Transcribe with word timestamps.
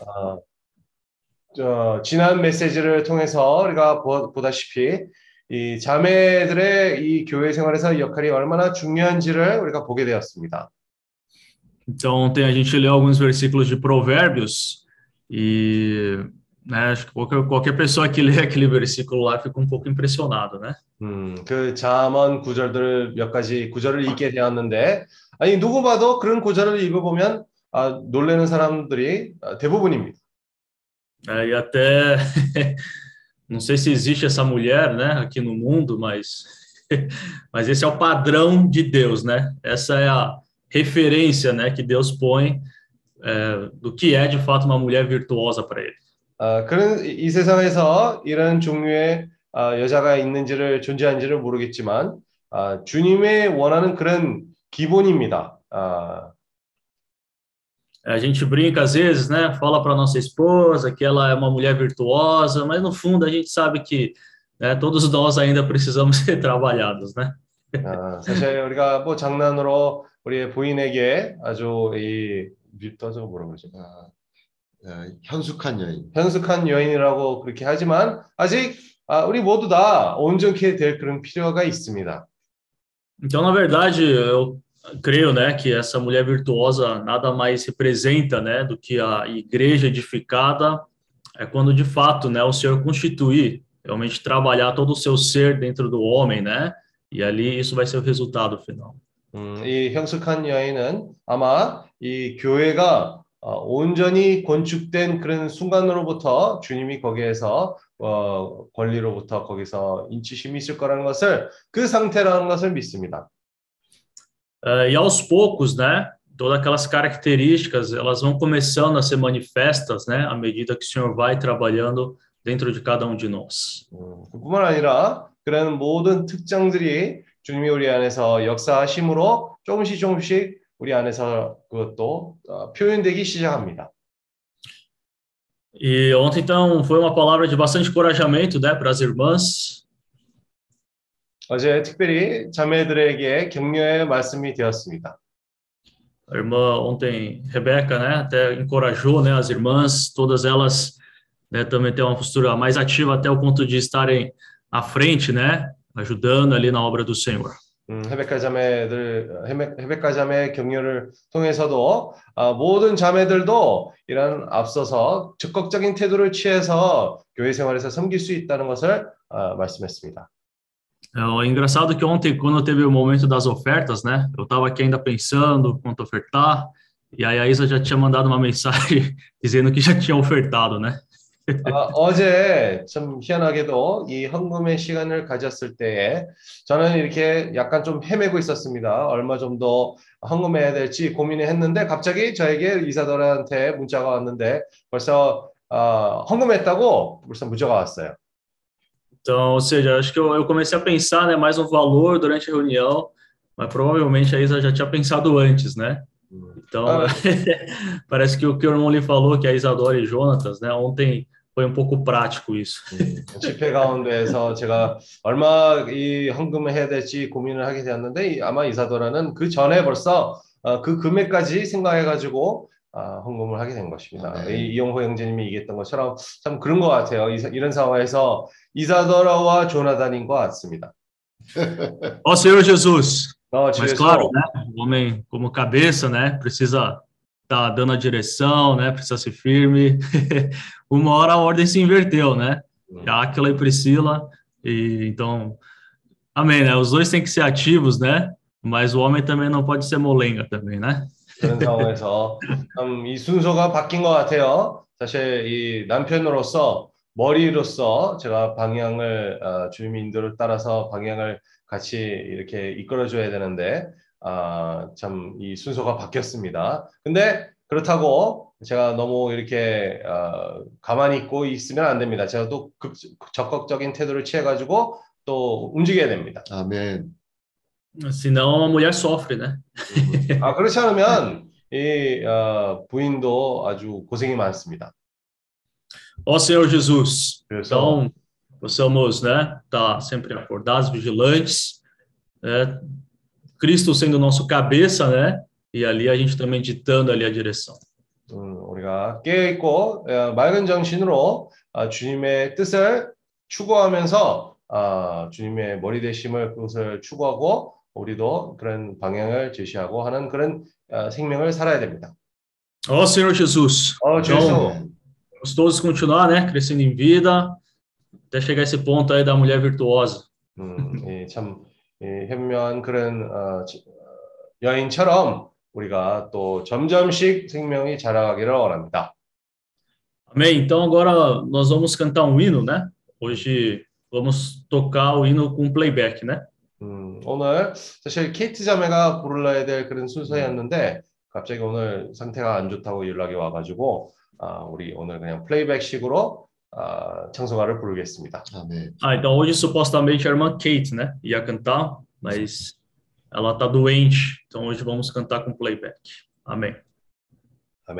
어, 0.00 0.38
저, 1.56 2.00
지난 2.04 2.40
메시지를 2.40 3.02
통해서 3.02 3.62
우리가 3.64 4.02
보, 4.02 4.32
보다시피 4.32 5.00
이 5.50 5.80
자매들의 5.80 7.02
이 7.04 7.24
교회 7.24 7.52
생활에서 7.52 7.98
역할이 7.98 8.28
얼마나 8.28 8.72
중요한지를 8.72 9.60
우리가 9.60 9.86
보게 9.86 10.04
되었습니다. 10.04 10.70
Então, 11.88 12.16
ontem 12.16 12.44
a 12.44 12.52
gente 12.52 12.76
leu 12.76 12.92
alguns 12.92 13.18
versículos 13.18 13.66
de 13.66 13.76
Provérbios 13.76 14.84
e 15.30 16.18
né, 16.66 16.92
acho 16.92 17.06
que 17.06 17.12
qualquer, 17.14 17.42
qualquer 17.48 17.76
pessoa 17.78 18.10
que 18.10 18.20
lê 18.20 18.38
aquele 18.40 18.66
versículo 18.66 19.22
lá 19.22 19.38
fica 19.38 19.58
um 19.58 19.66
pouco 19.66 19.88
impressionado, 19.88 20.60
né? 20.60 20.74
음, 21.00 21.34
그 21.46 21.72
잠언 21.74 22.42
구절들을 22.42 23.14
몇 23.14 23.32
가지 23.32 23.70
구절을 23.70 24.04
읽게 24.04 24.32
되었는데 24.32 25.06
아니 25.38 25.58
누구 25.58 25.82
봐도 25.82 26.18
그런 26.18 26.42
구절을 26.42 26.82
읽어보면 26.82 27.44
아, 27.71 28.01
놀라는 28.09 28.47
사람들이 28.47 29.33
대부분입니다. 29.59 30.17
É, 31.29 31.47
e 31.47 31.53
até 31.53 32.17
não 33.47 33.59
sei 33.59 33.77
se 33.77 33.89
existe 33.89 34.25
essa 34.25 34.43
mulher, 34.43 34.93
né, 34.93 35.13
aqui 35.13 35.39
no 35.39 35.55
mundo, 35.55 35.97
mas 35.97 36.43
mas 37.51 37.69
esse 37.69 37.83
é 37.83 37.87
o 37.87 37.97
padrão 37.97 38.69
de 38.69 38.83
Deus, 38.83 39.23
né? 39.23 39.53
Essa 39.63 39.99
é 39.99 40.07
a 40.09 40.37
referência, 40.69 41.53
né, 41.53 41.71
que 41.71 41.81
Deus 41.81 42.11
põe 42.11 42.61
é, 43.23 43.69
do 43.75 43.95
que 43.95 44.13
é 44.15 44.27
de 44.27 44.37
fato 44.39 44.65
uma 44.65 44.77
mulher 44.77 45.07
virtuosa 45.07 45.63
para 45.63 45.81
ele. 45.81 45.95
아, 46.37 46.65
그런 46.65 47.05
이 47.05 47.29
세상에서 47.29 48.23
이런 48.25 48.59
종류의 48.59 49.29
아, 49.53 49.79
여자가 49.79 50.17
있는지를 50.17 50.81
존재하는지를 50.81 51.39
모르겠지만 51.39 52.17
아, 52.49 52.83
주님의 52.83 53.49
원하는 53.49 53.95
그런 53.95 54.43
기본입니다. 54.71 55.57
아, 55.69 56.31
A 58.07 58.17
gente 58.17 58.43
brinca 58.43 58.81
às 58.81 58.93
vezes, 58.93 59.29
né? 59.29 59.53
Fala 59.53 59.81
para 59.81 59.95
nossa 59.95 60.19
esposa 60.19 60.91
que 60.91 61.05
ela 61.05 61.29
é 61.29 61.33
uma 61.33 61.49
mulher 61.49 61.77
virtuosa, 61.77 62.65
mas 62.65 62.81
no 62.81 62.91
fundo 62.91 63.25
a 63.25 63.29
gente 63.29 63.49
sabe 63.49 63.79
que 63.81 64.13
né, 64.59 64.75
todos 64.75 65.09
nós 65.09 65.37
ainda 65.37 65.65
precisamos 65.65 66.17
ser 66.17 66.39
trabalhados, 66.39 67.15
né? 67.15 67.33
아, 67.85 68.21
사실 68.21 68.61
우리가 68.61 68.99
뭐 68.99 69.15
장난으로 69.15 70.05
우리의 70.25 70.51
부인에게 70.51 71.37
아주 71.43 71.91
이 71.95 72.49
뮤터저 72.79 73.21
뭐라 73.25 73.45
그러죠? 73.47 73.69
아, 73.73 74.07
어, 74.85 75.05
현숙한 75.23 75.79
여인. 75.81 76.11
현숙한 76.13 76.67
여인이라고 76.67 77.41
그렇게 77.41 77.65
하지만 77.65 78.21
아직 78.37 78.77
아, 79.07 79.25
우리 79.25 79.41
모두 79.41 79.69
다 79.69 80.15
온전케 80.17 80.75
될 80.75 80.97
그런 80.97 81.21
필요가 81.21 81.63
있습니다. 81.63 82.27
Então, 83.23 83.41
na 83.41 83.53
verdade, 83.53 84.03
eu 84.03 84.59
creio, 85.01 85.33
né, 85.33 85.53
que 85.53 85.73
essa 85.73 85.99
mulher 85.99 86.25
virtuosa 86.25 86.99
nada 86.99 87.31
mais 87.31 87.65
representa, 87.65 88.41
né, 88.41 88.63
do 88.63 88.77
que 88.77 88.99
a 88.99 89.27
igreja 89.27 89.87
edificada 89.87 90.81
é 91.37 91.45
quando 91.45 91.73
de 91.73 91.83
fato, 91.83 92.29
né, 92.29 92.43
o 92.43 92.53
Senhor 92.53 92.83
constituir, 92.83 93.63
realmente 93.83 94.21
trabalhar 94.21 94.73
todo 94.73 94.91
o 94.91 94.95
seu 94.95 95.17
ser 95.17 95.59
dentro 95.59 95.89
do 95.89 96.01
homem, 96.01 96.41
né? 96.41 96.73
E 97.11 97.21
ali 97.21 97.59
isso 97.59 97.75
vai 97.75 97.85
ser 97.85 97.97
o 97.97 98.01
resultado 98.01 98.57
final. 98.59 98.95
음, 99.35 99.63
이 99.65 99.91
형숙한 99.93 100.47
여인은 100.47 101.09
아마 101.25 101.83
이 101.99 102.37
교회가 102.39 103.23
어, 103.41 103.65
온전히 103.65 104.43
건축된 104.43 105.19
그런 105.19 105.49
순간으로부터 105.49 106.61
ju님이 106.61 107.01
거기에서 107.01 107.75
어, 107.97 108.67
권리로부터 108.73 109.43
거기서 109.43 110.07
인치심이 110.11 110.59
있을 110.59 110.77
거라는 110.77 111.03
것을 111.03 111.49
그 111.71 111.87
상태라는 111.87 112.47
것을 112.47 112.71
믿습니다. 112.71 113.29
Uh, 114.63 114.87
e 114.89 114.95
aos 114.95 115.21
poucos, 115.21 115.75
né, 115.75 116.09
todas 116.37 116.59
aquelas 116.59 116.87
características, 116.87 117.93
elas 117.93 118.21
vão 118.21 118.37
começando 118.37 118.97
a 118.97 119.01
ser 119.01 119.17
manifestas, 119.17 120.07
né, 120.07 120.25
à 120.25 120.35
medida 120.35 120.75
que 120.75 120.85
o 120.85 120.87
Senhor 120.87 121.15
vai 121.15 121.37
trabalhando 121.37 122.17
dentro 122.43 122.71
de 122.71 122.81
cada 122.81 123.05
um 123.05 123.15
de 123.15 123.27
nós. 123.27 123.87
음, 123.91 124.23
그뿐만 124.31 124.65
아니라 124.65 125.27
그런 125.45 125.77
모든 125.77 126.25
특장들이 126.25 127.23
주님이 127.43 127.69
우리 127.69 127.89
안에서 127.89 128.45
역사하심으로 128.45 129.57
조금씩 129.63 129.99
조금씩 129.99 130.61
우리 130.79 130.93
안에서 130.93 131.57
그것도 131.69 132.37
어, 132.47 132.73
표현되기 132.73 133.23
시작합니다. 133.23 133.91
E 135.75 136.13
ontem, 136.13 136.41
então, 136.41 136.83
foi 136.83 136.99
uma 136.99 137.15
palavra 137.15 137.47
de 137.47 137.55
bastante 137.55 137.89
encorajamento, 137.89 138.59
né, 138.59 138.75
para 138.75 138.91
as 138.91 139.01
irmãs. 139.01 139.83
어제 141.50 141.82
특별히 141.82 142.50
자매들에게 142.52 143.48
격려의 143.48 144.06
말씀이 144.06 144.54
되었습니다. 144.54 145.18
A 146.30 146.36
irmã 146.36 146.76
ontem, 146.78 147.42
Rebeca, 147.50 147.98
né, 147.98 148.16
até 148.16 148.52
encorajou, 148.52 149.22
né, 149.22 149.32
as 149.32 149.48
irmãs, 149.48 150.12
todas 150.12 150.44
elas, 150.44 150.98
né, 151.50 151.64
também 151.64 151.94
ter 151.94 152.02
uma 152.02 152.14
postura 152.14 152.54
mais 152.54 152.76
ativa 152.76 153.14
até 153.14 153.30
o 153.30 153.40
ponto 153.40 153.66
de 153.66 153.78
estarem 153.78 154.30
à 154.70 154.82
frente, 154.82 155.32
né, 155.32 155.70
ajudando 155.96 156.54
ali 156.54 156.70
na 156.70 156.82
obra 156.82 157.02
do 157.02 157.14
Senhor. 157.14 157.56
음, 157.90 158.02
헤베카 158.04 158.38
자매들 158.38 159.44
헤베, 159.48 159.82
헤베카 159.82 160.12
자매 160.12 160.52
격려를 160.52 161.10
통해서도 161.32 162.12
아, 162.34 162.52
모든 162.52 162.96
자매들도 162.96 163.94
이런 164.08 164.46
앞서서 164.50 165.32
적극적인 165.38 165.94
태도를 165.94 166.30
취해서 166.32 167.22
교회 167.34 167.54
생활에서 167.54 167.88
섬길 167.88 168.20
수 168.20 168.34
있다는 168.34 168.68
것을 168.68 169.08
아, 169.30 169.54
말씀했습니다. 169.54 170.28
É 171.16 171.46
engraçado 171.46 171.96
que 171.96 172.04
ontem, 172.04 172.36
quando 172.36 172.62
teve 172.62 172.84
o 172.84 172.90
momento 172.90 173.26
das 173.26 173.46
ofertas, 173.46 174.04
né, 174.04 174.28
eu 174.36 174.44
estava 174.44 174.66
aqui 174.68 174.82
ainda 174.82 174.98
pensando 174.98 175.78
quanto 175.80 176.02
ofertar, 176.02 176.66
e 177.16 177.24
aí 177.24 177.38
a 177.38 177.48
Isa 177.48 177.66
já 177.66 177.80
tinha 177.80 177.96
mandado 177.96 178.26
uma 178.26 178.38
mensagem 178.38 179.16
dizendo 179.42 179.72
que 179.72 179.80
já 179.80 179.98
tinha 179.98 180.16
ofertado, 180.16 180.78
né? 180.78 180.98
아, 181.64 181.88
어제 181.94 182.84
참 182.92 183.20
희한하게도 183.22 184.06
이 184.10 184.26
헌금의 184.26 184.76
시간을 184.76 185.24
가졌을 185.24 185.76
때에 185.76 186.26
저는 186.66 186.98
이렇게 186.98 187.52
약간 187.54 187.82
좀 187.82 188.02
헤매고 188.04 188.38
있었습니다. 188.38 189.06
얼마 189.06 189.38
정도 189.38 189.96
헌금해야 190.28 190.74
될지 190.74 191.14
gomin을 191.14 191.46
했는데 191.48 191.86
갑자기 191.86 192.34
저에게 192.34 192.86
이사더한테 192.86 193.72
문자가 193.72 194.10
왔는데 194.10 194.62
벌써 194.90 195.50
어, 195.70 196.24
헌금했다고 196.28 197.22
벌써 197.26 197.46
문자가 197.46 197.74
왔어요. 197.74 198.14
Então, 199.27 199.53
ou 199.53 199.61
seja, 199.61 199.97
acho 199.97 200.11
que 200.11 200.19
eu, 200.19 200.33
eu 200.33 200.45
comecei 200.45 200.77
a 200.77 200.81
pensar, 200.81 201.27
né, 201.27 201.35
mais 201.35 201.57
um 201.57 201.67
valor 201.67 202.19
durante 202.19 202.49
a 202.49 202.53
reunião, 202.53 203.09
mas 203.55 203.67
provavelmente 203.71 204.35
a 204.35 204.39
Isa 204.41 204.59
já 204.61 204.71
tinha 204.71 204.87
pensado 204.89 205.37
antes, 205.37 205.75
né? 205.75 206.01
Então, 206.67 206.87
Ah. 206.87 207.05
parece 208.09 208.37
que 208.37 208.45
o 208.45 208.57
que 208.57 208.67
o 208.67 208.71
irmão 208.71 208.89
lhe 208.89 209.01
falou, 209.01 209.39
que 209.39 209.47
a 209.47 209.53
Isadora 209.53 209.99
e 209.99 210.05
Jonatas, 210.05 210.59
né, 210.59 210.71
ontem 210.73 211.27
foi 211.53 211.65
um 211.65 211.73
pouco 211.73 212.03
prático 212.03 212.55
isso. 212.55 212.81
음, 212.93 213.23
집회 213.39 213.71
가운데에서 213.71 214.55
제가 214.55 214.97
얼마 215.21 215.85
이 215.87 216.29
헌금을 216.29 216.73
해야 216.73 216.87
될지 216.89 217.29
고민을 217.29 217.63
하게 217.65 217.83
되었는데 217.83 218.27
이- 218.33 218.41
아마 218.41 218.65
이사도라는 218.65 219.35
그 219.35 219.49
전에 219.49 219.83
벌써 219.83 220.41
어, 220.63 220.81
그 220.81 220.97
금액까지 220.97 221.65
생각해가지고 221.67 222.69
아, 222.97 223.21
헌금을 223.25 223.59
하게 223.59 223.73
된 223.73 223.89
것입니다. 223.89 224.33
아, 224.35 224.43
네. 224.43 224.55
이, 224.57 224.73
이용호 224.73 225.01
형제님이 225.01 225.45
얘기했던 225.45 225.75
것처럼 225.75 226.15
참 226.43 226.59
그런 226.59 226.79
것 226.79 226.89
같아요. 226.89 227.29
이, 227.29 227.35
이런 227.51 227.71
상황에서 227.71 228.47
이사도라와 228.75 229.67
조나단인 229.67 230.27
것 230.27 230.35
같습니다. 230.35 230.93
Ó 232.23 232.35
Senhor 232.35 232.63
Jesus, 232.63 233.33
어, 233.51 233.67
mas 233.67 233.75
집에서 233.75 233.95
claro, 233.95 234.29
né, 234.31 234.41
o 234.73 234.81
homem 234.81 235.25
como 235.29 235.51
cabeça, 235.51 236.07
né, 236.07 236.37
precisa 236.39 237.01
estar 237.43 237.69
dando 237.71 237.91
a 237.91 237.97
direção, 237.97 238.75
né, 238.75 238.91
precisa 238.91 239.17
ser 239.17 239.31
firme. 239.31 239.99
Uma 240.89 241.11
hora 241.15 241.33
a 241.33 241.37
ordem 241.37 241.65
se 241.65 241.81
inverteu, 241.81 242.35
né? 242.35 242.61
음, 242.89 243.03
Aquila 243.07 243.49
e 243.49 243.53
Priscila, 243.55 244.29
e 244.63 245.07
então, 245.07 245.57
amém, 246.33 246.63
né? 246.63 246.75
Os 246.75 246.91
dois 246.91 247.09
têm 247.09 247.21
que 247.21 247.29
ser 247.29 247.41
ativos, 247.41 247.99
né? 247.99 248.31
Mas 248.61 248.95
o 248.95 249.01
homem 249.01 249.21
também 249.21 249.49
não 249.49 249.65
pode 249.65 249.85
ser 249.85 249.97
molenga 249.97 250.47
também, 250.47 250.79
né? 250.79 251.07
그런 251.40 251.60
상황에서 251.60 252.40
참이 252.76 253.16
순서가 253.16 253.72
바뀐 253.72 254.02
것 254.02 254.10
같아요. 254.10 254.84
사실 254.98 255.46
이 255.46 255.86
남편으로서 255.86 256.90
머리로서 257.14 258.16
제가 258.18 258.54
방향을 258.54 259.40
어, 259.42 259.70
인도를 259.80 260.34
따라서 260.38 260.88
방향을 260.90 261.40
같이 261.66 261.98
이렇게 261.98 262.72
이끌어줘야 262.72 263.30
되는데 263.30 263.86
아, 264.20 264.88
참 264.96 265.36
이 265.40 265.54
순서가 265.56 265.96
바뀌었습니다. 265.96 266.88
근데 267.04 267.48
그렇다고 267.68 268.52
제가 268.64 268.94
너무 268.94 269.32
이렇게 269.32 270.00
어, 270.04 270.64
가만히 270.80 271.18
있고 271.18 271.44
있으면 271.46 271.84
안 271.84 271.98
됩니다. 271.98 272.26
제가 272.26 272.48
또 272.48 272.70
극, 272.78 272.94
적극적인 273.32 273.92
태도를 273.92 274.24
취해가지고 274.24 274.98
또 275.24 275.70
움직여야 275.74 276.08
됩니다. 276.08 276.42
아멘. 276.50 277.17
Senão 278.11 278.63
a 278.63 278.67
mulher 278.67 278.93
sofre, 278.93 279.35
né? 279.35 279.57
아, 280.41 280.55
그렇지 280.55 280.79
않으면 280.79 281.51
이 281.71 282.25
어, 282.25 282.85
부인도 282.89 283.67
아주 283.67 284.03
고생이 284.09 284.35
많습니다. 284.35 284.93
Ó 286.25 286.37
Senhor 286.37 286.67
Jesus, 286.69 287.43
그래서 287.47 287.75
então 287.75 288.13
possamos, 288.59 289.21
né, 289.21 289.59
estar 289.65 289.99
sempre 290.01 290.33
acordados, 290.33 290.89
vigilantes, 290.89 291.81
né? 292.41 292.79
Cristo 293.59 293.93
sendo 293.93 294.17
nosso 294.17 294.47
cabeça, 294.47 295.09
né? 295.09 295.43
E 295.73 295.85
ali 295.85 296.09
a 296.09 296.15
gente 296.15 296.37
também 296.37 296.61
ditando 296.61 297.11
ali 297.11 297.25
a 297.25 297.29
direção. 297.29 297.75
음, 298.31 298.57
우리가 298.69 299.21
깨어 299.21 299.49
있고 299.51 300.07
어, 300.09 300.33
맑은 300.33 300.65
정신으로 300.65 301.51
아, 301.73 301.89
주님의 301.89 302.55
뜻을 302.55 303.11
추구하면서 303.47 304.55
아, 304.69 305.29
주님의 305.31 305.81
머리 305.81 306.01
되심을 306.01 306.55
그것을 306.55 307.01
추구하고 307.01 307.75
우리도 307.94 308.56
그런 308.58 308.98
방향을 308.98 309.52
제시하고 309.52 310.02
하는 310.04 310.28
그런 310.28 310.64
아, 310.90 311.10
생명을 311.10 311.52
살아야 311.52 311.80
됩니다. 311.80 312.14
Ó 312.88 313.02
Senhor 313.04 313.34
Jesus. 313.34 313.96
어, 314.02 314.22
주여. 314.22 314.38
Então, 314.38 314.88
vamos 315.32 315.54
todos 315.54 315.80
continuar, 315.80 316.28
né? 316.28 316.46
Crescendo 316.50 316.80
em 316.82 316.94
vida, 316.94 317.54
até 318.28 318.40
chegar 318.40 318.62
esse 318.62 318.78
ponto 318.78 319.12
aí 319.12 319.24
da 319.24 319.34
mulher 319.36 319.60
virtuosa. 319.60 320.24
음, 320.58 320.94
이 321.06 321.26
참, 321.28 321.64
이 322.00 322.26
현명한 322.28 322.82
그런 322.82 323.30
어, 323.30 323.64
지- 323.64 323.84
어, 323.86 324.62
여인처럼 324.62 325.48
우리가 325.72 326.30
또 326.32 326.64
점점씩 326.64 327.50
생명이 327.50 327.98
자라가기를 327.98 328.52
원합니다. 328.52 329.14
Amém? 330.34 330.58
Então 330.58 330.82
agora 330.82 331.42
nós 331.48 331.70
vamos 331.70 331.94
cantar 331.96 332.24
um 332.24 332.40
hino, 332.40 332.62
né? 332.64 332.88
Hoje 333.20 333.84
vamos 334.10 334.64
tocar 334.68 335.14
o 335.16 335.26
hino 335.26 335.54
com 335.54 335.70
playback, 335.72 336.24
né? 336.24 336.44
음, 336.82 337.20
오늘 337.24 337.74
사실 337.74 338.32
케이트 338.32 338.64
자매가 338.64 339.22
불러야 339.22 339.66
될 339.66 339.88
그런 339.88 340.06
순서였는데 340.06 341.02
갑자기 341.30 341.60
오늘 341.60 342.12
상태가 342.14 342.56
안 342.56 342.70
좋다고 342.70 343.08
연락이 343.08 343.34
와가지고 343.34 344.12
아, 344.38 344.62
우리 344.62 344.92
오늘 344.94 345.18
그냥 345.18 345.44
플레이백식으로 345.44 346.48
아, 346.70 347.32
청소가를 347.32 347.80
부르겠습니다. 347.80 348.44
아멘. 348.54 348.94
Ah, 349.02 349.16
então 349.16 349.36
hoje 349.36 349.54
supostamente 349.54 350.28
a 350.28 350.30
irmã 350.30 350.56
Kate, 350.58 350.94
né? 350.94 351.14
Ia 351.24 351.42
cantar, 351.42 351.96
mas 352.22 352.78
ela 353.32 353.56
tá 353.56 353.66
doente. 353.66 354.44
Então 354.46 354.66
hoje 354.66 354.84
vamos 354.84 355.10
cantar 355.10 355.44
com 355.44 355.52
playback. 355.52 355.98
Amém. 356.44 356.76
아 357.86 357.94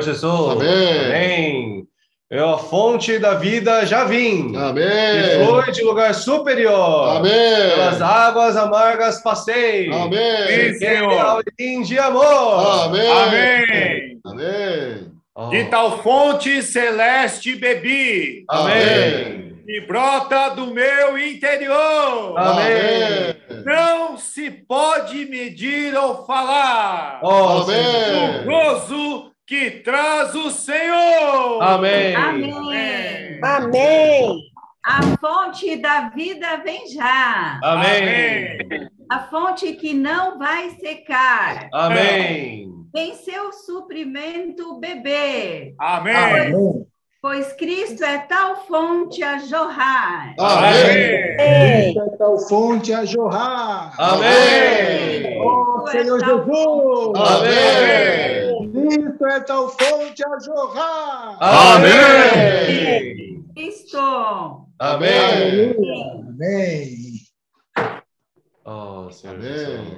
Jesus. 0.00 0.52
Amém. 0.52 1.04
Amém. 1.06 1.86
Eu, 2.28 2.48
a 2.48 2.58
fonte 2.58 3.20
da 3.20 3.34
vida, 3.34 3.86
já 3.86 4.02
vim. 4.02 4.52
Amém. 4.56 4.84
E 4.84 5.44
flui 5.44 5.70
de 5.70 5.84
lugar 5.84 6.12
superior. 6.12 7.18
Amém. 7.18 7.30
Pelas 7.30 8.02
águas 8.02 8.56
amargas 8.56 9.22
passei. 9.22 9.92
Amém. 9.92 10.48
E 10.48 10.74
Senhor. 10.74 11.44
de 11.84 11.98
amor. 12.00 12.86
Amém. 12.86 13.10
Amém. 13.10 14.20
Amém. 14.26 15.12
Oh. 15.36 15.50
De 15.50 15.64
tal 15.66 16.02
fonte 16.02 16.62
celeste 16.64 17.54
bebi. 17.54 18.44
Amém. 18.48 19.62
E 19.68 19.80
brota 19.86 20.48
do 20.50 20.66
meu 20.66 21.16
interior. 21.16 22.36
Amém. 22.36 23.36
Não 23.64 24.16
se 24.16 24.50
pode 24.50 25.26
medir 25.26 25.94
ou 25.96 26.26
falar. 26.26 27.20
Oh, 27.22 27.62
Amém. 27.62 28.40
O 28.40 28.44
gozo 28.44 29.35
que 29.46 29.70
traz 29.70 30.34
o 30.34 30.50
Senhor. 30.50 31.62
Amém. 31.62 32.16
Amém. 32.16 33.40
Amém. 33.42 34.40
A 34.84 35.02
fonte 35.20 35.76
da 35.76 36.08
vida 36.10 36.56
vem 36.64 36.88
já. 36.88 37.60
Amém. 37.62 38.58
A 39.10 39.20
fonte 39.20 39.72
que 39.74 39.94
não 39.94 40.36
vai 40.38 40.70
secar. 40.70 41.68
Amém. 41.72 42.68
Vem 42.92 43.14
seu 43.14 43.52
suprimento 43.52 44.80
beber. 44.80 45.74
Amém. 45.78 46.52
Pois, 46.52 46.86
pois, 47.22 47.52
Cristo 47.52 48.04
é 48.04 48.18
tal 48.18 48.64
fonte 48.66 49.22
a 49.22 49.38
jorrar. 49.38 50.34
Amém. 50.38 51.36
Amém. 51.38 51.94
Cristo 51.94 52.00
é 52.00 52.16
tal 52.16 52.38
fonte 52.38 52.92
a 52.92 53.04
jorrar. 53.04 53.94
Amém. 53.98 55.26
Amém. 55.26 55.40
Oh, 55.40 55.86
Senhor 55.88 56.20
é 56.20 56.24
Jesus. 56.24 57.12
Amém. 57.16 58.45
멘. 58.76 58.88
Cristo 58.88 59.26
é 59.26 59.40
tal 59.40 59.68
fonte 59.68 60.22
a 60.24 60.38
jorrar. 60.44 61.36
Amém. 61.40 63.44
Cristo. 63.54 63.98
Amém. 64.78 65.74
Amém. 66.28 66.96
Oh, 68.64 69.08
Senhor 69.10 69.36
Amém. 69.36 69.46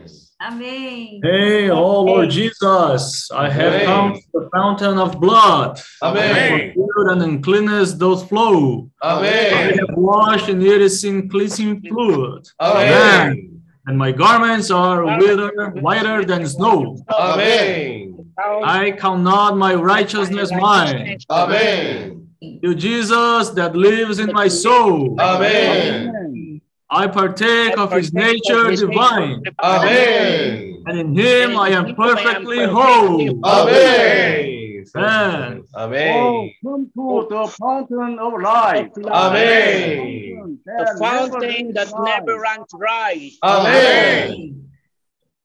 Jesus. 0.03 0.29
Amém. 0.41 1.21
Hey, 1.25 1.69
oh 1.71 2.03
Lord 2.03 2.31
Jesus, 2.31 3.29
I 3.33 3.49
have 3.51 3.75
Amém. 3.75 3.87
come 3.87 4.13
to 4.13 4.21
the 4.35 4.49
fountain 4.55 4.99
of 4.99 5.19
blood. 5.19 5.81
Amém. 6.01 6.75
Pure 6.75 7.11
and 7.11 7.23
uncleanness 7.23 7.93
doth 7.93 8.29
flow. 8.29 8.89
I 9.03 9.73
have 9.75 9.97
washed 9.97 10.49
in 10.49 10.63
it 10.63 11.05
in 11.05 11.29
cleansing 11.29 11.81
fluid. 11.81 12.47
Amém. 12.61 13.51
And 13.87 13.99
my 13.99 14.13
garments 14.13 14.71
are 14.71 15.05
whiter, 15.05 15.71
whiter 15.81 16.25
than 16.25 16.47
snow. 16.47 16.99
Amém. 17.09 18.08
I 18.39 18.93
count 18.93 19.23
not 19.23 19.57
my 19.57 19.75
righteousness 19.75 20.51
mine. 20.53 21.19
Amen. 21.31 22.29
You, 22.41 22.75
Jesus, 22.75 23.51
that 23.51 23.75
lives 23.75 24.21
in 24.21 24.33
my 24.33 24.49
soul. 24.49 25.21
Amen. 25.21 26.61
I 26.91 27.07
partake 27.09 27.77
of 27.77 27.93
his 27.93 28.13
nature 28.13 28.71
divine. 28.71 29.43
Amen. 29.59 30.85
And 30.87 30.99
in 30.99 31.15
him 31.15 31.59
I 31.59 31.71
am 31.71 31.95
perfectly 31.95 32.65
whole. 32.65 33.19
Amém. 33.43 34.85
Amen. 34.97 35.65
Amém. 35.75 36.51
come 36.63 36.91
to 36.95 37.27
the 37.29 37.47
fountain 37.59 38.19
of 38.19 38.41
life. 38.41 38.91
Amen. 39.05 40.59
The 40.65 40.97
fountain 40.99 41.73
that 41.75 41.93
never 41.93 42.39
runs 42.39 42.67
dry. 42.73 43.31
Amém. 43.43 44.68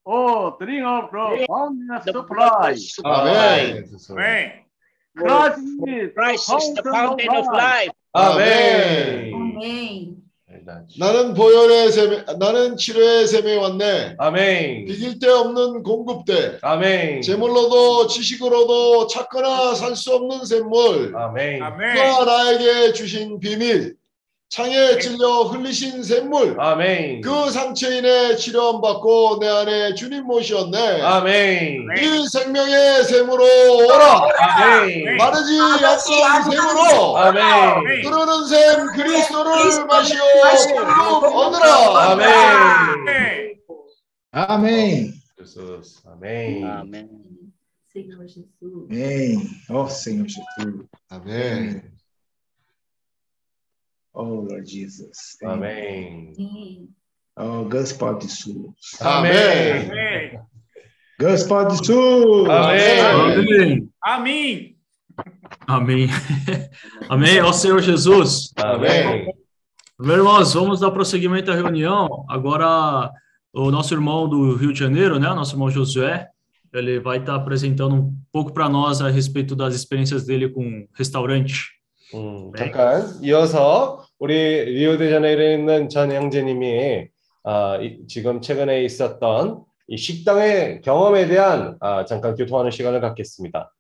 Oh, 0.06 0.58
drink 0.60 0.84
of 0.86 1.12
the 1.12 1.46
boundless 1.48 2.04
supply. 2.04 2.76
아멘. 3.06 3.86
Amém. 4.10 4.64
Christ 5.16 5.60
is 5.88 6.12
Christ 6.14 6.52
is 6.52 6.74
the 6.76 6.84
fountain 6.84 7.30
of 7.30 7.46
life. 7.54 7.92
Amém. 8.14 9.32
Verdade. 10.46 11.00
나는 11.00 11.34
보혈의 11.34 11.92
샘에, 11.92 12.26
나는 12.38 12.76
치료의 12.78 13.28
샘에 13.28 13.56
왔네. 13.56 14.16
Amém. 14.20 14.86
비길 14.86 15.20
데 15.20 15.30
없는 15.30 15.84
공급대. 15.84 16.60
Amém. 16.64 17.22
재물로도 17.22 18.08
지식으로도 18.08 19.08
찾거나 19.08 19.74
살 19.74 19.96
수 19.96 20.14
없는 20.16 20.46
샘물. 20.46 21.16
Amém. 21.16 21.62
Amém. 21.62 21.94
그가 21.96 22.26
나에게 22.26 22.94
주신 22.94 23.40
비밀. 23.40 23.96
창에 24.54 25.00
찔려 25.00 25.46
흘리신 25.46 26.04
샘물. 26.04 26.56
Amém. 26.62 27.22
그 27.22 27.50
상처인의 27.50 28.38
치료함 28.38 28.82
받고 28.82 29.40
내 29.40 29.48
안에 29.48 29.96
주님 29.96 30.28
모셨네. 30.28 31.02
Amém. 31.02 31.88
이 31.98 32.28
생명의 32.28 33.04
샘으로 33.04 33.44
오라. 33.44 34.30
Amém. 34.38 35.18
마르지 35.18 35.60
않는 35.60 36.52
샘으로 36.52 37.18
Amém. 37.18 38.06
흐르는 38.06 38.46
샘 38.46 38.86
그리스도를 38.94 39.88
마시오 39.88 40.22
얻으라. 41.34 42.12
Amém. 42.12 43.58
Amém. 44.34 45.14
Jesus. 45.36 46.04
Amém. 46.06 46.64
Amém. 46.64 47.10
Senhor 47.92 48.28
Jesus. 48.28 48.46
Amém. 48.88 49.50
Oh, 49.72 49.90
Senhor 49.90 50.28
Jesus. 50.28 50.86
아멘. 51.10 51.93
Oh, 54.14 54.46
Lord 54.48 54.70
Jesus. 54.70 55.38
Amém. 55.44 56.34
Amém. 56.38 56.90
Oh, 57.36 57.64
gospel 57.66 58.20
de 58.20 58.30
sul. 58.30 58.76
아멘. 59.02 59.90
Amém. 59.90 60.40
Gospel 61.20 61.68
de 61.68 61.86
sul. 61.86 62.52
Amém. 62.52 63.00
Amém. 63.00 63.90
Amém. 64.04 64.78
Amém. 65.68 66.08
Amém. 67.10 67.42
Ó 67.42 67.52
Senhor 67.52 67.82
Jesus. 67.82 68.54
Amém. 68.56 69.34
Meus 70.00 70.18
irmãos, 70.18 70.54
vamos 70.54 70.80
dar 70.80 70.92
prosseguimento 70.92 71.52
à 71.52 71.56
reunião. 71.56 72.24
Agora, 72.30 73.12
o 73.52 73.72
nosso 73.72 73.94
irmão 73.94 74.30
do 74.30 74.56
Rio 74.56 74.74
de 74.74 74.80
Janeiro, 74.80 75.18
né? 75.18 75.30
Nosso 75.30 75.56
irmão 75.56 75.72
Josué, 75.72 76.28
ele 76.72 77.00
vai 77.00 77.18
estar 77.18 77.36
apresentando 77.36 77.96
um 77.96 78.16
pouco 78.32 78.54
para 78.54 78.70
nós 78.70 79.02
a 79.02 79.10
respeito 79.10 79.56
das 79.56 79.74
experiências 79.74 80.26
dele 80.26 80.50
com 80.50 80.88
restaurante. 80.94 81.72
음, 82.14 82.52
잠깐 82.58 83.04
이어서 83.24 84.06
우리 84.20 84.66
리오데자네이루에 84.66 85.56
있는 85.56 85.90
전 85.90 86.12
형제님이 86.12 87.08
아, 87.44 87.78
이- 87.82 88.06
지금 88.08 88.40
최근에 88.42 88.84
있었던 88.84 89.64
이 89.88 89.98
식당의 89.98 90.82
경험에 90.82 91.28
대한 91.28 91.76
아, 91.82 92.06
잠깐 92.06 92.36
교통하는 92.36 92.72
시간을 92.72 93.02
갖겠습니다. 93.02 93.72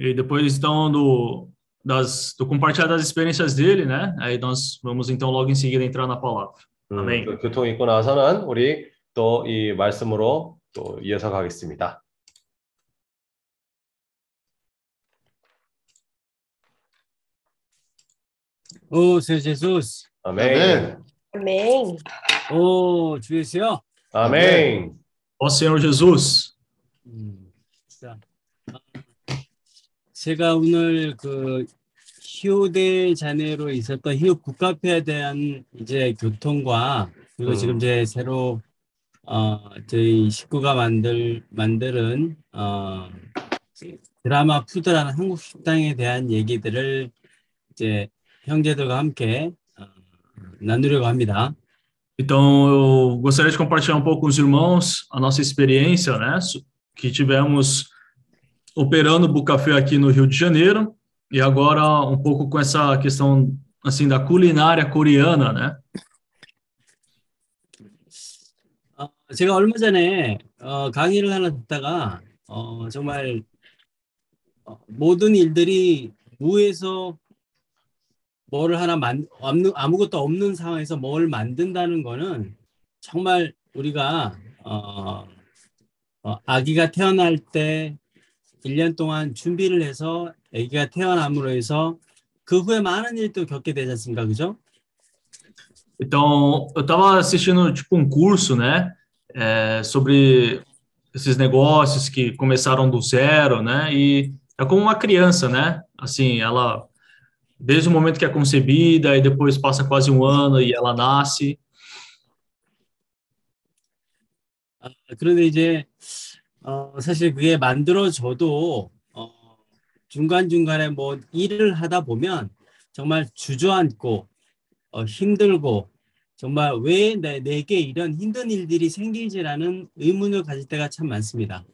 E 0.00 0.14
depois, 0.14 0.58
então, 0.58 0.92
do, 0.92 1.48
das, 1.84 2.34
do 2.38 2.46
compartilhar 2.46 2.86
das 2.88 3.02
experiências 3.02 3.54
dele, 3.56 3.84
né? 3.86 4.14
Aí 4.20 4.38
nós 4.38 4.78
vamos, 4.84 5.08
então, 5.10 5.30
logo 5.30 5.50
em 5.50 5.54
seguida 5.54 5.82
entrar 5.84 6.06
na 6.06 6.16
palavra. 6.20 6.52
음, 6.92 6.98
아멘. 7.00 7.24
그 7.26 7.38
교통 7.38 7.66
있고 7.66 7.86
나서는 7.86 8.42
우리 8.44 8.86
또 9.14 9.44
이 9.46 9.72
말씀으로 9.72 10.58
또 10.74 10.98
이어서 11.02 11.30
가겠습니다. 11.30 12.02
오, 18.90 19.18
Senhor 19.20 19.42
Jesus. 19.42 20.08
아멘. 20.22 20.48
아멘. 20.56 21.04
Amém. 21.36 21.96
오, 22.52 23.20
주여. 23.20 23.82
아멘. 24.12 24.98
Ó 25.38 25.46
Senhor 25.46 25.80
Jesus, 25.80 26.54
음, 27.06 27.52
자, 27.86 28.18
아, 28.72 28.78
제가 30.12 30.56
오늘 30.56 31.16
그 31.16 31.66
히오데 32.22 33.14
자네로 33.14 33.70
있었던 33.70 34.16
히오 34.16 34.36
국카페에 34.36 35.04
대한 35.04 35.64
이제 35.78 36.14
교통과 36.18 37.10
그리고 37.36 37.52
음. 37.52 37.56
지금 37.56 37.76
이제 37.76 38.04
새로 38.04 38.60
어 39.24 39.70
저희 39.86 40.30
식구가 40.30 40.74
만들 40.74 41.44
만드는 41.50 42.36
어 42.52 43.10
드라마 44.24 44.64
푸드라는 44.64 45.12
한국 45.12 45.38
식당에 45.38 45.94
대한 45.94 46.32
얘기들을 46.32 47.10
이제 47.72 48.08
형제들과 48.47 48.97
함께 48.97 49.51
어, 49.79 49.85
나누려고 50.59 51.05
합니다. 51.05 51.53
Então, 52.19 52.67
eu 52.67 53.17
gostaria 53.17 53.51
de 53.51 53.57
compartilhar 53.57 53.95
um 53.97 54.03
pouco 54.03 54.21
com 54.21 54.27
os 54.27 54.37
irmãos 54.37 55.07
a 55.11 55.19
nossa 55.19 55.41
experiência, 55.41 56.17
né, 56.19 56.39
su- 56.41 56.63
que 56.95 57.09
tivemos 57.11 57.89
operando 58.75 59.25
o 59.25 59.31
Bucafé 59.33 59.73
aqui 59.73 59.97
no 59.97 60.09
Rio 60.11 60.27
de 60.27 60.35
Janeiro 60.37 60.95
e 61.31 61.41
agora 61.41 62.01
um 62.01 62.17
pouco 62.21 62.47
com 62.49 62.59
essa 62.59 62.95
questão 62.99 63.57
assim 63.83 64.07
da 64.07 64.19
culinária 64.19 64.85
coreana, 64.85 65.51
né? 65.51 65.77
어, 68.97 69.09
제가 69.35 69.55
얼마 69.55 69.75
전에 69.77 70.37
어, 70.61 70.91
강의를 70.91 71.31
하나 71.31 71.49
듣다가 71.49 72.21
어, 72.47 72.87
정말 72.89 73.43
어, 74.65 74.77
모든 74.87 75.35
일들이 75.35 76.11
무에서 76.39 77.17
뭐를 78.50 78.80
하나 78.80 78.96
만 78.96 79.26
아무- 79.40 79.72
아무것도 79.74 80.18
없는 80.18 80.54
상황에서 80.54 80.96
뭘 80.96 81.28
만든다는 81.28 82.02
거는 82.02 82.54
정말 83.00 83.52
우리가 83.74 84.36
어, 84.64 85.26
어, 86.22 86.38
아기가 86.46 86.90
태어날 86.90 87.38
때 87.38 87.96
1년 88.64 88.96
동안 88.96 89.34
준비를 89.34 89.82
해서 89.82 90.32
아기가 90.54 90.86
태어남으로 90.86 91.50
해서 91.50 91.98
그 92.44 92.60
후에 92.60 92.80
많은 92.80 93.16
일도 93.18 93.46
겪게 93.46 93.72
되지 93.74 93.90
않습니까? 93.92 94.26
그죠? 94.26 94.56
Então, 96.00 96.68
eu 96.76 96.82
estava 96.82 97.18
assistindo 97.18 97.72
tipo 97.74 97.96
um 97.96 98.08
curso, 98.08 98.54
né, 98.56 98.94
é, 99.34 99.82
sobre 99.82 100.62
esses 101.14 101.36
negócios 101.36 102.08
que 102.08 102.36
começaram 102.36 102.88
do 102.88 103.02
zero, 103.02 103.62
né, 103.62 103.92
e 103.92 104.32
é 104.56 104.64
como 104.64 104.80
uma 104.80 104.94
criança, 104.94 105.48
né, 105.48 105.82
assim, 105.98 106.40
ela 106.40 106.87
desde 107.58 107.88
o 107.88 107.92
momento 107.92 108.18
que 108.18 108.24
é 108.24 108.28
concebida 108.28 109.16
e 109.16 109.20
depois 109.20 109.58
passa 109.58 109.84
quase 109.84 110.10
um 110.10 110.24
ano 110.24 110.60
e 110.60 110.72
ela 110.72 110.94
nasce. 110.94 111.58
아, 114.80 114.90
그런데 115.18 115.44
이제 115.44 115.84
어, 116.62 116.94
사실 117.00 117.34
그게 117.34 117.56
만들어져도 117.56 118.90
어, 119.12 119.30
중간중간에 120.08 120.90
뭐 120.90 121.18
일을 121.32 121.74
하다 121.74 122.02
보면 122.02 122.50
정말 122.92 123.26
주저앉고 123.34 124.28
어, 124.92 125.04
힘들고 125.04 125.88
정말 126.36 126.74
왜 126.76 127.16
내, 127.16 127.40
내게 127.40 127.80
이런 127.80 128.14
힘든 128.14 128.50
일들이 128.50 128.88
생기지라는 128.88 129.88
의문을 129.96 130.44
가질 130.44 130.66
때가 130.66 130.88
참 130.88 131.08
많습니다. 131.08 131.64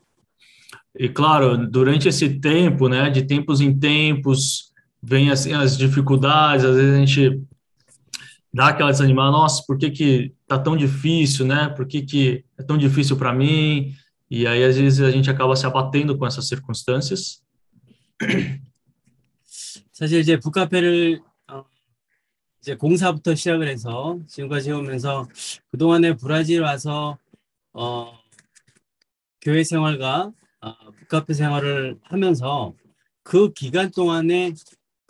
E 0.97 1.09
claro, 1.09 1.57
durante 1.69 2.09
esse 2.09 2.41
tempo, 2.41 2.89
né, 2.89 3.11
de 3.11 3.23
tempos 3.27 3.61
em 3.61 3.77
tempos, 3.79 4.73
vem 5.04 5.30
assim 5.30 5.54
as 5.54 5.78
dificuldades, 5.78 6.66
às 6.66 6.76
vezes 6.76 6.94
a 6.94 6.98
gente 6.98 7.42
dá 8.54 8.68
aquela 8.70 8.92
desanimada, 8.92 9.32
nossa, 9.32 9.64
por 9.66 9.78
que 9.78 9.90
que 9.90 10.34
tá 10.48 10.58
tão 10.58 10.76
difícil, 10.76 11.46
né? 11.46 11.70
Por 11.70 11.88
que 11.88 12.02
que 12.02 12.44
é 12.58 12.64
tão 12.64 12.78
difícil 12.78 13.16
para 13.16 13.34
mim? 13.34 13.94
E 14.30 14.46
aí 14.46 14.64
às 14.64 14.78
vezes 14.78 15.02
a 15.02 15.12
gente 15.12 15.30
acaba 15.30 15.56
se 15.56 15.66
abatendo 15.66 16.18
com 16.18 16.26
essas 16.26 16.48
circunstâncias. 16.48 17.42
사실 19.92 20.20
이제 20.20 20.38
북카페를 20.40 21.22
어, 21.52 21.66
이제 22.62 22.76
공사부터 22.76 23.36
시작을 23.36 23.68
해서 23.68 24.20
지금까지 24.28 24.72
오면서 24.72 25.28
그동안에 25.72 26.16
브라질 26.16 26.62
와서 26.62 27.18
어, 27.74 28.18
교회 29.42 29.64
생활과 29.64 30.32
어, 30.62 30.92
북카페 31.00 31.34
생활을 31.34 32.00
하면서 32.04 32.74
그 33.24 33.52
기간 33.54 33.92
동안에 33.92 34.54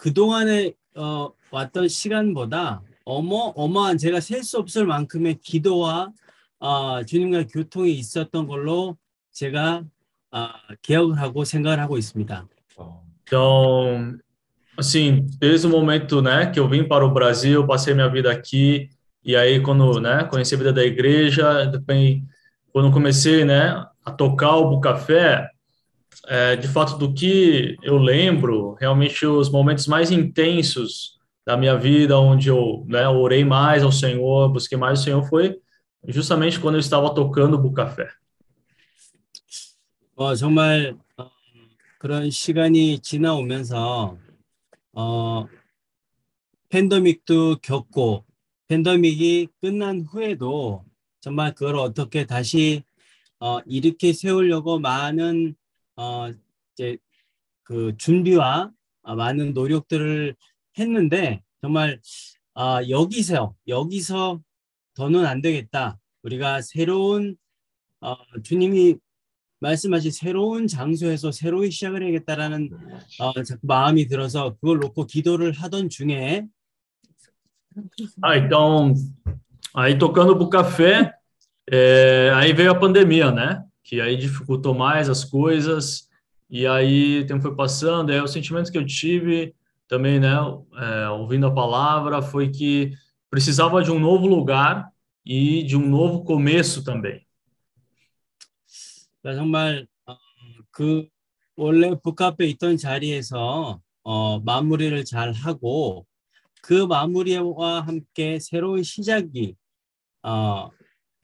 그동안에 0.04 0.74
어, 0.96 1.30
왔던 1.50 1.88
시간보다 1.88 2.82
어머 3.06 3.54
어마한 3.56 3.96
제가 3.96 4.20
셀 4.20 4.42
수 4.44 4.58
없을 4.58 4.84
만큼의 4.84 5.38
기도와 5.40 6.12
어, 6.58 7.02
주님과 7.04 7.44
교통이 7.46 7.92
있었던 7.92 8.46
걸로 8.46 8.98
제가 9.32 9.82
어, 10.30 10.48
기억을 10.82 11.18
하고 11.18 11.44
생각을 11.44 11.80
하고 11.80 11.96
있습니다. 11.96 12.46
Então, 13.22 14.18
assim, 14.76 15.26
desde 15.40 15.66
o 15.66 15.70
momento, 15.70 16.20
né, 16.20 16.52
que 16.52 16.60
eu 16.60 16.68
vim 16.68 16.86
para 16.86 17.06
o 17.06 17.10
Brasil, 17.10 17.66
passei 17.66 17.94
minha 17.94 18.08
vida 18.08 18.30
aqui, 18.30 18.90
e 19.24 19.34
aí 19.34 19.62
quando, 19.62 20.00
né, 20.00 20.24
conheci 20.24 20.54
a 20.54 20.58
vida 20.58 20.72
da 20.74 20.84
igreja, 20.84 21.64
depois, 21.64 22.20
quando 22.70 22.92
comecei, 22.92 23.46
né, 23.46 23.82
a 24.04 24.12
tocar 24.12 24.56
o 24.56 24.68
Bucafé, 24.68 25.48
é, 26.27 26.55
de 26.55 26.67
fato, 26.67 26.97
do 26.97 27.13
que 27.13 27.75
eu 27.81 27.97
lembro, 27.97 28.75
realmente 28.75 29.25
os 29.25 29.49
momentos 29.49 29.87
mais 29.87 30.11
intensos 30.11 31.17
da 31.45 31.57
minha 31.57 31.77
vida, 31.77 32.19
onde 32.19 32.49
eu, 32.49 32.85
né, 32.87 33.07
orei 33.07 33.43
mais 33.43 33.83
ao 33.83 33.91
Senhor, 33.91 34.49
busquei 34.49 34.77
mais 34.77 34.99
o 34.99 35.03
Senhor, 35.03 35.23
foi 35.27 35.59
justamente 36.07 36.59
quando 36.59 36.75
eu 36.75 36.79
estava 36.79 37.13
tocando 37.13 37.55
o 37.55 37.57
Bucafé. 37.57 38.07
어, 40.15 40.35
정말 40.35 40.97
어, 41.17 41.31
그런 41.97 42.29
시간이 42.29 42.99
지나오면서 42.99 44.17
어, 44.93 45.47
팬데믹도 46.69 47.59
겪고 47.61 48.25
팬데믹이 48.67 49.47
끝난 49.61 50.01
후에도 50.01 50.85
정말 51.21 51.55
그걸 51.55 51.77
어떻게 51.77 52.25
다시 52.25 52.83
어, 53.39 53.59
일으켜 53.65 54.11
세우려고 54.13 54.77
많은 54.77 55.55
어, 55.96 56.30
이제 56.72 56.98
그 57.62 57.96
준비와 57.96 58.70
어, 59.02 59.14
많은 59.14 59.52
노력들을 59.52 60.34
했는데 60.78 61.42
정말 61.60 62.00
아, 62.54 62.80
여기서 62.88 63.54
여기서 63.66 64.40
더는 64.94 65.26
안 65.26 65.42
되겠다. 65.42 65.98
우리가 66.22 66.62
새로운 66.62 67.36
어, 68.00 68.16
주님이 68.42 68.96
말씀하신 69.60 70.10
새로운 70.10 70.66
장소에서 70.66 71.32
새로이 71.32 71.70
시작을 71.70 72.02
해야겠다라는 72.02 72.70
어, 73.20 73.32
마음이 73.62 74.06
들어서 74.08 74.54
그걸 74.56 74.78
놓고 74.78 75.06
기도를 75.06 75.52
하던 75.52 75.88
중에 75.88 76.46
Ah, 78.22 78.38
então, 78.38 78.94
aí 79.74 79.98
tocando 79.98 80.36
pro 80.36 80.48
café, 80.48 81.12
é, 81.68 82.30
aí 82.34 82.52
veio 82.52 82.70
a 82.70 82.78
pandemia, 82.78 83.32
né? 83.32 83.64
Que 83.83 84.01
aí 84.01 84.17
dificultou 84.17 84.73
mais 84.73 85.09
as 85.09 85.23
coisas, 85.23 86.09
e 86.49 86.65
aí 86.65 87.21
o 87.21 87.27
tempo 87.27 87.41
foi 87.41 87.55
passando, 87.55 88.11
aí 88.11 88.19
o 88.19 88.27
sentimento 88.27 88.71
que 88.71 88.77
eu 88.77 88.85
tive 88.85 89.55
também, 89.87 90.19
né, 90.19 90.35
é, 90.77 91.09
ouvindo 91.09 91.47
a 91.47 91.53
palavra, 91.53 92.21
foi 92.21 92.49
que 92.49 92.91
precisava 93.29 93.83
de 93.83 93.91
um 93.91 93.99
novo 93.99 94.27
lugar 94.27 94.91
e 95.25 95.63
de 95.63 95.75
um 95.75 95.87
novo 95.87 96.23
começo 96.23 96.83
também. 96.83 97.25
나 99.21 99.35
정말 99.35 99.85
어, 100.07 100.15
그 100.71 101.07
원래 101.57 101.93
북카페 102.01 102.45
있던 102.47 102.77
자리에서 102.77 103.81
어, 104.03 104.39
마무리를 104.39 105.03
잘 105.05 105.33
하고 105.33 106.07
그 106.61 106.85
마무리와 106.85 107.81
함께 107.81 108.39
새로운 108.39 108.81
시작이 108.83 109.55
어, 110.23 110.69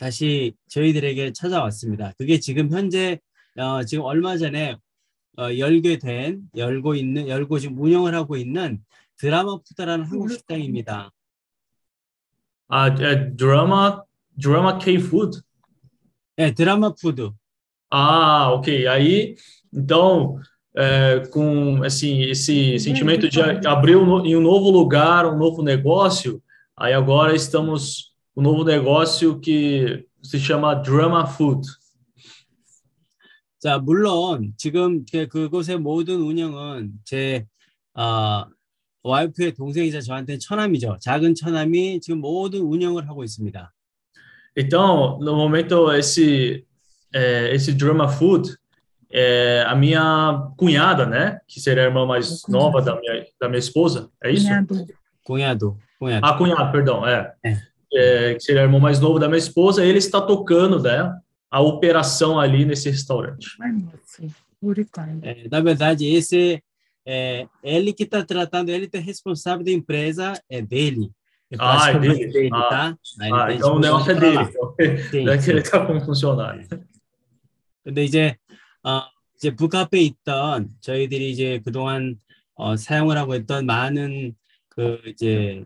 다시 0.00 0.54
저희들에게 0.68 1.34
찾아왔습니다. 1.34 2.14
그게 2.16 2.40
지금 2.40 2.70
현재 2.70 3.20
어, 3.58 3.84
지금 3.84 4.04
얼마 4.04 4.38
전에 4.38 4.78
어, 5.38 5.58
열게 5.58 5.98
된 5.98 6.40
열고 6.56 6.94
있는 6.94 7.28
열고 7.28 7.58
지금 7.58 7.78
운영을 7.78 8.14
하고 8.14 8.38
있는 8.38 8.80
드라마 9.18 9.58
푸드라는 9.58 10.06
한국 10.06 10.30
식당입니다. 10.30 11.10
Ah, 12.72 12.88
é 12.98 13.36
Drama, 13.36 14.02
Drama 14.34 14.78
K-Food? 14.78 15.42
네, 16.36 16.54
드라마 16.54 16.94
푸드. 16.94 17.32
Ah, 17.90 18.52
ok. 18.52 18.86
Aí, 18.86 19.34
então, 19.74 20.38
é, 20.74 21.26
com 21.32 21.82
assim, 21.82 22.22
esse 22.22 22.78
sentimento 22.78 23.28
de 23.28 23.40
abrir 23.66 23.96
um, 23.96 24.24
em 24.24 24.36
um 24.36 24.40
novo 24.40 24.70
lugar, 24.70 25.26
um 25.26 25.36
novo 25.36 25.62
negócio, 25.64 26.40
aí 26.76 26.94
agora 26.94 27.34
estamos 27.34 28.10
um 28.36 28.41
novo 28.41 28.63
negócio 28.63 29.39
que 29.39 30.05
se 30.21 30.39
chama 30.39 30.75
Drama 30.75 31.25
Food. 31.27 31.67
자, 33.60 33.79
물론 33.79 34.53
지금 34.58 35.05
그- 35.12 35.27
그곳의 35.27 35.79
모든 35.79 36.21
운영은 36.21 36.91
제 37.03 37.45
아, 37.93 38.45
와이프의 39.03 39.53
동생이자 39.53 40.01
저한테 40.01 40.38
처남이죠. 40.38 40.97
작은 40.99 41.36
처남이 41.36 42.01
지금 42.01 42.19
모든 42.19 42.62
운영을 42.62 43.08
하고 43.08 43.23
있습니다. 43.23 43.71
Então, 44.58 45.17
no 45.21 45.36
momento, 45.36 45.91
esse, 45.93 46.65
é, 47.13 47.53
esse 47.53 47.73
Drama 47.73 48.08
Food, 48.08 48.55
é 49.12 49.63
a 49.67 49.75
minha 49.75 50.51
cunhada, 50.58 51.05
né? 51.05 51.39
Que 51.47 51.60
seria 51.60 51.84
a 51.84 51.86
irmã 51.88 52.05
mais 52.05 52.43
nova 52.47 52.81
da 52.81 52.99
minha, 52.99 53.25
da 53.39 53.47
minha 53.47 53.60
esposa, 53.60 54.10
é 54.23 54.31
isso? 54.31 54.47
공야도, 55.23 55.77
공야도. 55.99 56.25
Ah, 56.25 56.38
cunhado, 56.38 56.71
perdão, 56.71 57.05
é. 57.08 57.34
É. 57.45 57.62
É, 57.93 58.34
que 58.34 58.41
seria 58.41 58.63
o 58.63 58.65
irmão 58.65 58.79
mais 58.79 58.99
novo 58.99 59.17
da 59.19 59.27
minha 59.27 59.38
esposa, 59.38 59.86
ele 59.86 59.99
está 59.99 60.19
tocando, 60.19 60.81
né, 60.81 61.13
a 61.49 61.62
operação 61.62 62.38
ali 62.39 62.65
nesse 62.65 62.89
restaurante. 62.89 63.47
É, 65.21 65.47
na 65.49 65.62
verdade, 65.62 66.05
esse 66.08 66.62
é, 67.05 67.47
ele 67.63 67.93
que 67.93 68.03
está 68.03 68.23
tratando, 68.25 68.69
ele 68.69 68.89
é 68.91 68.97
responsável 68.97 69.63
da 69.63 69.71
empresa, 69.71 70.34
é 70.49 70.62
dele. 70.62 71.12
É 71.51 71.55
Ah, 71.60 71.89
é 71.89 71.91
praticamente 71.93 72.34
dele? 72.34 72.49
Ah. 72.51 72.62
tá? 72.69 72.97
Aí 73.21 73.29
ele 73.29 73.39
Ah, 73.39 73.47
tem 73.47 73.55
então 73.58 73.71
o 73.71 73.75
que 73.75 73.81
negócio 73.81 74.12
é 74.12 74.15
pra 74.15 74.21
dele. 74.21 74.36
lá. 74.36 74.43
Então, 74.49 74.75
Sim, 75.12 75.23
não 75.23 75.34
é 75.34 75.38
que 75.38 75.43
sim. 75.43 75.51
ele 75.51 75.60
está 75.62 75.86
como 75.86 76.01
funcionário. 76.01 76.67
근데 77.84 78.03
이제 78.03 78.36
어 78.84 79.03
이제 79.38 79.51
북앞에 79.55 79.99
있던 80.01 80.69
저희들이 80.81 81.29
이제 81.31 81.62
그동안 81.63 82.19
어 82.55 82.75
사용을 82.75 83.15
하고 83.15 83.36
있던 83.36 83.67
많은 83.67 84.34
그 84.69 84.99
이제 85.05 85.63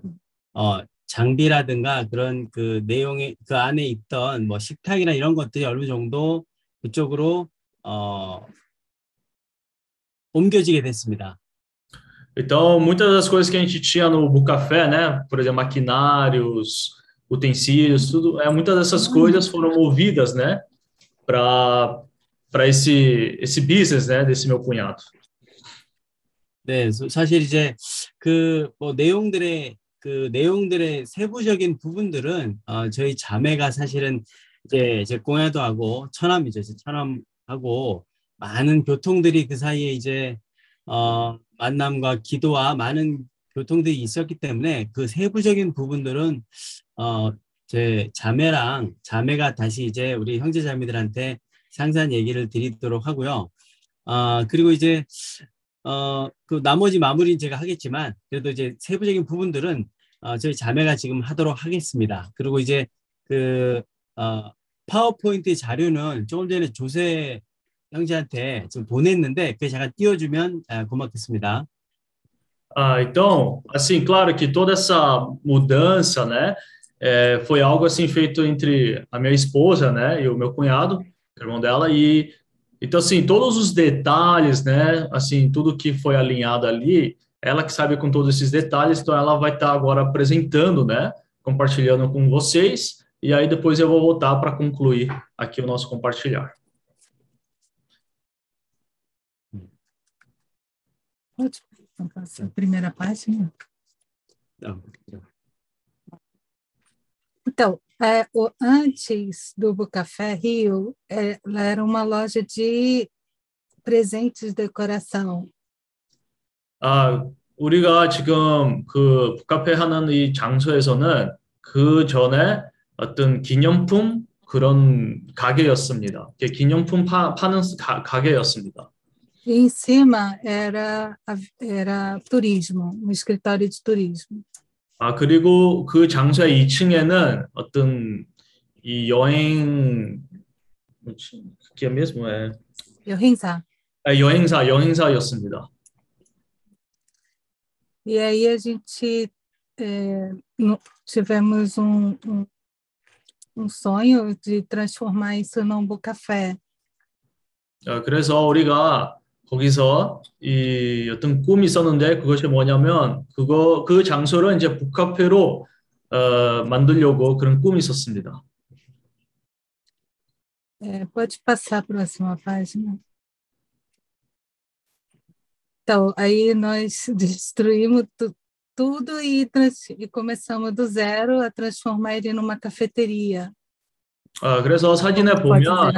어 0.54 0.82
장비라든가 1.08 2.08
그런 2.08 2.50
그 2.52 2.82
내용의 2.86 3.36
그 3.48 3.58
안에 3.58 3.86
있던 3.86 4.48
뭐 4.48 4.60
식탁이나 4.60 5.12
이런 5.14 5.34
것들이 5.36 5.66
어느 5.66 5.86
정도 5.88 6.46
그쪽으로 6.82 7.50
어 7.84 8.46
옮겨지게 10.34 10.82
됐습니다. 10.82 11.38
Então, 12.38 12.80
muitas 12.80 13.12
das 13.12 13.28
coisas 13.28 13.50
que 13.50 13.58
a 13.58 13.60
gente 13.60 13.82
tinha 13.82 14.08
no 14.08 14.30
Bucafé, 14.30 14.88
né, 14.88 15.26
por 15.30 15.40
exemplo, 15.40 15.56
maquinários, 15.58 16.92
utensílios, 17.30 18.12
tudo, 18.12 18.40
é, 18.40 18.50
muitas 18.50 18.78
dessas 18.78 19.08
coisas 19.08 19.48
foram 19.48 19.76
movidas, 19.76 20.34
né, 20.34 20.62
para 21.26 22.02
para 22.52 22.68
esse 22.68 23.38
esse 23.42 23.62
business, 23.62 24.08
né, 24.08 24.24
desse 24.26 24.48
meu 24.48 24.60
cunhado. 24.62 25.02
네, 26.64 26.92
소- 26.92 27.10
사실 27.10 27.42
이제 27.42 27.76
그 28.20 28.72
뭐 28.80 28.94
내용들의 28.94 29.76
그 30.05 30.29
내용들의 30.33 31.07
세부적인 31.07 31.79
부분들은 31.79 32.59
어, 32.67 32.91
저희 32.91 33.17
자매가 33.17 33.71
사실은 33.71 34.23
이제 34.67 35.03
제 35.09 35.19
공야도 35.19 35.63
하고 35.63 36.09
처남이죠. 36.13 36.61
제 36.61 36.75
처남하고 36.77 38.05
많은 38.37 38.85
교통들이 38.85 39.47
그 39.47 39.57
사이에 39.57 39.93
이제 39.93 40.37
어, 40.85 41.39
만남과 41.57 42.21
기도와 42.23 42.75
많은 42.75 43.27
교통들이 43.55 43.97
있었기 44.03 44.35
때문에 44.35 44.91
그 44.93 45.07
세부적인 45.07 45.73
부분들은 45.73 46.43
어, 46.97 47.33
제 47.67 48.11
자매랑 48.13 48.93
자매가 49.03 49.55
다시 49.55 49.87
이제 49.87 50.13
우리 50.13 50.39
형제 50.39 50.61
자매들한테 50.61 51.39
상세한 51.71 52.13
얘기를 52.13 52.51
드리도록 52.51 53.07
하고요. 53.07 53.49
아 54.05 54.45
그리고 54.51 54.71
이제 54.71 55.07
어, 55.85 56.29
그 56.47 56.61
나머지 56.63 56.99
마무리는 56.99 57.39
제가 57.39 57.57
하겠지만 57.57 58.15
그래도 58.31 58.51
이제 58.51 58.75
세부적인 58.79 59.27
부분들은 59.27 59.87
어, 60.23 60.39
저희 60.39 60.55
자매가 60.55 60.97
지금 60.97 61.21
하도록 61.21 61.65
하겠습니다. 61.65 62.31
그리고 62.35 62.59
이제 62.59 62.87
그 63.25 63.83
어, 64.17 64.53
파워포인트 64.87 65.55
자료는 65.55 66.27
조금 66.27 66.49
전에 66.49 66.73
조세 66.73 67.41
형제한테 67.93 68.67
좀 68.73 68.87
보냈는데 68.87 69.57
그 69.61 69.69
잠깐 69.69 69.93
띄워주면 69.97 70.63
아, 70.69 70.85
고맙겠습니다. 70.87 71.67
Ah, 72.77 73.01
então, 73.01 73.63
assim, 73.73 74.05
claro 74.05 74.35
que 74.35 74.49
toda 74.49 74.73
essa 74.73 75.25
mudança, 75.45 76.27
né, 76.27 76.57
é, 77.01 77.41
foi 77.47 77.63
algo 77.63 77.85
assim 77.85 78.09
feito 78.09 78.45
entre 78.45 79.07
a 79.13 79.19
minha 79.21 79.33
esposa, 79.33 79.93
né, 79.93 80.21
e 80.25 80.29
o 80.29 80.37
meu 80.37 80.53
cunhado, 80.53 80.99
irmão 81.39 81.61
dela, 81.61 81.89
e 81.89 82.33
então 82.85 82.99
assim 82.99 83.25
todos 83.25 83.57
os 83.57 83.73
detalhes, 83.73 84.63
né, 84.63 85.09
assim 85.13 85.51
tudo 85.51 85.77
que 85.77 85.93
foi 85.95 86.17
alinhado 86.17 86.67
ali, 86.67 87.17
ela 87.41 87.65
que 87.65 87.73
sabe 87.73 87.97
com 87.97 88.11
todos 88.11 88.35
esses 88.35 88.51
detalhes, 88.51 89.01
então 89.01 89.17
ela 89.17 89.37
vai 89.39 89.55
estar 89.55 89.73
agora 89.73 90.03
apresentando, 90.03 90.85
né, 90.85 91.13
compartilhando 91.43 92.11
com 92.11 92.29
vocês, 92.29 93.05
e 93.23 93.33
aí 93.33 93.49
depois 93.49 93.79
eu 93.79 93.89
vou 93.89 94.01
voltar 94.01 94.37
para 94.37 94.53
concluir 94.53 95.09
aqui 95.37 95.61
o 95.61 95.67
nosso 95.67 95.89
compartilhar. 95.89 96.55
Pode 101.37 101.63
passar 102.15 102.45
a 102.45 102.49
primeira 102.49 102.91
página? 102.91 103.53
Então, 107.47 107.81
é, 108.05 108.27
o, 108.35 108.51
antes 108.61 109.55
do 109.57 109.73
Bucafé 109.75 110.35
Rio, 110.35 110.95
é, 111.11 111.39
ela 111.47 111.63
era 111.63 111.83
uma 111.83 112.03
loja 112.03 112.43
de 112.43 113.09
presentes 113.83 114.53
de 114.55 114.67
decoração. 114.67 115.49
아, 116.81 117.25
우리가 117.57 118.11
지금 118.11 118.85
그 118.87 119.37
북카페 119.39 119.73
하는 119.73 120.11
이 120.11 120.35
장소에서는 120.35 121.31
그 121.63 122.07
전에 122.07 122.61
어떤 122.97 123.41
기념품 123.41 124.27
그런 124.47 125.27
가게였습니다. 125.35 126.31
기념품 126.53 127.07
파, 127.07 127.35
파는 127.35 127.63
가, 127.79 128.03
가게였습니다. 128.03 128.91
E 129.47 129.53
em 129.53 129.69
cima 129.69 130.39
era, 130.43 131.19
era 131.61 132.19
turismo, 132.31 132.93
um 132.95 133.11
escritório 133.11 133.69
de 133.69 133.83
turismo. 133.83 134.43
아, 134.99 135.15
그리고 135.15 135.85
그 135.87 136.09
장소의 136.09 136.65
2층에는 136.67 137.49
어떤 137.53 138.25
이 138.83 139.11
여행 139.11 140.23
뭐지? 141.01 141.43
그게 141.69 141.89
é 142.27 142.53
Yohinza. 143.07 143.63
아, 144.05 144.19
여행사 144.19 144.67
여행사였습니다. 144.69 145.69
E 148.07 148.19
aí 148.19 148.47
a 148.47 148.57
gente 148.59 149.31
é, 149.81 150.31
no- 150.59 150.79
tivemos 151.07 151.79
um, 151.79 152.17
um, 152.27 152.47
um 153.57 153.69
sonho 153.69 154.35
de 154.37 154.63
transformar 154.63 155.37
isso 155.39 155.63
num 155.65 155.87
Bucafé. 155.87 156.57
어, 157.87 158.03
그래서 158.03 158.47
우리가 158.47 159.19
거기서 159.49 160.23
이 160.41 161.09
어떤 161.13 161.43
꿈이 161.43 161.67
있었는데 161.67 162.19
그것이 162.21 162.47
뭐냐면 162.49 163.27
그거 163.35 163.85
그 163.85 164.03
장소를 164.03 164.57
이제 164.57 164.77
북카페로 164.79 165.67
어, 166.11 166.65
만들려고 166.65 167.37
그런 167.37 167.61
꿈이 167.61 167.79
있었습니다. 167.79 168.43
É, 170.83 171.07
pode 171.07 171.41
passar 171.45 171.79
a 171.79 171.83
próxima 171.83 172.37
página. 172.45 172.99
Então, 175.83 176.13
aí 176.17 176.55
nós 176.55 177.07
destruímos 177.15 178.05
tu- 178.19 178.35
tudo 178.77 179.21
e, 179.21 179.47
trans- 179.47 179.91
e 179.91 180.07
começamos 180.09 180.73
do 180.75 180.87
zero 180.87 181.41
a 181.41 181.51
transformar 181.51 182.17
ele 182.17 182.33
numa 182.33 182.59
cafeteria. 182.59 183.51
어, 184.43 184.63
그래서 184.63 184.95
사진에 184.97 185.35
보면. 185.43 185.93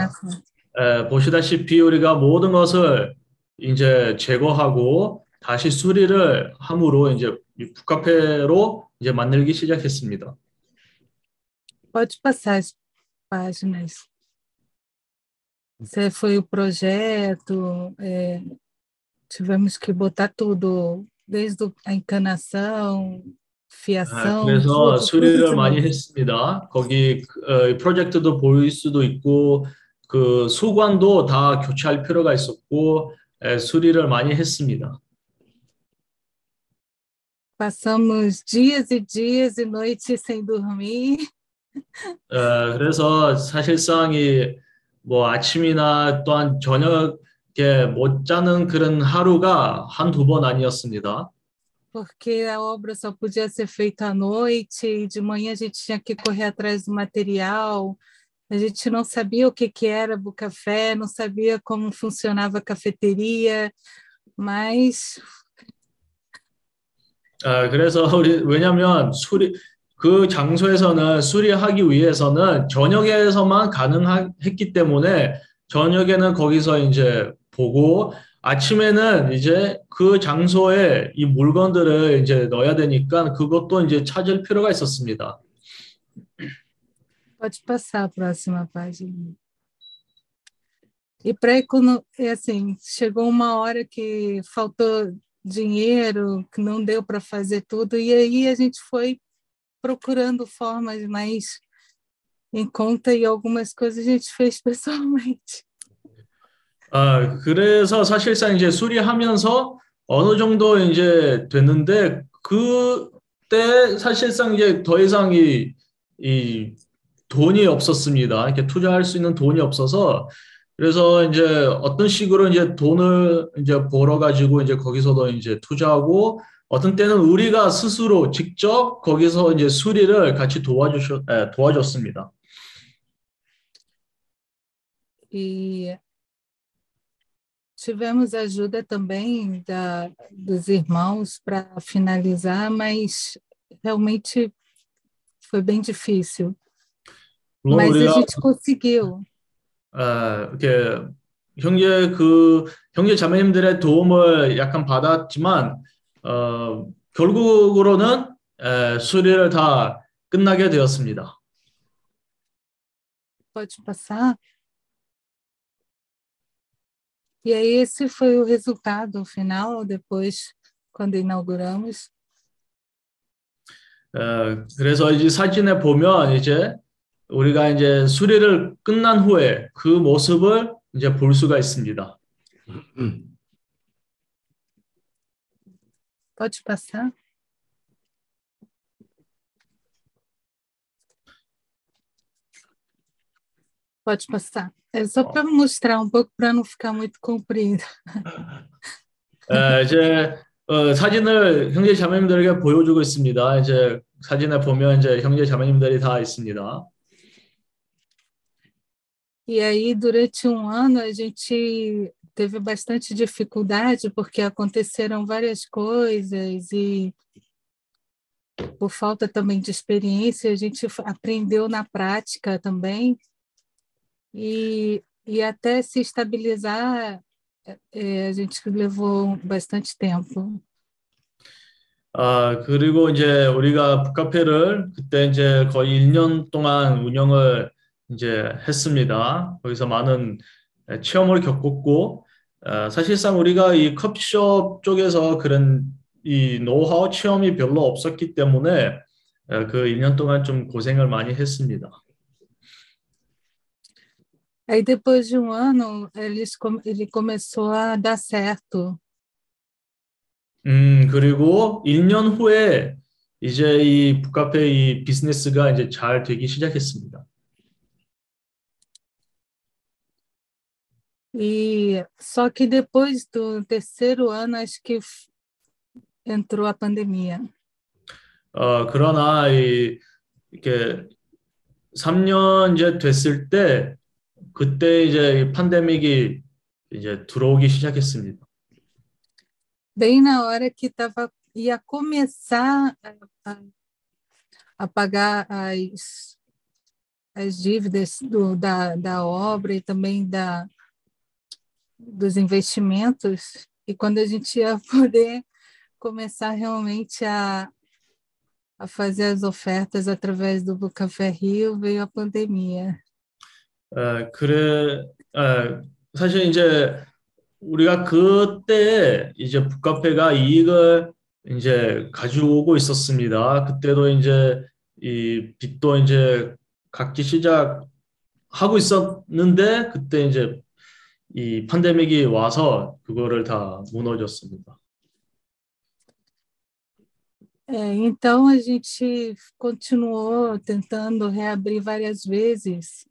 에, 0.79 1.09
보시다시피 1.09 1.81
우리가 1.81 2.15
모든 2.17 2.53
것을 2.53 3.15
이제 3.59 4.17
제거하고 4.19 5.27
다시 5.41 5.71
수리를 5.71 6.55
함으로 6.59 7.11
이제 7.11 7.35
이 7.59 7.73
북카페로 7.73 8.89
이제 9.01 9.13
만들기 9.13 9.55
시작했습니다. 9.55 10.37
Pode 11.93 12.21
passar 12.23 12.59
as 12.59 12.75
páginas. 13.31 14.07
Esse 15.81 16.11
foi 16.11 16.37
o 16.39 16.43
projeto, 16.43 17.95
é, 18.01 18.43
tivemos 19.29 19.79
que 19.79 19.93
botar 19.93 20.29
tudo, 20.29 21.07
desde 21.27 21.71
a 21.87 21.93
encanação, 21.95 23.23
아, 23.23 23.31
fiação, 23.71 24.45
그래서 24.47 24.69
tudo, 24.69 24.95
tudo 24.95 24.99
수리를 24.99 25.55
많이. 25.57 25.81
했습니다. 25.81 26.69
거기 26.71 27.23
어, 27.49 27.69
이 27.69 27.77
프로젝트도 27.79 28.37
보일 28.39 28.71
수도 28.71 29.03
있고 29.03 29.67
그 30.09 30.49
수관도 30.49 31.27
다 31.27 31.61
교체할 31.61 32.03
필요가 32.03 32.33
있었고 32.33 33.13
에, 33.13 33.26
수리를 33.61 34.07
많이 34.09 34.35
했습니다. 34.35 35.01
Passamos 37.59 38.45
dias 38.45 38.91
e 38.91 39.01
dias 39.01 39.59
e 39.59 39.65
noites 39.65 40.21
sem 40.21 40.45
dormir, 40.45 41.17
어, 42.29 42.77
그래서 42.77 43.35
사실상 43.35 44.13
이뭐 44.13 45.29
아침이나 45.29 46.23
또한 46.25 46.61
저녁에 46.61 47.87
못 47.95 48.27
자는 48.27 48.67
그런 48.67 49.01
하루가 49.01 49.87
한두 49.89 50.27
번 50.27 50.45
아니었습니다. 50.45 51.31
porque 51.97 52.45
a 52.47 52.61
obra 52.61 52.95
só 52.95 53.11
podia 53.11 53.49
ser 53.49 53.67
feita 53.67 54.09
à 54.09 54.15
noite 54.15 54.87
e 54.87 55.07
de 55.07 55.19
manhã 55.23 55.53
a 55.53 55.55
gente 55.55 55.83
tinha 55.83 55.99
que 55.99 56.15
correr 56.15 56.43
atrás 56.43 56.85
do 56.85 56.93
material. 56.93 57.97
A 58.49 58.57
gente 58.57 58.89
não 58.91 59.03
sabia 59.03 59.49
o 59.49 59.53
que, 59.53 59.69
que 59.69 59.87
era 59.87 60.17
Bucafé, 60.17 60.95
não 60.95 61.09
sabia 61.09 61.61
como 61.65 61.91
funcionava 61.91 62.59
a 62.59 62.61
cafeteria, 62.61 63.73
mas 64.37 65.21
어, 67.45 67.69
그래서 67.71 68.05
우리 68.17 68.43
왜냐하면 68.45 69.13
수리 69.13 69.53
그 69.97 70.29
장소에서는 70.29 71.21
수리하기 71.21 71.91
위해서는 71.91 72.69
저녁에서만 72.69 73.71
가능했기 73.71 74.73
때문에 74.73 75.35
저녁에는 75.69 76.35
거기서 76.35 76.79
이제 76.79 77.33
보고 77.51 78.13
아침에는 78.43 79.33
이제 79.33 79.79
그 79.89 80.21
장소에 80.21 81.13
이 81.15 81.25
물건들을 81.25 82.21
이제 82.21 82.47
넣어야 82.47 82.77
되니까 82.77 83.33
그것도 83.33 83.83
이제 83.83 84.05
찾을 84.05 84.43
필요가 84.43 84.71
있었습니다. 84.71 85.41
pode 87.46 87.62
passar 87.64 88.04
a 88.04 88.10
próxima 88.10 88.70
página. 88.72 89.34
E 91.24 91.34
para 91.34 91.58
econo... 91.58 92.04
é 92.18 92.32
assim, 92.32 92.76
chegou 92.82 93.28
uma 93.30 93.56
hora 93.58 93.86
que 93.86 94.42
faltou 94.54 95.16
dinheiro, 95.44 96.48
que 96.54 96.62
não 96.62 96.84
deu 96.84 97.04
para 97.04 97.20
fazer 97.20 97.62
tudo, 97.62 97.98
e 97.98 98.14
aí 98.14 98.48
a 98.48 98.56
gente 98.56 98.80
foi 98.90 99.20
procurando 99.82 100.46
formas 100.46 101.04
mais 101.08 101.60
em 102.54 102.70
conta 102.70 103.14
e 103.14 103.26
algumas 103.26 103.74
coisas 103.74 104.06
a 104.06 104.12
gente 104.12 104.32
fez 104.34 104.62
pessoalmente. 104.62 105.64
아, 106.92 107.38
그래서 107.44 108.04
사실상 108.04 108.56
이제 108.56 108.70
수리하면서 108.70 109.80
어느 110.08 110.38
정도 110.38 110.78
이제 110.78 111.48
됐는데 111.50 112.24
그때 112.44 113.98
사실상 113.98 114.56
이제 114.56 114.84
더 114.84 115.00
이상 115.00 115.34
이, 115.34 115.74
이 116.20 116.76
돈이 117.29 117.67
없었습니다. 117.67 118.47
이렇게 118.47 118.67
투자할 118.67 119.05
수 119.05 119.17
있는 119.17 119.35
돈이 119.35 119.61
없어서 119.61 120.29
그래서 120.77 121.25
이제 121.25 121.43
어떤 121.67 122.07
식으로 122.07 122.49
이제 122.49 122.77
돈을 122.77 123.51
이제 123.59 123.89
벌어 123.89 124.19
가지고 124.19 124.61
이제 124.61 124.77
거기서도 124.77 125.31
이제 125.31 125.59
투자하고 125.61 126.41
어떤 126.69 126.97
때는 126.97 127.17
우리가 127.19 127.71
스스로 127.71 128.31
직접 128.31 129.01
거기서 129.01 129.53
이제 129.53 129.69
수리를 129.69 130.35
같이 130.35 130.63
도와주셨 130.63 131.25
에, 131.31 131.51
도와줬습니다. 131.53 132.31
E 135.33 135.99
tivemos 137.77 138.33
ajuda 138.35 138.83
também 138.83 139.63
da, 139.67 140.11
dos 140.31 140.69
irmãos 140.69 141.39
para 141.45 141.69
finalizar, 141.81 142.71
mas 142.71 143.39
realmente 143.83 144.53
foi 145.41 145.61
bem 145.63 145.81
difícil. 145.81 146.57
물론 147.67 147.81
Mas 147.81 147.97
a 147.97 147.99
우리가 147.99 148.13
gente 148.15 148.37
conseguiu. 148.41 149.25
아, 149.93 150.49
이렇게 150.53 151.05
형제 151.59 152.11
그 152.11 152.67
형제 152.95 153.17
자매님들의 153.17 153.81
도움을 153.81 154.57
약간 154.57 154.85
받았지만 154.85 155.83
어, 156.23 156.87
결국으로는 157.13 158.27
에, 158.61 158.99
수리를 159.01 159.51
다 159.51 160.01
끝나게 160.29 160.71
되었습니다. 160.71 161.41
Pode 163.53 163.83
passar? 163.85 164.37
E 167.45 167.53
aí, 167.55 167.81
esse 167.81 168.09
foi 168.09 168.39
o 168.39 168.45
resultado 168.45 169.25
final, 169.25 169.85
depois, 169.85 170.53
quando 170.93 171.17
inauguramos. 171.17 172.11
에, 174.15 174.67
그래서 174.77 175.11
이제 175.11 175.29
사진에 175.31 175.79
보면 175.81 176.33
이제 176.33 176.77
우리가 177.29 177.69
이제 177.71 178.07
수리를 178.07 178.77
끝난 178.83 179.21
후에 179.21 179.69
그 179.75 179.89
모습을 179.89 180.75
이제 180.95 181.15
볼 181.15 181.35
수가 181.35 181.59
있습니다. 181.59 182.19
Pode 186.37 186.63
passar? 186.65 187.13
Pode 194.05 194.27
passar. 194.27 194.71
É 194.93 195.05
só 195.05 195.25
para 195.25 195.45
mostrar 195.45 196.01
um 196.01 196.09
pouco, 196.09 196.31
para 196.37 196.53
não 196.53 196.65
ficar 196.65 196.93
muito 196.93 197.19
comprido. 197.21 197.83
에, 199.51 199.83
이제 199.85 200.39
어, 200.67 200.95
사진을 200.95 201.73
형제 201.73 201.95
자매님들에게 201.95 202.61
보여주고 202.61 203.01
있습니다. 203.01 203.59
이제 203.61 204.01
사진에 204.23 204.61
보면 204.61 204.99
이제 204.99 205.21
형제 205.21 205.45
자매님들이 205.45 206.01
다 206.01 206.19
있습니다. 206.19 206.87
E 209.48 209.60
aí, 209.60 209.94
durante 209.96 210.48
um 210.48 210.70
ano, 210.70 211.00
a 211.00 211.12
gente 211.12 212.14
teve 212.34 212.60
bastante 212.60 213.14
dificuldade, 213.14 214.10
porque 214.10 214.42
aconteceram 214.42 215.26
várias 215.26 215.66
coisas 215.66 216.72
e, 216.72 217.14
por 218.80 218.90
falta 218.90 219.28
também 219.28 219.60
de 219.60 219.72
experiência, 219.72 220.52
a 220.52 220.56
gente 220.56 220.86
f- 220.86 221.02
aprendeu 221.06 221.68
na 221.68 221.84
prática 221.84 222.58
também. 222.60 223.18
E, 224.34 225.04
e 225.26 225.42
até 225.42 225.82
se 225.82 226.00
estabilizar, 226.00 227.22
eh, 227.92 228.28
a 228.28 228.34
gente 228.34 228.62
levou 228.70 229.36
bastante 229.44 229.98
tempo. 229.98 230.62
아, 232.14 232.62
그리고 232.66 233.10
이제 233.10 233.48
우리가 233.48 234.04
북카페를 234.04 234.92
그때 234.96 235.26
이제 235.28 235.66
거의 235.72 235.98
1년 236.02 236.50
동안 236.52 237.06
운영을 237.06 237.72
이제 238.11 238.53
했습니다. 238.67 239.59
거기서 239.63 239.87
많은 239.87 240.39
에, 240.91 241.01
체험을 241.01 241.41
겪었고, 241.41 242.27
어, 242.67 242.91
사실상 242.91 243.39
우리가 243.39 243.75
이 243.75 243.95
커피숍 243.95 244.83
쪽에서 244.83 245.39
그런 245.39 245.85
이 246.25 246.59
노하우 246.61 247.11
체험이 247.11 247.57
별로 247.57 247.85
없었기 247.85 248.35
때문에 248.35 248.87
에, 249.51 249.67
그 249.67 249.87
1년 249.87 250.17
동안 250.17 250.45
좀 250.45 250.69
고생을 250.69 251.09
많이 251.09 251.35
했습니다. 251.35 251.91
Aí, 254.69 254.83
depois 254.83 255.29
de 255.29 255.39
um 255.39 255.53
ano, 255.53 256.11
eles, 256.17 256.59
ele 256.85 257.07
começou 257.07 257.71
a 257.71 257.97
dar 257.97 258.19
certo. 258.19 258.99
음, 260.67 261.07
그리고 261.09 261.85
1년 261.87 262.37
후에 262.37 262.97
이제 263.41 263.79
이 263.79 264.21
북카페 264.23 264.69
이 264.69 265.05
비즈니스가 265.05 265.71
이제 265.71 265.89
잘 265.89 266.25
되기 266.25 266.49
시작했습니다. 266.49 267.25
E 271.36 272.06
só 272.20 272.50
que 272.50 272.68
depois 272.68 273.26
do 273.26 273.64
terceiro 273.64 274.30
ano, 274.30 274.58
acho 274.58 274.82
que 274.84 274.96
f- 274.98 275.28
entrou 276.26 276.66
a 276.68 276.74
pandemia. 276.74 277.40
어, 278.54 278.86
그러나 278.88 279.48
이 279.48 279.98
이렇게 280.52 281.08
3년 281.96 282.76
이제 282.76 282.98
됐을 282.98 283.48
때 283.50 283.96
그때 284.54 285.04
이제 285.06 285.40
이 285.42 285.52
팬데믹이 285.54 286.44
이제 286.92 287.26
들어오기 287.28 287.70
시작했습니다. 287.70 288.46
Bem 289.96 290.22
na 290.22 290.44
hora 290.44 290.70
que 290.70 290.90
tava, 290.90 291.32
ia 291.56 291.78
começar 291.80 292.96
a, 293.04 293.16
a, 293.46 293.58
a 294.80 294.88
pagar 294.88 295.46
as, 295.50 296.38
as 297.36 297.62
dívidas 297.62 298.20
do, 298.22 298.56
da, 298.56 298.96
da 298.96 299.26
obra 299.26 299.74
e 299.74 299.82
também 299.82 300.28
da, 300.28 300.68
dos 301.99 302.37
investimentos, 302.37 303.67
e 303.87 303.95
quando 303.95 304.19
a 304.19 304.27
gente 304.27 304.59
ia 304.59 304.79
poder 304.91 305.43
começar 305.99 306.51
realmente 306.51 307.25
a, 307.25 307.69
a 308.79 308.87
fazer 308.87 309.33
as 309.33 309.43
ofertas 309.43 310.09
através 310.09 310.63
do 310.63 310.79
Café 310.91 311.31
Rio, 311.31 311.79
veio 311.79 312.03
a 312.03 312.07
pandemia. 312.07 312.99
에, 313.97 314.31
그래, 314.33 315.05
에, 315.37 315.81
사실 316.15 316.43
이제 316.43 316.97
우리가 317.61 318.05
그때 318.05 319.33
이제 319.37 319.67
북카페가 319.67 320.33
이익을 320.33 321.13
이제 321.51 322.09
가져오고 322.13 322.77
있었습니다. 322.77 323.65
그때도 323.65 324.09
이제 324.09 324.61
이 325.01 325.53
빚도 325.59 325.99
이제 325.99 326.55
갚기 326.91 327.23
시작하고 327.23 328.77
있었는데 328.77 329.91
그때 329.91 330.27
이제 330.27 330.61
이 331.39 331.67
팬데믹이 331.67 332.25
와서 332.25 332.97
그거를 333.03 333.45
다 333.45 333.83
무너졌습니다. 333.93 334.79
É, 337.69 337.95
então, 337.95 338.47
a 338.47 338.59
gente 338.59 339.37
continuou 339.59 340.59
tentando 340.59 341.29
reabrir 341.29 341.83
várias 341.83 342.25
vezes 342.25 343.07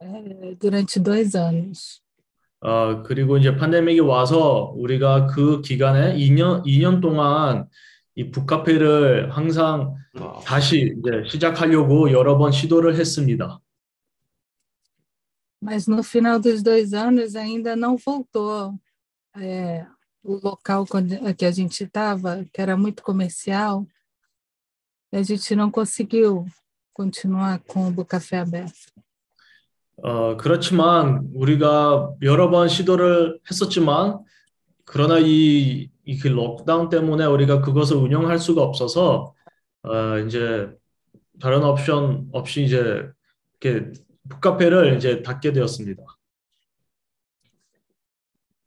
é, 0.00 0.56
durante 0.58 0.98
dois 0.98 1.36
anos. 1.36 2.02
어, 2.60 3.04
그리고 3.04 3.38
이제 3.38 3.54
팬데믹이 3.56 4.00
와서 4.00 4.72
우리가 4.76 5.26
그 5.28 5.60
기간에 5.60 6.16
2년, 6.16 6.64
2년 6.64 7.00
동안 7.00 7.68
이 8.16 8.32
북카페를 8.32 9.30
항상 9.30 9.94
다시 10.44 10.96
이제 10.98 11.22
시작하려고 11.28 12.10
여러 12.10 12.36
번 12.36 12.50
시도를 12.50 12.96
했습니다. 12.96 13.60
Mas 15.61 15.87
no 15.87 16.03
final 16.03 16.39
dos 16.39 16.61
dois 16.61 16.93
anos 16.93 17.35
ainda 17.35 17.75
não 17.75 17.97
voltou 17.97 18.73
é, 19.35 19.85
o 20.23 20.35
local 20.35 20.85
quando- 20.85 21.33
que 21.35 21.45
a 21.45 21.51
gente 21.51 21.83
estava, 21.83 22.45
que 22.53 22.61
era 22.61 22.75
muito 22.77 23.01
comercial, 23.03 23.85
e 25.11 25.17
a 25.17 25.23
gente 25.23 25.55
não 25.55 25.71
conseguiu 25.71 26.45
continuar 26.93 27.59
com 27.67 27.87
o 27.89 28.05
Café 28.05 28.39
aberto. 28.39 28.93
어, 29.97 30.35
그렇지만 30.35 31.29
우리가 31.33 32.15
여러 32.21 32.49
번 32.49 32.67
시도를 32.67 33.39
했었지만 33.49 34.19
그러나 34.83 35.19
이, 35.19 35.89
이그 36.03 36.27
록다운 36.27 36.89
때문에 36.89 37.25
우리가 37.25 37.61
그것을 37.61 37.95
운영할 37.95 38.37
수가 38.39 38.61
없어서 38.61 39.33
어, 39.83 40.19
이제 40.19 40.69
다른 41.39 41.63
옵션 41.63 42.27
없이 42.33 42.65
이제 42.65 43.09
이렇게 43.61 43.91
북카페를 44.30 44.96
이제 44.96 45.22
닫게 45.22 45.52
되었습니다. 45.52 46.02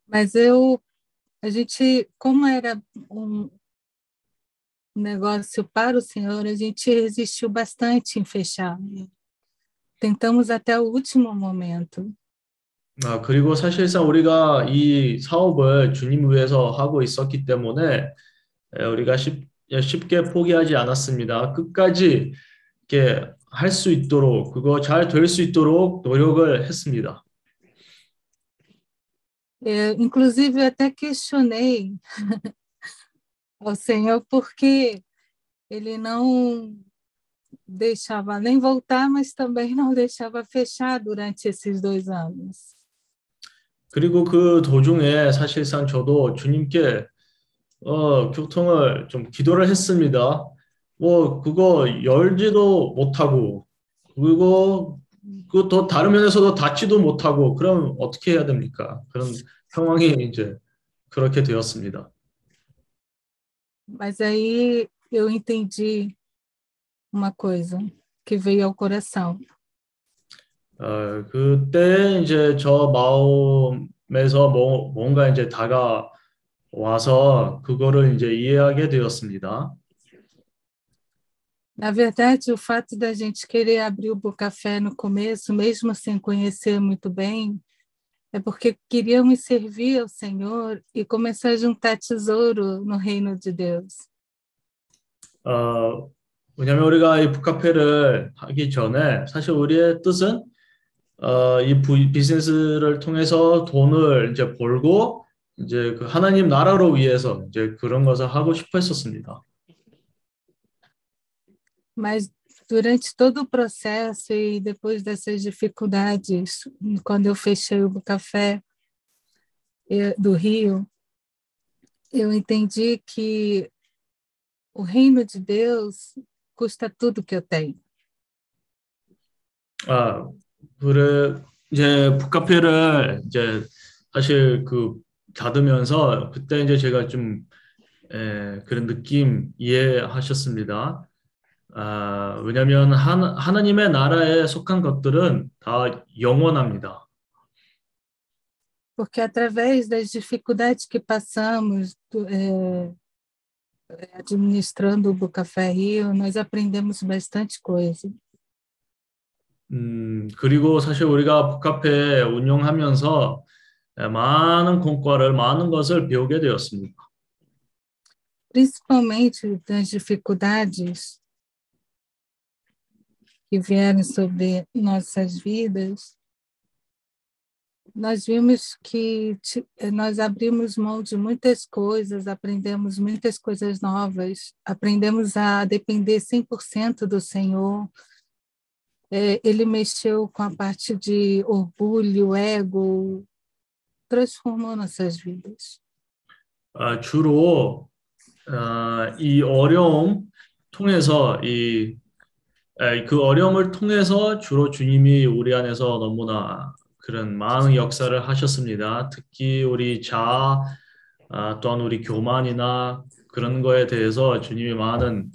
Mas 0.06 0.34
eu, 0.36 0.80
a 1.42 1.50
gente, 1.50 2.08
como 2.18 2.46
era 2.46 2.80
um 3.10 3.50
negócio 4.94 5.64
para 5.64 5.98
o 5.98 6.00
Senhor, 6.00 6.46
a 6.46 6.54
gente 6.54 6.88
resistiu 6.88 7.48
bastante 7.48 8.20
em 8.20 8.24
fechar. 8.24 8.78
Tentamos 9.98 10.50
até 10.50 10.78
o 10.78 10.84
último 10.84 11.34
momento. 11.34 12.12
아, 13.04 13.20
그리고 13.20 13.56
사실상 13.56 14.08
우리가 14.08 14.66
이 14.68 15.18
사업을 15.18 15.94
주님 15.94 16.30
위해서 16.30 16.70
하고 16.70 17.02
있었기 17.02 17.44
때문에 17.44 18.06
에, 18.78 18.84
우리가 18.84 19.16
쉽, 19.16 19.48
쉽게 19.82 20.22
포기하지 20.22 20.76
않았습니다. 20.76 21.54
끝까지 21.54 22.34
이렇게 22.88 23.33
할 23.54 23.70
수 23.70 23.90
있도록 23.90 24.52
그거 24.52 24.80
잘 24.80 25.08
될 25.08 25.26
수 25.26 25.42
있도록 25.42 26.02
노력을 26.02 26.64
했습니다. 26.66 27.22
É, 29.66 29.92
inclusive, 29.98 30.60
eu 30.60 30.66
até 30.66 30.90
questionei 30.90 31.94
ao 33.58 33.74
Senhor 33.74 34.22
porque 34.28 35.02
ele 35.70 35.96
não 35.96 36.76
deixava 37.66 38.38
nem 38.38 38.58
voltar, 38.58 39.08
mas 39.08 39.32
também 39.32 39.74
não 39.74 39.94
deixava 39.94 40.44
fechar 40.44 40.98
durante 41.00 41.48
esses 41.48 41.80
dois 41.80 42.08
anos. 42.08 42.74
그리고 43.90 44.24
그 44.24 44.60
도중에 44.60 45.30
사실상 45.32 45.86
저도 45.86 46.34
주님께 46.34 47.06
어, 47.86 48.30
교통을 48.32 49.08
좀 49.08 49.30
기도를 49.30 49.68
했습니다. 49.68 50.44
뭐 50.98 51.40
그거 51.40 51.86
열지도 52.04 52.94
못하고 52.94 53.66
그리고 54.14 55.00
그또 55.50 55.86
다른 55.86 56.12
면에서도 56.12 56.54
닫지도 56.54 57.00
못하고 57.00 57.54
그럼 57.54 57.96
어떻게 57.98 58.32
해야 58.32 58.46
됩니까? 58.46 59.00
그런 59.10 59.28
상황이 59.68 60.06
이제 60.20 60.56
그렇게 61.08 61.42
되었습니다. 61.42 62.10
Mas 63.86 64.20
aí 64.22 64.88
eu 65.12 65.28
entendi 65.28 66.16
uma 67.12 67.30
coisa 67.30 67.78
que 68.24 68.36
veio 68.36 68.64
ao 68.64 68.74
coração. 68.74 69.38
어, 70.78 71.24
그때 71.30 72.20
이제 72.20 72.56
저 72.56 72.90
마음에서 72.90 74.48
뭐, 74.48 74.90
뭔가 74.92 75.28
이제 75.28 75.48
다가와서 75.48 76.10
그거를 77.62 78.14
이제 78.14 78.34
이해하게 78.34 78.88
되었습니다. 78.88 79.72
Na 81.77 81.91
verdade, 81.91 82.51
o 82.51 82.57
fato 82.57 82.97
da 82.97 83.13
gente 83.13 83.47
querer 83.47 83.79
abrir 83.79 84.11
o 84.11 84.15
Bocafé 84.15 84.79
no 84.81 84.93
começo, 84.95 85.53
mesmo 85.53 85.95
sem 85.95 86.19
conhecer 86.19 86.79
muito 86.79 87.09
bem, 87.09 87.57
é 88.33 88.39
porque 88.39 88.77
queríamos 88.89 89.41
servir 89.45 89.99
ao 90.01 90.07
Senhor 90.09 90.83
e 90.93 91.05
começar 91.05 91.49
a 91.51 91.55
juntar 91.57 91.97
tesouro 91.97 92.83
no 92.83 92.97
reino 92.97 93.35
de 93.37 93.51
Deus. 93.53 94.09
어, 95.45 96.09
왜냐면 96.57 96.83
우리가 96.83 97.21
이 97.21 97.31
북카페를 97.31 98.33
하기 98.35 98.69
전에 98.69 99.25
사실 99.27 99.51
우리의 99.51 100.01
뜻은 100.03 100.43
어, 101.21 101.61
이 101.61 101.81
부- 101.81 102.11
비즈니스를 102.11 102.99
통해서 102.99 103.63
돈을 103.65 104.31
이제 104.31 104.53
벌고 104.53 105.25
이제 105.57 105.95
그 105.97 106.05
하나님 106.05 106.49
나라로 106.49 106.91
위해서 106.93 107.43
이제 107.47 107.75
그런 107.79 108.03
것을 108.03 108.27
하고 108.27 108.53
싶어 108.53 108.77
했었습니다. 108.77 109.41
Mas 111.95 112.31
durante 112.69 113.15
todo 113.15 113.41
o 113.41 113.47
processo 113.47 114.31
e 114.33 114.59
depois 114.59 115.03
dessas 115.03 115.41
dificuldades, 115.41 116.67
quando 117.03 117.25
eu 117.25 117.35
fechei 117.35 117.83
o 117.83 117.89
Bocafé 117.89 118.61
eu- 119.89 120.13
do 120.17 120.33
Rio, 120.33 120.87
eu 122.13 122.31
entendi 122.31 123.01
que 123.05 123.69
o 124.73 124.81
reino 124.83 125.25
de 125.25 125.39
Deus 125.39 126.15
custa 126.55 126.89
tudo 126.89 127.23
que 127.23 127.35
eu 127.35 127.41
tenho. 127.41 127.75
아, 129.87 130.29
그래 130.79 131.41
이제 131.71 132.17
북카페를 132.17 133.21
이제 133.25 133.63
사실 134.13 134.65
그 134.65 134.99
닫으면서 135.33 136.31
그때 136.31 136.61
이제 136.61 136.77
제가 136.77 137.07
좀 137.07 137.45
에, 138.11 138.59
그런 138.65 138.87
느낌 138.87 139.53
이해하셨습니다. 139.57 141.07
아, 141.76 142.40
왜냐하면 142.44 142.92
하나, 142.92 143.34
하나님의 143.36 143.90
나라에 143.90 144.46
속한 144.46 144.80
것들은 144.80 145.50
다 145.60 146.04
영원합니다. 146.20 147.00
Porque 148.96 149.20
através 149.20 149.88
das 149.88 150.12
dificuldades 150.12 150.86
que 150.86 151.00
passamos 151.00 151.96
eh, 152.28 152.92
administrando 154.14 155.10
o 155.10 155.14
Bocafé 155.14 155.72
Rio, 155.72 156.14
nós 156.14 156.36
aprendemos 156.36 157.02
bastante 157.02 157.58
coisa. 157.60 158.08
음, 159.72 160.28
그리고 160.38 160.78
사실 160.78 161.06
우리가 161.06 161.48
북카페 161.48 162.22
운영하면서 162.22 163.44
에, 163.98 164.08
많은 164.08 164.78
공과를 164.78 165.32
많은 165.32 165.70
것을 165.70 166.06
배우게 166.06 166.38
되었습니다. 166.38 166.94
principalmente 168.52 169.60
das 169.66 169.90
dificuldades 169.90 171.18
que 173.53 173.59
vieram 173.59 174.03
sobre 174.03 174.67
nossas 174.75 175.37
vidas, 175.39 176.17
nós 177.95 178.25
vimos 178.25 178.77
que 178.83 179.35
ti- 179.41 179.65
eh, 179.77 179.89
nós 179.91 180.19
abrimos 180.19 180.77
mão 180.77 181.01
de 181.01 181.17
muitas 181.17 181.65
coisas, 181.65 182.27
aprendemos 182.27 182.99
muitas 182.99 183.37
coisas 183.37 183.81
novas, 183.81 184.53
aprendemos 184.63 185.35
a 185.35 185.65
depender 185.65 186.19
100% 186.19 187.07
do 187.07 187.19
Senhor. 187.19 187.89
Eh, 189.11 189.41
Ele 189.43 189.65
mexeu 189.65 190.27
com 190.29 190.43
a 190.43 190.55
parte 190.55 190.95
de 190.95 191.43
orgulho, 191.45 192.35
ego, 192.35 193.25
transformou 194.07 194.75
nossas 194.75 195.17
vidas. 195.17 195.81
아, 196.75 196.99
주로 197.01 197.89
아, 198.47 199.15
이 199.19 199.41
어려움 199.41 200.29
통해서 200.71 201.41
이 201.43 201.97
에, 201.97 202.02
그 203.06 203.22
어려움을 203.22 203.70
통해서 203.70 204.38
주로 204.38 204.70
주님이 204.70 205.26
우리 205.26 205.54
안에서 205.54 205.98
너무나 205.98 206.74
그런 206.98 207.36
많은 207.36 207.76
역사를 207.76 208.28
하셨습니다. 208.28 209.10
특히 209.10 209.62
우리 209.62 210.02
자아 210.02 210.62
아, 211.28 211.60
또한 211.60 211.80
우리 211.80 212.00
교만이나 212.00 213.04
그런 213.28 213.62
거에 213.62 213.86
대해서 213.86 214.40
주님이 214.40 214.74
많은 214.74 215.30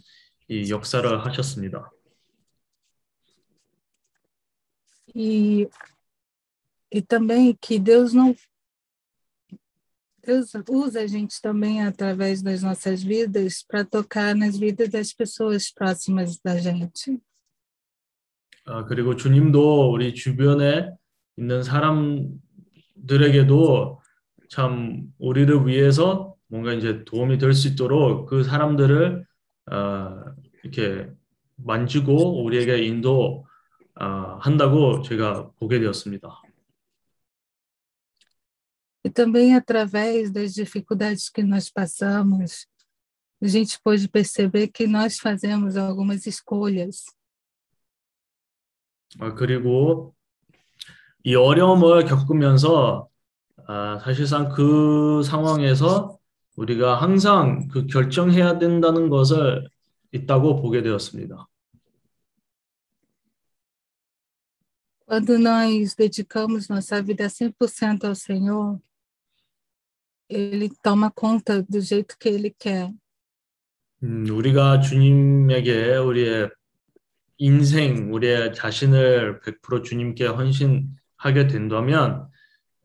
이 0.47 0.69
역사를 0.71 1.25
하셨습니다. 1.25 1.91
E, 5.15 5.67
e 6.91 7.01
também 7.01 7.57
que 7.59 7.79
Deus 7.79 8.13
não. 8.13 8.35
Deus 10.21 10.53
usa 10.69 11.01
a 11.01 11.07
gente 11.07 11.41
também 11.41 11.81
através 11.81 12.41
das 12.41 12.61
nossas 12.61 13.01
vidas 13.01 13.63
para 13.63 13.83
tocar 13.83 14.35
nas 14.35 14.57
vidas 14.57 14.89
das 14.89 15.11
pessoas 15.11 15.71
próximas 15.71 16.37
da 16.39 16.57
gente. 16.57 17.19
아, 18.69 18.85
그리고 18.85 19.15
주님도 19.15 19.91
우리 19.91 20.13
주변에 20.13 20.91
있는 21.37 21.63
사람들에게도 21.63 22.39
참 24.49 25.03
우리를 25.17 25.65
위해서 25.67 26.35
뭔가 26.47 26.73
이제 26.73 27.03
도움이 27.03 27.39
될 27.39 27.53
수 27.53 27.67
있도록 27.69 28.27
그 28.27 28.43
사람들을 28.43 29.25
어, 29.71 30.23
이렇게 30.63 31.09
만지고 31.55 32.43
우리에게 32.43 32.83
인도 32.85 33.45
어, 33.99 34.05
한다고 34.39 35.01
제가 35.01 35.51
보게 35.59 35.79
되었습니다. 35.79 36.29
E 39.03 39.09
também 39.09 39.55
através 39.55 40.29
das 40.31 40.53
dificuldades 40.53 41.29
que 41.29 41.41
nós 41.41 41.71
passamos, 41.71 42.67
a 43.41 43.47
gente 43.47 43.79
pôde 43.81 44.09
perceber 44.09 44.67
que 44.67 44.85
nós 44.85 45.17
fazemos 45.17 45.77
algumas 45.77 46.27
escolhas. 46.27 47.05
아, 49.19 49.33
그리고 49.33 50.13
이 51.23 51.35
어려움을 51.35 52.05
겪으면서 52.05 53.09
아, 53.67 53.99
사실상 54.03 54.49
그 54.49 55.21
상황에서 55.23 56.17
우리가 56.55 57.01
항상 57.01 57.67
그 57.69 57.87
결정해야 57.87 58.59
된다는 58.59 59.09
것을 59.09 59.69
있다고 60.11 60.61
보게 60.61 60.81
되었습니다. 60.81 61.47
Quando 65.05 65.39
nós 65.39 65.95
dedicamos 65.95 66.69
nossa 66.69 67.01
vida 67.01 67.27
100% 67.27 68.05
ao 68.05 68.13
Senhor, 68.13 68.79
Ele 70.29 70.69
toma 70.83 71.09
conta 71.09 71.63
do 71.63 71.81
jeito 71.81 72.15
que 72.19 72.29
Ele 72.29 72.51
quer. 72.51 72.93
음, 74.03 74.29
우리가 74.29 74.79
주님에게 74.81 75.97
우리의 75.97 76.49
인생, 77.39 78.13
우리의 78.13 78.53
자신을 78.53 79.39
100% 79.41 79.83
주님께 79.83 80.27
헌신하게 80.27 81.47
된다면 81.47 82.29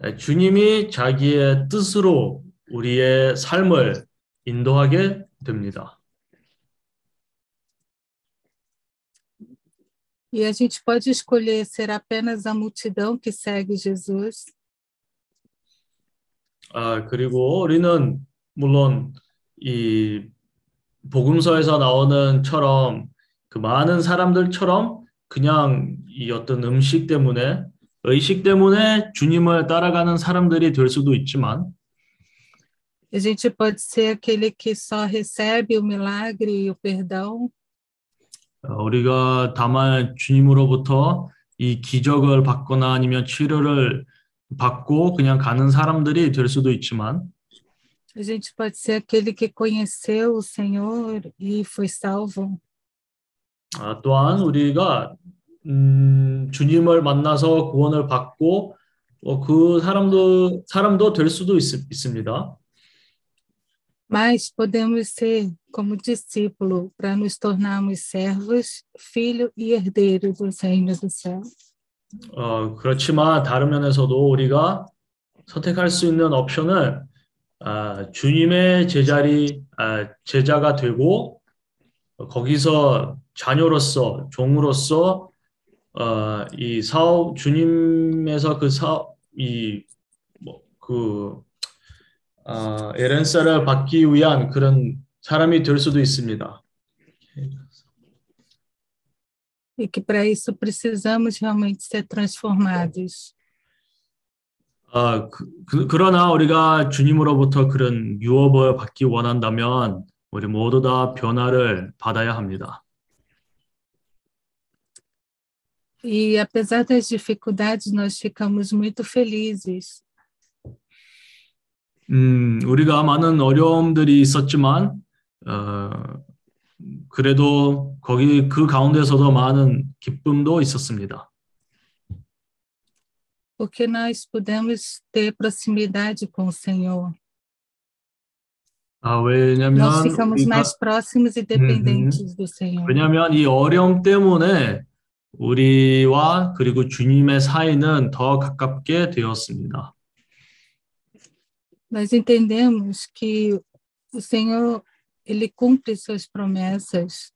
에, 0.02 0.16
주님이 0.16 0.90
자기의 0.90 1.68
뜻으로 1.68 2.42
우리의 2.70 3.36
삶을 3.36 4.06
인도하게 4.46 5.24
됩니다. 5.44 6.00
E 10.32 10.42
a 10.42 10.52
gente 10.52 10.82
pode 10.84 11.10
escolher 11.10 11.64
ser 11.64 11.92
apenas 11.92 12.44
a 12.44 12.52
multidão 12.52 13.16
que 13.16 13.30
segue 13.30 13.76
Jesus, 13.76 14.52
아, 16.72 17.06
그리고 17.06 17.60
우리는 17.60 18.18
물론 18.54 19.12
이 19.60 20.28
복음서에서 21.08 21.78
나오는 21.78 22.42
처럼 22.42 23.13
그 23.54 23.60
많은 23.60 24.02
사람들처럼 24.02 25.04
그냥 25.28 25.96
이 26.08 26.32
어떤 26.32 26.64
음식 26.64 27.06
때문에 27.06 27.62
의식 28.02 28.42
때문에 28.42 29.12
주님을 29.14 29.68
따라가는 29.68 30.16
사람들이 30.16 30.72
될 30.72 30.88
수도 30.88 31.14
있지만 31.14 31.72
a 33.12 33.20
gente 33.20 33.48
pode 33.48 33.80
ser 33.80 34.16
aquele 34.16 34.50
que 34.50 34.74
só 34.74 35.04
recebe 35.06 35.78
o 35.78 35.84
milagre 35.84 36.50
e 36.50 36.68
o 36.68 36.74
perdão, 36.74 37.48
어, 38.64 38.82
우리가 38.82 39.54
다만 39.56 40.16
주님으로부터 40.16 41.28
이 41.58 41.80
기적을 41.80 42.42
받거나 42.42 42.92
아니면 42.92 43.24
치료를 43.24 44.04
받고 44.58 45.14
그냥 45.14 45.38
가는 45.38 45.70
사람들이 45.70 46.32
될 46.32 46.48
수도 46.48 46.72
있지만 46.72 47.22
a 48.16 48.22
gente 48.24 48.52
pode 48.56 48.76
ser 48.76 48.94
aquele 48.94 49.32
que 49.32 49.48
conheceu 49.48 50.34
o 50.34 50.42
Senhor 50.42 51.20
e 51.38 51.64
foi 51.64 51.86
salvo. 51.86 52.60
아, 53.80 54.00
또한 54.02 54.40
우리가 54.40 55.14
음, 55.66 56.50
주님을 56.52 57.02
만나서 57.02 57.70
구원을 57.70 58.06
받고 58.06 58.76
어, 59.24 59.40
그 59.40 59.80
사람도 59.80 60.64
사람도 60.66 61.12
될 61.12 61.30
수도 61.30 61.56
있, 61.56 61.74
있습니다. 61.90 62.56
Mas 64.10 64.50
podemos 64.54 65.08
ser 65.08 65.50
como 65.72 65.96
discípulo 65.96 66.92
para 66.96 67.16
nos 67.16 67.38
tornarmos 67.38 68.00
servos, 68.00 68.84
filho 68.98 69.50
e 69.56 69.72
herdeiro 69.72 70.32
dos 70.32 70.60
reinos 70.60 71.00
do 71.00 71.08
céu. 71.08 71.40
어, 72.36 72.74
그렇지만 72.76 73.42
다른 73.42 73.70
면에서도 73.70 74.30
우리가 74.30 74.86
선택할 75.46 75.88
수 75.90 76.06
있는 76.06 76.32
옵션은 76.32 77.02
아, 77.60 78.10
주님의 78.12 78.88
제자리 78.88 79.62
아, 79.78 80.08
제자가 80.24 80.76
되고 80.76 81.40
거기서 82.16 83.18
자녀로서 83.34 84.28
종으로서 84.30 85.30
어, 85.94 86.44
이 86.56 86.82
사업 86.82 87.36
주님에서 87.36 88.58
그 88.58 88.70
사업 88.70 89.16
이뭐그 89.36 91.42
아, 92.46 92.92
에렌사를 92.96 93.64
받기 93.64 94.12
위한 94.12 94.50
그런 94.50 94.96
사람이 95.22 95.62
될 95.62 95.78
수도 95.78 96.00
있습니다. 96.00 96.62
E 99.76 99.88
que 99.88 100.00
para 100.00 100.24
isso 100.24 100.54
precisamos 100.54 101.40
realmente 101.40 101.82
ser 101.82 102.06
transformados. 102.06 103.34
아, 104.92 105.28
그, 105.28 105.50
그, 105.66 105.86
그러나 105.88 106.30
우리가 106.30 106.90
주님으로부터 106.90 107.66
그런 107.66 108.22
유업을 108.22 108.76
받기 108.76 109.04
원한다면 109.04 110.04
우리 110.34 110.48
모두 110.48 110.82
다 110.82 111.14
변화를 111.14 111.92
받아야 111.96 112.36
합니다. 112.36 112.82
E 116.02 116.36
apesar 116.36 116.84
das 116.84 117.08
dificuldades, 117.08 117.92
nós 117.92 118.18
ficamos 118.18 118.72
muito 118.72 119.04
felizes. 119.04 120.02
음, 122.10 122.60
우리가 122.66 123.04
많은 123.04 123.40
어려움들이 123.40 124.20
있었지만 124.20 125.00
어, 125.46 125.90
그래도 127.08 127.96
거기 128.00 128.48
그 128.48 128.66
가운데서도 128.66 129.30
많은 129.30 129.84
기쁨도 130.00 130.60
있었습니다. 130.62 131.30
Porque 133.56 133.86
nós 133.86 134.26
pudemos 134.26 135.00
ter 135.12 135.30
proximidade 135.30 136.26
com 136.26 136.48
o 136.48 136.52
Senhor. 136.52 137.14
아, 139.06 139.20
왜냐면 139.20 139.80
Nós 139.84 140.02
ficamos 140.02 140.40
우리가- 140.40 140.48
mais 140.48 140.78
próximos 140.78 141.36
e 141.36 141.42
dependentes 141.44 142.34
do 142.34 142.46
Senhor. 142.46 142.86
왜냐하면 142.88 143.34
이 143.34 143.44
어려움 143.44 144.00
때문에 144.02 144.80
우리와 145.36 146.54
그리고 146.56 146.88
주님의 146.88 147.40
사이는 147.42 148.10
더 148.12 148.38
가깝게 148.38 149.10
되었습니다. 149.10 149.92
Nós 151.92 152.12
entendemos 152.14 153.06
que 153.14 153.60
o 154.14 154.18
Senhor, 154.20 154.80
ele 155.26 155.48
cumpre 155.54 155.94
suas 155.96 156.26
promessas. 156.26 157.30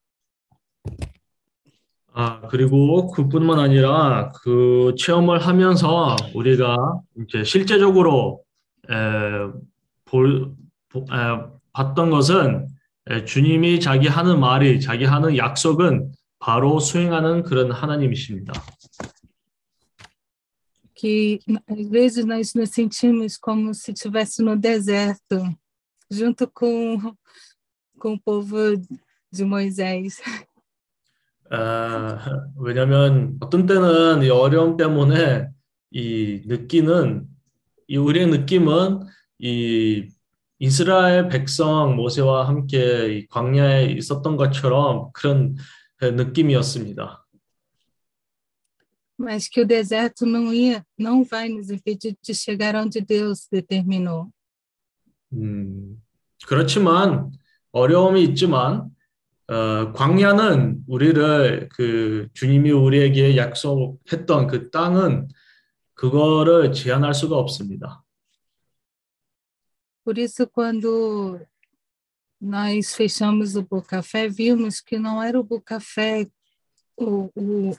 아, 2.15 2.41
그리고 2.49 3.09
그뿐만 3.13 3.61
아니라 3.61 4.33
그 4.43 4.95
체험을 4.99 5.39
하면서 5.47 6.17
우리가 6.35 7.01
이제 7.21 7.45
실제적으로 7.45 8.43
에, 8.91 8.95
볼, 10.07 10.55
보- 10.89 11.05
에, 11.13 11.58
봤던 11.79 12.11
것은 12.11 12.67
에, 13.07 13.25
주님이 13.25 13.79
자기 13.79 14.09
하는 14.09 14.41
말이, 14.41 14.81
자기 14.81 15.05
하는 15.05 15.37
약속은 15.37 16.11
바로 16.41 16.81
수행하는 16.81 17.45
그런 17.45 17.71
하나님이십니다. 17.71 18.53
que 21.01 21.39
às 21.69 21.89
vezes 21.89 22.25
nós 22.25 22.55
nos 22.55 22.71
sentimos 22.71 23.39
como 23.39 23.73
se 23.73 23.93
estivesse 23.93 24.43
no 24.43 24.57
deserto, 24.57 25.37
junto 26.11 26.49
com, 26.49 27.15
com 27.97 28.15
o 28.15 28.21
povo 28.21 28.77
de 29.31 29.45
Moisés. 29.45 30.21
아, 31.53 32.19
왜냐면 32.57 33.37
어떤 33.39 33.65
때는 33.67 34.25
이 34.25 34.29
어려움 34.29 34.77
때문에 34.77 35.49
이 35.93 36.43
느끼는 36.47 37.29
이 37.87 37.97
우리의 37.97 38.27
느낌은 38.27 39.07
이 39.39 40.09
이스라엘 40.59 41.29
백성 41.29 41.95
모세와 41.95 42.49
함께 42.49 43.15
이 43.15 43.27
광야에 43.29 43.87
있었던 43.93 44.37
것처럼 44.37 45.11
그런 45.13 45.57
느낌이었습니다. 46.01 47.25
Mas 49.21 49.49
que 49.49 49.61
o 49.61 49.67
deserto 49.67 50.25
não 50.25 50.53
ia, 50.55 50.87
não 50.97 51.25
vai 51.25 51.49
nos 51.49 51.71
impedir 51.71 52.17
de 52.23 52.33
chegar 52.33 52.77
onde 52.77 53.01
Deus 53.01 53.49
determinou. 53.51 54.31
음, 55.33 56.01
그렇지만 56.47 57.33
어려움이 57.73 58.23
있지만 58.25 58.91
어, 59.49 59.93
광야는 59.93 60.85
우리를 60.87 61.69
그 61.73 62.29
주님이 62.35 62.71
우리에게 62.71 63.37
약속했던 63.37 64.47
그 64.47 64.71
땅은 64.71 65.29
그거를 65.95 66.73
제한할 66.73 67.13
수가 67.15 67.37
없습니다. 67.37 68.05
Por 70.09 70.17
isso, 70.17 70.47
quando 70.47 71.39
nós 72.41 72.95
fechamos 72.95 73.57
o 73.57 73.63
Bocafé, 73.63 74.27
vimos 74.27 74.81
que 74.81 74.99
não 74.99 75.23
era 75.23 75.39
o 75.39 75.45
Bocafé 75.45 76.27
o, 76.97 77.31
o, 77.37 77.77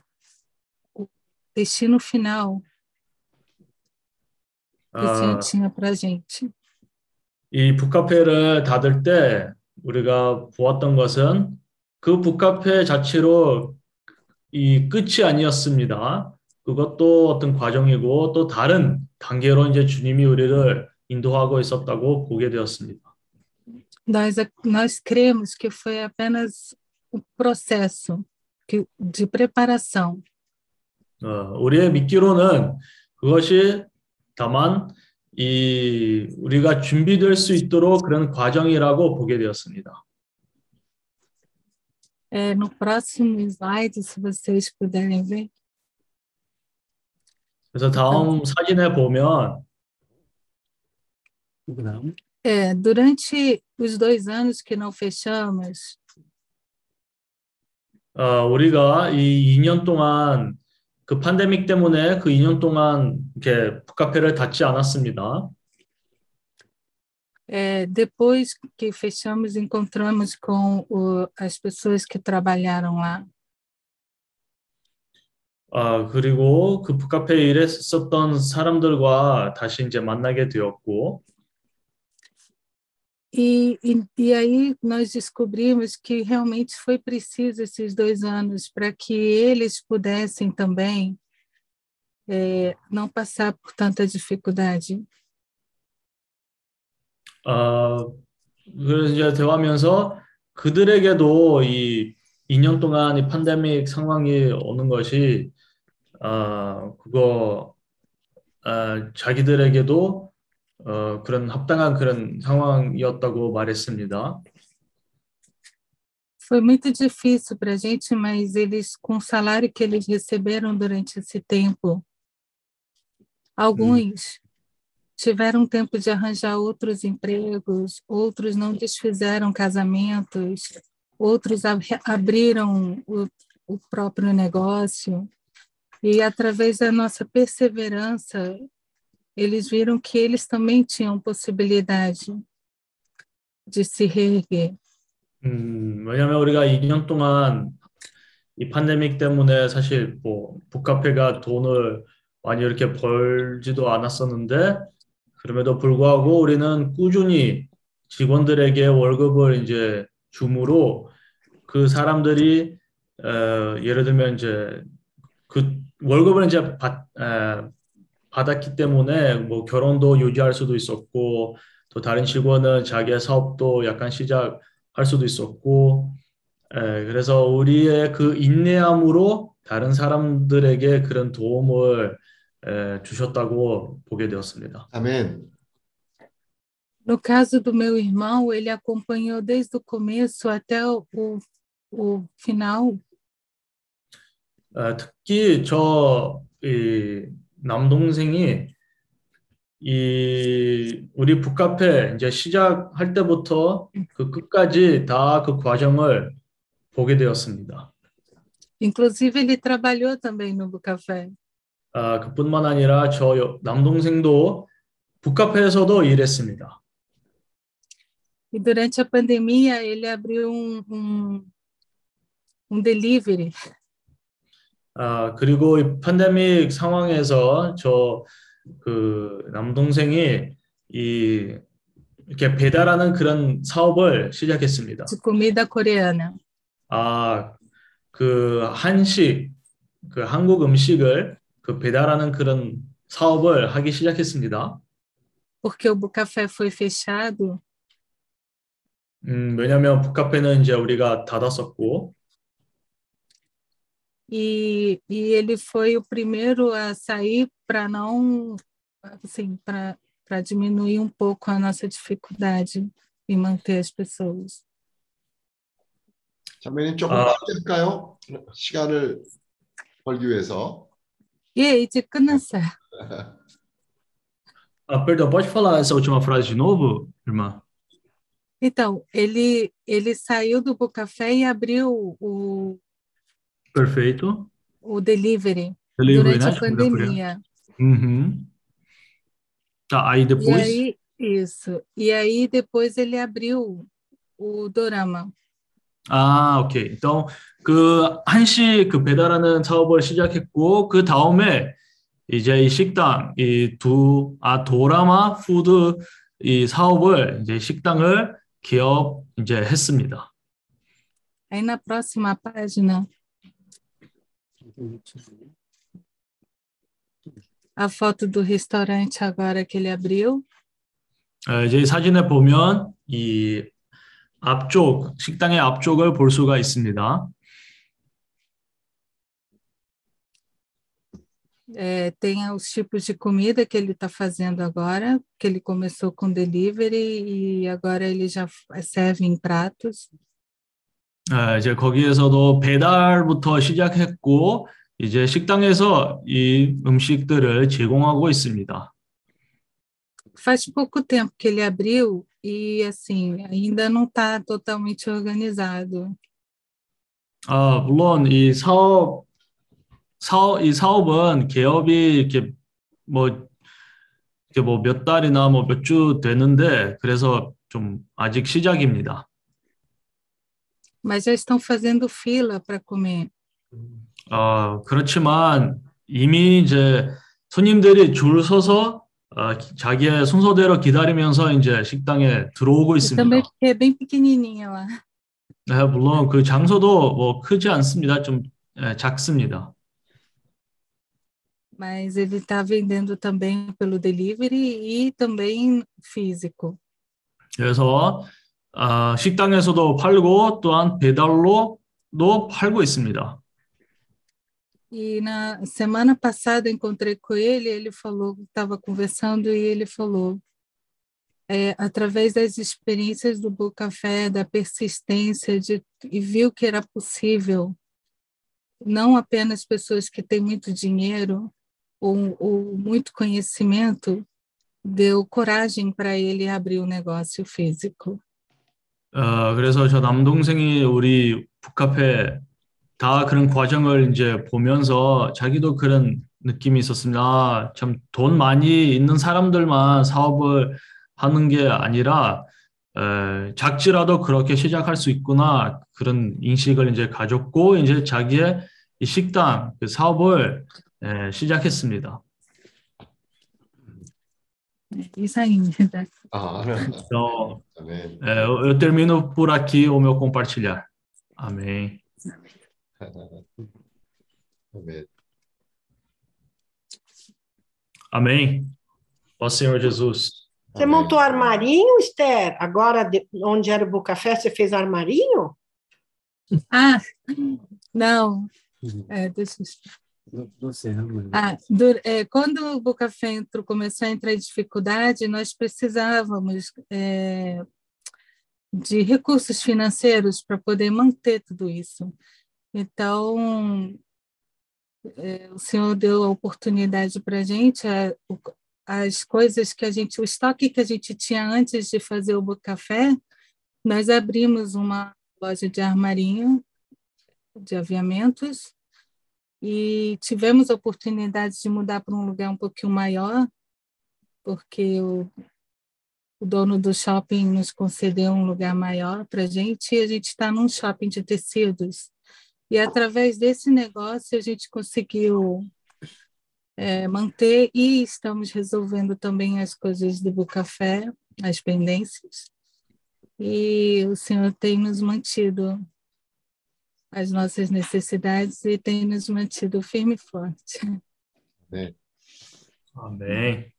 o 0.93 1.09
destino 1.55 1.99
final 1.99 2.61
que 4.95 5.03
o 5.03 5.15
Senhor 5.15 5.37
아, 5.37 5.39
tinha 5.39 5.69
para 5.71 5.95
gente. 5.95 6.51
이 7.51 7.75
북카페를 7.75 8.61
닫을 8.61 9.01
때 9.01 9.51
우리가 9.83 10.49
보았던 10.55 10.95
것은 10.95 11.59
그 11.99 12.21
북카페 12.21 12.85
자체로 12.85 13.75
이 14.51 14.87
끝이 14.87 15.23
아니었습니다. 15.23 16.37
그것도 16.63 17.29
어떤 17.29 17.57
과정이고 17.57 18.33
또 18.33 18.45
다른 18.45 18.99
단계로 19.17 19.69
이제 19.69 19.87
주님이 19.87 20.25
우리를 20.25 20.87
인도하고 21.09 21.59
있었다고 21.59 22.27
보게 22.27 22.49
되었습니다. 22.49 23.09
Nós, 24.07 24.37
nós 24.65 24.99
cremos 24.99 25.53
que 25.55 25.69
foi 25.69 26.01
apenas 26.01 26.75
o 27.11 27.19
processo 27.37 28.23
de 28.97 29.25
preparação. 29.27 30.23
어, 31.23 31.59
우리의 31.59 31.91
믿기로는 31.91 32.77
그것이 33.17 33.83
다만 34.35 34.89
이 35.37 36.27
우리가 36.37 36.81
준비될 36.81 37.35
수 37.35 37.53
있도록 37.53 38.03
그런 38.03 38.31
과정이라고 38.31 39.15
보게 39.15 39.37
되었습니다. 39.37 39.91
É, 42.31 42.53
no 42.53 42.69
próximo 42.69 43.41
slide, 43.41 43.99
se 44.03 44.19
vocês 44.21 44.69
puderem 44.77 45.23
ver, 45.23 45.49
그래서 47.71 47.91
다음 47.91 48.43
사진에 48.45 48.93
보면 48.93 49.63
é, 52.43 52.73
durante 52.73 53.61
os 53.77 53.97
dois 53.97 54.27
anos 54.27 54.61
que 54.61 54.75
não 54.75 54.91
fechamos, 54.91 55.97
어, 58.13 58.45
우리가 58.47 59.11
이 59.11 59.57
2년 59.57 59.85
동안 59.85 60.57
그 61.05 61.19
팬데믹 61.19 61.65
때문에 61.65 62.19
그 62.19 62.29
2년 62.29 62.59
동안 62.59 63.19
이렇게 63.35 63.83
북카페를 63.85 64.35
닫지 64.35 64.63
않았습니다. 64.63 65.49
é, 67.51 67.87
depois 67.87 68.53
que 68.77 68.91
fechamos, 68.91 69.55
encontramos 69.55 70.35
com 70.35 70.85
o, 70.87 71.27
as 71.35 71.57
pessoas 71.57 72.05
que 72.05 72.19
trabalharam 72.19 72.95
lá. 72.97 73.25
아, 75.71 76.07
그리고 76.07 76.81
그 76.83 76.95
북카페에 76.97 77.37
일했었던 77.49 78.39
사람들과 78.39 79.55
다시 79.55 79.83
이제 79.83 79.99
만나게 79.99 80.49
되었고, 80.49 81.23
E, 83.36 83.78
e, 83.82 84.04
e 84.16 84.32
aí 84.32 84.76
nós 84.80 85.12
descobrimos 85.12 85.96
que 85.96 86.22
realmente 86.22 86.76
foi 86.76 86.98
preciso 86.98 87.62
esses 87.62 87.94
dois 87.94 88.22
anos 88.22 88.70
para 88.72 88.92
que 88.92 89.12
eles 89.12 89.84
pudessem 89.84 90.52
também 90.52 91.18
é, 92.28 92.76
não 92.90 93.08
passar 93.08 93.52
por 93.54 93.72
tanta 93.72 94.06
dificuldade. 94.06 95.04
아, 97.46 98.06
그래서 98.64 99.12
이제 99.12 99.32
대화하면서 99.34 100.18
그들에게도 100.54 101.62
이 101.64 102.14
2년 102.48 102.80
동안 102.80 103.18
이 103.18 103.28
팬데믹 103.28 103.88
상황이 103.88 104.52
오는 104.52 104.88
것이, 104.88 105.50
아, 106.20 106.92
그거 106.98 107.74
어, 108.64 109.12
자기들에게도 109.14 110.27
어, 110.78 111.22
그런 111.22 111.50
합당한 111.50 111.94
그런 111.94 112.40
상황이었다고 112.40 113.52
말했습니다. 113.52 114.42
Foi 116.46 116.60
muito 116.60 116.92
difícil 116.92 117.56
para 117.56 117.72
a 117.72 117.76
gente, 117.76 118.14
mas 118.14 118.54
eles, 118.54 118.96
com 118.96 119.16
o 119.16 119.20
salário 119.20 119.72
que 119.72 119.82
eles 119.82 120.06
receberam 120.06 120.76
durante 120.76 121.18
esse 121.18 121.40
tempo, 121.40 122.04
alguns 123.56 124.38
tiveram 125.16 125.66
tempo 125.66 125.98
de 125.98 126.10
arranjar 126.10 126.58
outros 126.58 127.02
empregos, 127.02 128.02
outros 128.06 128.56
não 128.56 128.74
desfizeram 128.74 129.54
casamentos, 129.54 130.78
outros 131.18 131.64
ab- 131.64 131.82
abriram 132.04 133.02
o, 133.06 133.26
o 133.66 133.78
próprio 133.88 134.32
negócio. 134.34 135.26
E 136.02 136.20
através 136.20 136.76
da 136.76 136.92
nossa 136.92 137.24
perseverança, 137.24 138.58
eles 139.39 139.69
viram 139.69 139.99
que 139.99 140.17
eles 140.17 140.45
também 140.45 140.83
tinham 140.83 141.19
possibilidade 141.19 142.31
de 143.65 143.83
se 143.83 144.05
reerguer. 144.05 144.75
음, 145.45 146.05
왜냐하면 146.05 146.35
우리가 146.41 146.65
2년 146.65 147.05
동안 147.05 147.71
이 148.57 148.67
팬데믹 148.69 149.17
때문에 149.17 149.69
사실 149.69 150.19
뭐 150.21 150.57
북카페가 150.69 151.39
돈을 151.39 152.03
많이 152.43 152.61
이렇게 152.61 152.91
벌지도 152.91 153.89
않았었는데 153.89 154.79
그럼에도 155.37 155.77
불구하고 155.77 156.41
우리는 156.41 156.93
꾸준히 156.93 157.67
직원들에게 158.09 158.87
월급을 158.87 159.63
이제 159.63 160.05
줌으로 160.31 161.09
그 161.65 161.87
사람들이 161.87 162.77
어, 163.23 163.75
예를 163.81 164.03
들면 164.03 164.33
이제 164.35 164.83
그 165.47 165.79
월급을 166.01 166.45
이제 166.45 166.77
받, 166.77 167.05
에, 167.19 167.69
받았기 168.39 168.75
때문에 168.75 169.35
뭐 169.35 169.65
결혼도 169.65 170.19
유지할 170.19 170.53
수도 170.53 170.75
있었고 170.75 171.57
또 171.89 172.01
다른 172.01 172.23
직원은 172.23 172.85
자기의 172.85 173.19
사업도 173.19 173.85
약간 173.85 174.09
시작할 174.09 175.05
수도 175.05 175.25
있었고 175.25 176.13
에, 176.73 177.05
그래서 177.05 177.45
우리의 177.45 178.13
그 178.13 178.35
인내함으로 178.37 179.53
다른 179.65 179.91
사람들에게 179.93 181.01
그런 181.01 181.31
도움을 181.31 182.17
에, 182.65 183.03
주셨다고 183.03 184.01
보게 184.09 184.27
되었습니다. 184.27 184.87
아멘. 184.91 185.49
No 187.05 187.17
caso 187.17 187.59
do 187.59 187.73
meu 187.73 187.97
irmão, 187.97 188.53
ele 188.53 188.69
acompanhou 188.69 189.41
desde 189.41 189.75
o 189.77 189.81
começo 189.81 190.47
até 190.47 190.85
o, 190.85 191.03
o, 191.91 192.23
final 192.37 192.99
어, 194.75 194.95
특히 194.95 195.63
저이 195.63 197.33
남동생이 197.63 198.67
이 199.81 201.07
우리 201.13 201.39
북카페 201.39 202.13
이제 202.15 202.29
시작할 202.29 203.13
때부터 203.13 203.89
그 204.13 204.29
끝까지 204.29 205.05
다 205.05 205.43
그 205.45 205.57
과정을 205.57 206.35
보게 206.93 207.15
되었습니다. 207.17 207.93
Inclusive, 208.81 209.39
ele 209.41 209.57
trabalhou 209.57 210.17
também 210.17 210.53
no 210.53 210.67
Bucafé. 210.69 211.29
아, 211.93 212.19
그뿐만 212.19 212.65
아니라 212.65 213.09
저 213.09 213.37
여- 213.37 213.59
남동생도 213.63 214.67
북카페에서도 215.21 216.03
일했습니다. 216.03 216.81
E 218.51 218.59
durante 218.59 218.99
a 219.01 219.05
pandemia, 219.05 219.83
ele 219.83 220.07
abriu 220.07 220.49
um, 220.51 220.83
um, 220.91 221.45
um 222.71 222.81
delivery. 222.81 223.51
아, 225.01 225.33
그리고 225.35 225.79
이 225.79 225.99
팬데믹 226.01 226.71
상황에서 226.71 227.75
저 227.75 228.25
그 228.79 229.43
남동생이 229.51 230.49
이 230.93 231.55
이렇게 232.27 232.55
배달하는 232.55 233.13
그런 233.13 233.63
사업을 233.63 234.31
시작했습니다. 234.31 235.05
comida 235.23 235.65
coreana. 235.71 236.33
아, 236.89 237.53
그 238.11 238.61
한식, 238.71 239.51
그 240.11 240.21
한국 240.21 240.63
음식을 240.63 241.37
그 241.61 241.79
배달하는 241.79 242.31
그런 242.31 242.77
사업을 243.07 243.75
하기 243.75 243.91
시작했습니다. 243.91 244.79
Porque 245.61 245.89
o 245.89 245.95
Bucafé 245.95 246.43
foi 246.43 246.67
fechado, 246.67 247.59
음, 249.27 249.57
왜냐면 249.57 250.01
북카페는 250.01 250.61
이제 250.61 250.73
우리가 250.73 251.25
닫았었고, 251.25 252.13
e, 254.30 255.00
e 255.08 255.18
ele 255.32 255.56
foi 255.56 255.96
o 255.96 256.02
primeiro 256.02 256.72
a 256.72 256.94
sair 256.94 257.48
para 257.66 257.88
não, 257.88 258.56
assim, 259.22 259.56
para 259.64 259.98
para 260.24 260.40
diminuir 260.40 260.98
um 260.98 261.08
pouco 261.08 261.50
a 261.50 261.58
nossa 261.58 261.86
dificuldade 261.86 262.90
em 263.28 263.36
manter 263.36 263.78
as 263.78 263.90
pessoas. 263.90 264.64
자매님 266.60 266.96
조금 266.96 267.14
아. 267.14 267.26
빨리 267.26 267.58
할까요? 267.58 268.18
시간을 268.54 269.22
벌기 270.02 270.26
위해서. 270.26 270.88
E 271.54 271.62
aí, 271.62 271.86
de 271.86 272.02
Canasá, 272.02 272.76
ah, 274.88 274.98
perdão, 275.04 275.30
pode 275.30 275.48
falar 275.48 275.78
essa 275.78 275.94
última 275.94 276.20
frase 276.20 276.48
de 276.48 276.54
novo, 276.54 277.12
irmã? 277.26 277.62
então, 278.60 279.04
ele, 279.12 279.72
ele 279.86 280.14
saiu 280.14 280.60
do 280.60 280.74
Bucafé 280.74 281.32
e 281.32 281.44
abriu 281.44 282.16
o, 282.18 282.80
Perfeito. 283.73 284.49
o 284.81 284.99
delivery, 285.01 285.75
Delivery, 285.97 286.37
durante 286.39 286.45
né? 286.45 286.51
a 286.51 286.59
pandemia. 286.59 287.41
Uhum. 287.79 288.45
Tá, 289.87 290.09
aí 290.09 290.21
E 290.21 290.25
depois, 290.25 290.61
aí, 290.61 290.97
isso. 291.17 291.81
E 291.95 292.11
aí, 292.11 292.47
depois 292.47 292.97
ele 292.97 293.17
abriu 293.17 293.85
o 294.37 294.69
Dorama. 294.69 295.31
아, 296.09 296.59
오케이. 296.61 296.93
então 296.93 297.27
그 297.63 298.17
한식 298.25 298.89
그 298.89 299.03
배달하는 299.03 299.61
사업을 299.63 300.01
시작했고 300.01 300.87
그 300.89 301.05
다음에 301.05 301.75
이제 302.27 302.63
이 302.63 302.69
식당 302.69 303.33
이두아 303.37 304.63
도라마 304.63 305.35
푸드 305.35 305.97
이 306.39 306.65
사업을 306.65 307.41
이제 307.43 307.59
식당을 307.59 308.35
기업 308.61 309.23
이제 309.37 309.57
했습니다. 309.57 310.31
Aí 311.51 311.61
na 311.63 311.77
próxima 311.77 312.35
página, 312.35 313.05
a 317.76 317.88
foto 317.88 318.26
do 318.26 318.40
restaurante 318.40 319.22
agora 319.24 319.64
que 319.64 319.76
ele 319.78 319.90
abriu. 319.90 320.42
어, 321.48 321.62
이제 321.64 321.78
이 321.78 321.84
사진에 321.84 322.26
보면 322.26 322.94
이 323.06 323.62
앞쪽 324.40 325.14
식당의 325.20 325.58
앞쪽을 325.58 326.14
볼 326.14 326.30
수가 326.30 326.56
있습니다. 326.58 327.28
É, 331.76 332.10
tem 332.20 332.48
os 332.50 332.70
tipos 332.70 333.04
de 333.04 333.14
comida 333.14 333.66
que 333.66 333.76
ele 333.76 333.92
está 333.92 334.08
fazendo 334.08 334.60
agora, 334.62 335.18
que 335.38 335.46
ele 335.46 335.60
começou 335.60 336.12
com 336.12 336.30
delivery 336.30 337.62
e 337.62 337.68
agora 337.68 338.04
ele 338.06 338.28
já 338.28 338.44
f- 338.46 338.82
serve 338.82 339.24
em 339.24 339.36
pratos. 339.36 340.08
어, 341.31 341.57
이제 341.57 341.75
거기에서도 341.75 342.59
배달부터 342.59 343.59
시작했고 343.59 344.67
이제 344.97 345.25
식당에서 345.27 346.21
이 346.25 346.75
음식들을 346.85 347.69
제공하고 347.69 348.29
있습니다. 348.29 348.93
Faz 350.39 350.71
pouco 350.73 351.03
tempo 351.03 351.31
que 351.37 351.49
ele 351.49 351.61
abriu 351.61 352.25
e 352.43 352.81
assim 352.83 353.43
ainda 353.51 353.89
não 353.89 354.05
está 354.05 354.39
totalmente 354.39 355.09
organizado. 355.09 356.15
아, 357.47 357.79
물론 357.85 358.25
이 358.31 358.53
사업 358.53 359.25
사업 360.19 360.61
이 360.61 360.73
사업은 360.73 361.47
개업이 361.47 362.19
이렇게 362.19 362.51
뭐 363.05 363.27
이렇게 363.27 364.61
뭐 364.65 364.81
몇 364.81 365.05
달이나 365.05 365.49
뭐 365.49 365.65
몇 365.67 365.83
주 365.83 366.19
되는데 366.21 366.97
그래서 367.01 367.53
좀 367.69 367.99
아직 368.17 368.45
시작입니다. 368.47 369.28
Mas 371.03 371.23
já 371.23 371.33
estão 371.33 371.59
fazendo 371.59 372.07
fila 372.09 372.59
para 372.59 372.79
comer. 372.79 373.29
어, 374.31 374.81
그렇지만 374.85 375.79
이미 376.07 376.59
이제 376.59 377.07
손님들이 377.49 378.13
줄 378.13 378.43
서서 378.43 379.03
어, 379.35 379.57
기- 379.57 379.75
자기의 379.75 380.25
순서대로 380.25 380.79
기다리면서 380.79 381.51
이제 381.53 381.83
식당에 381.83 382.47
들어오고 382.55 382.95
E 382.95 382.97
있습니다. 382.97 383.23
네, 385.67 385.83
물론 385.85 386.27
그 386.29 386.43
장소도 386.43 387.13
뭐 387.15 387.41
크지 387.41 387.69
않습니다. 387.69 388.21
좀 388.23 388.43
예, 388.77 388.95
작습니다. 388.95 389.73
Mas 391.77 392.17
ele 392.17 392.37
está 392.37 392.61
vendendo 392.61 393.15
também 393.15 393.71
pelo 393.79 393.97
delivery 393.99 395.07
e 395.07 395.11
também 395.13 395.83
físico. 396.03 396.77
그래서 397.55 398.25
아, 398.78 399.16
식당에서도 399.16 399.96
팔고 399.96 400.60
또한 400.60 400.98
배달로도 400.98 402.48
팔고 402.50 402.82
있습니다. 402.82 403.40
E 404.96 405.20
na 405.20 405.58
semana 405.66 406.14
passada 406.14 406.70
encontrei 406.70 407.16
com 407.16 407.34
ele, 407.34 407.68
ele 407.68 407.90
falou, 407.90 408.36
estava 408.44 408.78
conversando 408.78 409.48
e 409.48 409.58
ele 409.58 409.86
falou, 409.86 410.40
é, 411.48 411.74
através 411.76 412.34
das 412.34 412.58
experiências 412.58 413.40
do 413.40 413.50
Boa 413.50 413.72
Café, 413.74 414.30
da 414.30 414.44
persistência, 414.44 415.58
de, 415.58 415.82
e 416.04 416.20
viu 416.20 416.52
que 416.52 416.64
era 416.64 416.80
possível, 416.94 417.74
não 418.84 419.16
apenas 419.16 419.64
pessoas 419.64 420.08
que 420.08 420.22
têm 420.22 420.40
muito 420.40 420.72
dinheiro 420.72 421.52
ou, 422.00 422.36
ou 422.38 422.78
muito 422.78 423.12
conhecimento, 423.12 424.24
deu 424.84 425.26
coragem 425.26 425.90
para 425.90 426.16
ele 426.16 426.48
abrir 426.48 426.78
o 426.78 426.86
negócio 426.86 427.44
físico. 427.44 428.20
어, 429.13 429.55
그래서 429.55 429.87
저 429.87 429.99
남동생이 429.99 430.83
우리 430.83 431.45
북카페 431.61 432.39
다 432.97 433.25
그런 433.25 433.47
과정을 433.47 434.11
이제 434.11 434.43
보면서 434.45 435.33
자기도 435.33 435.75
그런 435.75 436.21
느낌이 436.43 436.79
있었습니다. 436.79 437.19
아, 437.21 437.73
참돈 437.75 438.37
많이 438.37 438.95
있는 438.95 439.17
사람들만 439.17 440.03
사업을 440.03 440.77
하는 441.15 441.49
게 441.49 441.67
아니라 441.67 442.43
에, 442.97 443.53
작지라도 443.55 444.19
그렇게 444.21 444.55
시작할 444.55 444.95
수 444.95 445.09
있구나 445.09 445.79
그런 445.95 446.35
인식을 446.41 446.91
이제 446.91 447.09
가졌고 447.09 447.77
이제 447.77 448.03
자기의 448.03 448.59
이 448.99 449.05
식당 449.05 449.73
그 449.79 449.87
사업을 449.87 450.65
에, 451.03 451.31
시작했습니다. 451.31 452.21
Isso 455.15 455.39
aí, 455.39 455.57
Ah, 456.31 456.63
então, 456.87 457.63
Amém. 457.77 458.19
É, 458.23 458.43
eu, 458.43 458.65
eu 458.65 458.79
termino 458.79 459.33
por 459.33 459.51
aqui 459.51 459.87
o 459.87 459.99
meu 459.99 460.17
compartilhar. 460.17 460.87
Amém. 461.35 462.01
Amém. 464.73 465.05
Amém. 468.11 468.67
Ó 469.39 469.47
Senhor 469.47 469.79
Jesus. 469.79 470.49
Você 470.73 470.83
Amém. 470.83 470.95
montou 470.95 471.19
armarinho, 471.19 471.97
Esther? 471.99 472.57
Agora, 472.59 473.09
onde 473.43 473.69
era 473.69 473.83
o 473.83 473.89
Bucafé, 473.89 474.35
você 474.35 474.49
fez 474.49 474.73
armarinho? 474.73 475.55
Ah, 476.71 476.99
não. 477.93 478.47
É, 479.07 479.29
deixa 479.29 479.61
eu... 479.61 479.65
Ah, 481.31 481.57
dur- 481.69 482.01
é, 482.03 482.25
quando 482.25 482.59
o 482.75 482.79
Bocafé 482.81 483.31
entrou, 483.33 483.63
começou 483.63 484.07
a 484.07 484.11
entrar 484.11 484.33
em 484.33 484.37
dificuldade, 484.37 485.27
nós 485.27 485.53
precisávamos 485.53 486.71
é, 486.89 487.65
de 488.71 489.01
recursos 489.01 489.61
financeiros 489.61 490.41
para 490.41 490.57
poder 490.57 490.89
manter 490.89 491.41
tudo 491.41 491.69
isso. 491.69 492.13
Então, 492.73 493.97
é, 495.17 495.49
o 495.51 495.57
senhor 495.59 495.95
deu 495.95 496.23
a 496.23 496.29
oportunidade 496.29 497.19
para 497.19 497.39
a 497.39 497.43
gente, 497.43 497.87
as 498.85 499.23
coisas 499.23 499.73
que 499.73 499.85
a 499.85 499.91
gente, 499.91 500.19
o 500.19 500.23
estoque 500.23 500.69
que 500.69 500.79
a 500.79 500.83
gente 500.83 501.13
tinha 501.15 501.47
antes 501.47 501.89
de 501.89 501.99
fazer 501.99 502.35
o 502.35 502.41
Bocafé, 502.41 503.15
nós 503.83 504.09
abrimos 504.09 504.75
uma 504.75 505.15
loja 505.41 505.69
de 505.69 505.81
armarinho, 505.81 506.63
de 507.55 507.75
aviamentos, 507.75 508.73
e 509.61 510.17
tivemos 510.21 510.69
a 510.69 510.75
oportunidade 510.75 511.59
de 511.61 511.69
mudar 511.69 512.01
para 512.01 512.15
um 512.15 512.25
lugar 512.25 512.49
um 512.49 512.57
pouquinho 512.57 512.91
maior, 512.91 513.47
porque 514.43 515.01
o, 515.01 515.29
o 516.39 516.45
dono 516.45 516.79
do 516.79 516.93
shopping 516.93 517.45
nos 517.45 517.71
concedeu 517.71 518.31
um 518.31 518.45
lugar 518.45 518.73
maior 518.73 519.25
para 519.25 519.43
a 519.43 519.47
gente, 519.47 519.95
e 519.95 519.99
a 519.99 520.07
gente 520.07 520.29
está 520.29 520.51
num 520.51 520.69
shopping 520.69 521.09
de 521.09 521.23
tecidos. 521.23 522.09
E 522.71 522.77
através 522.77 523.37
desse 523.37 523.69
negócio 523.69 524.37
a 524.37 524.41
gente 524.41 524.69
conseguiu 524.69 525.65
é, 526.77 527.07
manter 527.07 527.69
e 527.73 528.01
estamos 528.01 528.51
resolvendo 528.51 529.15
também 529.15 529.59
as 529.59 529.75
coisas 529.75 530.21
do 530.21 530.31
Bucafé, 530.31 531.11
as 531.43 531.59
pendências. 531.59 532.49
E 533.37 534.05
o 534.07 534.15
Senhor 534.15 534.53
tem 534.53 534.77
nos 534.77 535.01
mantido 535.01 535.77
as 537.11 537.31
nossas 537.31 537.69
necessidades 537.69 538.63
e 538.65 538.77
tem 538.77 539.05
nos 539.05 539.27
mantido 539.29 539.81
firme 539.81 540.15
e 540.15 540.17
forte. 540.17 540.79
네. 541.71 541.95
Amém. 542.95 543.71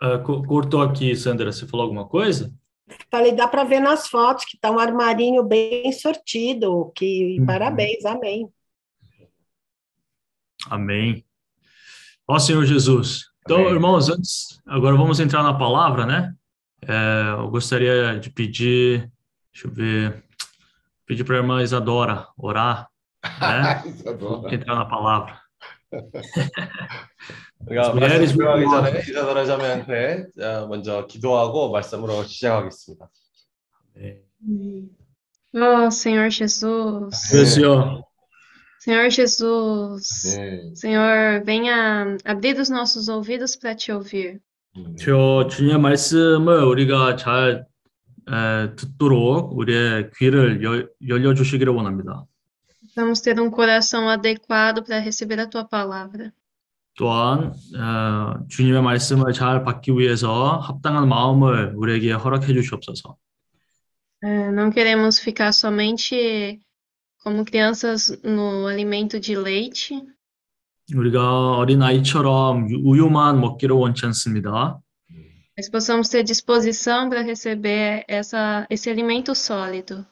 Ah, 0.00 0.18
co- 0.18 0.42
cortou 0.44 0.82
aqui, 0.82 1.14
Sandra. 1.14 1.52
Você 1.52 1.66
falou 1.66 1.84
alguma 1.84 2.08
coisa? 2.08 2.52
Falei, 3.10 3.32
dá 3.32 3.46
para 3.46 3.64
ver 3.64 3.80
nas 3.80 4.08
fotos 4.08 4.44
que 4.44 4.56
está 4.56 4.70
um 4.70 4.78
armarinho 4.78 5.42
bem 5.44 5.90
sortido, 5.92 6.90
que 6.96 7.36
Uhum. 7.40 7.46
parabéns, 7.46 8.04
amém. 8.04 8.52
Amém. 10.66 11.24
Ó 12.26 12.38
Senhor 12.38 12.64
Jesus. 12.64 13.31
Então, 13.41 13.57
Amém. 13.57 13.71
irmãos, 13.73 14.09
antes, 14.09 14.59
agora 14.67 14.95
vamos 14.95 15.19
entrar 15.19 15.41
na 15.43 15.53
palavra, 15.53 16.05
né? 16.05 16.33
É, 16.81 17.31
eu 17.39 17.49
gostaria 17.49 18.19
de 18.19 18.29
pedir, 18.29 19.09
deixa 19.53 19.67
eu 19.67 19.71
ver, 19.71 20.23
pedir 21.05 21.23
para 21.23 21.35
a 21.35 21.39
irmã 21.39 21.61
Isadora 21.63 22.27
orar, 22.37 22.87
né? 23.23 23.83
Vamos 24.19 24.51
entrar 24.51 24.75
na 24.75 24.85
palavra. 24.85 25.39
우리가 27.67 27.91
우리 27.91 27.99
말씀 28.01 28.15
에리스 28.17 28.33
들어가기 28.37 28.63
부모가- 28.65 28.85
전에 28.91 28.99
이사도라 28.99 29.45
자매한테 29.45 30.25
어, 30.41 30.67
먼저 30.67 31.05
기도하고 31.07 31.71
말씀으로 31.71 32.23
시작하겠습니다. 32.23 33.09
Oh, 35.55 35.87
Senhor 35.89 36.29
Jesus. 36.29 37.31
Deus, 37.31 37.53
Senhor. 37.55 38.03
Senhor 38.81 39.09
Jesus. 39.09 40.37
네. 40.37 40.75
Senhor, 40.75 41.43
venha 41.43 42.17
abrir 42.23 42.59
os 42.59 42.69
nossos 42.69 43.09
ouvidos 43.09 43.55
para 43.55 43.75
te 43.75 43.91
ouvir. 43.91 44.39
저 44.99 45.47
주님의 45.49 45.79
말씀을 45.79 46.63
우리가 46.63 47.15
잘 47.15 47.65
에, 48.29 48.75
듣도록 48.75 49.57
우리의 49.57 50.11
귀를 50.17 50.63
열, 50.63 50.89
열려주시기를 51.07 51.73
원합니다. 51.73 52.25
Vamos 52.95 53.21
ter 53.21 53.39
um 53.39 53.51
coração 53.51 54.09
adequado 54.09 54.83
para 54.83 54.99
receber 54.99 55.39
a 55.39 55.49
tua 55.49 55.67
palavra. 55.67 56.31
또한 56.97 57.53
어, 57.75 58.47
주님의 58.49 58.81
말씀을 58.81 59.31
잘 59.33 59.63
받기 59.63 59.91
위해서 59.91 60.57
합당한 60.57 61.07
마음을 61.07 61.73
우리에게 61.75 62.11
허락해 62.11 62.53
주시옵소서. 62.53 63.17
Eh, 64.23 64.51
não 64.51 64.71
queremos 64.71 65.19
ficar 65.19 65.53
somente 65.53 66.59
como 67.23 67.45
crianças 67.45 68.09
no 68.23 68.67
alimento 68.67 69.19
de 69.19 69.35
leite, 69.35 69.93
우리가 70.95 71.57
어린 71.57 71.81
아이처럼 71.81 72.69
유- 72.71 72.81
우유만 72.85 73.41
먹기를 73.41 73.75
원치 73.75 74.05
않습니다. 74.05 74.79
mas 75.57 75.69
possamos 75.69 76.07
ter 76.07 76.23
disposição 76.23 77.09
para 77.09 77.21
receber 77.23 78.05
essa, 78.07 78.65
esse 78.69 78.89
alimento 78.89 79.33
sólido. 79.35 80.05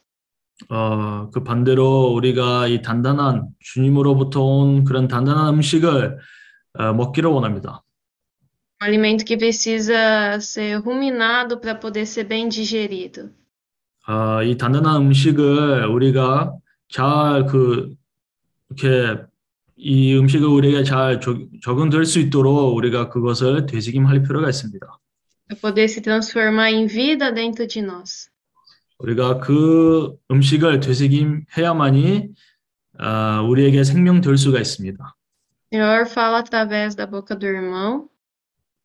어, 0.70 1.30
그 1.32 1.44
반대로 1.44 2.08
우리가 2.14 2.68
이 2.68 2.82
단단한 2.82 3.50
주님으로부터 3.60 4.42
온 4.44 4.84
그런 4.86 5.08
단단한 5.08 5.54
음식을 5.54 6.18
어, 6.80 6.94
먹기를 6.94 7.30
원합니다. 7.30 7.82
Um 8.82 8.88
alimento 8.88 9.24
que 9.26 9.38
precisa 9.38 10.40
ser 10.42 10.80
ruminado 10.82 11.60
para 11.60 11.76
poder 11.76 12.06
ser 12.06 12.26
bem 12.26 12.50
digerido. 12.50 13.30
어, 14.08 14.44
이 14.44 14.58
단단한 14.58 14.98
음식을 15.02 15.86
우리가 15.88 16.54
잘 16.91 17.47
그 17.47 17.95
이렇게 18.69 19.23
이 19.77 20.15
음식을 20.15 20.47
우리에게 20.47 20.85
잘 20.85 21.21
적, 21.21 21.39
적응될 21.63 22.05
수 22.05 22.19
있도록 22.19 22.77
우리가 22.77 23.09
그것을 23.09 23.67
되새김할 23.67 24.23
필요가 24.23 24.49
있습니다. 24.49 24.87
Poder 25.61 25.85
se 25.85 26.03
transformar 26.03 26.73
em 26.73 26.87
vida 26.87 27.35
dentro 27.35 27.67
de 27.67 27.81
nós. 27.83 28.29
우리가 28.99 29.41
그 29.41 30.15
음식을 30.31 30.81
되새김해야만이 30.81 32.29
어, 33.01 33.43
우리에게 33.49 33.83
생명 33.83 34.21
될 34.21 34.37
수가 34.37 34.61
있습니다. 34.61 35.17
Senhor, 35.73 36.05
fala 36.07 36.43
através 36.43 36.97
da 36.97 37.07
boca 37.07 37.39
do 37.39 37.49
irmão. 37.49 38.09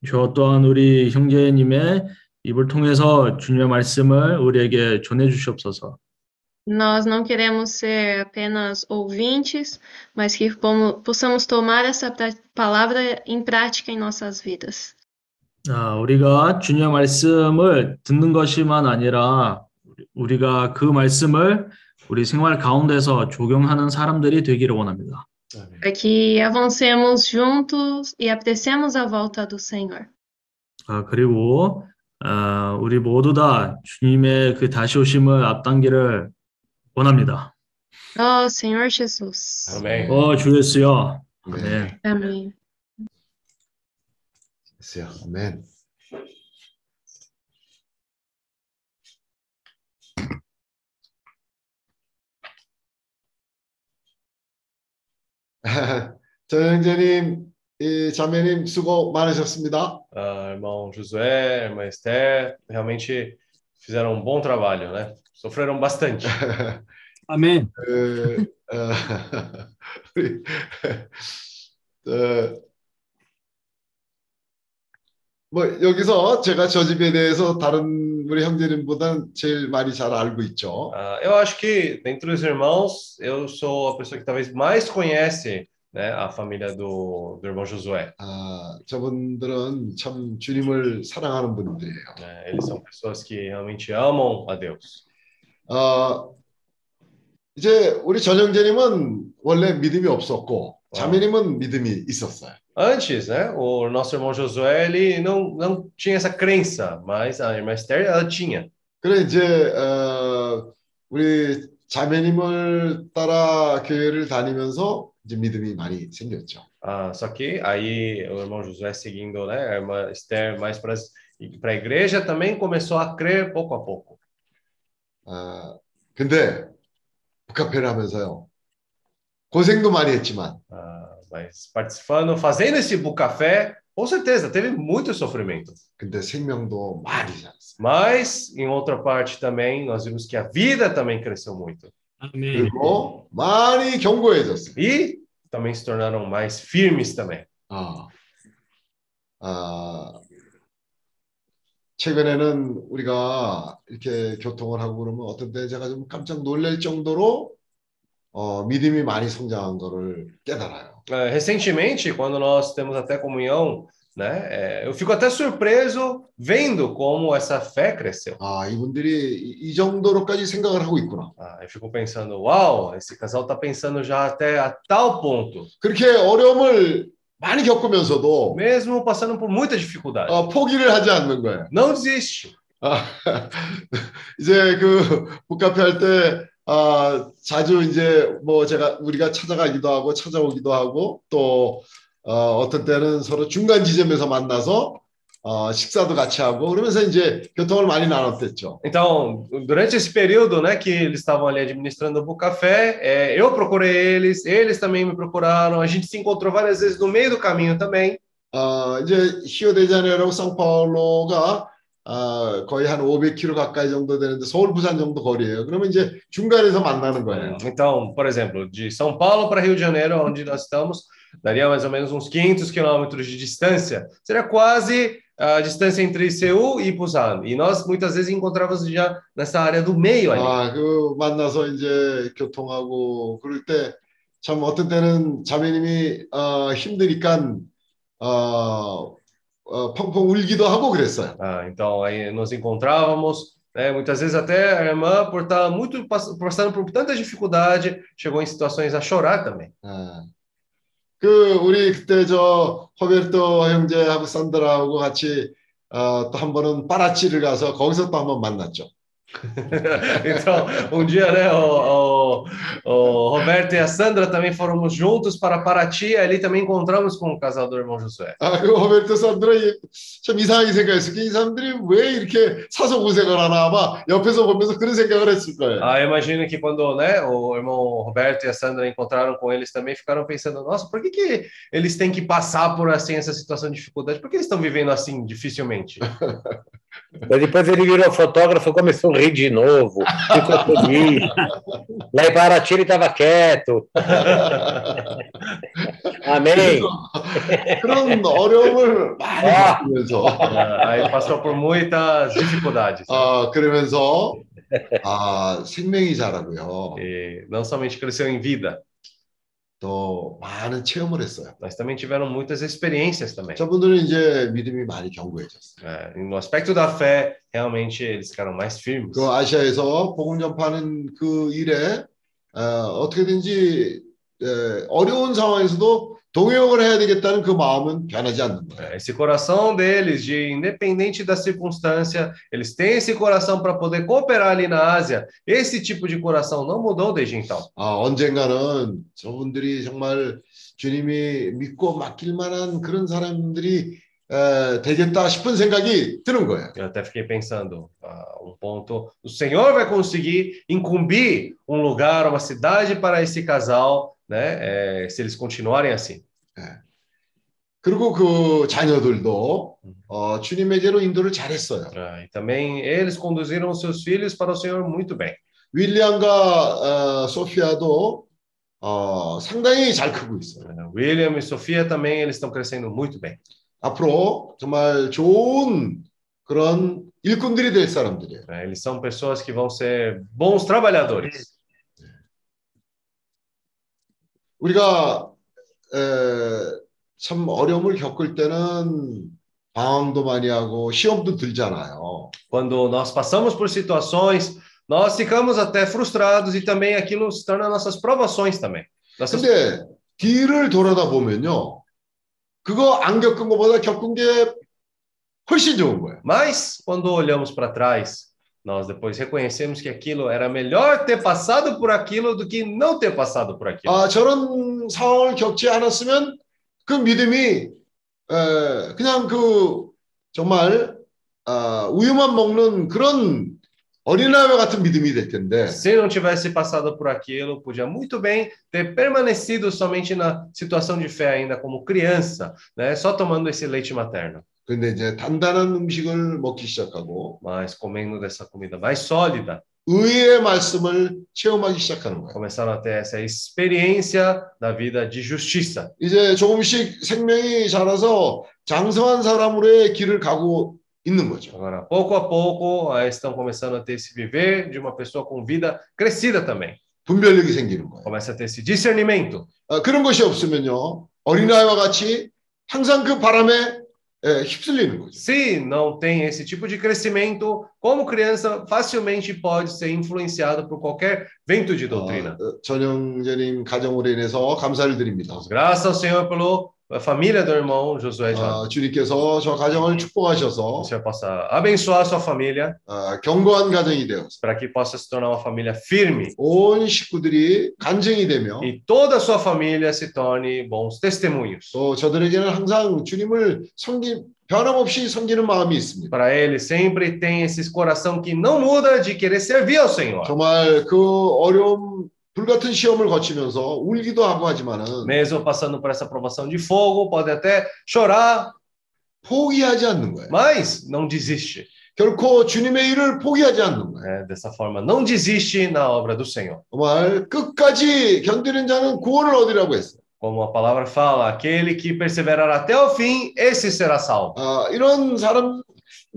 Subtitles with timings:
[0.07, 2.05] 저 또한 우리 형제님의
[2.43, 5.97] 입을 통해서 주님의 말씀을 우리에게 전해 주시옵소서.
[6.67, 9.79] Nós não queremos ser apenas ouvintes,
[10.15, 10.49] mas que
[11.03, 12.11] possamos tomar essa
[12.55, 14.95] palavra em prática em nossas vidas.
[15.69, 19.65] 아, 우리가 주님의 말씀을 듣는 것이만 아니라
[20.13, 21.69] 우리가 그 말씀을
[22.07, 25.25] 우리 생활 가운데서 적용하는 사람들이 되기를 원합니다.
[25.79, 30.07] Para que avancemos juntos e apreciemos a volta do Senhor.
[30.87, 31.87] 아, 그리고
[32.19, 36.29] 아, 우리 모두 다 주님의 그 다시 오심을 앞당기를
[36.94, 37.54] 원합니다.
[38.18, 39.68] Oh, Senhor Jesus.
[39.76, 40.10] Amém.
[40.10, 41.22] 어, 주 예수여.
[41.46, 41.98] 네.
[42.02, 42.02] 아멘.
[42.04, 42.52] Amém.
[44.78, 45.08] 됐어요.
[45.24, 45.64] 아멘.
[56.48, 57.46] 전영재님,
[57.78, 60.00] 이 자매님 수고 많으셨습니다.
[60.12, 63.38] Ah, irmão Josué, irmã Esther, realmente
[63.80, 65.14] fizeram um bom trabalho, né?
[65.44, 66.26] Sofreram bastante.
[67.28, 67.70] 아멘.
[67.72, 68.92] 그, 어,
[70.16, 70.42] 우리,
[72.06, 72.60] 어,
[75.52, 80.92] 뭐 여기서 제가 저 집에 대해서 다른 우리 형제님보다는 제일 많이 잘 알고 있죠.
[80.94, 85.68] Ah, eu acho que, dentre os irmãos, eu sou a pessoa que talvez mais conhece,
[85.92, 88.12] né, a família do, do irmão Josué.
[88.18, 92.14] 아, 저분들은 참 주님을 사랑하는 분들이에요.
[92.20, 92.44] né?
[92.46, 95.04] Eles são pessoas que realmente amam a Deus.
[95.67, 96.35] 어,
[97.55, 102.53] 이제 우리 전형제님은 원래 믿음이 없었고 자매님은 믿음이 있었어요.
[102.77, 107.73] Antes, né, o nosso irmão Josué, ele não, não tinha essa crença, mas a irmã
[107.73, 108.69] Esther, ela tinha.
[108.99, 109.39] 그래 이제
[109.71, 110.73] 어,
[111.09, 116.65] 우리 자매님을 따라 교회를 다니면서 이제 믿음이 많이 생겼죠.
[116.81, 121.73] Ah, só que aí o irmão Josué seguindo, né, a irmã Esther mais para a
[121.73, 124.14] igreja também começou a crer pouco a pouco.
[125.26, 125.76] 아,
[126.14, 126.64] 근데
[127.48, 128.46] 북카페를 하면서요.
[129.50, 135.72] 고생도 많이 했지만 Ah, mas participando, fazendo esse bucafé, com certeza teve muito sofrimento.
[135.96, 137.76] 근데 생명도 많이 살았어요.
[137.80, 141.90] Mas em outra parte também nós vimos que a vida também cresceu muito
[142.20, 142.68] 아멘.
[142.70, 144.74] 그리고 많이 견고해졌어요.
[144.78, 145.18] e
[145.50, 147.44] também se tornaram mais firmes também.
[147.68, 148.06] 아,
[149.40, 150.12] 아,
[152.05, 157.51] 최근에는 우리가 이렇게 교통을 하고 그러면 어떤 때 제가 좀 깜짝 놀랄 정도로
[158.31, 161.01] 어, 믿음이 많이 성장한 거를 깨달아요.
[161.09, 167.35] Eh, recentemente, quando nós temos até comunhão, né, eh, eu fico até surpreso vendo como
[167.35, 168.35] essa fé cresceu.
[168.39, 171.31] 아, 이분들이 이, 이 정도로까지 생각을 하고 있구나.
[171.39, 176.05] Ah, eu fico pensando, uau, esse casal está pensando já até a tal ponto, 그렇게
[176.05, 177.14] 어려움을
[177.45, 180.31] 많이 겪으면서도 mesmo passando por muita dificuldade.
[180.31, 181.67] 어, 포기를 하지 않는 거예요.
[181.71, 182.55] Não desiste.
[182.81, 183.03] 아,
[184.39, 191.83] 이제 그 북카페 할때 아, 자주 이제 뭐 제가 우리가 찾아가기도 하고 찾아오기도 하고 또
[192.23, 194.99] 어, 어떤 때는 서로 중간 지점에서 만나서
[195.44, 198.80] 어, 식사도 같이 하고 그러면서 이제 교통을 많이 나눴댔죠.
[198.84, 204.16] Então, durante esse período, né, que eles estavam ali administrando o café, é, eu procurei
[204.16, 207.78] eles, eles também me procuraram, a gente se encontrou várias vezes no meio do caminho
[207.78, 208.18] também.
[208.52, 211.70] 어, 이제 히오데자네이루하고 상파울로가
[212.04, 215.66] 어, 거의 한 500km 가까이 정도 되는데 서울 부산 정도 거리예요.
[215.66, 217.56] 그러면 이제 중간에서 만나는 거예요.
[217.64, 221.04] Então, por exemplo, de São Paulo para Rio de Janeiro, onde nós estamos,
[221.42, 224.08] daria mais ou menos uns 500 quilômetros de distância.
[224.24, 227.42] Seria quase a distância entre Seul e Busan.
[227.44, 230.42] E nós muitas vezes encontrávamos já nessa área do meio ali.
[230.42, 233.94] 아, 그 만나서 이제 교통하고 그럴 때
[234.42, 237.56] 참 어떤 때는 자매님이 어, 힘드니까
[238.18, 239.14] 어,
[239.64, 241.36] 어, 펑펑 울기도 하고 그랬어요.
[241.40, 246.36] Ah, então aí nos encontrávamos, né, muitas vezes até a irmã, por estar muito pass-
[246.38, 249.72] passando por tanta dificuldade, chegou em situações a chorar também.
[249.84, 250.22] 아,
[251.19, 255.53] 그 우리 그때 저 호베르토 형제하고 산드라하고 같이
[255.89, 258.89] 어, 또 한 번은 파라치를 가서 거기서 또 한 번 만났죠.
[260.24, 262.44] Então, um dia, né, o,
[262.84, 267.16] o, o Roberto e a Sandra também fomos juntos para Paraty, e ali também encontramos
[267.16, 268.34] com o casal do irmão Josué.
[268.40, 269.52] 아, 그 호베르토 산드라
[270.24, 271.22] 참 이상하게 생각했어요.
[271.22, 275.80] 이 사람들이 왜 이렇게 사서 고생을 하나 아마 옆에서 보면서 그런 생각을 했을 거예요.
[275.82, 279.70] Ah, eu imagino que quando, né, o irmão Roberto e a Sandra encontraram com eles
[279.70, 283.70] também, ficaram pensando, nossa, por que, que eles têm que passar por assim essa situação
[283.70, 284.18] de dificuldade?
[284.18, 286.00] Por que eles estão vivendo assim dificilmente?
[287.28, 290.00] Mas depois ele virou fotógrafo, começou a rir de novo,
[290.32, 291.22] ficou feliz.
[292.14, 293.88] Lá em Paraty ele estava quieto.
[296.26, 296.80] Amém.
[297.80, 299.78] 그런 어려움을 많이 아.
[299.78, 303.06] 겪으면서 Ah, aí passou por muitas dificuldades.
[303.08, 304.34] 아, 그러면서
[305.04, 306.96] 아, 생명이 자라고요.
[306.98, 308.80] E não somente cresceu em vida,
[309.79, 311.53] 또 많은 체험을 했어요.
[311.61, 313.55] mas também tiveram muitas experiências também.
[313.55, 315.85] 저분들은 이제 믿음이 많이 견고해졌어요.
[315.85, 319.11] É, no aspecto da fé, realmente eles ficaram mais firmes.
[319.13, 322.05] 그 아시아에서 복음 전파하는 그 일에
[322.53, 324.01] 어, 어떻게든지
[324.41, 328.94] 에, 어려운 상황에서도 동역을 해야 되겠다는 그 마음은 변하지 않는 거예요.
[328.94, 334.68] Esse coração deles, de independente da circunstância, eles têm esse coração para poder cooperar ali
[334.68, 335.26] na Ásia.
[335.46, 337.60] Esse tipo de coração não mudou desde então.
[337.76, 340.40] 아, 언젠가는 저분들이 정말
[340.76, 343.98] 주님이 믿고 맡길 만한 그런 사람들이
[344.30, 346.72] 에, 되겠다 싶은 생각이 드는 거예요.
[346.76, 352.38] Eu até fiquei pensando, ah, um ponto, o Senhor vai conseguir incumbir um lugar, uma
[352.38, 355.04] cidade para esse casal, né?
[355.04, 356.22] eh, se eles continuarem assim.
[357.82, 361.86] 그리고 그 자녀들도 어, 주님에게로 인도를 잘했어요.
[361.96, 365.34] Ah, e também eles conduziram os seus filhos para o Senhor muito bem.
[365.72, 368.26] 윌리엄과 어, 소피아도
[368.80, 370.68] 어, 상당히 잘 크고 있어요.
[370.68, 373.36] Eh, William e Sofia também eles estão crescendo muito bem.
[373.80, 376.02] 앞으로 정말 좋은
[376.44, 378.44] 그런 일꾼들이 될 사람들이에요.
[378.50, 381.53] Eh, Eles são pessoas que vão ser bons trabalhadores.
[384.65, 385.29] 우리가
[385.93, 385.99] 에,
[387.17, 389.29] 참 어려움을 겪을 때는
[389.73, 392.31] 방황도 많이 하고 시험도 들잖아요.
[392.49, 394.57] Quando nós passamos por situações,
[394.87, 398.85] nós ficamos até frustrados e também aquilo se torna nossas provações também.
[399.19, 399.85] Nossas- 근데
[400.17, 401.83] 뒤를 돌아다 보면요.
[402.63, 404.23] 그거 안 겪은 것보다 겪은 게
[405.51, 406.21] 훨씬 좋은 거예요.
[406.23, 408.33] Mas quando olhamos para trás,
[408.64, 413.14] nós depois reconhecemos que aquilo era melhor ter passado por aquilo do que não ter
[413.16, 413.92] passado por aquilo.
[413.92, 416.38] 아, 저런 상황을 겪지 않았으면
[416.84, 417.70] 그 믿음이
[418.30, 419.88] 에, 그냥 그
[420.32, 420.96] 정말
[421.46, 423.58] 아, 우유만 먹는 그런
[424.04, 428.94] 어린아이와 같은 믿음이 될 텐데 Se não tivesse passado por aquilo, podia muito bem ter
[428.94, 432.94] permanecido somente na situação de fé ainda como criança, né?
[432.96, 434.42] Só tomando esse leite materno.
[434.65, 441.77] 근데 이제 단단한 음식을 먹기 시작하고 Mas comendo dessa comida mais sólida, 의의 말씀을 체험하기
[441.77, 442.33] 시작하는 거예요.
[442.33, 445.91] começaram a ter essa experiência da vida de justiça.
[445.99, 451.51] 이제 조금씩 생명이 자라서 장성한 사람으로의 길을 가고 있는 거죠.
[451.55, 455.45] Agora, pouco a pouco, ah, estão começando a ter esse viver de uma pessoa com
[455.45, 456.75] vida crescida também.
[457.05, 458.03] 분별력이 생기는 거예요.
[458.03, 459.45] Começa a ter esse discernimento.
[459.67, 462.31] 아, 그런 것이 없으면요 어린아이와 같이
[462.67, 463.84] 항상 그 바람에
[464.24, 465.12] 에, 휩쓸리는 거죠.
[465.12, 471.26] Se não tem esse tipo de crescimento, como criança, facilmente pode ser influenciado por qualquer
[471.46, 472.36] vento de doutrina.
[472.38, 475.34] 어, 전영재님 가정으로 인해서 감사를 드립니다.
[475.48, 476.28] Graças ao Senhor
[476.90, 478.64] pela família do irmão Josué John.
[478.64, 484.08] 아, 주님께서 저 가정을 축복하셔서 O Senhor possa abençoar a sua família 아, 견고한 가정이
[484.08, 489.16] 되어서 para que possa se tornar uma família firme 온 식구들이 간증이 되며 e toda
[489.16, 491.70] a sua família se torne bons testemunhos.
[491.72, 496.10] 또 저들에게는 항상 주님을 섬기 변함없이 섬기는 마음이 있습니다.
[496.10, 500.24] Para ele sempre tem esse coração que não muda de querer servir ao Senhor.
[500.26, 500.98] 정말 그
[501.38, 507.30] 어려움 불같은 시험을 거치면서 울기도 하고 하지만은 Mesmo passando por essa provação de fogo, pode
[507.30, 508.52] até chorar,
[509.26, 510.28] 포기하지 않는 거예요.
[510.30, 511.66] mas não desiste.
[511.96, 514.20] 결코 주님의 일을 포기하지 않는 거예요.
[514.22, 514.26] né?
[514.26, 516.60] Dessa forma, não desiste na obra do Senhor.
[516.70, 520.00] 정말 끝까지 견디는 자는 구원을 얻으라고 했어요.
[520.18, 524.34] Como a palavra fala, aquele que perseverar até o fim, esse será salvo.
[524.38, 525.62] 아, 이런 사람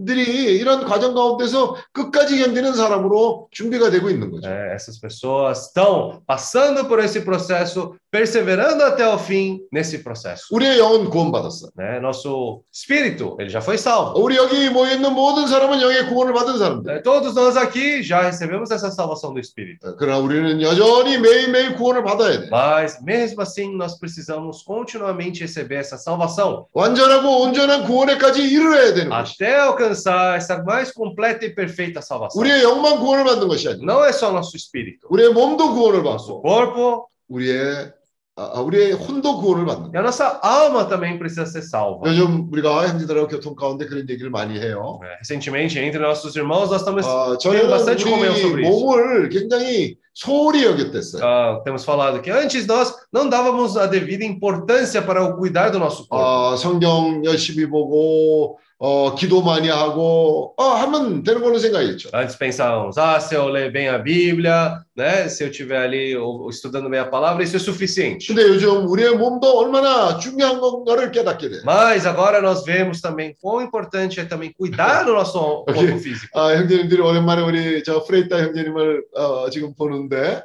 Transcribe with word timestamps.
들이 0.06 0.58
이런 0.58 0.86
과정 0.86 1.14
가운데서 1.14 1.76
끝까지 1.92 2.38
견디는 2.40 2.74
사람으로 2.74 3.48
준비가 3.52 3.90
되고 3.90 4.10
있는 4.10 4.32
거죠. 4.32 4.50
É, 4.50 4.74
essas 4.74 5.00
pessoas 5.00 5.68
estão 5.68 6.22
passando 6.28 6.86
por 6.88 7.00
esse 7.00 7.22
processo, 7.22 7.96
perseverando 8.12 8.84
até 8.84 9.08
o 9.08 9.18
fim 9.18 9.60
nesse 9.72 10.04
processo. 10.04 10.48
우리의 10.52 10.78
영은 10.80 11.10
구원받았어. 11.10 11.70
né? 11.78 12.00
Nosso 12.00 12.62
espírito, 12.72 13.36
ele 13.40 13.50
já 13.50 13.62
foi 13.62 13.78
salvo. 13.78 14.20
우리 14.20 14.36
여기 14.38 14.70
모여 14.70 14.94
있는 14.94 15.14
모든 15.14 15.48
사람은 15.48 15.82
영의 15.82 16.08
구원을 16.08 16.34
받은 16.34 16.58
사람들. 16.58 16.94
né? 16.96 17.02
Todos 17.04 17.36
nós 17.36 17.56
aqui 17.58 18.02
já 18.04 18.22
recebemos 18.24 18.72
essa 18.72 18.90
salvação 18.92 19.34
do 19.34 19.40
espírito. 19.40 19.96
그러나 19.98 20.18
우리는 20.20 20.62
여전히 20.62 21.18
매일매일 21.20 21.76
구원을 21.76 22.04
받아야 22.04 22.40
돼. 22.42 22.50
Mas 22.50 23.00
mesmo 23.04 23.42
assim, 23.42 23.76
nós 23.76 23.98
precisamos 24.00 24.64
continuamente 24.64 25.42
receber 25.42 25.78
essa 25.80 25.98
salvação 25.98 26.66
완전하고 26.74 27.42
온전한 27.44 27.84
구원에까지 27.86 28.44
이르러야 28.44 28.94
되는 28.94 29.10
것이. 29.10 29.36
até 29.44 29.57
alcançar 29.58 30.38
essa 30.38 30.62
mais 30.64 30.92
completa 30.92 31.46
e 31.46 31.54
perfeita 31.56 32.02
salvação. 32.02 32.40
우리의 32.42 32.64
영만 32.64 33.00
구원을 33.00 33.24
받는 33.26 33.48
것이 33.48 33.68
아니라 33.70 33.86
Não 33.86 34.04
é 34.06 34.12
só 34.12 34.32
nosso 34.32 34.56
espírito, 34.56 35.08
우리의 35.10 35.34
몸도 35.34 35.74
구원을 35.74 36.04
nosso 36.04 36.42
받고 36.42 36.42
corpo 36.42 37.08
우리의 37.30 37.92
아, 38.36 38.60
우리의 38.62 38.94
혼도 38.94 39.38
구원을 39.38 39.66
받는 39.66 39.90
e 39.90 39.92
거예요. 39.92 40.00
a 40.00 40.02
nossa 40.02 40.40
alma 40.44 40.88
também 40.88 41.20
precisa 41.20 41.46
ser 41.46 41.62
salva. 41.62 42.02
요즘 42.10 42.50
우리가 42.52 42.88
형제들하고 42.90 43.28
교통 43.28 43.54
가운데 43.56 43.86
그런 43.86 44.10
얘기를 44.10 44.32
많이 44.32 44.58
해요. 44.60 45.00
É, 45.04 45.18
Recentemente, 45.22 45.78
entre 45.80 46.00
nossos 46.02 46.36
irmãos, 46.36 46.72
nós 46.72 46.82
estamos 46.82 47.06
아, 47.06 47.38
tendo 47.38 47.38
저희는 47.38 47.70
bastante 47.70 48.04
comunhão 48.06 48.34
우리 48.34 48.42
sobre 48.42 48.62
isso. 48.64 48.72
몸을 48.72 49.30
굉장히 49.30 49.98
소홀히 50.16 50.64
여겼댔어요. 50.66 51.22
Ah, 51.24 51.62
temos 51.64 51.86
falado 51.86 52.22
que 52.24 52.32
antes 52.32 52.66
nós 52.66 52.96
não 53.12 53.30
dávamos 53.30 53.78
a 53.78 53.86
devida 53.86 54.26
importância 54.26 55.02
para 55.04 55.24
o 55.24 55.38
cuidar 55.38 55.70
do 55.70 55.78
nosso 55.78 56.08
corpo. 56.08 56.16
아, 56.26 56.58
성경 56.58 57.24
열심히 57.24 57.68
보고 57.70 58.58
어, 58.80 59.16
기도 59.16 59.42
많이 59.42 59.70
하고 59.70 60.54
어, 60.58 60.64
하면 60.64 61.24
되는 61.24 61.42
걸로 61.42 61.58
생각했죠. 61.58 62.10
Antes 62.14 62.38
pensávamos, 62.38 62.98
ah, 62.98 63.18
se 63.20 63.36
eu 63.36 63.48
ler 63.48 63.72
bem 63.72 63.88
a 63.88 63.98
Bíblia, 63.98 64.80
né, 64.98 65.28
se 65.30 65.44
eu 65.44 65.50
estiver 65.50 65.78
ali 65.78 66.18
ou- 66.18 66.50
estudando 66.50 66.90
bem 66.90 67.00
a 67.00 67.06
palavra, 67.06 67.44
isso 67.44 67.56
é 67.56 67.60
suficiente. 67.60 68.28
근데 68.28 68.42
요즘 68.44 68.86
우리의 68.88 69.16
몸도 69.16 69.58
얼마나 69.58 70.18
중요한 70.18 70.60
건가를 70.60 71.12
깨닫게 71.12 71.50
돼. 71.50 71.62
Mas 71.64 72.06
agora 72.06 72.42
nós 72.42 72.66
vemos 72.66 73.00
também 73.00 73.34
quão 73.42 73.62
importante 73.62 74.20
é 74.20 74.26
também 74.26 74.52
cuidar 74.52 75.04
do 75.06 75.14
nosso 75.14 75.64
corpo 75.64 75.72
Ok. 75.72 76.00
físico. 76.00 76.38
아, 76.38 76.54
형제님들이 76.56 77.00
오랜만에 77.02 77.42
우리 77.42 77.84
저 77.84 78.04
프레이타 78.04 78.38
형제님을 78.38 79.04
어, 79.16 79.50
지금 79.50 79.74
보는데 79.76 80.42
어, 80.42 80.44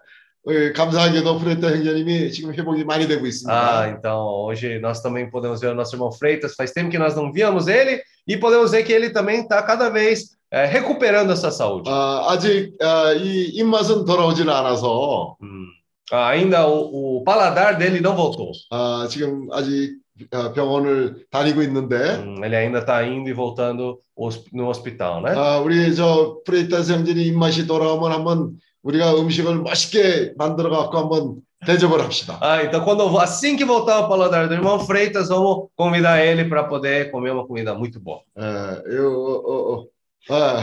감사하게도 0.74 1.38
프레이타 1.38 1.68
형제님이 1.68 2.30
지금 2.32 2.54
회복이 2.54 2.84
많이 2.84 3.06
되고 3.06 3.24
Ah, 3.24 3.28
있습니다. 3.28 3.88
então 3.98 4.24
hoje 4.46 4.78
nós 4.80 5.02
também 5.02 5.28
podemos 5.30 5.60
ver 5.60 5.68
o 5.68 5.74
nosso 5.74 5.94
irmão 5.94 6.10
Freitas. 6.10 6.54
Faz 6.54 6.72
tempo 6.72 6.90
que 6.90 6.98
nós 6.98 7.14
não 7.14 7.32
víamos 7.32 7.68
ele 7.68 8.00
e 8.26 8.36
podemos 8.36 8.70
ver 8.70 8.82
que 8.84 8.92
ele 8.92 9.10
também 9.10 9.40
está 9.42 9.62
cada 9.62 9.90
vez 9.90 10.36
eh, 10.50 10.64
recuperando 10.64 11.32
essa 11.32 11.50
saúde. 11.50 11.90
아, 11.90 12.28
아직 12.32 12.72
아, 12.80 13.12
이 13.12 13.50
입맛은 13.60 14.04
돌아오지는 14.06 14.52
않아서 14.52 15.36
Hum, 15.42 15.66
Ah, 16.10 16.28
ainda 16.28 16.66
o, 16.66 17.18
o 17.18 17.24
paladar 17.24 17.76
dele 17.76 18.00
não 18.00 18.16
voltou. 18.16 18.52
아, 18.70 19.06
지금 19.10 19.48
아직 19.52 19.98
어, 20.32 20.52
병원을 20.54 21.26
다니고 21.30 21.60
있는데 21.64 21.96
Hum, 22.24 22.42
Ele 22.42 22.56
ainda 22.56 22.78
está 22.78 23.04
indo 23.04 23.28
e 23.28 23.34
voltando 23.34 23.98
hosp- 24.16 24.48
no 24.54 24.68
hospital, 24.70 25.20
né? 25.22 25.34
아, 25.36 25.58
우리 25.60 25.94
저 25.94 26.38
프레이타스 26.46 26.92
형제님 26.92 27.26
입맛이 27.34 27.66
돌아오면 27.66 28.10
한번 28.12 28.56
우리가 28.82 29.14
음식을 29.16 29.62
맛있게 29.62 30.34
만들어 30.36 30.70
갖고 30.70 30.98
한번 30.98 31.36
대접을 31.66 32.00
합시다. 32.00 32.38
Ah, 32.40 32.62
então 32.64 32.84
quando 32.84 33.18
assim 33.18 33.56
que 33.56 33.64
voltar 33.64 33.98
o 34.00 34.08
paladar 34.08 34.46
do 34.48 34.54
irmão 34.54 34.78
Freitas, 34.78 35.28
vamos 35.28 35.68
convidar 35.76 36.24
ele 36.24 36.44
para 36.44 36.64
poder 36.64 37.10
comer 37.10 37.32
uma 37.32 37.46
comida 37.46 37.74
muito 37.74 37.98
boa. 37.98 38.20
예, 38.38 38.94
요, 38.96 39.12
어, 39.12 39.42
어, 39.44 39.74
어. 39.74 39.86
아. 40.30 40.60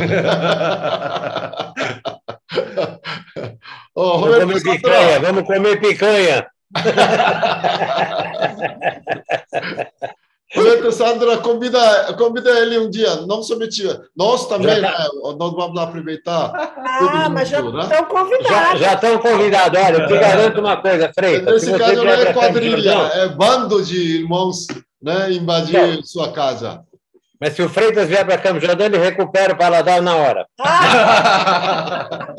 어, 3.94 4.18
Vamos 4.20 4.26
호메르토 4.28 4.48
comer 4.48 4.60
산드라, 4.60 4.80
picanha, 4.80 5.20
vamos 5.20 5.44
comer 5.44 5.80
picanha. 5.82 6.48
Roberto 10.63 10.93
Sandra, 10.93 11.39
convida, 11.39 12.15
convida 12.17 12.51
ele 12.61 12.79
um 12.79 12.91
dia. 12.91 13.17
Não 13.27 13.43
somente 13.43 13.83
nós 14.17 14.47
também, 14.47 14.77
Já 14.77 14.83
né? 14.83 15.09
Nós 15.39 15.53
vamos 15.53 15.81
aproveitar. 15.81 16.53
Ah, 16.77 17.29
mas 17.31 17.49
já 17.49 17.63
né? 17.63 17.69
estão 17.83 17.89
Já, 17.89 18.05
convidados. 18.05 18.81
já 18.81 18.95
estão 18.95 19.19
convidados. 19.19 19.81
Olha, 19.81 19.97
eu 19.97 20.07
te 20.07 20.19
garanto 20.19 20.61
uma 20.61 20.77
coisa, 20.77 21.13
Freitas. 21.15 21.63
Se 21.63 21.71
Nesse 21.73 21.79
caso 21.79 22.05
não 22.05 22.13
é 22.13 22.33
quadrilha, 22.33 22.93
é 23.15 23.29
bando 23.29 23.83
de 23.83 24.19
irmãos, 24.19 24.67
né? 25.03 25.33
Invadir 25.33 26.05
sua 26.05 26.33
casa. 26.33 26.85
Mas 27.41 27.55
se 27.55 27.63
o 27.63 27.69
Freitas 27.69 28.09
vier 28.09 28.25
para 28.27 28.39
Campos 28.39 28.63
Jordão, 28.63 28.87
ele 28.87 28.99
recupera 28.99 29.55
o 29.55 29.57
paladar 29.57 30.03
na 30.03 30.17
hora. 30.17 30.47
아, 30.59 32.35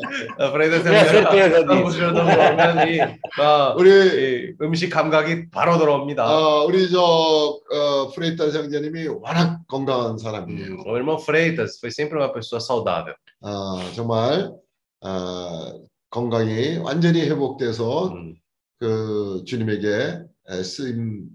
Freitas 0.52 0.82
Tenha 0.82 1.04
certeza 1.04 1.64
Campos. 1.66 1.96
Jordão 1.96 2.26
오면 2.26 2.88
이, 2.88 3.00
어, 3.40 3.74
우리 3.76 3.90
이 3.90 4.54
음식 4.62 4.90
감각이 4.90 5.50
바로 5.50 5.78
돌아옵니다. 5.78 6.24
어, 6.26 6.64
우리 6.66 6.88
저 6.90 7.00
어, 7.02 8.08
프레이타 8.14 8.44
형제님이 8.50 9.08
워낙 9.08 9.60
건강한 9.68 10.18
사람이에요. 10.18 10.82
O 10.86 10.96
irmão 10.96 11.18
Freitas 11.18 11.78
foi 11.80 11.90
sempre 11.90 12.18
uma 12.18 12.32
pessoa 12.32 12.60
saudável. 12.60 13.14
아, 13.42 13.90
정말 13.94 14.52
아, 15.02 15.72
건강이 16.10 16.78
완전히 16.78 17.22
회복돼서 17.28 18.08
Hum. 18.12 18.34
그 18.78 19.44
주님에게 19.46 20.18
에, 20.50 20.62
쓰임 20.64 21.26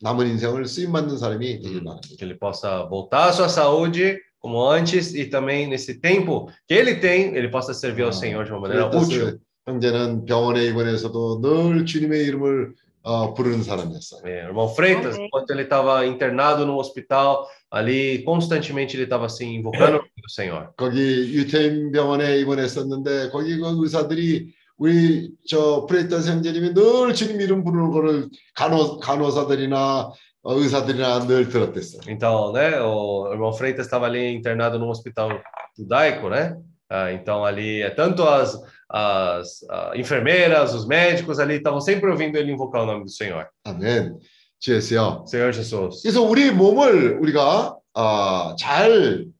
남은 0.00 0.26
인생을 0.26 0.66
쓰임 0.66 0.92
받는 0.92 1.16
사람이 1.18 1.60
되길 1.62 1.84
바랍니다. 1.84 2.16
Que 2.18 2.24
ele 2.24 2.38
possa 2.38 2.84
voltar 2.88 3.28
à 3.28 3.32
sua 3.32 3.48
saúde 3.48 4.18
como 4.38 4.68
antes 4.68 5.14
e 5.14 5.26
também 5.26 5.66
nesse 5.66 6.00
tempo 6.00 6.50
que 6.68 6.74
ele 6.74 6.96
tem, 6.96 7.34
ele 7.34 7.48
possa 7.48 7.72
servir 7.72 8.04
ao 8.04 8.12
Senhor 8.12 8.44
de 8.44 8.52
uma 8.52 8.60
maneira 8.60 8.86
útil. 8.86 9.00
프레이타스 9.08 9.46
형제는 9.66 10.26
병원에 10.26 10.64
입원해서도 10.66 11.40
늘 11.40 11.86
주님의 11.86 12.24
이름을 12.26 12.74
어, 13.02 13.34
부르는 13.34 13.62
사람이었어요. 13.62 14.22
É, 14.24 14.46
o 14.46 14.48
irmão 14.48 14.68
Freitas, 14.68 15.14
Amém. 15.14 15.26
enquanto 15.26 15.50
ele 15.50 15.62
estava 15.62 16.04
internado 16.06 16.66
no 16.66 16.76
hospital, 16.76 17.48
ali 17.70 18.22
constantemente 18.24 18.96
ele 18.96 19.04
estava 19.04 19.26
assim 19.26 19.54
invocando 19.54 19.98
o 19.98 20.02
nome 20.02 20.10
do 20.22 20.30
Senhor. 20.30 20.72
거기 20.76 20.98
유태인 21.34 21.90
병원에 21.92 22.38
입원했었는데 22.40 23.30
거기 23.30 23.56
그 23.58 23.82
의사들이 23.82 24.52
우리 24.80 25.30
저 25.48 25.86
프레이타스 25.86 26.30
형제님이 26.30 26.74
늘 26.74 27.14
주님 27.14 27.40
이름 27.40 27.64
부르는 27.64 27.90
거를 27.90 28.28
간호 28.54 28.98
간호사들이나 28.98 30.12
어, 30.42 30.54
의사들이나 30.54 31.26
늘 31.26 31.48
들었댔어요. 31.48 32.02
Então, 32.08 32.52
né, 32.52 32.78
o 32.80 33.28
irmão 33.32 33.52
Freitas 33.52 33.86
estava 33.86 34.06
ali 34.06 34.32
internado 34.32 34.78
num 34.78 34.90
hospital 34.90 35.30
judaico, 35.76 36.28
né? 36.28 36.56
Ah, 36.88 37.10
então 37.10 37.44
ali 37.44 37.82
é 37.82 37.90
tanto 37.90 38.22
as, 38.22 38.56
as 38.88 39.64
ah, 39.68 39.92
enfermeiras, 39.96 40.72
os 40.72 40.86
médicos 40.86 41.40
ali 41.40 41.54
estavam 41.56 41.80
sempre 41.80 42.10
ouvindo 42.10 42.36
ele 42.36 42.52
invocar 42.52 42.82
o 42.82 42.86
nome 42.86 43.04
do 43.04 43.10
Senhor. 43.10 43.48
아멘. 43.64 44.18
주 44.60 44.74
예수요. 44.74 45.24
Senhor 45.26 45.52
Jesus. 45.52 46.02
그래서 46.02 46.22
우리 46.22 46.50
몸을 46.50 47.18
우리가 47.18 47.76
어, 47.94 48.56
잘 48.56 49.26
간 49.26 49.32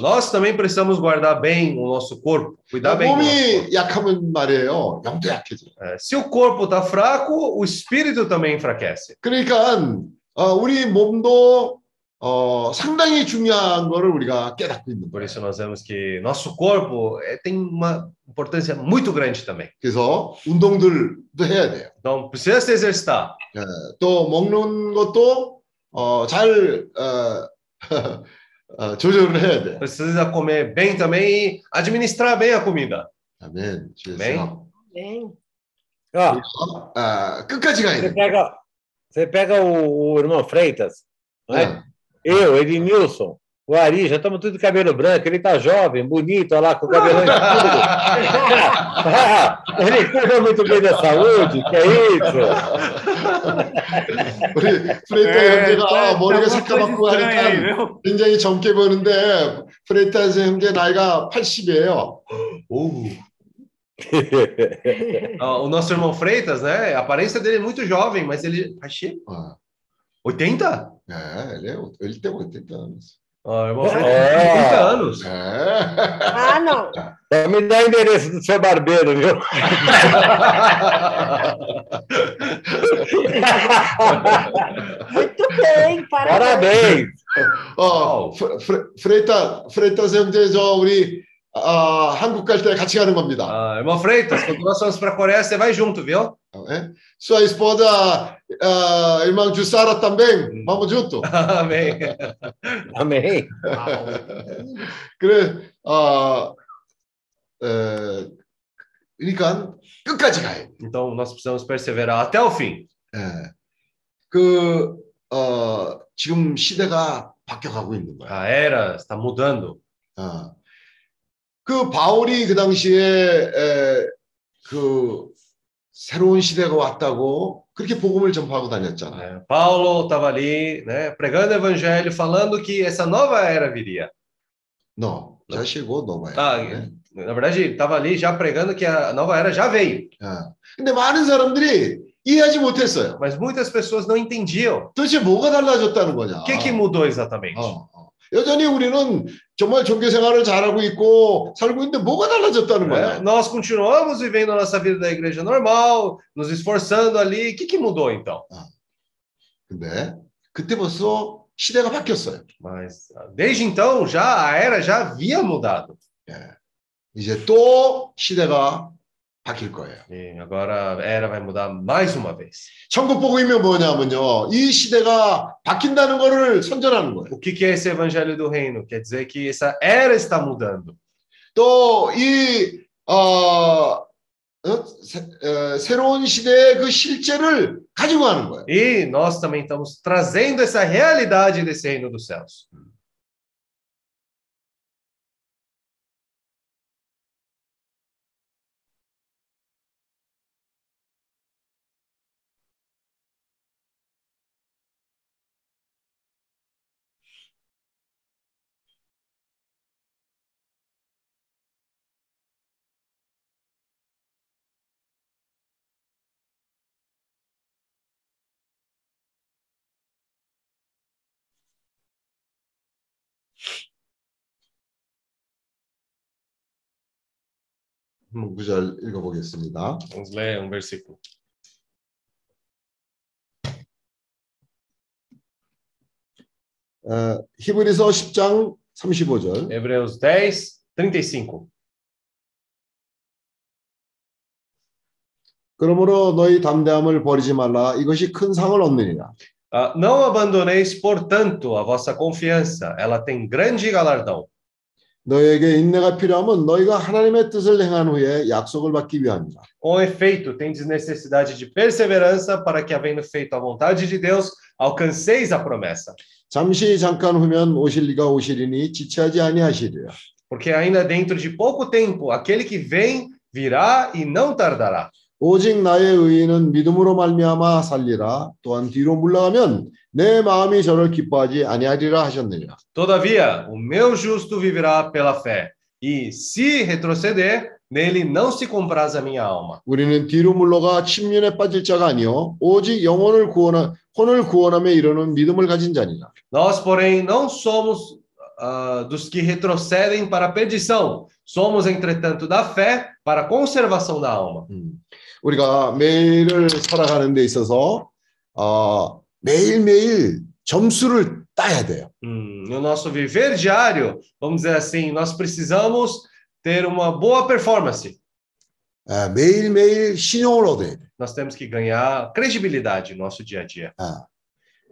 nós 0.00 0.30
também 0.30 0.56
precisamos 0.56 0.98
guardar 0.98 1.40
bem 1.40 1.78
o 1.78 1.86
nosso 1.86 2.20
corpo, 2.20 2.58
cuidar 2.70 2.96
bem 2.96 3.08
do 3.08 3.16
nosso 3.16 3.30
corpo. 3.30 3.62
몸이 3.64 3.72
약하면 3.74 4.32
말이에요. 4.32 5.02
영도 5.04 5.28
약해져. 5.28 5.66
É, 5.80 5.96
se 5.98 6.16
o 6.16 6.24
corpo 6.28 6.64
está 6.64 6.82
fraco, 6.82 7.32
o 7.58 7.64
espírito 7.64 8.26
também 8.28 8.56
enfraquece. 8.56 9.16
그러니까 9.20 9.78
어, 10.34 10.52
우리 10.54 10.86
몸도 10.86 11.78
어, 12.20 12.72
상당히 12.74 13.24
중요한 13.24 13.88
거를 13.88 14.10
우리가 14.10 14.56
깨닫고 14.56 14.90
있는 14.90 15.08
Por 15.08 15.20
거예요. 15.20 15.24
isso 15.26 15.40
nós 15.40 15.58
vemos 15.58 15.82
que 15.82 16.20
nosso 16.20 16.56
corpo 16.56 17.20
eh, 17.22 17.38
tem 17.44 17.56
uma 17.56 18.10
importância 18.28 18.74
muito 18.74 19.12
grande 19.12 19.46
também. 19.46 19.68
그래서 19.80 20.34
운동들도 20.44 21.44
해야 21.46 21.70
돼요. 21.70 21.90
Então, 22.00 22.28
precisa 22.30 22.60
se 22.60 22.72
exercitar. 22.72 23.36
예, 23.56 23.60
또 24.00 24.28
먹는 24.28 24.94
것도 24.94 25.60
어, 25.92 26.26
잘 26.26 26.86
어, 26.98 27.48
어, 28.76 28.96
조절을 28.96 29.40
해야 29.40 29.62
돼요. 29.62 29.78
Precisa 29.78 30.30
comer 30.30 30.74
bem 30.74 30.96
também 30.96 31.22
e 31.56 31.62
administrar 31.72 32.38
bem 32.38 32.52
a 32.54 32.62
comida. 32.64 33.08
아멘. 33.40 33.94
주 33.96 34.14
Amém? 34.14 34.36
예수요. 34.36 34.66
Bem, 34.94 35.32
Ó, 36.14 36.92
아, 36.94 37.46
끝까지 37.46 37.82
가야 37.82 37.96
você 38.00 38.08
돼. 38.08 38.14
pega, 38.14 38.54
você 39.10 39.26
pega 39.26 39.62
o, 39.62 40.14
o 40.14 40.18
irmão 40.18 40.42
Freitas, 40.42 41.04
né? 41.48 41.66
네. 41.66 41.82
eu, 42.24 42.56
Ednilson, 42.56 43.38
o 43.66 43.74
Ari, 43.74 44.08
já 44.08 44.16
estamos 44.16 44.40
tudo 44.40 44.52
de 44.54 44.58
cabelo 44.58 44.94
branco. 44.94 45.28
Ele 45.28 45.38
tá 45.38 45.58
jovem, 45.58 46.06
bonito, 46.06 46.52
olha 46.52 46.68
lá, 46.68 46.74
com 46.74 46.86
o 46.86 46.88
cabelão 46.88 47.22
escuro. 47.22 47.68
ele 49.86 50.08
cuida 50.08 50.40
muito 50.40 50.64
bem 50.64 50.80
da 50.80 50.96
saúde, 50.96 51.62
que 51.62 51.76
é 51.76 51.86
isso? 51.86 52.38
우리 54.56 54.64
프레이타 55.08 55.32
네, 55.32 55.48
형제가 55.50 55.86
또 55.86 56.18
머리가 56.18 56.44
alguma 56.44 56.48
새까맣고 56.48 56.96
coisa 56.96 57.20
estranha 57.20 57.40
aí, 57.40 57.56
하니까 57.56 57.76
viu? 57.76 58.00
굉장히 58.02 58.38
젊게 58.38 58.72
보이는데 58.72 59.10
프레이타 59.86 60.30
형제 60.30 60.72
나이가 60.72 61.28
80이에요. 61.32 62.20
Ah, 65.40 65.58
o 65.58 65.68
nosso 65.68 65.92
irmão 65.92 66.14
Freitas, 66.14 66.62
né? 66.62 66.94
A 66.94 67.00
aparência 67.00 67.40
dele 67.40 67.56
é 67.56 67.60
muito 67.60 67.84
jovem, 67.84 68.24
mas 68.24 68.44
ele. 68.44 68.76
Achei. 68.80 69.18
아, 69.28 69.56
80? 70.24 70.92
네, 71.08 71.56
ele 71.56 71.70
é 71.70 71.76
ele 72.00 72.20
tem 72.20 72.30
80 72.30 72.74
anos. 72.74 73.18
Ó, 73.45 73.67
irmão, 73.67 73.83
oh, 73.85 73.97
é. 73.97 74.53
30 74.53 74.75
é. 74.75 74.79
anos. 74.79 75.25
É. 75.25 75.29
Ah, 76.33 76.59
não. 76.61 76.89
Vai 77.29 77.47
me 77.47 77.61
dá 77.67 77.79
o 77.79 77.87
endereço 77.87 78.31
do 78.31 78.41
seu 78.43 78.57
barbeiro, 78.59 79.17
viu? 79.17 79.35
Muito 85.11 85.47
bem, 85.57 86.07
parabéns. 86.07 86.39
Parabéns. 86.39 87.09
Ó, 87.77 88.29
oh, 88.29 88.33
Freitas, 88.97 89.73
Freitas 89.73 90.13
MDs, 90.13 90.55
Auri. 90.55 91.23
타 91.54 91.58
프레이타스 91.58 91.58
형제 91.58 91.58
저 91.58 91.58
우리 91.58 91.64
아, 91.64 92.14
한국 92.14 92.44
갈 92.44 92.62
때 92.62 92.74
같이 92.74 92.98
가는 92.98 93.14
겁니다. 93.14 93.44
Ah, 93.48 93.78
irmão 93.78 93.98
Freitas, 93.98 94.44
quando 94.44 94.60
nós 94.60 94.78
vamos 94.80 94.98
para 94.98 95.12
a 95.12 95.16
Coreia, 95.16 95.42
você 95.42 95.56
vai 95.56 95.72
junto, 95.72 96.02
viu? 96.04 96.38
예? 96.70 96.92
Sua 97.18 97.42
esposa, 97.42 98.36
ah, 98.62 99.22
irmão 99.26 99.52
Jussara 99.54 99.96
também, 99.96 100.64
vamos 100.64 100.90
junto. 100.90 101.20
Amém. 101.24 101.98
Amém. 102.94 103.48
그래, 105.18 105.72
어, 105.84 106.54
에, 107.62 108.28
그러니까 109.18 109.74
끝까지 110.04 110.42
가야 110.42 110.54
돼. 110.66 110.70
Então, 110.82 111.14
nós 111.14 111.32
precisamos 111.32 111.64
perseverar 111.64 112.20
até 112.20 112.40
o 112.40 112.50
fim. 112.50 112.86
예. 113.16 113.52
그, 114.30 114.96
어, 115.32 115.98
지금 116.14 116.56
시대가 116.56 117.32
바뀌어가고 117.46 117.94
있는 117.94 118.18
거야. 118.18 118.30
A 118.30 118.48
era 118.48 118.96
está 118.96 119.16
mudando. 119.16 119.80
어. 120.16 120.54
그 121.63 121.89
바울이 121.89 122.45
그 122.47 122.55
당시에 122.55 123.51
에, 123.55 124.07
그 124.67 125.27
새로운 125.91 126.41
시대가 126.41 126.75
왔다고 126.75 127.65
그렇게 127.73 127.99
복음을 127.99 128.31
전파하고 128.33 128.69
다녔잖아. 128.69 129.17
né? 129.17 129.41
Paulo 129.47 130.03
estava 130.03 130.27
ali, 130.27 130.83
né, 130.85 131.11
pregando 131.15 131.53
o 131.53 131.57
evangelho, 131.57 132.11
falando 132.11 132.61
que 132.61 132.83
essa 132.83 133.05
nova 133.05 133.41
era 133.49 133.71
viria. 133.71 134.09
너 134.97 135.37
자시고 135.51 136.05
너봐야 136.05 136.35
Ah, 136.37 136.57
돼. 136.57 136.91
na 137.15 137.33
verdade, 137.33 137.61
estava 137.71 137.95
ali 137.95 138.17
já 138.17 138.33
pregando 138.37 138.75
que 138.75 138.85
a 138.85 139.13
nova 139.13 139.37
era 139.37 139.51
já 139.51 139.67
veio. 139.69 140.07
어. 140.21 140.53
근데 140.77 140.91
많은 140.91 141.25
사람들이 141.25 142.01
이해하지 142.25 142.59
못했어요. 142.59 143.17
Mas 143.19 143.37
muitas 143.37 143.69
pessoas 143.71 144.05
não 144.07 144.15
entendiam. 144.17 144.91
도대체 144.95 145.19
뭐가 145.19 145.51
달라졌다는 145.51 146.15
거냐? 146.15 146.41
O 146.41 146.43
que, 146.45 146.57
que 146.57 146.71
mudou 146.71 147.05
exatamente? 147.05 147.57
어, 147.59 147.87
어. 147.93 148.02
여전히 148.31 148.65
우리는 148.65 149.27
정말 149.55 149.83
종교 149.83 150.09
생활을 150.09 150.43
잘하고 150.43 150.81
있고 150.81 151.53
살고 151.57 151.83
있는데 151.83 151.99
뭐가 151.99 152.27
달라졌다는? 152.29 152.89
거야? 152.89 153.21
Nós 153.21 153.49
continuamos 153.49 154.21
vivendo 154.21 154.51
a 154.51 154.55
nossa 154.55 154.79
vida 154.79 154.99
da 154.99 155.11
igreja 155.11 155.43
normal, 155.43 156.17
nos 156.35 156.49
esforçando 156.49 157.19
ali. 157.19 157.51
O 157.51 157.55
que, 157.55 157.65
que 157.65 157.77
mudou 157.77 158.11
então? 158.11 158.43
근데 159.69 160.15
그때 160.51 160.75
벌써 160.75 161.45
시대가 161.55 161.91
바뀌었어요. 161.91 162.43
Mas 162.59 163.11
ah, 163.15 163.27
desde 163.35 163.63
então 163.63 164.07
já 164.07 164.47
a 164.47 164.57
era 164.57 164.81
já 164.81 164.97
havia 164.97 165.43
mudado. 165.43 165.95
이제 167.15 167.45
또 167.45 168.13
시대가 168.17 168.89
바뀔 169.43 169.71
거예요. 169.71 169.97
E 170.09 170.39
agora 170.39 170.97
a 170.97 171.03
era 171.03 171.27
vai 171.27 171.39
mudar 171.41 171.69
mais 171.69 172.15
uma 172.15 172.33
vez. 172.33 172.69
천국 172.89 173.19
복음이면 173.19 173.61
뭐냐면요. 173.61 174.49
이 174.53 174.71
시대가 174.71 175.57
바뀐다는 175.63 176.17
거를 176.17 176.63
선전하는 176.63 177.13
거예요. 177.13 177.33
O 177.33 177.39
que 177.39 177.51
que 177.51 177.65
é 177.65 177.73
esse 177.73 177.89
evangelho 177.89 178.37
do 178.37 178.47
reino? 178.47 178.85
Quer 178.87 179.01
dizer 179.01 179.25
que 179.25 179.49
essa 179.49 179.77
era 179.81 180.15
está 180.15 180.39
mudando. 180.39 180.95
또이 181.53 182.83
어, 183.05 184.05
어, 184.65 184.85
새, 185.03 185.19
어, 185.19 185.77
새로운 185.77 186.25
시대의 186.25 186.77
그 186.77 186.89
실제를 186.89 187.81
가지고 187.93 188.23
가는 188.23 188.49
거예요. 188.49 188.65
E 188.69 189.05
nós 189.07 189.41
também 189.41 189.63
estamos 189.63 189.99
trazendo 190.01 190.63
essa 190.63 190.83
realidade 190.83 191.63
desse 191.63 191.87
reino 191.89 192.09
dos 192.09 192.25
céus. 192.27 192.69
한번 228.33 228.55
구절 228.55 228.97
읽어보겠습니다. 229.03 229.99
Vamos 230.11 230.35
ler 230.35 230.59
um 230.59 230.69
versículo. 230.69 231.19
어, 237.05 237.45
히브리서 237.59 238.07
10장 238.07 238.75
35절. 238.95 239.71
Hebreus 239.71 240.19
10, 240.19 240.83
35. 240.95 241.67
그러므로 245.77 246.33
너희 246.33 246.61
담대함을 246.61 247.23
버리지 247.23 247.53
말라. 247.53 247.95
이것이 247.95 248.31
큰 248.31 248.53
상을 248.53 248.81
얻느니라. 248.81 249.33
Ah, 249.75 249.91
não 249.97 250.23
abandoneis, 250.23 251.01
portanto, 251.01 251.75
a 251.75 251.83
vossa 251.83 252.13
confiança. 252.13 252.95
Ela 252.99 253.19
tem 253.19 253.49
grande 253.49 253.89
galardão. 253.89 254.47
너에게 255.25 255.77
인내가 255.77 256.17
필요하면 256.17 256.65
너희가 256.65 256.97
하나님의 256.97 257.49
뜻을 257.49 257.81
행한 257.81 258.09
후에 258.09 258.49
약속을 258.49 258.91
받기 258.91 259.23
위함이라. 259.23 259.61
Com 259.81 260.01
efeito, 260.01 260.57
tendes 260.57 260.85
necessidade 260.85 261.55
de 261.55 261.65
perseverança 261.65 262.63
para 262.63 262.83
que, 262.83 262.93
havendo 262.93 263.23
feito 263.23 263.53
a 263.55 263.59
vontade 263.59 264.05
de 264.05 264.17
Deus, 264.17 264.51
alcanceis 264.77 265.51
a 265.51 265.63
promessa. 265.63 266.13
잠시 266.49 266.99
잠깐 266.99 267.35
후면 267.35 267.75
오실 267.75 268.03
리가 268.07 268.27
오시리니 268.27 268.91
지체하지 268.91 269.41
아니하시리라. 269.41 270.13
Porque 270.49 270.71
ainda 270.71 271.03
dentro 271.03 271.35
de 271.37 271.49
pouco 271.49 271.89
tempo, 271.89 272.31
aquele 272.31 272.63
que 272.63 272.77
vem 272.77 273.29
virá 273.51 274.11
e 274.13 274.25
não 274.25 274.55
tardará. 274.55 275.09
오직 275.39 275.81
나의 275.81 276.15
의인은 276.15 276.71
믿음으로 276.71 277.15
말미암아 277.15 277.81
살리라. 277.81 278.51
또한 278.61 278.89
뒤로 278.89 279.15
물러가면 279.15 279.89
내 280.12 280.42
마음이 280.42 280.82
저를 280.82 281.10
기뻐하지 281.10 281.64
아니하리라 281.64 282.24
하셨느니라. 282.24 282.76
Todavia, 282.94 283.66
o 283.68 283.76
meu 283.76 284.16
justo 284.16 284.58
viverá 284.58 285.10
pela 285.10 285.34
fé. 285.40 285.72
E 286.00 286.30
se 286.30 286.82
retroceder, 286.84 287.72
nele 287.90 288.22
não 288.24 288.52
se 288.52 288.66
compraz 288.66 289.16
a 289.16 289.20
minha 289.20 289.42
alma. 289.42 289.80
우리는 289.84 290.26
뒤로 290.26 290.54
물러가 290.54 291.04
침륜에 291.04 291.56
빠질 291.56 291.82
자가 291.82 292.06
아니요 292.06 292.56
오직 292.60 293.02
영혼을 293.02 293.50
구원하 293.50 293.94
혼을 294.16 294.46
구원함에 294.46 294.92
이르는 294.94 295.34
믿음을 295.34 295.66
가진 295.66 295.94
자니라. 295.94 296.30
Nós, 296.52 296.80
porém, 296.80 297.22
não 297.22 297.48
somos 297.48 298.18
ah, 298.58 299.06
dos 299.08 299.28
que 299.28 299.40
retrocedem 299.40 300.26
para 300.28 300.46
a 300.46 300.52
perdição. 300.52 301.26
Somos, 301.44 301.86
entretanto, 301.86 302.46
da 302.46 302.64
fé 302.64 303.10
para 303.24 303.42
a 303.42 303.48
conservação 303.48 304.20
da 304.20 304.30
alma. 304.30 304.66
우리가 305.42 305.92
매일을 305.92 306.68
살아가는 306.70 307.32
데 307.32 307.44
있어서 307.44 308.10
어, 308.54 309.20
매일매일 309.43 310.41
점수를 310.63 311.43
따야 311.53 311.85
돼요. 311.85 312.09
Hum, 312.23 312.63
no 312.67 312.79
nosso 312.79 313.11
viver 313.11 313.55
diário, 313.55 314.19
vamos 314.39 314.61
dizer 314.61 314.75
assim, 314.77 315.11
nós 315.11 315.33
precisamos 315.33 316.23
ter 316.63 316.85
uma 316.85 317.11
boa 317.11 317.45
performance. 317.45 318.17
아, 319.07 319.27
매일매일 319.29 320.17
신용을 320.17 320.65
얻어야 320.65 320.95
돼. 320.95 321.05
Nós 321.19 321.33
temos 321.33 321.55
que 321.55 321.67
ganhar 321.67 322.31
credibilidade 322.33 323.13
no 323.13 323.25
nosso 323.25 323.43
dia 323.43 323.61
a 323.61 323.65
dia. 323.67 323.93
아, 323.99 324.25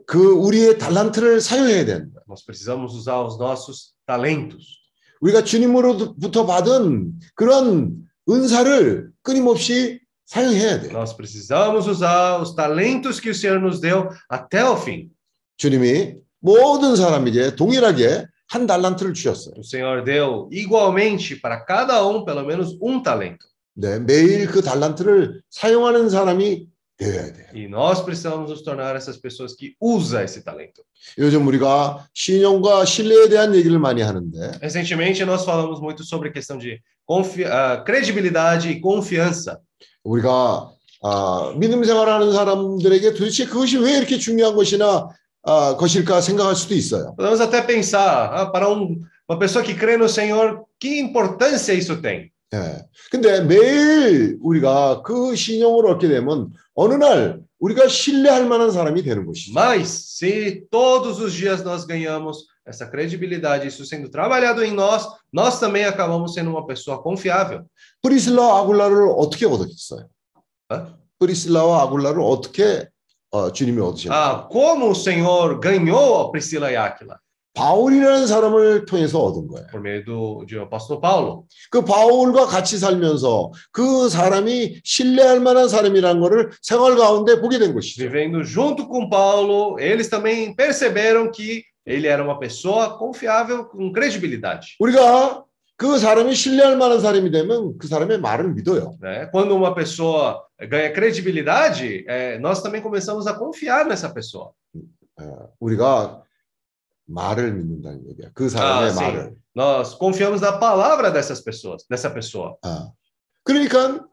그 0.05 0.19
우리의 0.19 0.77
달란트를 0.77 1.39
사용해야 1.39 1.85
된다. 1.85 2.21
Nós 2.27 2.43
precisamos 2.45 2.93
usar 2.93 3.23
os 3.23 3.39
nossos 3.39 3.93
talentos. 4.05 4.81
우리가 5.21 5.43
주님으로부터 5.43 6.45
받은 6.45 7.13
그런 7.35 7.95
은사를 8.27 9.11
끊임없이 9.21 10.00
사용해야 10.30 10.80
돼요. 10.80 10.92
Nós 10.92 11.12
precisamos 11.16 11.86
usar 11.86 12.40
os 12.40 12.54
talentos 12.54 13.20
que 13.20 13.30
o 13.30 13.34
Senhor 13.34 13.60
nos 13.60 13.80
deu 13.80 14.08
até 14.28 14.64
o 14.68 14.76
fim. 14.76 15.10
주님이 15.56 16.16
모든 16.40 16.96
사람에게 16.96 17.56
동일하게 17.56 18.26
한 18.48 18.66
달란트를 18.66 19.14
주셨어요. 19.14 19.54
O 19.56 19.64
Senhor 19.64 20.04
deu 20.04 20.48
igualmente 20.52 21.36
para 21.40 21.64
cada 21.64 22.04
um 22.06 22.24
pelo 22.24 22.44
menos 22.44 22.76
um 22.80 23.02
talento. 23.02 23.46
네, 23.74 23.98
매일 23.98 24.46
그 24.46 24.62
달란트를 24.62 25.42
사용하는 25.50 26.08
사람이 26.08 26.66
되어야 26.96 27.32
돼요. 27.32 27.46
E 27.54 27.68
nós 27.68 28.02
precisamos 28.04 28.48
nos 28.50 28.62
tornar 28.62 28.96
essas 28.96 29.16
pessoas 29.18 29.54
que 29.54 29.74
usam 29.80 30.22
esse 30.22 30.42
talento. 30.42 30.82
요즘 31.18 31.46
우리가 31.46 32.06
신용과 32.14 32.84
신뢰에 32.86 33.28
대한 33.28 33.54
얘기를 33.54 33.78
많이 33.78 34.00
하는데 34.02 34.58
Recentemente 34.62 35.24
nós 35.24 35.44
falamos 35.44 35.78
muito 35.80 36.02
sobre 36.04 36.30
a 36.30 36.32
questão 36.32 36.56
de 36.58 36.80
confi- 37.06 37.44
ah, 37.44 37.82
credibilidade 37.84 38.70
e 38.70 38.80
confiança. 38.80 39.60
우리가 40.03 40.71
아, 41.03 41.53
믿음 41.57 41.83
생활하는 41.83 42.31
사람들에게 42.31 43.13
도대체 43.13 43.45
그것이 43.45 43.77
왜 43.77 43.97
이렇게 43.97 44.17
중요한 44.17 44.55
것이나 44.55 45.09
아, 45.43 45.75
것일까 45.75 46.21
생각할 46.21 46.55
수도 46.55 46.75
있어요. 46.75 47.15
Podemos 47.17 47.41
até 47.41 47.65
pensar, 47.65 48.29
ah, 48.33 48.51
para 48.51 48.69
um- 48.69 49.01
uma 49.27 49.39
pessoa 49.39 49.63
que 49.63 49.73
crê 49.73 49.97
no 49.97 50.07
Senhor, 50.07 50.63
que 50.79 50.99
importância 50.99 51.73
isso 51.73 51.99
tem? 52.01 52.29
예. 52.53 52.85
근데 53.09 53.41
매일 53.41 54.37
우리가 54.43 55.01
그 55.03 55.35
신용을 55.35 55.87
얻게 55.87 56.07
되면 56.09 56.51
어느 56.75 56.93
날 56.95 57.39
우리가 57.59 57.87
신뢰할 57.87 58.45
만한 58.47 58.69
사람이 58.71 59.01
되는 59.03 59.25
것이죠. 59.25 59.53
Mas 59.53 59.87
se 60.19 60.63
todos 60.69 61.19
os 61.19 61.33
dias 61.33 61.63
nós 61.63 61.85
ganhamos 61.87 62.45
essa 62.64 62.86
credibilidade, 62.86 63.68
isso 63.68 63.84
sendo 63.84 64.08
trabalhado 64.08 64.64
em 64.64 64.72
nós, 64.72 65.06
nós 65.32 65.60
também 65.60 65.84
acabamos 65.84 66.34
sendo 66.34 66.50
uma 66.50 66.66
pessoa 66.66 67.00
confiável. 67.02 67.64
프리실라와 68.02 68.60
아굴라를 68.60 69.08
어떻게 69.16 69.46
얻었겠어요? 69.46 70.08
Hã? 70.70 70.96
프리실라와 71.18 71.82
아굴라를 71.82 72.20
어떻게 72.20 72.88
어, 73.30 73.52
주님이 73.52 73.80
얻으셨어요? 73.80 74.12
Ah, 74.12 74.48
como 74.50 74.90
o 74.90 74.94
Senhor 74.94 75.58
ganhou 75.60 76.20
a 76.20 76.30
Priscila 76.30 76.70
e 76.70 76.76
Áquila? 76.76 77.18
바울이라는 77.56 78.26
사람을 78.26 78.84
통해서 78.84 79.18
얻은 79.22 79.48
거예요. 79.48 79.66
Por 79.68 79.80
meio 79.80 80.04
do 80.04 80.44
de 80.46 80.58
apóstolo 80.58 81.00
Paulo. 81.00 81.46
그 81.70 81.82
바울과 81.82 82.46
같이 82.46 82.78
살면서 82.78 83.50
그 83.72 84.10
사람이 84.10 84.80
신뢰할 84.84 85.40
만한 85.40 85.68
사람이라는 85.68 86.20
것을 86.20 86.50
생활 86.60 86.96
가운데 86.96 87.40
보게 87.40 87.58
된 87.58 87.72
것이죠. 87.74 88.02
Vivendo 88.02 88.44
junto 88.44 88.86
com 88.86 89.08
Paulo, 89.08 89.78
eles 89.80 90.10
também 90.10 90.54
perceberam 90.54 91.30
que 91.32 91.64
ele 91.84 92.06
era 92.08 92.22
uma 92.22 92.38
pessoa 92.38 92.98
confiável, 92.98 93.64
com 93.66 93.92
credibilidade. 93.92 94.76
우리가 94.80 95.44
그 95.78 95.98
사람이 95.98 96.34
신뢰할 96.34 96.76
만한 96.76 97.00
사람이 97.00 97.30
되면 97.30 97.76
그 97.78 97.86
사람의 97.86 98.18
말을 98.20 98.54
믿어요. 98.54 98.96
né? 99.00 99.26
Quando 99.30 99.54
uma 99.54 99.74
pessoa 99.74 100.42
ganha 100.70 100.90
credibilidade, 100.92 102.04
eh, 102.08 102.38
nós 102.40 102.62
também 102.62 102.80
começamos 102.80 103.26
a 103.26 103.34
confiar 103.34 103.84
nessa 103.86 104.08
pessoa. 104.12 104.52
어, 105.20 105.48
우리가 105.60 106.22
말을 107.06 107.52
믿는다는 107.52 108.08
얘기야. 108.10 108.30
그 108.34 108.48
사람의 108.48 108.88
Ah, 108.88 108.92
sim. 108.92 109.00
말을. 109.04 109.36
Nós 109.54 109.94
confiamos 109.94 110.40
na 110.40 110.52
palavra 110.58 111.10
dessas 111.10 111.40
pessoas, 111.40 111.84
dessa 111.88 112.10
pessoa. 112.12 112.56
어. 112.64 112.92
그러니까 113.44 114.04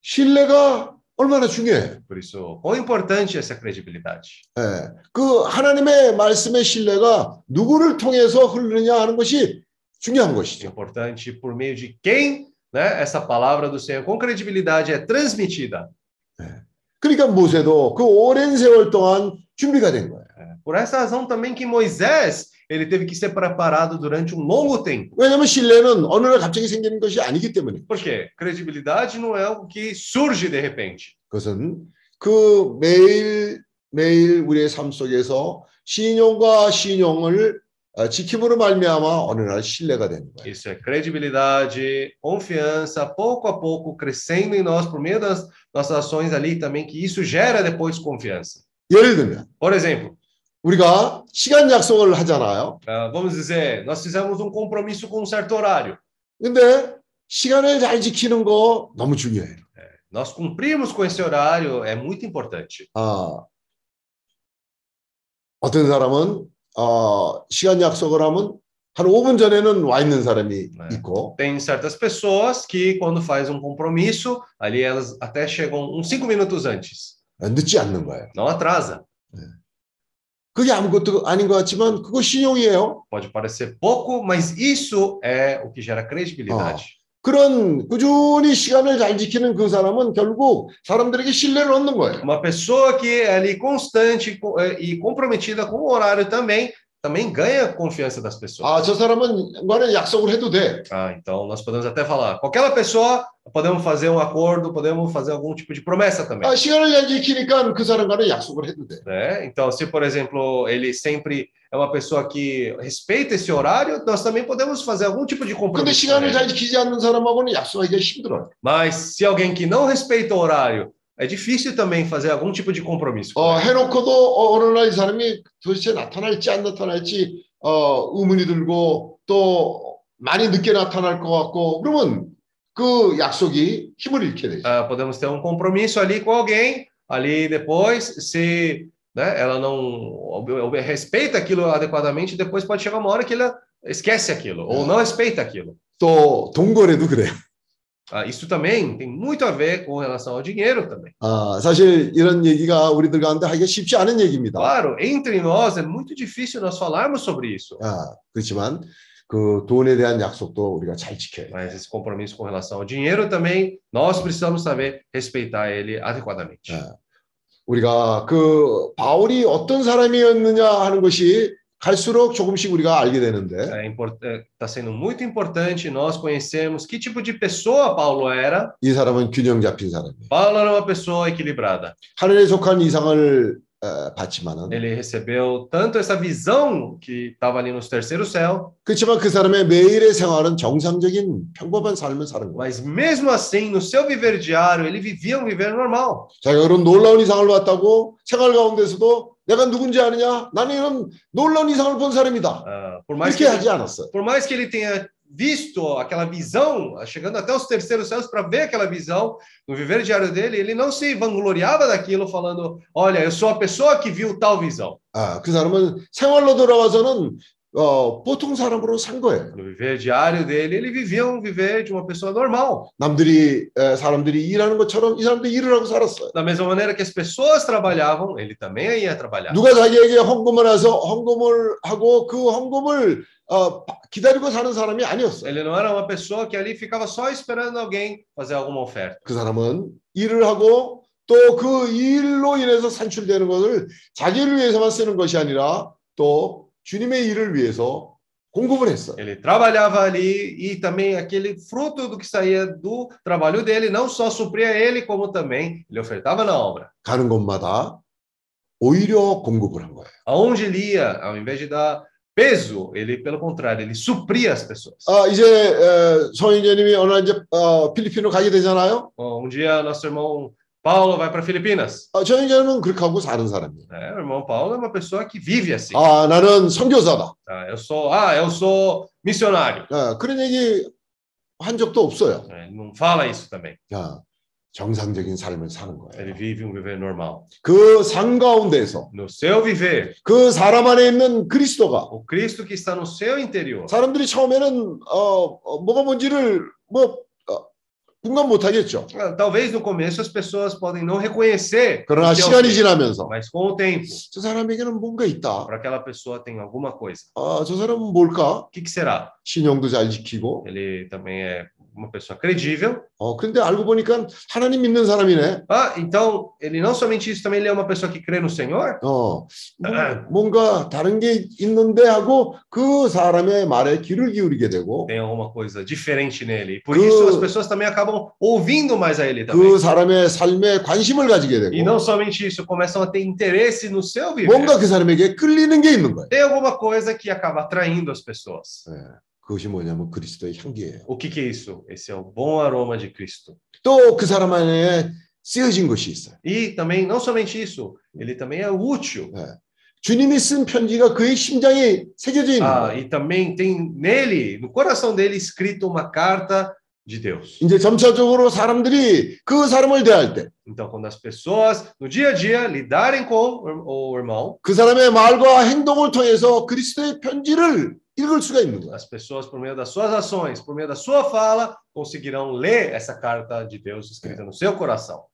신뢰가 0.00 0.91
얼마나 1.17 1.47
중요해. 1.47 2.01
Por 2.07 2.17
isso, 2.17 2.59
quão 2.61 2.75
importante 2.75 3.37
é 3.37 3.39
essa 3.39 3.55
credibilidade. 3.55 4.41
예. 4.57 4.91
그 5.11 5.43
하나님의 5.43 6.15
말씀의 6.15 6.63
신뢰가 6.63 7.41
누구를 7.47 7.97
통해서 7.97 8.45
흐르느냐 8.47 8.99
하는 8.99 9.15
것이 9.15 9.61
중요한 9.99 10.33
것이죠. 10.33 10.67
importante 10.67 11.31
por 11.39 11.55
meio 11.55 11.75
de 11.75 11.97
quem, 12.01 12.47
né, 12.73 13.01
essa 13.01 13.21
palavra 13.21 13.69
do 13.69 13.79
Senhor 13.79 14.03
com 14.03 14.17
credibilidade 14.17 14.91
é 14.91 15.05
transmitida. 15.05 15.89
그러니까 16.99 17.27
모세도 17.27 17.93
그 17.95 18.03
오랜 18.03 18.57
세월 18.57 18.89
동안 18.89 19.37
준비가 19.55 19.91
된 19.91 20.09
거예요. 20.09 20.23
Por 20.63 20.75
essa 20.75 20.99
razão 20.99 21.27
também 21.27 21.53
que 21.53 21.65
Moisés, 21.65 22.52
ele 22.68 22.86
teve 22.86 23.06
que 23.06 23.14
ser 23.14 23.30
preparado 23.30 23.98
durante 23.98 24.34
um 24.34 24.40
longo 24.40 24.82
tempo. 24.82 25.14
왜냐하면 25.16 25.46
신뢰는 25.46 26.04
어느 26.04 26.26
날 26.26 26.38
갑자기 26.38 26.68
생기는 26.68 27.00
것이 27.00 27.20
아니기 27.20 27.52
때문에. 27.52 27.86
Por 27.86 27.96
quê? 27.96 28.28
Credibilidade 28.38 29.18
não 29.18 29.36
é 29.36 29.44
algo 29.44 29.66
que 29.66 29.94
surge 29.94 30.48
de 30.48 30.60
repente. 30.60 31.16
그것은 31.28 31.86
그 32.18 32.76
매일 32.80 33.62
매일 33.90 34.40
우리의 34.46 34.68
삶 34.68 34.92
속에서 34.92 35.64
신용과 35.84 36.70
신용을 36.70 37.60
어, 37.92 38.08
지킴으로 38.08 38.56
말미암아 38.58 39.24
어느 39.24 39.40
날 39.40 39.60
신뢰가 39.62 40.08
되는 40.08 40.30
거예요. 40.36 40.52
Isso 40.52 40.68
é 40.68 40.76
credibilidade, 40.76 42.12
confiança, 42.20 43.06
pouco 43.06 43.48
a 43.48 43.58
pouco 43.58 43.96
crescendo 43.96 44.54
em 44.54 44.62
nós 44.62 44.86
por 44.86 45.00
meio 45.00 45.18
das 45.18 45.48
nossas 45.74 45.96
ações 45.96 46.32
ali 46.32 46.60
também, 46.60 46.86
que 46.86 47.02
isso 47.02 47.24
gera 47.24 47.62
depois 47.62 47.98
confiança. 47.98 48.60
예를 48.92 49.16
들면 49.16 49.46
Por 49.58 49.72
exemplo, 49.72 50.16
우리가 50.62 51.24
시간 51.32 51.70
약속을 51.70 52.14
하잖아요. 52.14 52.80
ah, 52.86 53.10
vamos 53.12 53.34
dizer, 53.34 53.84
nós 53.84 54.02
fizemos 54.02 54.40
um 54.40 54.50
compromisso 54.50 55.08
com 55.08 55.22
um 55.22 55.26
certo 55.26 55.54
horário. 55.54 55.96
근데 56.42 56.96
시간을 57.28 57.80
잘 57.80 58.00
지키는 58.00 58.44
거 58.44 58.90
너무 58.96 59.16
중요해요. 59.16 59.56
Nós 60.10 60.32
cumprimos 60.32 60.90
com 60.92 61.04
esse 61.04 61.20
horário, 61.22 61.84
é 61.84 61.94
muito 61.94 62.24
importante. 62.24 62.88
아, 62.94 63.44
어떤 65.60 65.86
사람은 65.86 66.46
어, 66.76 67.44
시간 67.50 67.80
약속을 67.80 68.20
하면 68.22 68.58
한 68.94 69.06
5분 69.06 69.38
전에는 69.38 69.84
와 69.84 70.00
있는 70.00 70.22
사람이 70.22 70.70
있고 70.92 71.36
Tem 71.38 71.58
certas 71.60 71.96
pessoas 71.96 72.66
que, 72.66 72.98
quando 72.98 73.20
faz 73.22 73.48
um 73.48 73.60
compromisso, 73.60 74.40
ali 74.58 74.82
elas 74.82 75.16
até 75.20 75.46
chegam 75.46 75.94
uns 75.94 76.08
cinco 76.08 76.26
minutos 76.26 76.66
antes. 76.66 77.18
늦지 77.40 77.78
않는 77.78 78.04
거예요. 78.06 78.28
Não 78.34 78.48
atrasa. 78.48 79.04
그게 80.53 80.71
아무것도 80.71 81.25
아닌 81.25 81.47
것 81.47 81.55
같지만 81.55 82.01
그거 82.03 82.21
신용이에요. 82.21 83.05
Pode 83.09 83.31
parecer 83.31 83.75
pouco, 83.79 84.21
mas 84.23 84.55
isso 84.57 85.19
é 85.23 85.59
o 85.65 85.71
que 85.73 85.81
gera 85.81 86.07
credibilidade. 86.07 86.83
그런 87.23 87.87
꾸준히 87.87 88.53
시간을 88.53 88.97
잘 88.99 89.17
지키는 89.17 89.55
그 89.55 89.69
사람은 89.69 90.11
결국 90.13 90.69
사람들에게 90.83 91.31
신뢰를 91.31 91.71
얻는 91.71 91.95
거예요. 91.95 92.21
Uma 92.21 92.41
pessoa 92.41 92.97
que 92.97 93.21
é 93.23 93.33
ali 93.35 93.57
constante 93.57 94.37
co- 94.39 94.59
eh, 94.59 94.75
e 94.79 94.99
comprometida 94.99 95.65
com 95.65 95.77
o 95.77 95.91
horário 95.91 96.25
também, 96.29 96.71
também 97.02 97.32
ganha 97.32 97.68
confiança 97.68 98.20
das 98.20 98.34
pessoas. 98.40 98.68
아, 98.68 98.82
저 98.82 98.92
사람은 98.94 99.66
과는 99.68 99.92
약속을 99.94 100.30
해도 100.34 100.50
돼. 100.50 100.82
Ah, 100.90 101.12
então 101.16 101.46
nós 101.46 101.62
podemos 101.62 101.86
até 101.86 102.04
falar, 102.04 102.38
com 102.40 102.48
aquela 102.48 102.72
pessoa 102.72 103.24
podemos 103.52 103.82
fazer 103.84 104.08
um 104.10 104.18
acordo, 104.18 104.72
podemos 104.72 105.12
fazer 105.12 105.30
algum 105.32 105.54
tipo 105.54 105.72
de 105.72 105.80
promessa 105.80 106.26
também. 106.26 106.48
아, 106.48 106.56
시간을 106.56 106.90
잘 106.90 107.06
지키니까 107.06 107.72
그 107.72 107.84
사람과는 107.84 108.28
약속을 108.28 108.66
해도 108.68 108.84
돼. 108.86 109.00
né? 109.06 109.46
Então, 109.46 109.70
se 109.70 109.86
por 109.86 110.02
exemplo 110.02 110.68
ele 110.68 110.92
sempre 110.92 111.48
é 111.72 111.76
uma 111.76 111.92
pessoa 111.92 112.26
que 112.28 112.74
respeita 112.80 113.36
esse 113.36 113.52
horário, 113.52 114.02
nós 114.04 114.22
também 114.24 114.42
podemos 114.42 114.82
fazer 114.82 115.04
algum 115.06 115.24
tipo 115.24 115.46
de 115.46 115.54
근데 115.54 115.60
compromisso. 115.60 115.84
com 115.84 115.94
시간을 115.94 116.28
ele. 116.28 116.32
잘 116.32 116.48
지키지 116.48 116.76
않는 116.78 116.98
사람하고는 116.98 117.52
약속하기가 117.54 117.96
힘들어요. 117.96 118.50
Mas 118.60 119.14
se 119.16 119.24
alguém 119.24 119.54
que 119.54 119.66
não 119.66 119.86
respeita 119.86 120.34
o 120.34 120.38
horário, 120.38 120.90
é 121.18 121.26
difícil 121.26 121.74
também 121.74 122.06
fazer 122.06 122.30
algum 122.30 122.52
tipo 122.52 122.72
de 122.72 122.80
compromisso. 122.82 123.34
com 123.34 123.40
어, 123.40 123.58
ele. 123.58 123.68
해놓고도 123.70 124.10
어, 124.10 124.56
어느 124.56 124.72
날 124.78 124.88
이 124.88 124.92
사람이 124.92 125.42
도대체 125.62 125.92
나타날지 125.92 126.50
안 126.50 126.62
나타날지 126.62 127.44
어, 127.60 128.10
의문이 128.18 128.46
들고 128.46 129.18
또 129.26 129.98
많이 130.18 130.48
늦게 130.48 130.72
나타날 130.72 131.20
것 131.20 131.30
같고 131.30 131.82
그러면 131.82 132.26
그 132.74 133.16
약속이 133.18 133.92
힘을 133.98 134.22
잃게 134.22 134.48
되죠. 134.48 134.62
Ah, 134.64 134.86
podemos 134.88 135.18
ter 135.18 135.26
um 135.28 135.42
compromisso 135.42 135.98
ali 135.98 136.20
com 136.22 136.30
alguém, 136.32 136.86
ali 137.08 137.48
depois, 137.48 138.04
se 138.30 138.86
né, 139.16 139.34
ela 139.40 139.58
não 139.58 139.74
ob- 140.30 140.50
ob- 140.62 140.78
respeita 140.80 141.38
aquilo 141.38 141.64
adequadamente, 141.66 142.36
depois 142.36 142.64
pode 142.64 142.82
chegar 142.84 142.98
uma 142.98 143.10
hora 143.10 143.24
que 143.24 143.34
ela 143.34 143.58
esquece 143.84 144.30
aquilo, 144.30 144.62
ou 144.68 144.86
não 144.86 144.96
respeita 144.98 145.42
aquilo. 145.42 145.74
또 145.98 146.52
동거래도 146.54 147.08
그래요. 147.08 147.32
Ah, 148.11 148.25
isso 148.25 148.47
também 148.47 148.97
tem 148.97 149.07
muito 149.07 149.45
a 149.45 149.51
ver 149.51 149.85
com 149.85 149.97
relação 149.97 150.35
ao 150.35 150.41
dinheiro 150.41 150.89
também. 150.89 151.13
아, 151.21 151.59
사실 151.61 152.11
이런 152.15 152.45
얘기가 152.45 152.91
우리들 152.91 153.19
가운데 153.21 153.47
하기가 153.47 153.65
쉽지 153.65 153.95
않은 153.95 154.19
얘기입니다. 154.19 154.59
Claro, 154.59 154.97
entre 154.99 155.39
nós 155.39 155.77
é 155.77 155.81
muito 155.81 156.13
difícil 156.13 156.61
nós 156.61 156.77
falarmos 156.77 157.21
sobre 157.21 157.53
isso. 157.53 157.77
아, 157.81 158.15
그렇지만 158.33 158.81
그 159.27 159.65
돈에 159.67 159.95
대한 159.95 160.19
약속도 160.19 160.75
우리가 160.75 160.95
잘 160.95 161.17
지켜야 161.17 161.47
돼요. 161.47 161.55
Mas 161.55 161.73
esse 161.73 161.89
compromisso 161.89 162.35
com 162.35 162.43
relação 162.43 162.79
ao 162.79 162.85
dinheiro 162.85 163.29
também, 163.29 163.79
nós 163.91 164.21
precisamos 164.21 164.63
saber 164.63 165.01
respeitar 165.13 165.71
ele 165.71 165.99
adequadamente. 166.01 166.73
아, 166.73 166.95
우리가 167.65 168.25
그 168.25 168.93
바울이 168.97 169.45
어떤 169.45 169.81
사람이었느냐 169.81 170.67
하는 170.67 171.01
것이 171.01 171.55
갈수록 171.83 172.33
조금씩 172.33 172.71
우리가 172.71 172.97
알게 173.01 173.19
되는데 173.19 173.57
Está 174.55 174.67
sendo 174.67 174.93
muito 174.93 175.21
importante 175.21 175.89
nós 175.89 176.15
conhecermos 176.17 176.85
que 176.87 176.97
tipo 176.97 177.21
de 177.21 177.33
pessoa 177.33 177.93
Paulo 177.93 178.31
era. 178.31 178.71
이 178.81 178.93
사람은 178.93 179.31
균형 179.31 179.59
잡힌 179.59 179.89
사람이에요. 179.89 180.29
Paulo 180.29 180.59
era 180.59 180.71
uma 180.71 180.85
pessoa 180.85 181.27
equilibrada. 181.27 181.93
하늘에 182.15 182.45
속한 182.47 182.79
이상을 182.79 183.57
어, 183.83 184.13
받지만은 184.15 184.71
Ele 184.71 184.95
recebeu 184.95 185.67
tanto 185.69 185.99
essa 185.99 186.15
visão 186.15 186.97
que 187.01 187.33
estava 187.35 187.59
ali 187.59 187.73
nos 187.73 187.89
terceiro 187.89 188.23
céu, 188.25 188.71
그렇지만 188.85 189.17
그 189.19 189.29
사람의 189.29 189.67
매일의 189.67 190.13
생활은 190.13 190.55
정상적인 190.55 191.51
평범한 191.59 191.97
삶을 191.97 192.25
사는 192.25 192.53
거예요. 192.53 192.57
mas 192.63 192.79
mesmo 192.79 193.29
assim, 193.29 193.69
no 193.71 193.81
seu 193.81 194.07
viver 194.07 194.39
diário, 194.39 194.87
ele 194.87 195.01
vivia 195.01 195.37
um 195.37 195.43
viver 195.43 195.73
normal. 195.73 196.29
자기가 196.43 196.63
그런 196.63 196.85
놀라운 196.85 197.19
이상을 197.19 197.45
봤다고 197.45 198.17
생활 198.23 198.53
가운데서도 198.53 199.32
내가 199.46 199.66
누군지 199.66 200.00
아느냐? 200.00 200.50
나는 200.52 200.76
이런 200.76 201.10
놀라운 201.32 201.68
이상을 201.70 201.98
본 201.98 202.12
사람이다. 202.12 202.64
Ah, 202.66 203.00
por 203.06 203.16
mais 203.16 203.36
que 203.36 203.44
이렇게 203.44 203.56
하지 203.56 203.68
않았어요. 203.68 204.10
por 204.12 204.22
mais 204.22 204.46
que 204.46 204.54
ele 204.54 204.68
tenha 204.68 205.08
visto 205.30 205.98
aquela 205.98 206.24
visão, 206.24 206.94
chegando 207.04 207.36
até 207.36 207.52
os 207.54 207.66
terceiros 207.66 208.08
céus 208.08 208.26
para 208.26 208.42
ver 208.48 208.62
aquela 208.62 208.86
visão 208.86 209.36
no 209.66 209.76
viver 209.76 210.02
diário 210.02 210.32
dele, 210.32 210.56
ele 210.56 210.74
não 210.74 210.90
se 210.90 211.14
vangloriava 211.14 211.86
daquilo, 211.86 212.28
falando: 212.28 212.80
Olha, 212.94 213.20
eu 213.22 213.30
sou 213.30 213.50
a 213.50 213.58
pessoa 213.58 213.98
que 213.98 214.10
viu 214.10 214.38
tal 214.38 214.58
visão. 214.58 214.98
아, 215.12 215.40
그 215.42 215.52
사람은 215.52 216.06
생활로 216.12 216.56
돌아와서는 216.56 217.38
어, 217.75 218.21
보통 218.23 218.55
사람으로 218.55 218.97
산 218.99 219.19
거예요. 219.19 219.51
No 219.57 219.63
viver 219.63 219.97
diário 219.97 220.45
dele, 220.45 220.75
ele 220.77 220.91
vivia 220.91 221.25
um 221.25 221.41
viver 221.41 221.83
de 221.83 221.91
uma 221.91 222.05
pessoa 222.05 222.31
normal. 222.31 222.89
남들이 222.99 223.67
에, 223.75 223.95
사람들이 223.95 224.47
일하는 224.47 224.77
것처럼 224.77 225.17
이 225.17 225.23
사람도 225.23 225.47
일을 225.47 225.73
하고 225.73 225.85
살았어요. 225.85 226.31
Da 226.35 226.43
mesma 226.43 226.67
maneira 226.67 226.93
que 226.93 227.01
as 227.01 227.11
pessoas 227.11 227.65
trabalhavam, 227.65 228.37
ele 228.39 228.55
também 228.55 229.01
ia 229.03 229.17
trabalhar. 229.17 229.53
누가 229.53 229.73
자기에게 229.73 230.17
헌금을 230.17 230.67
해서 230.67 230.91
헌금을 230.99 231.77
하고 231.83 232.27
그 232.27 232.51
헌금을 232.51 233.25
어, 233.47 233.83
바- 233.85 233.97
기다리고 234.11 234.51
사는 234.51 234.71
사람이 234.71 235.03
아니었어요. 235.03 235.49
Ele 235.49 235.63
não 235.63 235.75
era 235.77 235.91
uma 235.91 236.05
pessoa 236.07 236.47
que 236.47 236.55
ali 236.55 236.75
ficava 236.75 237.07
só 237.07 237.31
esperando 237.31 237.79
alguém 237.79 238.23
fazer 238.35 238.53
alguma 238.53 238.81
oferta. 238.81 239.17
그 239.25 239.33
사람은 239.33 239.89
일을 240.13 240.45
하고 240.45 241.03
또 241.25 241.55
그 241.55 241.87
일로 241.89 242.57
인해서 242.57 242.89
산출되는 242.89 243.47
것을 243.47 243.87
자기를 244.13 244.57
위해서만 244.57 244.91
쓰는 244.91 245.15
것이 245.15 245.37
아니라 245.37 245.91
또 246.15 246.62
주님의 246.84 247.26
일을 247.26 247.54
위해서 247.54 248.16
공급을 248.50 248.88
했어요. 248.88 249.16
Ele 249.18 249.36
trabalhava 249.40 250.00
ali 250.02 250.56
e 250.58 250.80
também 250.80 251.16
aquele 251.16 251.58
fruto 251.60 252.08
do 252.08 252.16
que 252.18 252.26
saía 252.26 252.66
do 252.66 253.08
trabalho 253.22 253.62
dele 253.62 253.90
não 253.90 254.08
só 254.08 254.30
supria 254.30 254.70
ele, 254.70 255.02
como 255.02 255.30
também 255.30 255.84
ele 255.90 256.00
ofertava 256.00 256.44
na 256.44 256.56
obra. 256.58 256.90
가는 257.04 257.28
곳마다 257.28 257.98
오히려 258.80 259.42
공급을 259.42 259.82
한 259.82 259.94
거예요. 259.94 260.08
Aonde 260.26 260.64
ele 260.64 260.92
ia, 260.92 261.12
ao 261.22 261.36
invés 261.36 261.58
de 261.58 261.66
dar 261.66 262.02
peso, 262.34 262.92
ele, 262.94 263.18
pelo 263.18 263.38
contrário, 263.40 263.82
ele 263.82 263.94
supria 263.94 264.52
as 264.52 264.62
pessoas. 264.62 265.04
아, 265.08 265.26
이제 265.26 265.42
에, 265.44 266.30
소인재님이 266.34 266.94
어느 266.94 267.12
날 267.12 267.22
이제 267.24 267.34
어, 267.50 267.92
필리핀으로 267.92 268.30
가게 268.30 268.50
되잖아요. 268.50 269.10
Ó, 269.16 269.40
Um 269.42 269.48
dia, 269.48 269.82
nosso 269.82 270.06
irmão 270.06 270.52
Paulo 270.83 271.17
vai 271.17 271.31
para 271.31 271.41
Filipinas. 271.41 272.09
어, 272.11 272.25
소인재님은 272.25 272.81
그렇게 272.81 272.99
하고 272.99 273.21
사는 273.21 273.47
사람이에요. 273.47 273.87
É, 273.89 274.11
o 274.15 274.19
irmão 274.19 274.45
Paulo 274.45 274.75
é 274.75 274.77
uma 274.77 274.91
pessoa 274.91 275.25
que 275.25 275.39
vive 275.39 275.73
assim. 275.73 275.95
아, 275.95 276.27
나는 276.27 276.69
선교사다. 276.69 277.33
Ah, 277.47 277.65
eu 277.69 277.77
sou, 277.77 278.11
ah, 278.11 278.35
eu 278.35 278.49
sou 278.51 279.07
missionário. 279.25 279.85
아, 279.89 280.17
그런 280.17 280.39
얘기 280.41 280.85
한 281.59 281.77
적도 281.77 282.03
없어요. 282.03 282.45
É, 282.49 282.69
não 282.69 282.93
fala 282.93 283.25
isso 283.27 283.49
também. 283.49 283.77
아, 283.93 284.19
정상적인 284.73 285.37
삶을 285.37 285.69
사는 285.69 285.97
거예요. 285.97 286.19
Ele 286.19 286.33
vive 286.33 286.65
um 286.65 286.73
viver 286.73 286.97
normal. 286.97 287.45
그상 287.61 288.37
가운데서 288.37 289.11
No 289.15 289.27
seu 289.29 289.63
viver, 289.63 290.13
그 290.23 290.51
사람 290.51 290.87
안에 290.87 291.07
있는 291.07 291.47
그리스도가 291.47 292.09
o 292.11 292.25
Cristo 292.27 292.65
que 292.65 292.73
está 292.73 292.93
no 292.93 293.05
seu 293.05 293.35
interior. 293.37 293.87
사람들이 293.87 294.27
처음에는 294.27 294.99
어, 295.09 295.59
어, 295.63 295.79
뭐가 295.81 296.03
뭔지를 296.03 296.61
뭐 296.89 297.19
어, 298.22 298.22
분간 298.22 298.48
못하겠죠. 298.48 299.06
Ah, 299.14 299.32
Talvez 299.36 299.72
no 299.72 299.80
começo 299.80 300.20
as 300.20 300.28
pessoas 300.28 300.74
podem 300.74 301.04
não 301.04 301.18
reconhecer. 301.18 302.04
그러나 302.06 302.32
o 302.32 302.34
que 302.34 302.42
é 302.42 302.44
o 302.44 302.48
시간이 302.48 302.68
templo, 302.68 302.74
지나면서 302.74 303.26
Mas 303.28 303.48
com 303.48 303.66
o 303.66 303.76
tempo, 303.76 304.04
저 304.32 304.40
사람에게는 304.40 304.94
뭔가 305.00 305.24
있다. 305.24 305.66
para 305.66 305.76
aquela 305.76 306.00
pessoa 306.00 306.42
tem 306.42 306.58
alguma 306.58 306.92
coisa. 306.92 307.22
아, 307.36 307.64
저 307.64 307.76
사람은 307.76 308.12
뭘까? 308.12 308.66
O 308.66 308.70
que, 308.70 308.82
que 308.82 308.90
será? 308.90 309.30
신용도 309.44 309.88
잘 309.88 310.10
지키고. 310.10 310.64
Ele 310.66 311.08
também 311.08 311.42
é 311.42 311.66
uma 311.96 312.10
pessoa 312.12 312.38
credível. 312.38 313.00
어, 313.18 313.36
근데 313.36 313.60
알고 313.60 313.84
보니까 313.84 314.28
하나님 314.54 314.82
믿는 314.82 315.04
사람이네. 315.04 315.64
Ah, 315.68 315.94
então 315.98 316.50
ele 316.60 316.80
não 316.80 316.94
somente 316.94 317.28
isso, 317.32 317.42
também 317.42 317.58
ele 317.58 317.66
é 317.68 317.72
uma 317.72 317.84
pessoa 317.88 318.10
que 318.12 318.20
crê 318.22 318.38
no 318.38 318.48
Senhor. 318.48 319.00
어, 319.02 319.48
뭐, 319.78 319.90
뭔가 320.30 320.88
다른 320.88 321.18
게 321.18 321.48
있는데 321.58 322.06
하고 322.06 322.54
그 322.70 323.08
사람의 323.08 323.66
말에 323.66 324.00
귀를 324.00 324.30
기울이게 324.30 324.68
되고 324.68 325.06
Tem 325.08 325.18
alguma 325.18 325.50
coisa 325.52 325.84
diferente 325.84 326.44
nele. 326.44 326.76
E 326.76 326.82
por 326.84 326.96
Que- 326.96 327.08
isso 327.08 327.26
as 327.28 327.36
pessoas 327.36 327.66
também 327.66 327.88
acabam 327.88 328.30
ouvindo 328.38 328.96
mais 328.96 329.18
a 329.18 329.26
ele 329.26 329.44
também. 329.44 329.60
그 329.72 329.78
사람의 329.80 330.28
삶에 330.28 330.82
관심을 330.82 331.26
가지게 331.26 331.58
되고 331.58 331.74
E 331.74 331.82
não 331.82 331.98
somente 331.98 332.46
isso, 332.46 332.64
começam 332.64 333.02
a 333.02 333.10
ter 333.10 333.22
interesse 333.26 333.88
no 333.90 334.02
seu 334.04 334.36
viver. 334.36 334.46
뭔가 334.46 334.78
그 334.78 334.86
사람에게 334.86 335.34
끌리는 335.34 335.80
게 335.80 335.90
있는 335.94 336.14
거예요. 336.14 336.28
Tem 336.28 336.42
alguma 336.42 336.78
coisa 336.78 337.12
que 337.18 337.28
acaba 337.28 337.62
atraindo 337.62 338.12
as 338.12 338.22
pessoas. 338.22 338.86
예, 338.86 338.94
그것이 339.45 339.67
뭐냐면 339.67 340.09
그리스도의 340.09 340.57
향기예요. 340.57 341.01
O 341.07 341.17
que, 341.17 341.29
que 341.29 341.41
é 341.41 341.49
isso? 341.49 341.83
Esse 341.89 342.11
é 342.11 342.15
o 342.15 342.23
bom 342.23 342.61
aroma 342.61 342.97
de 342.97 343.09
Cristo. 343.13 343.57
또 343.83 344.15
그 344.15 344.25
사람 344.25 344.53
안에 344.53 345.11
쓰여진 345.43 345.87
것이 345.87 346.11
있어요. 346.11 346.37
E 346.45 346.69
também, 346.75 347.05
não 347.05 347.19
somente 347.19 347.61
isso, 347.61 347.95
ele 348.17 348.35
também 348.35 348.61
é 348.61 348.69
útil. 348.71 349.31
주님이 350.01 350.37
쓴 350.39 350.65
편지가 350.65 351.13
그의 351.13 351.35
심장에 351.35 352.05
새겨져 352.17 352.53
있는 352.53 352.63
Ah, 352.67 352.87
거예요. 352.91 352.99
e 352.99 353.09
também 353.09 353.55
tem 353.55 353.91
nele, 353.95 354.57
no 354.59 354.69
coração 354.71 355.15
dele, 355.15 355.35
escrito 355.37 355.87
uma 355.87 356.09
carta 356.11 356.73
de 357.05 357.19
Deus. 357.19 357.59
이제 357.61 357.77
점차적으로 357.77 358.49
사람들이 358.49 359.39
그 359.45 359.67
사람을 359.67 360.03
대할 360.03 360.33
때그 360.33 360.49
Então, 360.67 360.87
quando 360.89 361.05
as 361.07 361.19
pessoas, 361.19 361.83
no 361.99 362.07
dia 362.07 362.29
a 362.29 362.33
dia, 362.33 362.65
lidarem 362.67 363.25
com 363.27 363.63
o 363.85 364.17
irmão, 364.17 364.57
그 364.61 364.73
사람의 364.73 365.11
말과 365.11 365.61
행동을 365.67 366.11
통해서 366.11 366.65
그리스도의 366.65 367.19
편지를 367.19 367.95
읽을 368.16 368.42
수가 368.42 368.60
있는 368.60 368.80
거예요. 368.80 368.94
as 368.94 369.08
pessoas, 369.08 369.46
por 369.46 369.60
meio 369.60 369.74
das 369.76 369.90
suas 369.90 370.12
ações, 370.12 370.60
por 370.60 370.74
meio 370.74 370.88
da 370.88 370.94
sua 370.96 371.24
fala, 371.30 371.76
conseguirão 371.94 372.52
ler 372.52 372.92
essa 372.92 373.14
carta 373.14 373.64
de 373.64 373.78
Deus 373.78 374.10
escrita 374.10 374.42
no 374.44 374.52
seu 374.52 374.76
coração. 374.76 375.24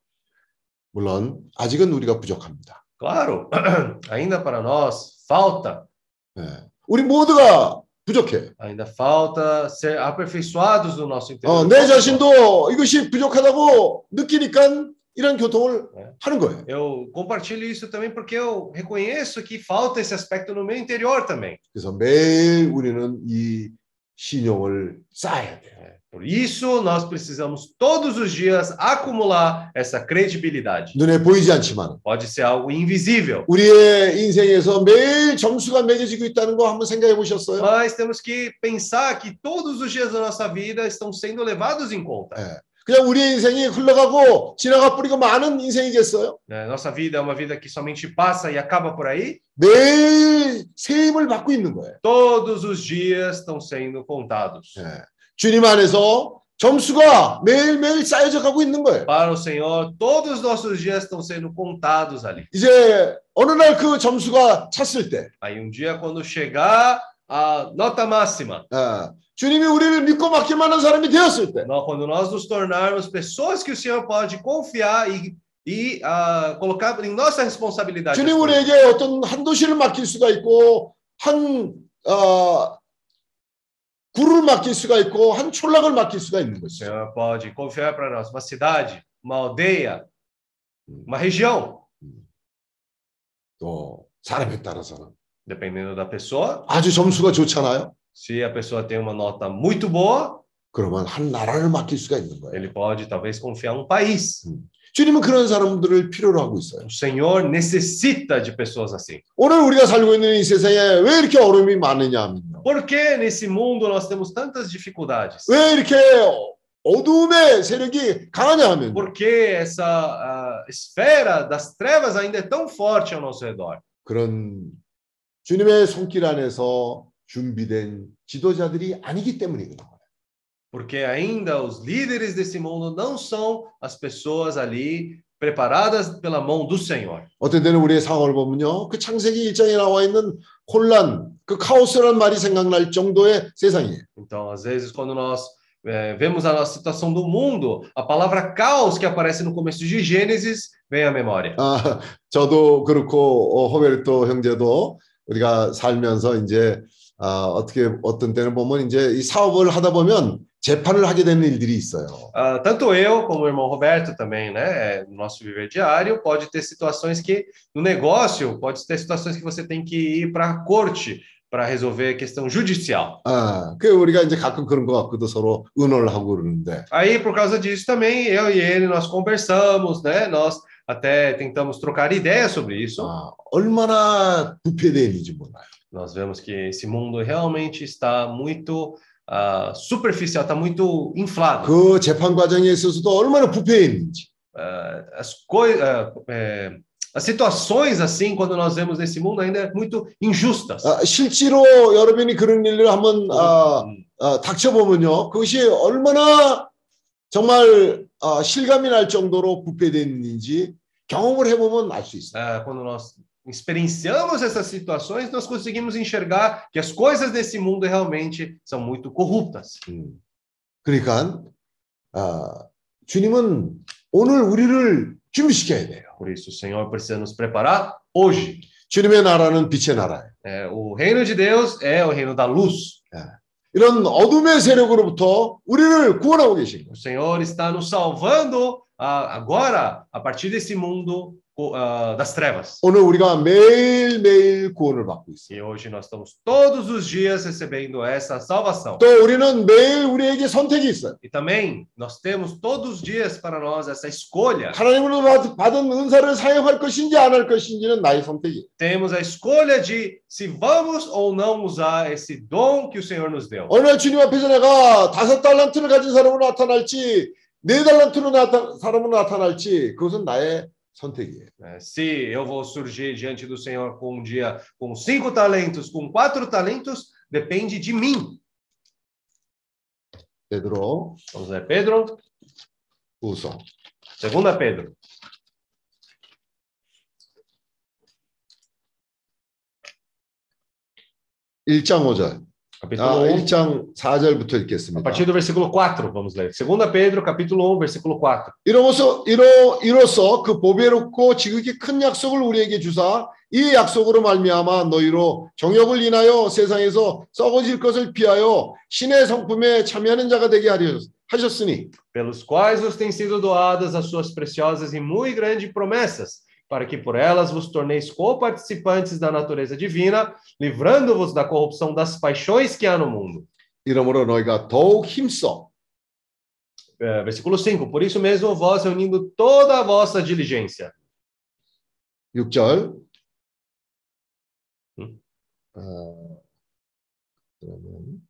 물론 0.93 1.41
아직은 1.57 1.91
우리가 1.93 2.19
부족합니다. 2.19 2.83
Claro, 2.97 3.49
ainda 4.09 4.41
para 4.41 4.61
nós 4.61 5.25
falta, 5.27 5.83
예. 6.37 6.69
우리 6.87 7.03
모두가 7.03 7.81
부족해요. 8.05 8.53
ainda 8.59 8.85
falta 8.85 9.67
ser 9.69 9.97
aperfeiçoados 9.99 10.95
no 10.97 11.07
nosso 11.07 11.33
interior. 11.33 11.65
어, 11.65 11.67
내 11.67 11.85
자신도 11.87 12.71
이것이 12.71 13.09
부족하다고 13.11 14.05
느끼니까 14.11 14.89
이런 15.15 15.37
교통을 15.37 15.87
하는 16.21 16.39
거예요. 16.39 16.65
Eu 16.67 17.09
compartilho 17.13 17.63
isso 17.65 17.89
também 17.89 18.11
porque 18.11 18.35
eu 18.35 18.71
reconheço 18.71 19.41
que 19.43 19.57
falta 19.57 20.01
esse 20.01 20.13
aspecto 20.13 20.53
no 20.53 20.65
meu 20.65 20.75
interior 20.75 21.25
também. 21.25 21.57
그래서 21.73 21.91
매일 21.93 22.69
우리는 22.71 23.19
이 23.27 23.69
신용을 24.17 24.97
쌓아야 25.13 25.59
돼요. 25.61 25.75
Por 26.11 26.25
isso, 26.25 26.81
nós 26.81 27.03
precisamos 27.09 27.75
todos 27.77 28.17
os 28.17 28.31
dias 28.31 28.73
acumular 28.79 29.69
essa 29.75 29.99
credibilidade. 29.99 30.93
눈에 30.97 31.21
보이지 31.21 31.51
않지만 31.51 31.99
Pode 32.01 32.25
ser 32.27 32.43
algo 32.43 32.71
invisível, 32.71 33.43
우리의 33.49 34.23
인생에서 34.23 34.83
매일 34.83 35.35
점수가 35.35 35.83
매겨지고 35.83 36.23
있다는 36.23 36.55
거 36.55 36.69
한번 36.69 36.87
생각해 36.87 37.17
보셨어요? 37.17 37.61
mas 37.61 37.95
temos 37.97 38.21
que 38.21 38.53
pensar 38.61 39.19
que 39.19 39.37
todos 39.43 39.81
os 39.81 39.91
dias 39.91 40.13
da 40.13 40.21
nossa 40.21 40.47
vida 40.47 40.87
estão 40.87 41.11
sendo 41.11 41.43
levados 41.43 41.91
em 41.91 42.01
conta. 42.01 42.39
예. 42.39 42.61
그냥 42.90 43.08
우리의 43.08 43.32
인생이 43.34 43.66
흘러가고 43.66 44.56
지나가 44.58 44.96
버리고 44.96 45.16
많은 45.16 45.60
인생이겠어요? 45.60 46.38
né? 46.48 46.66
Nossa 46.66 46.90
vida 46.90 47.18
é 47.18 47.20
uma 47.20 47.34
vida 47.36 47.56
que 47.56 47.68
somente 47.68 48.08
passa 48.08 48.50
e 48.50 48.58
acaba 48.58 48.96
por 48.96 49.06
aí. 49.06 49.38
매일 49.54 50.64
새 50.74 51.06
힘을 51.06 51.28
받고 51.28 51.52
있는 51.52 51.72
거예요. 51.72 51.98
Todos 52.02 52.64
os 52.64 52.82
dias 52.82 53.38
estão 53.38 53.60
sendo 53.60 54.04
contados. 54.04 54.74
예. 54.78 55.04
주님 55.36 55.64
안에서 55.64 56.40
점수가 56.58 57.42
매일매일 57.44 58.04
쌓여져 58.04 58.42
가고 58.42 58.60
있는 58.60 58.82
거예요. 58.82 59.06
Para 59.06 59.30
o 59.30 59.36
Senhor, 59.36 59.92
todos 59.96 60.38
os 60.38 60.42
nossos 60.42 60.80
dias 60.80 61.04
estão 61.04 61.22
sendo 61.22 61.54
contados 61.54 62.24
ali. 62.24 62.44
이제 62.52 63.16
어느 63.34 63.52
날 63.52 63.76
그 63.76 63.98
점수가 63.98 64.70
찼을 64.72 65.08
때 65.10 65.28
Aí 65.40 65.60
um 65.60 65.70
dia, 65.70 65.96
quando 65.98 66.24
chegar 66.24 67.00
a 67.29 67.71
nota 67.75 68.05
máxima, 68.05 68.65
예. 68.73 69.09
주님이 69.35 69.65
우리를 69.65 70.03
믿고 70.03 70.29
맡길 70.29 70.55
만한 70.55 70.79
사람이 70.79 71.09
되었을 71.09 71.53
때 71.53 71.65
nó- 71.65 71.85
quando 71.85 72.05
nós 72.07 72.31
nos 72.31 72.47
tornarmos 72.47 73.09
pessoas 73.11 73.63
que 73.63 73.71
o 73.71 73.75
Senhor 73.75 74.05
pode 74.07 74.37
confiar 74.41 75.09
e, 75.11 75.35
e 75.67 75.99
ah, 76.03 76.55
colocar 76.59 76.97
em 77.03 77.13
nossa 77.13 77.43
responsabilidade. 77.43 78.15
as 78.15 78.17
주님 78.17 78.37
coisas. 78.37 78.41
우리에게 78.69 78.71
어떤 78.87 79.23
한 79.23 79.43
도시를 79.43 79.75
맡길 79.75 80.05
수가 80.05 80.29
있고 80.29 80.95
한 81.19 81.73
어, 82.07 82.77
구를 84.13 84.43
맡길 84.43 84.73
수가 84.73 84.99
있고 84.99 85.33
한 85.33 85.51
촌락을 85.51 85.91
맡길 85.91 86.19
수가 86.19 86.39
있는 86.39 86.57
O 86.57 86.61
것이죠. 86.61 86.85
Senhor 86.85 87.13
pode 87.13 87.51
confiar 87.53 87.95
para 87.95 88.09
nós 88.09 88.29
uma 88.29 88.39
cidade, 88.39 89.03
uma 89.23 89.35
aldeia, 89.37 90.05
uma 90.87 91.17
região, 91.17 91.81
또 93.59 94.07
사람에 94.23 94.61
따라서는 94.61 95.09
dependendo 95.49 95.95
da 95.95 96.05
pessoa. 96.05 96.65
아주 96.67 96.91
점수가 96.91 97.31
좋잖아요. 97.31 97.91
Se 98.13 98.41
a 98.43 98.49
pessoa 98.51 98.83
tem 98.83 98.97
uma 98.97 99.13
nota 99.13 99.49
muito 99.49 99.89
boa, 99.89 100.39
그러면 100.71 101.05
한 101.05 101.31
나라를 101.31 101.69
맡길 101.69 101.97
수가 101.97 102.17
있는 102.17 102.39
거예요. 102.41 102.55
ele 102.55 102.73
pode 102.73 103.07
talvez 103.07 103.39
confiar 103.39 103.77
um 103.77 103.87
país. 103.87 104.43
주님은 104.93 105.19
그런 105.19 105.45
사람들을 105.47 106.09
필요로 106.09 106.39
하고 106.39 106.57
있어요. 106.57 106.85
O 106.85 106.89
Senhor 106.89 107.43
necessita 107.49 108.41
de 108.41 108.55
pessoas 108.55 108.93
assim. 108.93 109.19
오늘 109.35 109.59
우리가 109.59 109.85
살고 109.85 110.13
있는 110.13 110.35
이 110.35 110.43
세상에 110.43 110.77
왜 111.01 111.19
이렇게 111.19 111.37
어려움이 111.37 111.75
많으냐 111.75 112.21
하면요. 112.21 112.63
Por 112.63 112.85
que 112.85 113.15
nesse 113.17 113.47
mundo 113.47 113.89
nós 113.89 114.07
temos 114.07 114.33
tantas 114.33 114.71
dificuldades? 114.71 115.51
왜 115.51 115.73
이렇게 115.73 115.95
어두움의 116.83 117.63
세력이 117.63 118.31
강하냐 118.31 118.69
하면 118.71 118.93
Por 118.93 119.11
que 119.11 119.25
essa 119.25 119.83
ah, 119.83 120.65
esfera 120.69 121.43
das 121.43 121.75
trevas 121.75 122.15
ainda 122.15 122.37
é 122.37 122.41
tão 122.41 122.69
forte 122.69 123.13
ao 123.13 123.19
nosso 123.19 123.43
redor? 123.43 123.79
그런 124.05 124.71
주님의 125.44 125.86
손길 125.86 126.24
안에서 126.24 127.06
준비된 127.26 128.06
지도자들이 128.26 129.00
아니기 129.02 129.38
때문이거든요. 129.38 129.88
Porque 130.72 130.98
ainda 130.98 131.62
os 131.62 131.84
líderes 131.84 132.34
desse 132.34 132.58
mundo 132.60 132.94
não 132.94 133.18
são 133.18 133.64
as 133.80 133.98
pessoas 133.98 134.56
ali 134.56 135.20
preparadas 135.40 136.20
pela 136.20 136.40
mão 136.40 136.66
do 136.66 136.78
Senhor. 136.78 137.24
어떤 137.40 137.62
때는 137.62 137.80
우리의 137.80 138.00
상황을 138.00 138.34
보면요. 138.34 138.88
그 138.88 138.98
창세기 138.98 139.52
1장에 139.52 139.76
나와 139.76 140.04
있는 140.04 140.38
혼란, 140.72 141.32
그 141.44 141.56
카오스라는 141.58 142.18
말이 142.18 142.36
생각날 142.36 142.92
정도의 142.92 143.50
세상이에요. 143.56 144.02
Então, 144.16 144.50
às 144.50 144.62
vezes, 144.62 144.92
quando 144.92 145.14
nós 145.14 145.42
eh, 145.86 146.14
vemos 146.16 146.44
a 146.44 146.52
nossa 146.52 146.78
situação 146.78 147.12
do 147.12 147.26
mundo, 147.26 147.82
a 147.96 148.02
palavra 148.02 148.52
caos 148.52 148.98
que 148.98 149.06
aparece 149.06 149.42
no 149.42 149.54
começo 149.54 149.78
de 149.78 150.04
Gênesis 150.04 150.70
vem 150.90 151.04
à 151.04 151.10
memória. 151.10 151.56
아, 151.58 152.00
저도 152.28 152.84
그렇고 152.84 153.58
어, 153.58 153.68
호베르토 153.68 154.26
형제도 154.28 155.00
우리가 155.30 155.72
살면서 155.72 156.36
이제 156.36 156.82
아, 157.18 157.44
어떻게 157.46 157.90
어떤 158.02 158.32
때는 158.34 158.54
보면 158.54 158.86
이제 158.86 159.10
이 159.12 159.22
사업을 159.22 159.70
하다 159.70 159.92
보면 159.92 160.40
재판을 160.60 161.06
하게 161.08 161.24
되는 161.24 161.42
일들이 161.42 161.74
있어요. 161.76 162.06
Ah, 162.34 162.58
tanto 162.62 162.94
eu 162.94 163.24
como 163.26 163.44
o 163.44 163.48
irmão 163.48 163.66
Roberto 163.68 164.14
também, 164.16 164.52
né? 164.52 164.60
eh, 164.62 165.04
No 165.08 165.16
nosso 165.16 165.42
viver 165.42 165.68
diário, 165.68 166.22
pode 166.22 166.50
ter 166.50 166.62
situações 166.62 167.20
que, 167.22 167.46
no 167.74 167.80
negócio, 167.80 168.58
pode 168.58 168.86
ter 168.86 168.98
situações 168.98 169.36
que 169.36 169.42
você 169.42 169.66
tem 169.66 169.82
que 169.84 169.96
ir 170.20 170.32
para 170.32 170.50
a 170.50 170.58
corte 170.64 171.20
para 171.50 171.64
resolver 171.64 172.14
questão 172.14 172.48
judicial. 172.48 173.20
아, 173.24 173.74
그 173.80 173.88
우리가 173.88 174.22
이제 174.22 174.36
가끔 174.36 174.66
그런 174.66 174.84
것 174.86 174.92
같고도 175.02 175.26
서로 175.26 175.66
의논을 175.76 176.08
하고 176.08 176.26
그러는데 176.36 176.84
Aí, 176.90 177.18
por 177.22 177.34
causa 177.34 177.58
disso 177.58 177.86
também, 177.86 178.26
eu 178.28 178.50
e 178.50 178.60
ele, 178.60 178.86
nós 178.86 179.06
conversamos, 179.06 180.02
né? 180.02 180.26
Nós 180.28 180.58
até 180.90 181.32
tentamos 181.34 181.78
trocar 181.78 182.12
ideias 182.12 182.52
sobre 182.52 182.76
isso. 182.82 183.02
아, 183.02 183.32
얼마나 183.52 184.56
있는지 184.66 185.32
몰라요. 185.32 185.64
Nós 185.92 186.14
vemos 186.14 186.40
que 186.40 186.52
esse 186.68 186.86
mundo 186.86 187.22
realmente 187.22 187.82
está 187.84 188.28
muito 188.28 188.96
ah, 189.26 189.72
superficial, 189.74 190.42
está 190.42 190.54
muito 190.54 191.12
inflado. 191.16 191.66
그 191.66 192.00
재판 192.00 192.34
과정에 192.34 192.70
있어서도 192.70 193.10
얼마나 193.10 193.50
부패해 193.50 193.84
있는지. 193.84 194.28
Ah, 194.56 195.04
as 195.16 195.44
coisas, 195.46 196.12
as 197.14 197.22
situações 197.24 198.00
assim, 198.00 198.36
quando 198.36 198.56
nós 198.56 198.74
vemos 198.74 198.98
nesse 198.98 199.20
mundo, 199.20 199.40
ainda 199.40 199.60
é 199.60 199.72
muito 199.72 200.06
injustas. 200.20 200.84
아, 200.84 201.04
실제로 201.04 201.64
여러분이 201.94 202.34
그런 202.34 202.64
일을 202.64 202.90
한번 202.90 203.28
아, 203.30 203.84
아, 204.20 204.40
닥쳐보면요, 204.40 205.30
그것이 205.30 205.60
얼마나 205.60 206.68
정말 207.30 208.06
아, 208.20 208.42
실감이 208.42 208.90
날 208.90 209.08
정도로 209.08 209.62
부패되어 209.64 210.02
있는지 210.02 210.74
경험을 211.09 211.47
해보면 211.47 211.91
알 211.91 212.03
수 212.03 212.17
있어요. 212.17 212.43
Ah, 212.43 212.63
quando 212.63 212.83
nós 212.83 213.15
experienciamos 213.47 214.41
essas 214.41 214.67
situações, 214.67 215.29
nós 215.31 215.45
conseguimos 215.45 215.95
enxergar 215.95 216.67
que 216.71 216.79
as 216.79 216.91
coisas 216.91 217.31
desse 217.31 217.59
mundo 217.59 217.85
realmente 217.85 218.59
são 218.65 218.79
muito 218.79 219.11
corruptas. 219.11 219.79
그러니까 220.83 221.41
아, 222.13 222.65
주님은 223.07 223.85
오늘 224.11 224.41
우리를 224.41 225.15
준비시켜야 225.31 225.87
돼요. 225.87 226.03
Por 226.17 226.31
isso, 226.31 226.49
o 226.49 226.53
Senhor 226.53 226.89
precisa 226.89 227.17
nos 227.19 227.33
preparar 227.35 227.93
hoje. 228.13 228.61
주님의 228.87 229.23
나라는 229.23 229.67
빛의 229.69 229.95
나라예요. 229.97 230.31
É, 230.45 230.67
o 230.71 230.93
reino 230.93 231.25
de 231.25 231.35
Deus 231.35 231.81
é 231.81 232.05
o 232.05 232.11
reino 232.11 232.33
da 232.35 232.45
luz. 232.45 233.03
이런 233.73 234.05
어둠의 234.05 234.61
세력으로부터 234.61 235.59
우리를 235.65 236.19
구원하고 236.19 236.55
계신 236.55 236.81
O 236.87 236.93
거예요. 236.93 236.95
Senhor 236.95 237.41
está 237.41 237.71
nos 237.71 237.89
salvando 237.89 238.81
ah, 238.88 238.88
agora, 238.99 240.05
a 240.11 240.19
partir 240.19 240.49
desse 240.49 240.75
mundo 240.75 241.35
ah, 241.73 242.15
das 242.17 242.33
trevas. 242.33 242.79
오늘 242.81 242.99
우리가 243.01 243.37
매일매일 243.37 244.73
구원을 244.73 245.05
받고 245.05 245.31
있어요. 245.31 245.57
E 245.57 245.61
hoje 245.61 245.89
nós 245.89 246.05
estamos 246.05 246.35
todos 246.43 246.89
os 246.89 247.07
dias 247.07 247.45
recebendo 247.45 248.03
essa 248.03 248.39
salvação. 248.39 248.97
또 248.99 249.05
우리는 249.23 249.65
매일 249.65 250.05
우리에게 250.05 250.47
선택이 250.47 250.89
있어요. 250.89 251.15
E 251.23 251.29
também 251.29 251.87
nós 251.97 252.19
temos 252.21 252.59
todos 252.59 252.89
os 252.95 253.01
dias 253.01 253.37
para 253.37 253.59
nós 253.59 253.87
essa 253.87 254.07
escolha. 254.07 254.71
하나님으로 254.75 255.21
받- 255.21 255.55
받은 255.55 255.91
은사를 255.91 256.35
사용할 256.35 256.77
것인지 256.79 257.17
안 257.17 257.33
할 257.33 257.47
것인지는 257.47 258.01
나의 258.01 258.23
선택이에요. 258.23 258.65
Temos 258.77 259.13
a 259.13 259.19
escolha 259.19 259.81
de 259.81 260.19
se 260.27 260.47
vamos 260.47 261.07
ou 261.07 261.33
não 261.33 261.63
usar 261.63 262.11
esse 262.11 262.35
dom 262.49 262.89
que 262.89 262.99
o 262.99 263.03
Senhor 263.03 263.29
nos 263.29 263.47
deu. 263.47 263.65
어느 263.69 263.87
날 263.87 263.97
주님 263.97 264.19
앞에서 264.19 264.47
내가 264.49 265.11
다섯 265.11 265.41
달란트를 265.41 265.87
가진 265.87 266.11
사람으로 266.11 266.45
나타날지 266.47 267.31
네 267.62 267.84
달란트로 267.84 268.30
나타, 268.30 268.78
사람으로 268.78 269.10
나타날지 269.10 269.94
그것은 269.96 270.24
나의 270.24 270.68
선택이에요. 270.94 271.48
Se 271.78 272.32
eu 272.32 272.44
vou 272.46 272.64
surgir 272.64 273.14
diante 273.14 273.46
do 273.46 273.56
Senhor 273.56 273.98
com 273.98 274.18
um 274.18 274.22
dia 274.22 274.60
com 274.78 274.94
cinco 274.94 275.32
talentos, 275.32 275.90
com 275.90 276.10
quatro 276.10 276.48
talentos, 276.48 277.10
depende 277.30 277.78
de 277.78 277.92
mim. 277.92 278.40
베드로 280.48 281.16
Vamos 281.32 281.48
ver, 281.50 281.66
Pedro. 281.66 282.18
후서 283.22 283.58
Segunda 284.18 284.56
Pedro. 284.58 284.94
일장 291.66 292.02
5절. 292.02 292.49
Capítulo 292.80 293.08
아, 293.08 293.30
1. 293.30 293.44
1장 293.44 293.94
4절부터 293.94 294.54
A 294.54 294.58
읽겠습니다. 294.60 295.02
partir 295.02 295.26
do 295.26 295.32
versículo 295.34 295.70
4, 295.70 296.10
vamos 296.14 296.34
ler. 296.34 296.50
Segunda 296.50 296.90
Pedro, 296.90 297.22
capítulo 297.22 297.74
1, 297.74 297.78
versículo 297.78 298.18
4. 298.18 298.54
이로써 298.64 299.22
이로 299.26 299.80
이로써 299.82 300.42
그 300.42 300.58
보배롭고 300.60 301.36
지극히 301.36 301.78
큰 301.78 302.00
약속을 302.00 302.40
우리에게 302.40 302.80
주사 302.80 303.28
이 303.50 303.74
약속으로 303.74 304.22
말미암아 304.22 304.84
너희로 304.84 305.50
정욕을 305.56 306.00
인하여 306.00 306.48
세상에서 306.48 307.26
썩어질 307.32 307.80
것을 307.80 308.14
피하여 308.14 308.72
신의 308.88 309.26
성품에 309.26 309.84
참여하는 309.84 310.30
자가 310.30 310.48
되게 310.48 310.70
하려 310.70 310.98
하셨으니 311.28 311.90
pelos 312.14 312.42
quais 312.42 312.80
vos 312.80 312.96
têm 312.96 313.12
sido 313.12 313.40
doadas 313.40 313.94
as 313.94 314.06
suas 314.06 314.32
preciosas 314.34 314.94
e 314.94 315.00
muito 315.00 315.36
grandes 315.36 315.70
promessas, 315.72 316.42
para 316.69 316.85
que 316.85 316.97
por 316.97 317.15
elas 317.15 317.51
vos 317.51 317.71
torneis 317.71 318.11
coparticipantes 318.11 319.19
da 319.19 319.31
natureza 319.31 319.77
divina, 319.77 320.35
livrando-vos 320.59 321.33
da 321.33 321.43
corrupção 321.43 321.93
das 321.93 322.19
paixões 322.19 322.75
que 322.75 322.87
há 322.87 322.97
no 322.97 323.09
mundo. 323.09 323.47
이러므로 323.85 324.25
너희가 324.25 324.67
더욱 324.67 325.05
힘써 325.05 325.69
É, 326.99 327.23
versículo 327.23 327.57
5. 327.57 327.91
Por 327.91 328.03
isso 328.03 328.19
mesmo, 328.19 328.55
vós 328.55 328.85
reunindo 328.85 329.29
toda 329.35 329.79
a 329.79 329.83
vossa 329.83 330.21
diligência. 330.21 330.93
6절 332.35 332.93
음. 334.99 335.19
어, 335.73 336.41
그러면 337.61 338.21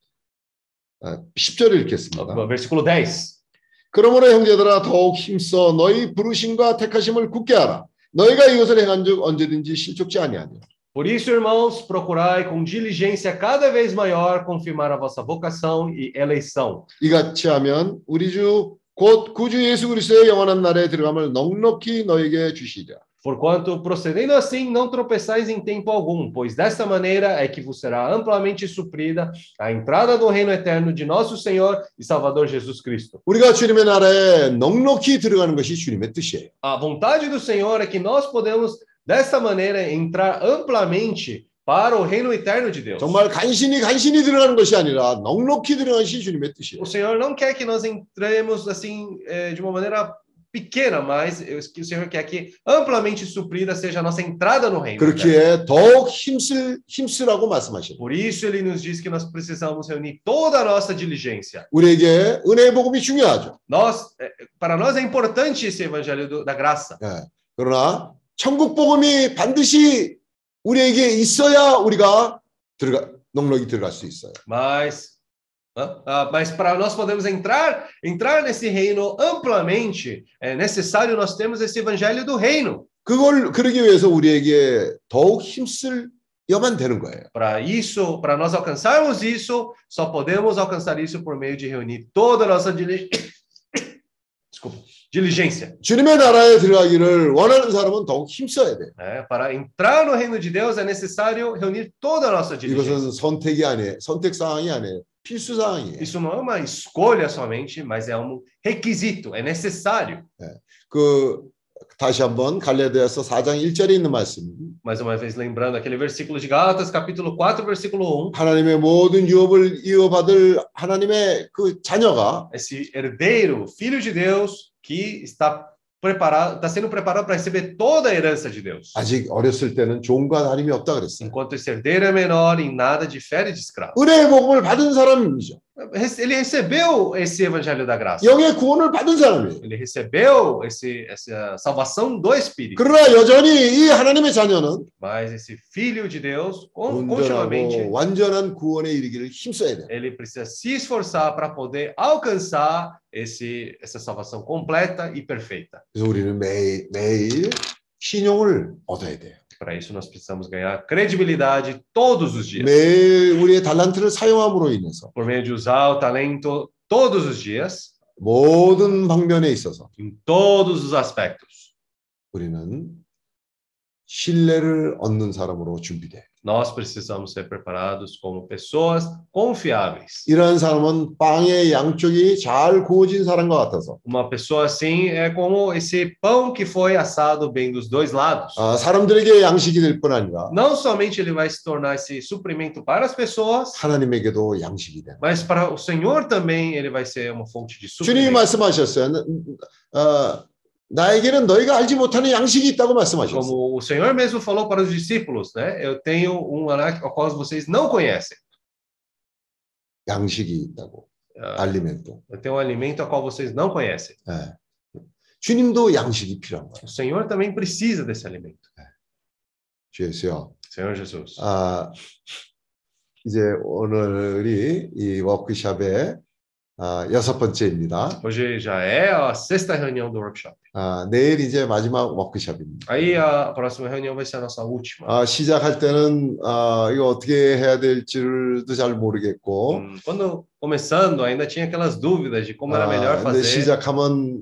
아, 1.02 1.24
10절 1.36 1.82
읽겠습니다. 1.82 2.26
Versículo 2.48 2.84
10. 2.84 3.44
그러므로 3.92 4.30
형제들아 4.32 4.82
더욱 4.84 5.16
힘써 5.16 5.74
너희 5.74 6.14
부르심과 6.14 6.78
택하심을 6.78 7.32
굳게 7.32 7.54
하라. 7.56 7.86
너희가 8.12 8.46
이것을 8.46 8.80
행한즉 8.80 9.22
언제든지 9.22 9.76
실족지 9.76 10.20
아니하냐. 10.20 10.60
Por 10.94 11.08
isso, 11.08 11.30
irmãos, 11.30 11.82
procurai 11.86 12.48
com 12.48 12.64
diligência 12.64 13.38
cada 13.38 13.70
vez 13.70 13.94
maior 13.94 14.46
confirmar 14.46 14.94
a 14.94 14.98
vossa 14.98 15.22
vocação 15.22 15.90
e 15.90 16.14
eleição. 16.16 16.86
이같이 17.02 17.50
하면 17.50 18.00
우리 18.08 18.32
주 18.32 18.78
곧 18.96 19.34
구주 19.34 19.62
예수 19.70 19.90
그리스도의 19.90 20.30
영원한 20.30 20.62
날에 20.62 20.88
들어감을 20.88 21.34
넉넉히 21.34 22.06
너에게 22.06 22.54
주시리라. 22.54 22.98
Porquanto, 23.26 23.82
procedendo 23.82 24.34
assim, 24.34 24.70
não 24.70 24.88
tropeçais 24.88 25.50
em 25.50 25.60
tempo 25.60 25.90
algum, 25.90 26.32
pois 26.32 26.56
desta 26.56 26.86
maneira 26.86 27.42
é 27.42 27.48
que 27.48 27.60
vos 27.60 27.80
será 27.80 28.14
amplamente 28.14 28.68
suprida 28.68 29.32
a 29.60 29.72
entrada 29.72 30.16
no 30.16 30.30
reino 30.30 30.52
eterno 30.52 30.94
de 30.94 31.06
nosso 31.06 31.36
Senhor 31.36 31.82
e 31.98 32.04
Salvador 32.04 32.48
Jesus 32.48 32.84
Cristo. 32.84 33.20
우리가 33.26 33.54
주님의 33.54 33.84
나라에 33.84 34.50
넉넉히 34.52 35.18
들어가는 35.20 35.56
것이 35.56 35.76
주님의 35.76 36.14
뜻이에요. 36.14 36.50
A 36.62 36.78
vontade 36.78 37.28
do 37.28 37.40
Senhor 37.40 37.82
é 37.82 37.88
que 37.88 37.98
nós 37.98 38.28
podemos, 38.28 38.74
desta 39.04 39.40
maneira, 39.40 39.82
entrar 39.92 40.44
amplamente 40.44 41.48
para 41.66 41.98
o 41.98 42.04
reino 42.04 42.32
eterno 42.32 42.70
de 42.70 42.84
Deus. 42.84 43.00
정말 43.00 43.28
간신히 43.30 43.82
간신히 43.82 44.22
들어가는 44.22 44.56
것이 44.56 44.76
아니라 44.76 45.16
넉넉히 45.24 45.78
들어가는 45.78 46.04
것이 46.06 46.22
주님의 46.22 46.54
뜻이에요. 46.54 46.84
O 46.84 46.86
Senhor 46.86 47.18
não 47.18 47.34
quer 47.34 47.56
que 47.56 47.66
nós 47.66 47.84
entremos 47.84 48.68
assim 48.68 49.18
eh, 49.26 49.54
de 49.54 49.64
uma 49.64 49.72
maneira 49.72 50.14
pequena, 50.52 51.02
mas 51.02 51.42
eu- 51.42 51.60
que 51.74 51.82
o 51.82 51.86
Senhor 51.86 52.08
quer 52.08 52.24
que 52.24 52.54
amplamente 52.66 53.26
suprida 53.26 53.76
seja 53.76 54.00
a 54.00 54.02
nossa 54.04 54.22
entrada 54.22 54.70
no 54.70 54.80
reino. 54.80 55.04
eterno. 55.04 55.14
그렇기에 55.14 55.66
더욱 55.66 56.08
힘쓸 56.08 56.80
힘쓰라고 56.88 57.48
말씀하시는. 57.50 57.98
Por 57.98 58.14
isso 58.14 58.46
ele 58.48 58.62
nos 58.62 58.82
diz 58.82 59.02
que 59.02 59.10
nós 59.10 59.26
precisamos 59.30 59.90
reunir 59.90 60.22
toda 60.24 60.62
a 60.62 60.64
nossa 60.64 60.96
diligência. 60.96 61.68
우리에게 61.74 62.42
은혜의 62.48 62.74
복음이 62.74 63.02
중요하죠. 63.02 63.60
Nós, 63.70 64.16
eh, 64.22 64.32
para 64.58 64.78
nós 64.78 64.96
é 64.96 65.02
importante 65.02 65.68
esse 65.68 65.84
evangelho 65.84 66.30
do- 66.30 66.46
da 66.46 66.54
graça. 66.54 66.98
예. 67.04 67.26
그러나 67.58 68.14
천국 68.38 68.76
복음이 68.76 69.36
반드시 69.36 70.18
우리에게 70.64 71.10
있어야 71.20 71.74
우리가 71.84 72.40
들어가 72.78 73.10
넉넉히 73.34 73.68
들어갈 73.68 73.92
수 73.92 74.06
있어요. 74.06 74.32
Mas, 74.48 74.56
hã? 74.56 74.94
Ah, 74.96 75.09
mas 76.32 76.52
para 76.52 76.76
nós 76.78 76.96
podemos 76.96 77.26
entrar, 77.26 77.90
entrar 78.04 78.44
nesse 78.44 78.70
reino 78.70 79.18
amplamente, 79.20 80.24
é 80.42 80.56
necessário 80.56 81.18
nós 81.18 81.36
termos 81.36 81.60
esse 81.62 81.80
evangelho 81.80 82.26
do 82.26 82.38
reino. 82.38 82.86
그걸 83.04 83.52
그러기 83.52 83.84
위해서 83.84 84.08
우리에게 84.10 84.96
더욱 85.10 85.42
힘쓸야만 85.44 86.78
되는 86.78 86.98
거예요. 87.00 87.24
Para 87.34 87.60
isso, 87.62 88.20
para 88.22 88.36
nós 88.38 88.54
alcançarmos 88.56 89.22
isso, 89.22 89.74
só 89.88 90.08
podemos 90.08 90.58
alcançar 90.58 90.98
isso 91.00 91.22
por 91.24 91.38
meio 91.38 91.56
de 91.58 91.68
reunir 91.68 92.08
toda 92.14 92.46
a 92.46 92.48
nossa 92.48 92.72
dili- 92.74 93.10
Desculpa, 94.52 94.78
diligência. 95.12 95.76
주님의 95.84 96.18
나라에 96.18 96.58
들어가기를 96.60 97.32
원하는 97.32 97.70
사람은 97.72 98.06
더욱 98.06 98.30
힘써야 98.30 98.78
돼요. 98.78 98.92
né? 98.98 99.26
Para 99.28 99.54
entrar 99.54 100.06
no 100.06 100.14
reino 100.16 100.40
de 100.40 100.50
Deus 100.50 100.78
é 100.78 100.84
necessário 100.84 101.54
reunir 101.54 101.92
toda 102.00 102.30
a 102.30 102.32
nossa 102.32 102.58
diligência. 102.58 102.90
이것은 102.96 103.12
선택이 103.12 103.66
아니에요. 103.66 103.98
선택 104.00 104.34
사항이 104.34 104.72
아니에요. 104.72 105.04
필수 105.24 105.56
사항이에요. 105.56 106.02
Isso 106.02 106.20
não 106.20 106.32
é 106.32 106.38
uma 106.38 106.60
escolha 106.60 107.28
somente, 107.28 107.84
mas 107.84 108.08
é 108.10 108.18
um 108.18 108.42
requisito, 108.64 109.34
é 109.36 109.42
necessário. 109.42 110.24
그 110.90 111.44
다시 111.98 112.22
한번 112.22 112.60
갈라디아서 112.60 113.22
4장 113.22 113.62
1절에 113.62 113.92
있는 113.92 114.12
말씀. 114.12 114.44
Mais 114.84 115.02
uma 115.02 115.18
vez 115.18 115.36
lembrando 115.36 115.76
aquele 115.76 115.98
versículo 115.98 116.40
de 116.40 116.48
Gálatas, 116.48 116.90
capítulo 116.92 117.36
4, 117.36 117.66
versículo 117.66 118.30
1. 118.30 118.32
하나님의 118.36 118.78
모든 118.80 119.28
유업을 119.28 119.86
이어받을 119.86 120.64
하나님의 120.74 121.50
그 121.52 121.82
자녀가 121.82 122.50
Esse 122.54 122.90
herdeiro, 122.94 123.66
filho 123.78 124.02
de 124.02 124.14
Deus, 124.14 124.72
que 124.82 125.22
está 125.24 125.68
preparado, 126.02 126.56
está 126.56 126.70
sendo 126.70 126.88
preparado 126.88 127.26
para 127.26 127.36
receber 127.36 127.76
toda 127.78 128.10
a 128.10 128.14
herança 128.14 128.50
de 128.50 128.62
Deus. 128.62 128.92
아직 128.96 129.32
어렸을 129.32 129.74
때는 129.74 130.02
종과 130.02 130.44
다름이 130.44 130.72
없다 130.72 130.94
그랬어요. 130.94 131.28
Enquanto 131.28 131.56
esse 131.56 131.70
herdeiro 131.72 132.06
é 132.06 132.12
menor, 132.12 132.60
em 132.60 132.76
nada 132.76 133.08
difere 133.08 133.52
de 133.52 133.60
escravo. 133.60 133.94
은혜의 134.00 134.30
복음을 134.30 134.62
받은 134.62 134.94
사람이죠. 134.94 135.60
Ele 136.20 136.36
recebeu 136.36 137.16
esse 137.18 137.44
evangelho 137.44 137.86
da 137.86 137.98
graça. 137.98 138.26
영의 138.26 138.56
구원을 138.56 138.92
받은 138.92 139.18
사람이에요. 139.18 139.60
Ele 139.64 139.76
recebeu 139.76 140.62
esse, 140.64 141.06
essa 141.10 141.58
salvação 141.58 142.20
do 142.20 142.34
Espírito. 142.34 142.76
그러나 142.82 143.12
여전히 143.12 143.50
이 143.50 143.90
하나님의 143.90 144.32
자녀는 144.34 144.86
Mas 145.02 145.32
esse 145.34 145.58
filho 145.74 146.08
de 146.08 146.20
Deus, 146.22 146.68
con- 146.74 146.96
온전하고 147.08 147.50
continuamente, 147.50 147.88
완전한 147.92 148.54
구원에 148.56 148.92
이르기를 148.92 149.28
힘써야 149.28 149.76
돼요. 149.78 149.88
ele 149.90 150.12
precisa 150.16 150.46
se 150.46 150.74
esforçar 150.76 151.36
para 151.36 151.50
poder 151.54 151.94
alcançar 151.98 152.98
esse, 153.12 153.78
essa 153.82 154.00
salvação 154.00 154.44
completa 154.44 155.12
e 155.14 155.22
perfeita. 155.26 155.82
그래서 155.94 156.10
우리는 156.10 156.38
매일 156.40 156.88
매일 156.92 157.50
신용을 158.00 158.74
얻어야 158.88 159.18
돼요. 159.20 159.36
Para 159.61 159.77
isso, 159.77 159.93
nós 159.93 160.09
precisamos 160.09 160.49
ganhar 160.49 160.87
credibilidade 160.87 161.85
todos 161.93 162.35
os 162.35 162.49
dias. 162.49 162.65
매일 162.65 163.39
우리의 163.43 163.63
달란트를 163.63 164.11
사용함으로 164.11 164.73
인해서 164.73 165.13
Por 165.13 165.27
meio 165.27 165.43
de 165.43 165.53
usar 165.53 165.91
o 165.91 165.99
talento 165.99 166.73
todos 166.89 167.27
os 167.27 167.39
dias, 167.39 167.93
모든 168.17 169.07
방면에 169.07 169.51
있어서 169.51 169.91
em 169.99 170.17
todos 170.25 170.83
os 170.83 170.95
aspectos. 170.95 171.75
우리는 172.33 172.89
신뢰를 174.07 174.97
얻는 174.99 175.33
사람으로 175.33 175.83
준비돼. 175.83 176.30
Nós 176.46 176.70
precisamos 176.72 177.34
ser 177.34 177.50
preparados 177.50 178.18
como 178.22 178.46
pessoas 178.48 179.04
confiáveis. 179.34 180.24
이러한 180.28 180.60
사람은 180.60 181.18
빵의 181.18 181.72
양쪽이 181.72 182.40
잘 182.40 182.84
구워진 182.84 183.24
사람과 183.24 183.58
같아서 183.58 183.98
Uma 184.06 184.30
pessoa 184.30 184.66
assim 184.66 185.10
é 185.10 185.32
como 185.32 185.74
esse 185.74 186.16
pão 186.22 186.54
que 186.54 186.64
foi 186.64 186.96
assado 186.96 187.52
bem 187.52 187.72
dos 187.72 187.90
dois 187.90 188.12
lados. 188.12 188.54
아, 188.60 188.78
사람들에게 188.78 189.42
양식이 189.42 189.82
될 189.82 190.00
뿐 190.00 190.12
아니라 190.14 190.52
Não 190.54 190.76
somente 190.76 191.20
ele 191.20 191.32
vai 191.34 191.50
se 191.50 191.64
tornar 191.64 191.96
esse 191.96 192.22
suprimento 192.22 192.84
para 192.84 193.06
as 193.08 193.16
pessoas, 193.16 193.74
하나님에게도 193.78 194.62
양식이 194.62 195.04
되는. 195.04 195.18
mas 195.20 195.42
para 195.42 195.74
o 195.74 195.78
Senhor 195.80 196.28
também 196.28 196.76
ele 196.76 196.92
vai 196.92 197.06
ser 197.06 197.32
uma 197.34 197.48
fonte 197.48 197.80
de 197.80 197.88
주님이 197.90 198.30
suprimento. 198.30 198.34
말씀하셨어요. 198.34 199.26
어, 199.96 200.44
나에게는 200.93 201.47
너희가 201.47 201.77
알지 201.77 201.95
못하는 201.95 202.31
양식이 202.31 202.69
있다고 202.71 202.95
말씀하셨어요. 202.95 203.41
Como 203.41 203.77
o 203.77 203.81
Senhor 203.81 204.13
mesmo 204.13 204.41
falou 204.41 204.69
para 204.69 204.83
os 204.83 204.91
discípulos, 204.91 205.53
né? 205.55 205.85
Eu 205.85 206.01
tenho 206.03 206.33
um 206.35 206.65
maná 206.65 206.99
ao 207.01 207.15
qual 207.15 207.31
vocês 207.31 207.69
não 207.69 207.89
conhecem. 207.89 208.37
양식이 210.09 210.53
있다고. 210.53 211.09
Ah, 211.39 211.63
알리멘토. 211.63 212.23
Eu 212.29 212.41
tenho 212.41 212.57
um 212.57 212.59
alimento 212.59 213.01
ao 213.01 213.09
qual 213.09 213.23
vocês 213.23 213.55
não 213.55 213.71
conhecem. 213.71 214.17
예. 214.29 214.55
주님도 215.41 215.95
양식이 215.95 216.41
필요한 216.41 216.69
거예요. 216.69 216.85
O 216.85 216.89
Senhor 216.89 217.27
também 217.29 217.55
precisa 217.55 218.05
desse 218.05 218.27
alimento. 218.27 218.69
주 219.93 220.03
예수요. 220.05 220.55
Senhor 220.69 220.95
Jesus. 220.97 221.37
아, 221.41 221.93
이제 223.25 223.41
오늘이 223.63 224.91
이 224.95 225.21
워크숍의 225.21 226.17
아, 226.83 227.07
여섯 227.13 227.39
번째입니다. 227.39 228.21
Hoje 228.25 228.59
já 228.59 228.81
é 228.81 229.11
a 229.13 229.35
sexta 229.35 229.75
reunião 229.77 230.11
do 230.11 230.19
workshop. 230.19 230.57
아, 230.73 231.07
내일 231.11 231.39
이제 231.41 231.67
마지막 231.67 232.05
워크숍입니다. 232.17 232.87
Aí 232.91 233.15
a 233.15 233.53
próxima 233.53 233.87
reunião 233.91 234.15
vai 234.15 234.25
ser 234.25 234.39
a 234.39 234.41
nossa 234.41 234.65
última. 234.65 235.07
아, 235.07 235.27
시작할 235.27 235.79
때는 235.79 236.39
아, 236.43 236.89
이거 236.91 237.09
어떻게 237.09 237.59
해야 237.59 237.79
될지도 237.79 238.75
잘 238.75 238.95
모르겠고 238.95 239.77
Hum, 239.77 239.99
Quando 240.07 240.45
começando, 240.59 241.23
ainda 241.23 241.47
tinha 241.47 241.67
aquelas 241.67 241.99
dúvidas 242.01 242.47
de 242.47 242.55
como 242.55 242.75
era 242.75 242.87
melhor 242.89 243.17
아, 243.19 243.23
근데 243.25 243.41
fazer. 243.41 243.45
시작하면 243.45 244.41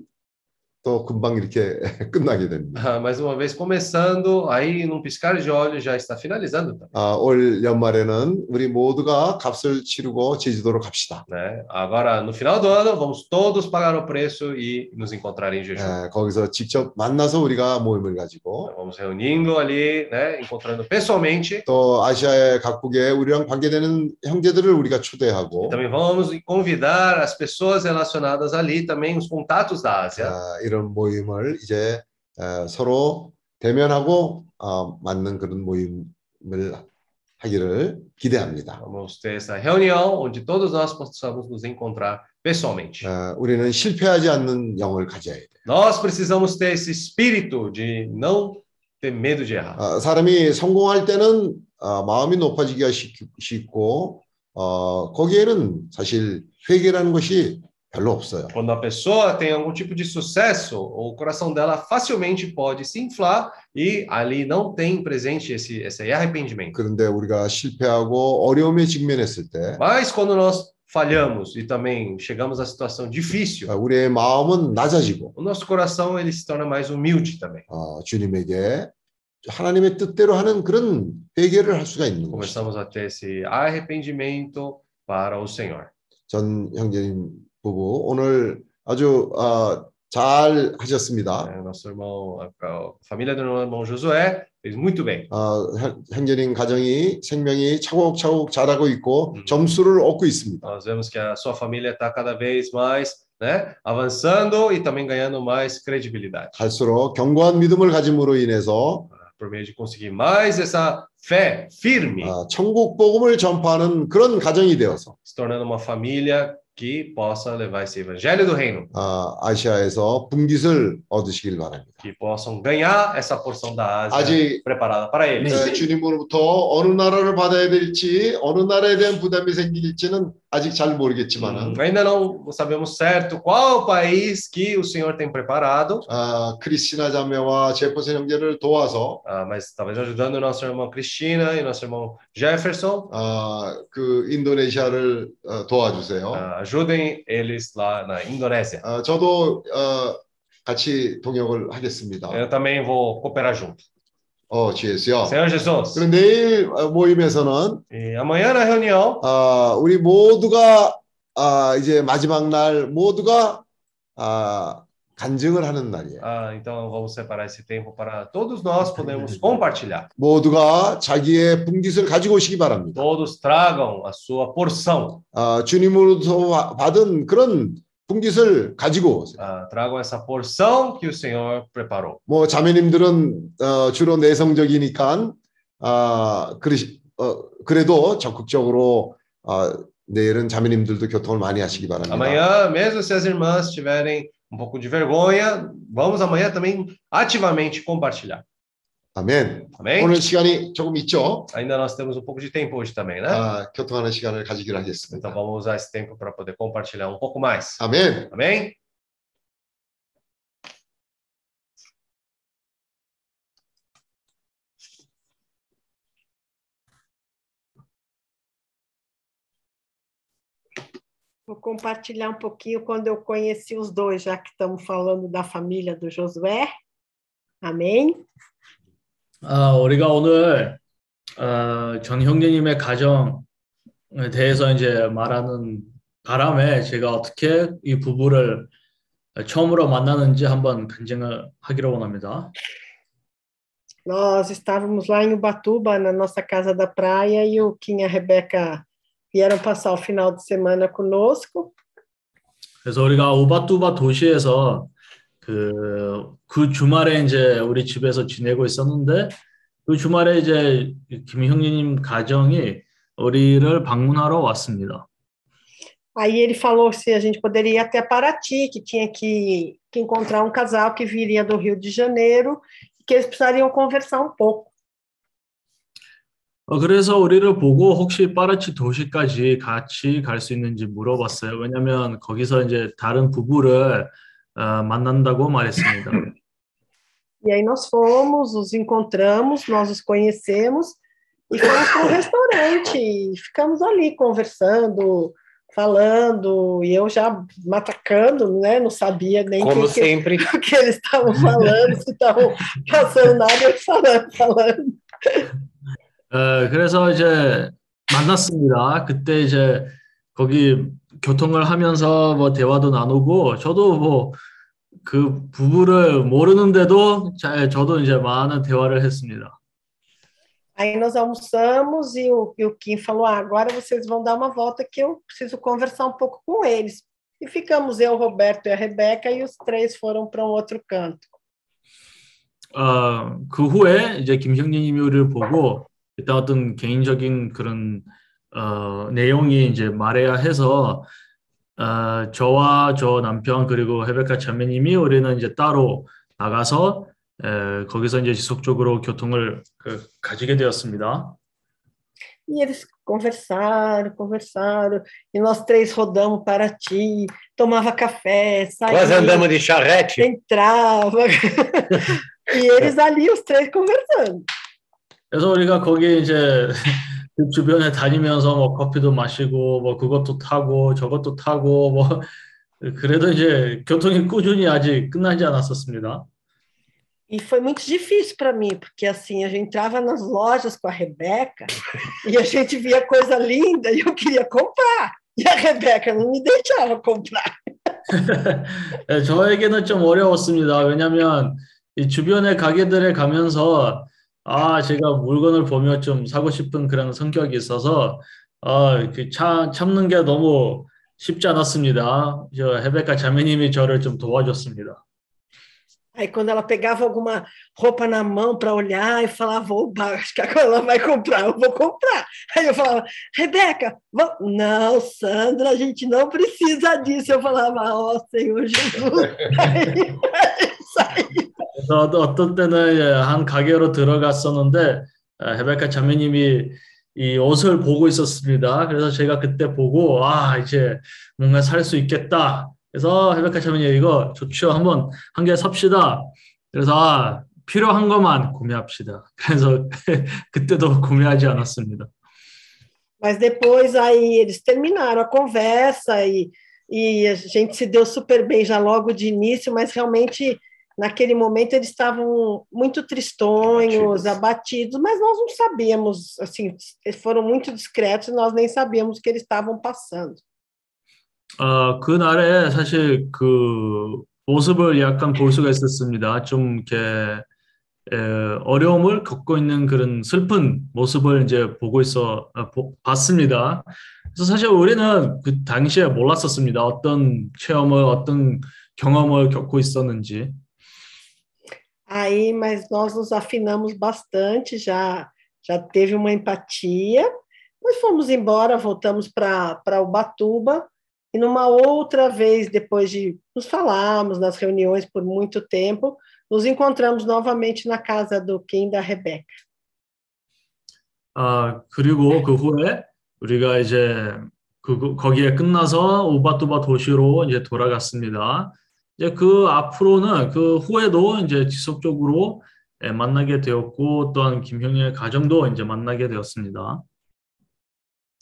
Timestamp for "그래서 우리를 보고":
276.78-277.94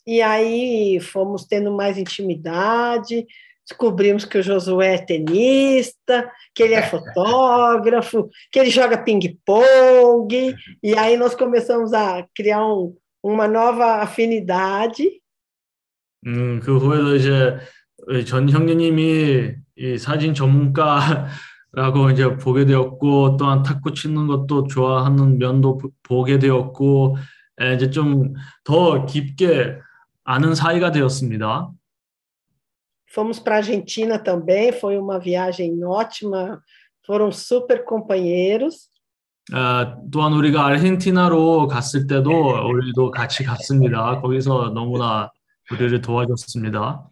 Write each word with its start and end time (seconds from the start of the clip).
E 0.06 0.20
aí 0.20 0.98
fomos 1.00 1.44
tendo 1.44 1.70
mais 1.70 1.96
intimidade, 1.96 3.24
descobrimos 3.68 4.24
que 4.24 4.38
o 4.38 4.42
Josué 4.42 4.94
é 4.96 4.98
tenista, 4.98 6.28
que 6.54 6.62
ele 6.64 6.74
é 6.74 6.82
fotógrafo, 6.82 8.28
que 8.50 8.58
ele 8.58 8.70
joga 8.70 8.98
ping-pong, 8.98 10.54
e 10.82 10.98
aí 10.98 11.16
nós 11.16 11.34
começamos 11.36 11.92
a 11.92 12.26
criar 12.34 12.66
um, 12.66 12.96
uma 13.22 13.46
nova 13.46 14.02
afinidade. 14.02 15.20
음, 16.26 16.60
그 16.60 16.78
후에도 16.78 17.16
이제 17.16 17.58
전 18.26 18.48
형제님이 18.48 19.54
이 19.76 19.98
사진 19.98 20.34
전문가라고 20.34 22.10
이제 22.12 22.36
보게 22.36 22.64
되었고 22.64 23.36
또한 23.36 23.62
탁구 23.62 23.92
치는 23.94 24.26
것도 24.28 24.66
좋아하는 24.68 25.38
면도 25.38 25.78
보- 25.78 25.90
보게 26.02 26.38
되었고 26.38 27.16
에, 27.60 27.74
이제 27.74 27.90
좀 27.90 28.34
더 28.64 29.04
깊게 29.06 29.78
아는 30.26 30.54
사이가 30.54 30.92
되었습니다. 30.92 31.72
Fomos 33.12 33.38
para 33.38 33.56
a 33.56 33.58
Argentina 33.58 34.18
também, 34.18 34.72
foi 34.72 34.96
uma 34.96 35.18
viagem 35.18 35.84
ótima, 35.84 36.62
foram 37.06 37.30
super 37.30 37.84
companheiros. 37.84 38.90
아, 39.52 39.96
또한 40.10 40.32
우리가 40.32 40.64
아르헨티나로 40.64 41.66
갔을 41.66 42.06
때도 42.06 42.30
우리도 42.30 43.10
같이 43.10 43.44
갔습니다. 43.44 44.20
거기서 44.20 44.70
너무나 44.70 45.30
우리를 45.70 46.00
도와줬습니다. 46.00 47.08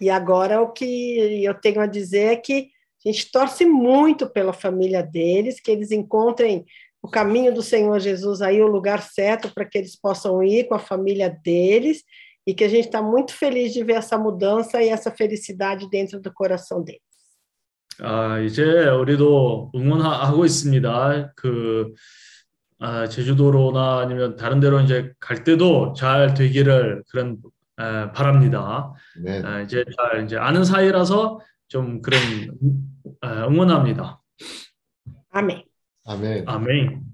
E 0.00 0.08
agora 0.10 0.62
o 0.62 0.72
que 0.72 1.44
eu 1.44 1.54
tenho 1.60 1.80
a 1.80 1.86
dizer 1.86 2.32
é 2.32 2.36
que 2.36 2.70
a 3.04 3.10
gente 3.10 3.30
torce 3.32 3.66
muito 3.66 4.28
pela 4.28 4.52
família 4.52 5.02
deles, 5.02 5.60
que 5.60 5.70
eles 5.70 5.90
encontrem 5.90 6.64
o 7.02 7.08
caminho 7.08 7.54
do 7.54 7.62
Senhor 7.62 7.98
Jesus 8.00 8.42
aí, 8.42 8.60
o 8.60 8.66
lugar 8.66 9.02
certo 9.02 9.52
para 9.54 9.64
que 9.64 9.78
eles 9.78 9.96
possam 9.96 10.42
ir 10.42 10.64
com 10.68 10.74
a 10.74 10.78
família 10.78 11.30
deles, 11.44 12.02
e 12.48 12.54
que 12.54 12.64
a 12.64 12.68
gente 12.68 12.86
está 12.86 13.02
muito 13.02 13.34
feliz 13.34 13.74
de 13.74 13.84
ver 13.84 13.96
essa 13.96 14.16
mudança 14.16 14.82
e 14.82 14.88
essa 14.88 15.10
felicidade 15.10 15.86
dentro 15.90 16.18
do 16.18 16.32
coração 16.32 16.82
deles. 16.82 17.02
아, 18.00 18.38
이제 18.38 18.62
우리도 18.88 19.72
응원하고 19.74 20.46
있습니다. 20.46 21.32
그 21.36 21.92
아, 22.78 23.06
제주도로나 23.08 23.98
아니면 23.98 24.36
다른 24.36 24.60
데로 24.60 24.80
이제 24.80 25.12
갈 25.18 25.44
때도 25.44 25.92
잘 25.94 26.32
되기를 26.32 27.02
그런 27.10 27.38
에, 27.78 28.12
바랍니다. 28.12 28.94
아, 29.44 29.60
이제 29.60 29.84
잘 29.96 30.24
이제 30.24 30.36
아는 30.36 30.64
사이라서 30.64 31.40
좀 31.66 32.00
그런 32.00 32.20
에, 32.22 33.28
응원합니다. 33.46 34.22
아멘. 35.30 35.64
아멘. 36.04 36.48
아멘. 36.48 37.08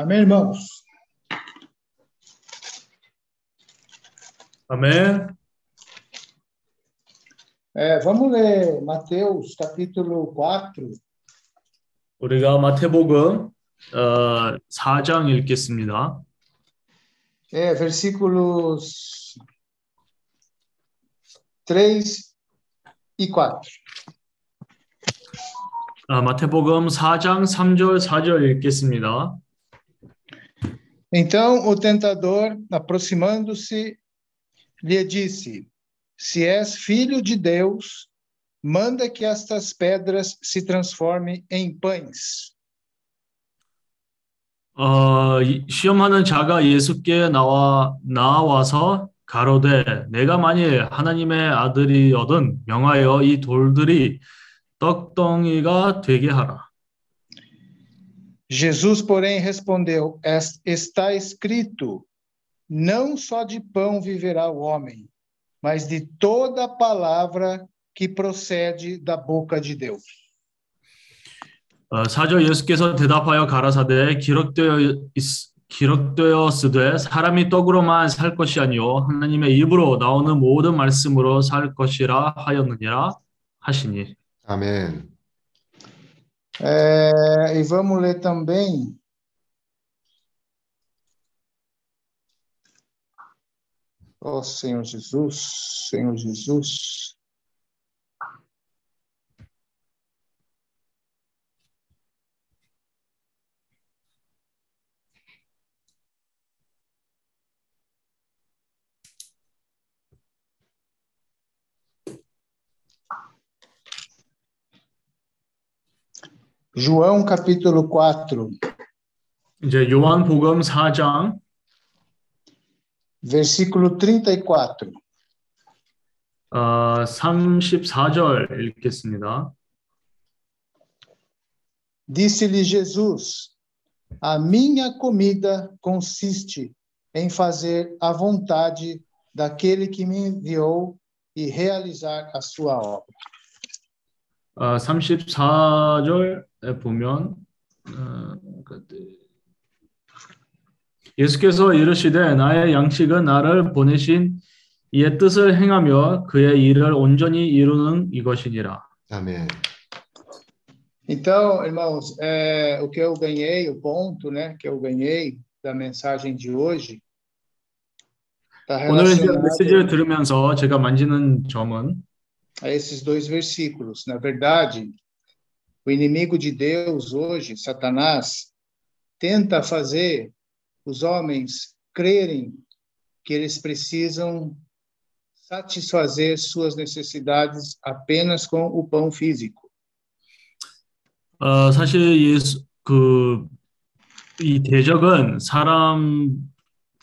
Amém, 0.00 0.20
irmãos? 0.20 0.84
아멘. 4.68 5.36
É, 7.74 7.98
vamos 8.00 8.30
ler 8.30 8.80
Mateus 8.82 9.56
capítulo 9.56 10.32
4, 10.34 10.94
우리가 12.20 12.58
마태복음 12.58 13.50
어, 13.94 14.58
4장 14.70 15.28
읽겠습니다. 15.38 16.22
é, 17.52 17.74
versículos 17.74 19.38
3 21.64 22.34
e 23.18 23.28
4. 23.28 23.60
아, 26.10 26.22
마태복음 26.22 26.88
4장 26.88 27.44
3절 27.44 27.98
4절 28.00 28.56
읽겠습니다. 28.56 29.36
Então 31.10 31.66
o 31.66 31.74
tentador, 31.74 32.58
aproximando-se, 32.70 33.98
lhe 34.82 35.04
disse: 35.04 35.66
Se 36.18 36.44
és 36.44 36.76
filho 36.76 37.22
de 37.22 37.34
Deus, 37.36 38.08
manda 38.62 39.08
que 39.08 39.24
estas 39.24 39.72
pedras 39.72 40.38
se 40.42 40.62
transformem 40.64 41.46
em 41.50 41.74
pães. 41.74 42.54
어, 44.76 45.42
이- 45.42 45.64
시험하는 45.68 46.24
자가 46.24 46.64
예수께 46.64 47.28
나와 47.30 47.96
나와서 48.04 49.08
가로되 49.26 50.06
내가 50.10 50.38
만일 50.38 50.84
하나님의 50.90 51.48
아들이거든 51.50 52.60
명하여 52.66 53.22
이 53.22 53.40
돌들이 53.40 54.20
떡덩이가 54.78 56.00
되게 56.02 56.30
하라. 56.30 56.68
Jesus, 58.50 59.02
porém, 59.02 59.40
respondeu: 59.40 60.18
"Es- 60.24 60.60
Está 60.64 61.12
escrito: 61.14 62.06
Não 62.70 63.16
só 63.16 63.44
de 63.44 63.60
pão 63.60 64.00
viverá 64.00 64.48
o 64.48 64.60
homem, 64.60 65.08
mas 65.62 65.86
de 65.86 66.06
toda 66.18 66.66
palavra 66.68 67.68
que 67.94 68.08
procede 68.08 68.96
da 68.98 69.16
boca 69.16 69.60
de 69.60 69.74
Deus. 69.74 70.04
어, 71.93 72.05
사절 72.05 72.49
예수께서 72.49 72.95
대답하여 72.95 73.45
가라사대 73.45 74.17
기록되어 74.17 74.79
있, 74.79 75.23
기록되었으되 75.67 76.97
사람이 76.97 77.49
떡으로만 77.49 78.09
살 78.09 78.35
것이 78.35 78.59
아니요 78.59 79.05
하나님의 79.07 79.55
입으로 79.59 79.97
나오는 79.97 80.39
모든 80.39 80.75
말씀으로 80.75 81.43
살 81.43 81.75
것이라 81.75 82.33
하였느니라 82.35 83.11
하시니. 83.59 84.15
아멘. 84.47 85.07
É, 86.61 87.59
e 87.59 87.63
vamos 87.63 88.01
ler 88.01 88.19
também. 88.19 88.97
Ó 94.19 94.41
Senhor 94.41 94.83
Jesus, 94.83 95.89
Senhor 95.91 96.15
Jesus. 96.17 97.12
João 116.76 117.24
capítulo 117.24 117.88
4, 117.88 118.50
이제 119.64 119.90
요한복음 119.90 120.60
4장 120.60 121.38
versículo 123.22 123.98
34. 123.98 124.92
어, 126.50 127.04
34절 127.04 128.50
읽겠습니다. 128.60 129.52
Disse-lhe 132.08 132.64
Jesus: 132.64 133.50
A 134.22 134.38
minha 134.38 134.96
comida 134.98 135.68
consiste 135.80 136.72
em 137.14 137.28
fazer 137.28 137.94
a 138.00 138.12
vontade 138.12 139.02
daquele 139.34 139.88
que 139.88 140.06
me 140.06 140.16
enviou 140.16 140.98
e 141.36 141.50
realizar 141.50 142.30
a 142.34 142.40
sua 142.40 142.78
obra. 142.78 143.04
어, 144.56 144.76
34절에 144.76 146.44
보면 146.79 147.35
어, 147.89 148.35
예수께서 151.17 151.73
이르시되 151.73 152.35
나의 152.35 152.73
양식은 152.73 153.25
나를 153.25 153.73
보내신 153.73 154.39
이의 154.91 155.17
뜻을 155.17 155.59
행하며 155.59 156.27
그의 156.27 156.63
일을 156.63 156.93
온전히 156.93 157.47
이루는 157.47 158.09
이것이니라. 158.11 158.83
아멘. 159.09 159.47
Então, 161.09 161.65
irmãos, 161.65 162.15
é, 162.21 162.79
o 162.81 162.89
que 162.89 163.01
eu 163.01 163.13
ganhei, 163.15 163.67
o 163.69 163.81
ponto, 163.81 164.31
né, 164.31 164.55
que 164.57 164.67
eu 164.67 164.79
ganhei 164.79 165.37
da 165.61 165.73
mensagem 165.73 166.35
de 166.35 166.51
hoje, 166.51 167.01
está 168.61 168.77
오늘 168.89 169.03
메시지를 169.03 169.87
들으면서 169.87 170.55
제가 170.55 170.77
만지는 170.77 171.43
점은 171.49 172.03
a 172.61 172.69
esses 172.69 173.03
dois 173.03 173.27
versículos. 173.27 174.05
Na 174.07 174.17
verdade, 174.17 174.91
o 175.84 175.90
inimigo 175.90 176.36
de 176.38 176.50
Deus 176.52 177.12
hoje, 177.12 177.56
Satanás, 177.56 178.52
tenta 179.18 179.62
fazer 179.62 180.32
os 180.84 181.02
homens 181.02 181.74
crerem 181.94 182.54
que 183.24 183.34
eles 183.34 183.58
precisam 183.58 184.56
satisfazer 185.34 186.38
suas 186.38 186.76
necessidades 186.76 187.78
apenas 187.82 188.46
com 188.46 188.66
o 188.66 188.86
pão 188.86 189.10
físico. 189.10 189.68
어, 191.40 191.70
사실 191.70 192.20
예수 192.20 192.66
그 192.82 193.48
이 194.40 194.62
대적은 194.62 195.40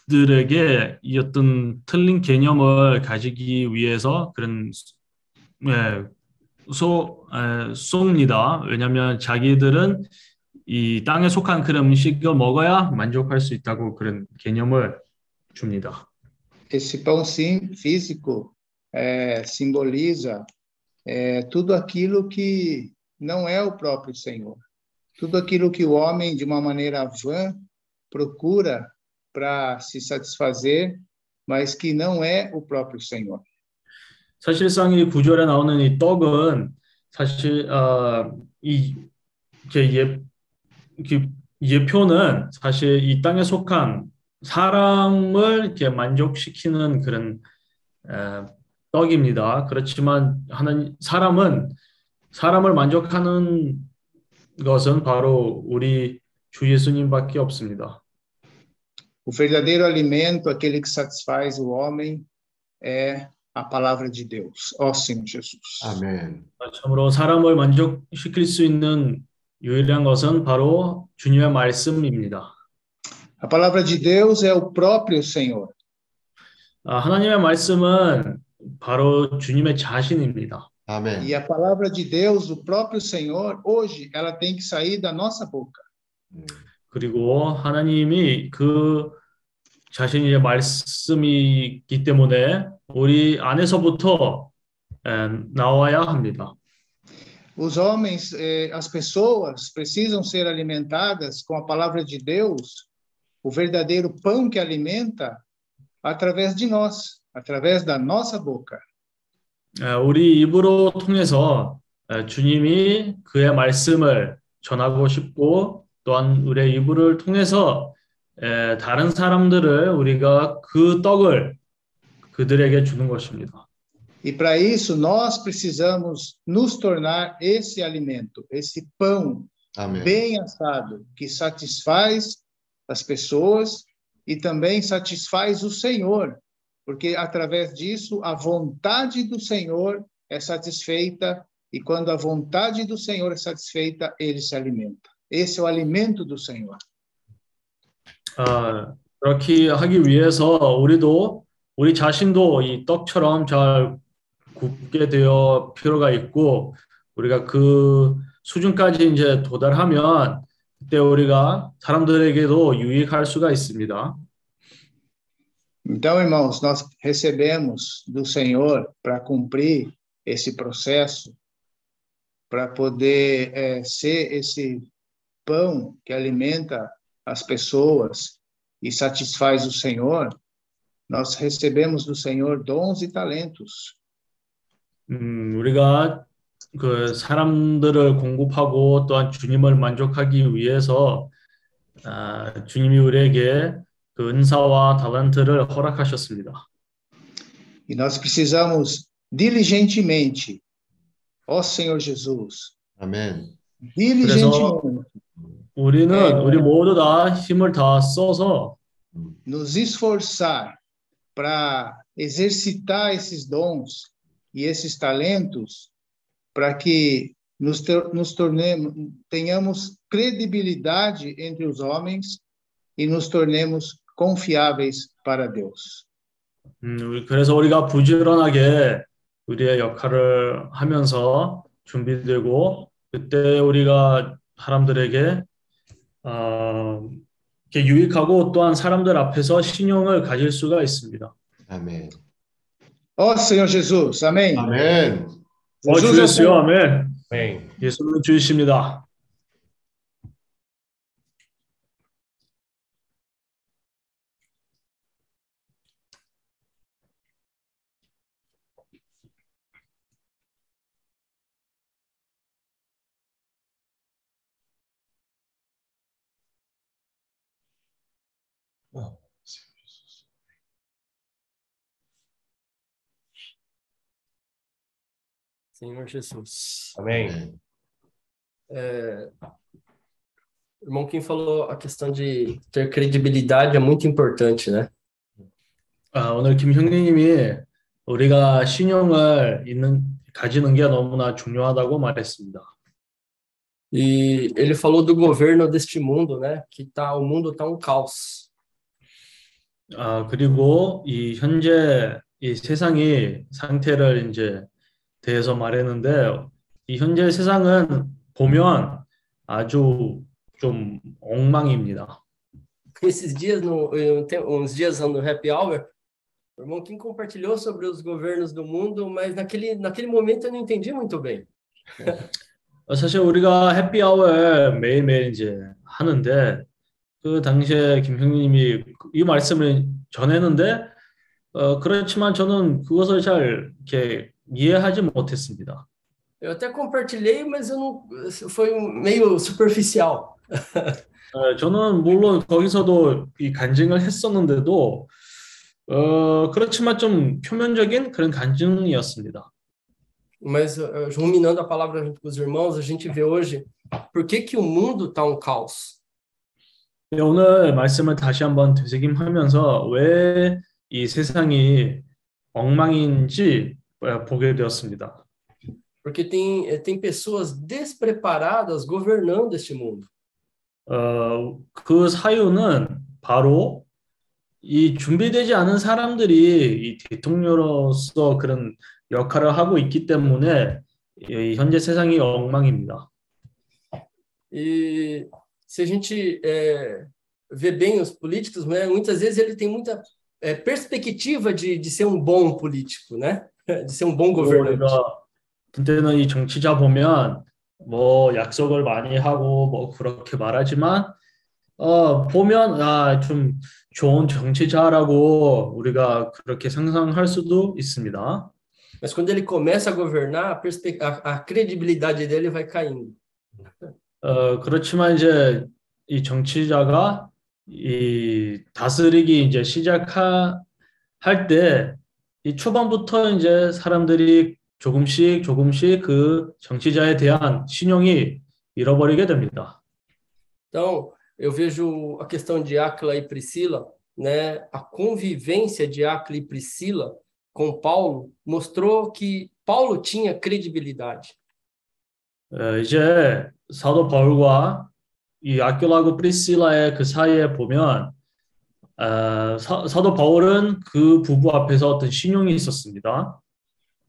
사람들에게 0.08 1.00
이 1.02 1.18
어떤 1.18 1.82
틀린 1.86 2.22
개념을 2.22 3.02
가지기 3.02 3.74
위해서 3.74 4.32
그런 4.36 4.72
예, 5.68 6.06
소, 6.74 7.28
에, 7.34 7.74
쏩니다. 7.74 8.66
왜냐하면 8.68 9.20
자기들은 9.20 10.04
이 10.66 11.04
땅에 11.04 11.30
속한 11.30 11.64
그런 11.64 11.86
음식을 11.86 12.34
먹어야 12.34 12.90
만족할 12.92 13.40
수 13.40 13.54
있다고 13.54 13.96
그런 13.96 14.26
개념을 14.40 15.00
줍니다. 15.54 16.10
Esse 16.72 17.04
pão 17.04 17.24
sim, 17.24 17.76
físico 17.76 18.56
é, 18.92 19.44
simboliza 19.46 20.46
é, 21.06 21.44
tudo 21.44 21.76
aquilo 21.76 22.28
que 22.28 22.92
não 23.20 23.48
é 23.48 23.62
o 23.62 23.78
próprio 23.78 24.16
Senhor. 24.16 24.58
Tudo 25.20 25.38
aquilo 25.38 25.72
que 25.72 25.86
o 25.86 25.92
homem, 25.92 26.36
de 26.36 26.44
uma 26.44 26.60
maneira 26.60 27.06
vã, 27.24 27.56
procura 28.10 28.90
para 29.32 29.80
se 29.80 30.02
satisfazer, 30.02 31.00
mas 31.46 31.76
que 31.76 31.94
não 31.94 32.24
é 32.24 32.52
o 32.54 32.62
próprio 32.62 33.00
Senhor. 33.00 33.42
사실상 34.41 34.93
이 34.93 35.05
구절에 35.05 35.45
나오는 35.47 35.79
이 35.81 35.99
떡은 35.99 36.71
사실 37.11 37.71
어, 37.71 38.33
이 38.63 38.97
예, 39.77 40.21
예표는 41.63 42.51
사실 42.53 43.03
이 43.03 43.23
땅에 43.23 43.45
속한 43.45 44.07
사람을 44.43 45.65
이렇게 45.65 45.91
만족시키는 45.91 47.03
그런 47.03 47.41
에, 48.09 48.13
떡입니다. 48.93 49.67
그렇지만 49.67 50.43
하나님 50.49 50.95
사람은 51.01 51.69
사람을 52.33 52.73
만족하는 52.75 53.79
것은 54.65 55.03
바로 55.03 55.63
우리 55.67 56.19
주 56.51 56.71
예수님밖에 56.71 57.39
없습니다. 57.39 58.03
O 59.27 59.33
verdadeiro 59.33 59.85
alimento, 59.85 60.49
aquele 60.49 60.81
que 60.81 60.89
satisfaz 60.89 61.59
o 61.61 61.71
homem, 61.71 62.25
é 62.83 63.29
a 63.55 63.65
palavra 63.65 64.09
de 64.09 64.25
Deus, 64.25 64.75
ó 64.79 64.93
Senhor 64.93 65.25
Jesus. 65.27 65.81
아멘. 65.85 66.45
참으로 66.83 67.11
사람을 67.11 67.57
만족시킬 67.57 68.47
수 68.47 68.65
있는 68.65 69.27
유일한 69.63 70.05
것은 70.05 70.45
바로 70.45 71.09
주님의 71.17 71.51
말씀입니다. 71.51 72.55
A 73.43 73.49
palavra 73.49 73.83
de 73.83 73.99
Deus 73.99 74.45
é 74.45 74.53
o 74.53 74.71
próprio 74.73 75.23
Senhor. 75.23 75.69
아, 76.85 76.99
하나님의 76.99 77.41
말씀은 77.41 78.39
바로 78.79 79.39
주님의 79.39 79.77
자신입니다. 79.77 80.71
아멘. 80.87 81.25
E 81.25 81.35
a 81.35 81.41
palavra 81.47 81.91
de 81.91 82.05
Deus, 82.05 82.51
o 82.51 82.65
próprio 82.65 83.01
Senhor, 83.01 83.61
hoje, 83.65 84.11
ela 84.15 84.33
tem 84.33 84.55
que 84.57 84.63
sair 84.63 85.01
da 85.01 85.13
nossa 85.13 85.47
boca. 85.47 85.83
그리고 86.89 87.51
하나님이 87.51 88.51
그 88.51 89.11
자신의 89.93 90.41
말씀이기 90.41 92.05
때문에 92.05 92.67
우리 92.95 93.39
안에서부터 93.41 94.51
에, 95.07 95.29
나와야 95.55 96.01
합니다. 96.03 96.55
Os 97.57 97.77
homens, 97.77 98.33
eh, 98.33 98.71
as 98.73 98.89
pessoas 98.89 99.71
precisam 99.75 100.23
ser 100.23 100.47
alimentadas 100.47 101.43
com 101.43 101.57
a 101.57 101.67
palavra 101.67 102.03
de 102.03 102.17
Deus, 102.19 102.89
o 103.43 103.51
verdadeiro 103.51 104.15
pão 104.23 104.49
que 104.49 104.59
alimenta, 104.59 105.37
através 106.03 106.55
de 106.55 106.67
nós, 106.67 107.21
através 107.35 107.85
da 107.85 107.99
nossa 107.99 108.39
boca. 108.39 108.79
에, 109.81 109.93
우리 109.93 110.41
입으로 110.41 110.91
통해서 110.93 111.79
에, 112.09 112.27
주님이 112.27 113.17
그의 113.25 113.55
말씀을 113.55 114.39
전하고 114.63 115.07
싶고 115.09 115.87
또한 116.05 116.43
우리의 116.47 116.75
입을 116.75 117.19
통해서 117.19 117.95
에, 118.43 118.79
다른 118.79 119.11
사람들을 119.11 119.91
우리가 119.91 120.61
그 120.63 121.03
떡을 121.03 121.60
그들에게 122.40 122.84
주는 122.84 123.08
것입니다. 123.08 123.66
E 124.24 124.32
para 124.32 124.58
isso, 124.58 124.96
nós 124.98 125.38
precisamos 125.44 126.40
nos 126.48 126.80
tornar 126.80 127.38
esse 127.40 127.84
alimento, 127.84 128.44
esse 128.50 128.88
pão 128.98 129.48
아멘. 129.78 130.04
bem 130.04 130.40
assado, 130.40 131.06
que 131.16 131.30
satisfaz 131.30 132.38
as 132.88 133.04
pessoas 133.04 133.84
e 134.26 134.36
também 134.36 134.82
satisfaz 134.82 135.64
o 135.64 135.70
Senhor, 135.70 136.40
porque 136.86 137.16
através 137.16 137.74
disso 137.74 138.20
a 138.24 138.34
vontade 138.34 139.24
do 139.24 139.40
Senhor 139.40 140.04
é 140.28 140.40
satisfeita 140.40 141.46
e 141.72 141.80
quando 141.80 142.10
a 142.10 142.16
vontade 142.16 142.84
do 142.86 142.98
Senhor 142.98 143.32
é 143.32 143.38
satisfeita, 143.38 144.16
ele 144.20 144.42
se 144.42 144.56
alimenta. 144.56 145.10
Esse 145.30 145.60
é 145.60 145.64
o 145.64 145.68
alimento 145.68 146.26
do 146.26 146.38
Senhor. 146.38 146.78
아, 148.38 148.96
그렇게 149.20 149.70
하기 149.70 150.02
위해서 150.06 150.76
우리도 150.78 151.46
우리 151.81 151.95
자신도 151.95 152.61
이 152.61 152.85
떡처럼 152.85 153.47
잘 153.47 153.97
굽게 154.53 155.09
되어 155.09 155.73
필요가 155.75 156.11
있고 156.11 156.75
우리가 157.15 157.47
그 157.47 158.17
수준까지 158.43 159.11
이제 159.11 159.43
도달하면 159.43 160.43
그때 160.79 160.99
우리가 160.99 161.73
사람들에게도 161.79 162.79
유익할 162.81 163.25
수가 163.25 163.51
있습니다. 163.51 164.15
Então, 165.89 166.21
irmãos, 166.21 166.61
nós 166.63 166.85
recebemos 167.03 168.05
do 168.07 168.27
Senhor 168.27 168.93
para 169.03 169.19
cumprir 169.19 169.91
esse 170.27 170.57
processo, 170.57 171.33
para 172.51 172.69
poder 172.69 173.53
eh, 173.55 173.85
ser 173.85 174.35
esse 174.35 174.83
pão 175.47 175.97
que 176.05 176.13
alimenta 176.13 176.91
as 177.25 177.43
pessoas 177.43 178.39
e 178.83 178.93
satisfaz 178.93 179.67
o 179.67 179.73
Senhor. 179.73 180.29
Nós 181.11 181.35
recebemos 181.35 182.05
do 182.05 182.15
Senhor 182.15 182.63
dons 182.63 183.03
e 183.03 183.09
talentos. 183.11 183.97
음, 185.11 185.57
우리가 185.59 186.25
그 186.79 187.15
사람들을 187.15 188.17
공급하고 188.19 189.07
또한 189.07 189.33
주님을 189.33 189.75
만족하기 189.75 190.55
위해서 190.55 191.29
아, 192.05 192.65
주님이 192.65 192.99
우리에게 192.99 193.75
그 194.15 194.31
은사와 194.31 194.99
달란트를 194.99 195.71
허락하셨습니다. 195.71 196.53
E 197.89 197.97
nós 197.97 198.17
precisamos 198.17 199.09
diligentemente, 199.33 200.61
ó 201.49 201.59
Senhor 201.59 201.99
Jesus, 201.99 202.77
아멘. 203.01 203.59
diligentemente 203.97 205.11
우리는 205.75 206.39
우리 206.39 206.57
모두 206.59 206.95
다 206.95 207.35
힘을 207.35 207.73
다 207.73 208.01
써서 208.01 208.77
nos 209.45 209.77
esforçar 209.77 210.80
para 211.34 211.98
exercitar 212.18 213.14
esses 213.14 213.46
dons 213.48 214.12
e 214.54 214.64
esses 214.66 214.98
talentos 214.98 215.90
para 216.54 216.74
que 216.78 217.34
nos, 217.60 217.82
tor- 217.82 218.14
nos 218.14 218.34
tornemos, 218.36 218.94
tenhamos 219.30 219.98
credibilidade 220.10 221.36
entre 221.38 221.66
os 221.68 221.80
homens 221.82 222.40
e 222.98 223.06
nos 223.08 223.28
tornemos 223.30 224.00
confiáveis 224.16 225.10
para 225.24 225.48
Deus. 225.48 226.06
음, 226.84 226.98
우리- 227.02 227.26
그래서 227.26 227.54
우리가 227.56 227.86
부지런하게 227.88 229.04
우리의 229.48 229.80
역할을 229.80 230.70
하면서 230.72 231.64
준비되고 231.84 232.90
그때 233.12 233.60
우리가 233.60 234.38
사람들에게 234.58 235.44
어, 236.24 237.02
이렇게 237.04 237.26
유익하고 237.79 238.53
또한 238.53 238.75
사람들 238.75 239.17
앞에서 239.17 239.63
신용을 239.63 240.23
가질 240.23 240.51
수가 240.51 240.83
있습니다. 240.83 241.35
아멘. 241.69 242.11
Ó 243.17 243.33
Senhor 243.33 243.69
Jesus, 243.69 244.25
amém? 244.25 244.59
아멘. 244.59 245.29
어, 245.87 246.01
주 246.01 246.21
예수요. 246.21 246.55
아멘. 246.55 247.09
아멘. 247.31 247.71
예수는 247.81 248.23
주이십니다. 248.23 249.07
Senhor 275.80 276.08
Jesus. 276.08 276.94
아멘. 276.98 277.60
É, 278.72 279.30
o 280.82 280.86
irmão 280.86 281.06
Kim 281.06 281.22
falou 281.22 281.64
a 281.64 281.76
questão 281.76 282.12
de 282.12 282.60
ter 282.72 282.90
credibilidade 282.90 283.76
é 283.76 283.80
muito 283.80 284.08
importante, 284.08 284.72
né? 284.72 284.90
아, 286.12 286.32
오늘 286.32 286.56
김 286.56 286.72
형님이 286.72 287.58
우리가 288.06 288.66
신용을 288.66 289.66
있는 289.68 290.04
가지는 290.34 290.74
게 290.74 290.84
너무나 290.84 291.36
중요하다고 291.36 292.00
말했습니다. 292.00 292.60
E 293.92 294.52
ele 294.58 294.76
falou 294.76 295.04
do 295.06 295.16
governo 295.16 295.70
deste 295.70 296.00
mundo, 296.00 296.40
né? 296.40 296.64
Que 296.70 296.86
tá, 296.86 297.16
o 297.16 297.24
mundo 297.24 297.56
tá 297.56 297.66
um 297.66 297.78
caos. 297.78 298.50
아, 299.96 300.28
그리고 300.28 301.04
이 301.06 301.36
현재 301.36 302.20
이 302.40 302.56
세상이 302.56 303.46
상태를 303.52 304.30
이제 304.30 304.66
대해서 305.21 305.55
말했는데 305.55 306.47
이 306.87 306.97
현재 306.99 307.31
세상은 307.31 308.07
보면 308.35 309.05
아주 309.47 310.23
좀 310.59 311.01
엉망입니다. 311.21 312.23
Esses 313.03 313.35
dias, 313.35 313.63
no, 313.63 313.91
uns 314.47 314.75
dias 314.75 315.01
no 315.01 315.21
Happy 315.21 315.51
Hour, 315.51 315.87
o 316.57 316.63
irmão 316.63 316.85
Kim 316.85 316.99
compartilhou 316.99 317.57
sobre 317.57 317.87
os 317.87 318.03
governos 318.03 318.53
do 318.53 318.63
mundo, 318.63 319.09
mas 319.09 319.35
naquele, 319.35 319.75
naquele 319.75 320.07
momento 320.07 320.47
eu 320.47 320.53
não 320.53 320.61
entendi 320.61 320.93
muito 320.93 321.19
bem. 321.19 321.47
어, 322.87 322.95
사실 322.95 323.21
우리가 323.21 323.73
해피 323.73 324.03
아워에 324.03 324.73
매일매일 324.73 325.31
이제 325.31 325.57
하는데 325.85 326.65
그 327.23 327.41
당시에 327.41 328.01
김형님이 328.03 328.85
이 329.13 329.25
말씀을 329.25 329.87
전했는데 330.11 330.85
어, 331.53 331.79
그렇지만 331.79 332.35
저는 332.35 332.83
그것을 332.83 333.21
잘 333.21 333.73
이렇게 333.87 334.33
이해하지 334.55 335.03
못했습니다. 335.03 335.87
Eu 336.43 336.53
até 336.53 336.73
compartilhei, 336.73 337.45
mas 337.45 337.69
eu 337.69 337.79
não, 337.79 338.03
foi 338.49 338.71
meio 338.81 339.39
superficial. 339.39 340.37
어, 341.35 341.57
저는 341.57 342.03
물론 342.03 342.41
거기서도 342.47 343.29
이 343.39 343.53
간증을 343.53 344.01
했었는데도 344.01 345.07
어, 345.89 346.51
그렇지만 346.51 346.99
좀 346.99 347.41
표면적인 347.43 348.13
그런 348.13 348.31
간증이었습니다. 348.31 349.51
Mas 350.43 350.79
eh, 350.79 351.11
ruminando 351.15 351.61
a 351.61 351.69
palavra 351.69 352.03
junto 352.03 352.19
com 352.19 352.27
os 352.27 352.39
irmãos, 352.39 352.79
a 352.79 352.81
gente 352.81 353.11
vê 353.11 353.23
hoje 353.23 353.67
por 354.11 354.25
que, 354.25 354.41
que 354.41 354.57
o 354.57 354.63
mundo 354.63 355.11
está 355.11 355.23
um 355.23 355.39
caos. 355.39 356.01
네, 357.11 357.21
오늘 357.21 357.75
말씀을 357.75 358.17
다시 358.17 358.45
한번 358.45 358.75
되새김하면서 358.75 359.89
왜 359.89 360.59
이 360.91 361.07
세상이 361.07 362.01
엉망인지 362.53 363.77
어, 363.77 363.80
보게 364.28 364.56
되었습니다. 364.56 365.26
Porque 366.04 366.24
tem, 366.24 366.68
eh, 366.68 366.78
tem 366.78 367.00
pessoas 367.02 367.52
despreparadas 367.52 368.86
governando 368.86 369.56
este 369.56 369.74
mundo. 369.74 370.08
어, 370.88 371.60
그 371.74 372.08
사유는 372.10 372.88
바로 373.22 373.86
이 374.62 374.96
준비되지 374.96 375.54
않은 375.56 375.80
사람들이 375.80 376.88
이 376.88 376.98
대통령으로서 377.10 378.38
그런 378.38 378.76
역할을 379.10 379.58
하고 379.58 379.78
있기 379.80 380.06
때문에 380.06 380.80
이 381.28 381.56
현재 381.56 381.80
세상이 381.80 382.20
엉망입니다. 382.20 383.10
E 384.52 385.28
se 385.68 385.82
a 385.82 385.86
gente 385.86 386.40
eh, 386.44 387.06
vê 387.52 387.72
bem 387.72 388.00
os 388.00 388.12
políticos, 388.12 388.66
né, 388.66 388.86
muitas 388.88 389.22
vezes 389.22 389.38
ele 389.38 389.56
tem 389.56 389.68
muita 389.68 390.02
eh, 390.40 390.54
perspectiva 390.54 391.54
de, 391.54 391.78
de 391.78 391.90
ser 391.90 392.06
um 392.06 392.20
bom 392.20 392.56
político, 392.56 393.18
né? 393.18 393.48
De 393.87 393.93
ser 393.93 394.07
um 394.07 394.17
bom 394.17 394.33
governante. 394.35 394.77
우리가 394.77 395.19
그때는 395.73 396.17
이 396.19 396.27
정치자 396.29 396.77
보면 396.79 397.45
뭐 397.87 398.35
약속을 398.35 398.83
많이 398.85 399.17
하고 399.17 399.67
뭐 399.69 399.91
그렇게 399.91 400.37
말하지만 400.37 401.07
어 401.79 402.27
보면 402.29 402.81
아 402.83 403.21
좀 403.21 403.59
좋은 403.95 404.29
정치자라고 404.29 405.75
우리가 405.77 406.31
그렇게 406.33 406.69
상상할 406.69 407.27
수도 407.27 407.75
있습니다. 407.79 408.51
Mas 409.03 409.15
quando 409.15 409.31
ele 409.31 409.47
começa 409.47 409.91
a 409.91 409.95
governar, 409.95 410.53
a, 410.53 410.61
perspe- 410.61 411.01
a, 411.01 411.21
a 411.25 411.45
credibilidade 411.45 412.27
dele 412.29 412.51
vai 412.51 412.67
caindo. 412.71 413.13
어 414.23 414.61
그렇지만 414.61 415.15
이제 415.15 415.65
이 416.07 416.23
정치자가 416.23 417.29
이 417.67 418.61
다스리기 418.75 419.45
이제 419.45 419.63
시작할 419.63 421.47
때 421.49 421.95
이 422.45 422.57
초반부터 422.57 423.31
이제 423.31 423.71
사람들이 423.73 424.57
조금씩 424.79 425.43
조금씩 425.43 426.03
그 426.03 426.53
정치자에 426.61 427.17
대한 427.17 427.67
신용이 427.67 428.41
잃어버리게 428.75 429.27
됩니다. 429.27 429.83
Então, 430.73 431.13
eu 431.39 431.53
vejo 431.53 432.19
a 432.21 432.27
questão 432.27 432.63
de 432.63 432.79
Áquila 432.79 433.17
e 433.17 433.23
Priscila, 433.23 433.87
né? 434.17 434.67
A 434.73 434.79
convivência 434.79 435.87
de 435.87 436.05
Áquila 436.05 436.39
e 436.39 436.43
Priscila 436.43 437.15
com 437.53 437.81
Paulo 437.81 438.33
mostrou 438.47 439.11
que 439.11 439.51
Paulo 439.67 440.01
tinha 440.01 440.39
credibilidade. 440.39 441.35
어, 442.53 442.79
이제 442.79 443.49
사도 443.73 444.09
바울과 444.09 444.89
이 445.43 445.61
아킬라고 445.61 446.17
프리실라의 446.17 446.95
그 446.95 447.05
사이에 447.05 447.53
보면 447.53 448.13
어, 449.01 449.57
사, 449.59 449.89
사도 449.89 450.15
바울은 450.15 450.81
그 450.93 451.23
부부 451.23 451.51
앞에서 451.51 451.89
어떤 451.89 452.11
신용이 452.11 452.55
있었습니다. 452.55 453.41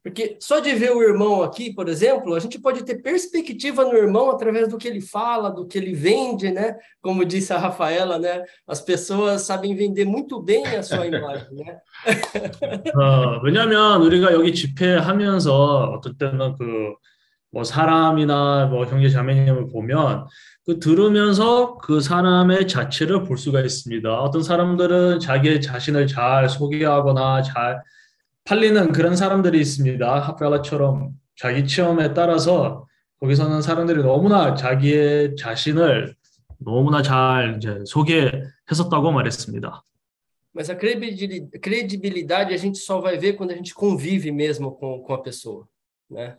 Porque 0.03 0.35
só 0.39 0.59
de 0.59 0.73
ver 0.73 0.91
o 0.91 1.03
irmão 1.03 1.43
aqui, 1.43 1.72
por 1.72 1.88
exemplo, 1.88 2.34
a 2.34 2.39
gente 2.39 2.57
pode 2.57 2.84
ter 2.84 3.03
perspectiva 3.03 3.84
no 3.84 3.93
irmão 3.93 4.31
através 4.31 4.68
do 4.68 4.76
que 4.76 4.88
ele 4.88 4.99
fala, 4.99 5.51
do 5.51 5.68
que 5.68 5.77
ele 5.77 5.93
vende, 5.93 6.51
né? 6.51 6.76
Como 7.03 7.23
disse 7.23 7.53
a 7.53 7.59
Rafaela, 7.59 8.18
né? 8.18 8.43
As 8.68 8.81
pessoas 8.81 9.43
sabem 9.43 9.76
vender 9.76 10.05
muito 10.05 10.41
bem 10.41 10.65
a 10.65 10.81
sua 10.81 11.05
imagem, 11.05 11.47
né? 11.51 11.77
어, 12.99 13.41
왜냐하면 13.43 14.01
우리가 14.01 14.34
여기 14.34 14.51
집회하면서 14.55 15.91
어떤 15.95 16.18
때는 16.18 16.55
그뭐 16.55 17.63
사람이나 17.63 18.65
뭐 18.72 18.85
형제 18.85 19.07
자매님을 19.07 19.68
보면 19.68 20.26
그 20.65 20.79
들으면서 20.79 21.77
그 21.77 22.01
사람의 22.01 22.67
자체를 22.67 23.23
볼 23.23 23.38
수가 23.38 23.61
있습니다. 23.61 24.21
어떤 24.21 24.43
사람들은 24.43 25.19
자기 25.19 25.59
자신을 25.59 26.07
잘 26.07 26.47
소개하거나 26.49 27.41
잘 27.41 27.81
팔리는 28.43 28.91
그런 28.91 29.15
사람들이 29.15 29.59
있습니다. 29.59 30.19
하프엘라처럼 30.19 31.13
자기 31.35 31.65
체험에 31.65 32.13
따라서 32.13 32.85
거기서는 33.19 33.61
사람들이 33.61 34.03
너무나 34.03 34.55
자기의 34.55 35.35
자신을 35.35 36.15
너무나 36.59 37.01
잘 37.01 37.57
이제 37.57 37.79
소개했었다고 37.85 39.11
말했습니다. 39.11 39.83
Mas 40.53 40.69
a 40.69 40.75
credibilidade 40.75 42.53
a 42.53 42.57
gente 42.57 42.77
só 42.77 42.99
vai 42.99 43.17
ver 43.17 43.38
quando 43.38 43.51
a 43.51 43.55
gente 43.55 43.73
convive 43.73 44.31
mesmo 44.33 44.77
com, 44.77 45.01
com 45.01 45.13
a 45.13 45.23
pessoa, 45.23 45.65
né? 46.09 46.35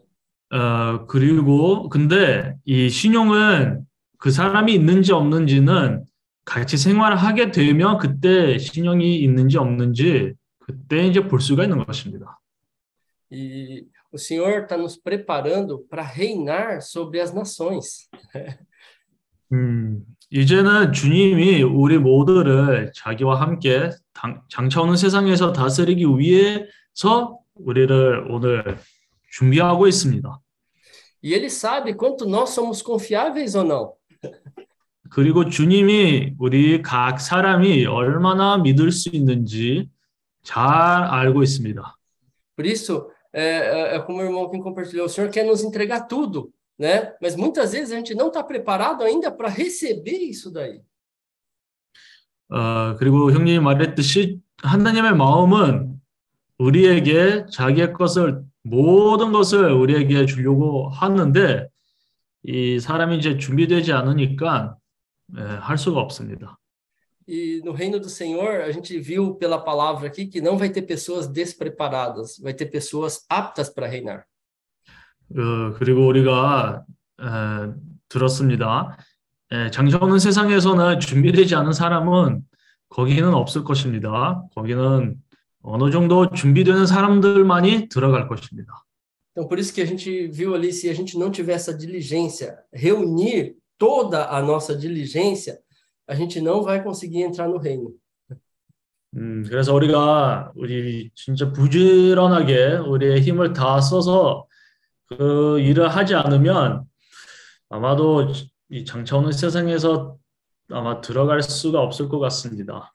어, 0.53 1.07
그리고 1.07 1.89
근데 1.89 2.55
이 2.67 2.91
신용은 2.91 3.87
그 4.23 4.31
사람이 4.31 4.73
있는지 4.73 5.13
없는지는 5.13 6.05
같이 6.45 6.77
생활을 6.77 7.17
하게 7.17 7.51
되면 7.51 7.99
그때 7.99 8.57
신용이 8.57 9.19
있는지 9.19 9.59
없는지 9.59 10.35
그때 10.61 11.09
이제 11.09 11.27
볼 11.27 11.41
수가 11.41 11.65
있는 11.65 11.85
것입니다. 11.85 12.39
E 13.33 13.85
o 14.13 14.17
Senhor 14.17 14.63
está 14.63 14.77
nos 14.77 14.97
preparando 14.97 15.85
para 15.91 16.05
reinar 16.05 16.81
sobre 16.81 17.21
as 17.21 17.35
nações. 17.35 18.09
음, 19.53 20.05
이제는 20.31 20.93
주님이 20.93 21.65
우리 21.65 21.99
모두를 21.99 22.93
자기와 22.95 23.41
함께 23.41 23.91
당- 24.15 24.41
장차오는 24.49 24.95
세상에서 24.97 25.53
다스리기 25.53 26.05
위해서 26.17 27.41
우리를 27.55 28.27
오늘 28.31 28.79
준비하고 29.33 29.89
있습니다. 29.89 30.39
E 31.25 31.35
Ele 31.35 31.47
sabe 31.47 31.95
quanto 31.95 32.25
nós 32.25 32.51
somos 32.51 32.83
confiáveis 32.83 33.57
ou 33.57 33.65
não. 33.65 34.02
그리고 35.11 35.49
주님이 35.49 36.35
우리 36.39 36.81
각 36.81 37.21
사람이 37.21 37.85
얼마나 37.87 38.57
믿을 38.59 38.91
수 38.91 39.11
있는지 39.11 39.91
잘 40.43 40.67
알고 40.67 41.43
있습니다. 41.43 41.97
Por 42.57 42.67
isso, 42.67 43.09
é, 43.33 43.97
é- 43.97 44.01
como 44.01 44.21
o 44.21 44.23
irmão 44.23 44.51
que 44.51 44.59
compartilhou, 44.59 45.07
o 45.07 45.09
Senhor 45.09 45.31
quer 45.31 45.45
nos 45.45 45.63
entregar 45.63 46.07
tudo, 46.07 46.51
né? 46.79 47.13
Mas 47.21 47.37
muitas 47.37 47.73
vezes 47.73 47.93
a 47.93 47.97
gente 47.97 48.15
não 48.15 48.29
está 48.29 48.43
preparado 48.43 49.03
ainda 49.03 49.31
para 49.31 49.49
receber 49.49 50.19
isso 50.19 50.51
daí. 50.51 50.81
어, 52.51 52.97
그리고 52.99 53.33
형님이 53.33 53.61
말했듯이 53.61 54.39
하나님의 54.63 55.15
마음은 55.15 56.01
우리에게 56.59 57.47
자기의 57.51 57.95
것을 57.95 58.43
모든 58.63 59.33
것을 59.33 59.73
우리에게 59.73 60.27
주려고 60.27 60.89
하는데 60.91 61.72
이 62.45 62.81
사람이 62.81 63.19
이제 63.19 63.37
준비되지 63.39 63.93
않으니까 63.93 64.77
예, 65.37 65.43
할 65.43 65.79
수가 65.79 66.01
없습니다. 66.01 66.59
E 67.29 67.63
no 67.65 67.73
reino 67.73 68.01
do 68.01 68.09
Senhor, 68.09 68.63
a 68.63 68.73
gente 68.73 68.99
viu 68.99 69.37
pela 69.37 69.59
palavra 69.59 70.09
aqui 70.09 70.27
que 70.27 70.41
não 70.41 70.59
vai 70.59 70.69
ter 70.69 70.83
pessoas 70.83 71.29
despreparadas, 71.29 72.39
vai 72.43 72.53
ter 72.53 72.67
pessoas 72.67 73.25
aptas 73.31 73.71
para 73.71 73.87
reinar. 73.87 74.27
어, 75.31 75.73
그리고 75.79 76.07
우리가 76.09 76.85
에, 77.21 77.25
들었습니다. 78.09 78.97
에, 79.53 79.71
오는 80.03 80.19
세상에서는 80.19 81.01
준비되지 81.01 81.55
않은 81.55 81.73
사람은 81.73 82.43
거기는 82.89 83.33
없을 83.33 83.65
것입니다. 83.65 84.43
거기는 84.55 85.17
어느 85.63 85.91
정도 85.91 86.31
준비되는 86.31 86.87
사람들만이 86.87 87.89
들어갈 87.89 88.29
것입니다. 88.29 88.85
Então, 89.32 89.48
por 89.48 89.60
isso 89.60 89.74
que 89.74 89.82
a 89.82 89.86
gente 89.86 90.28
viu 90.28 90.56
ali, 90.56 90.74
se 90.74 90.90
a 90.90 90.94
gente 90.94 91.18
não 91.18 91.30
tiver 91.30 91.54
essa 91.54 91.74
diligência, 91.74 92.58
reunir 92.74 93.56
toda 93.78 94.30
a 94.30 94.42
nossa 94.42 94.76
diligência, 94.76 95.60
a 96.08 96.16
gente 96.16 96.42
não 96.42 96.64
vai 96.64 96.84
conseguir 96.84 97.22
entrar 97.22 97.48
no 97.48 97.58
reino. 97.58 97.94
음, 99.16 99.44
그래서 99.48 99.74
우리가 99.74 100.52
우리 100.56 101.10
진짜 101.16 101.52
부지런하게 101.52 102.78
우리의 102.88 103.22
힘을 103.22 103.54
다 103.54 103.80
써서 103.80 104.48
그 105.08 105.60
일을 105.60 105.88
하지 105.88 106.14
않으면 106.14 106.86
아마도 107.70 108.28
이 108.70 108.86
장차 108.86 109.18
오는 109.18 109.32
세상에서 109.32 110.18
아마 110.70 111.00
들어갈 111.00 111.42
수가 111.42 111.80
없을 111.80 112.10
것 112.10 112.20
같습니다. 112.20 112.94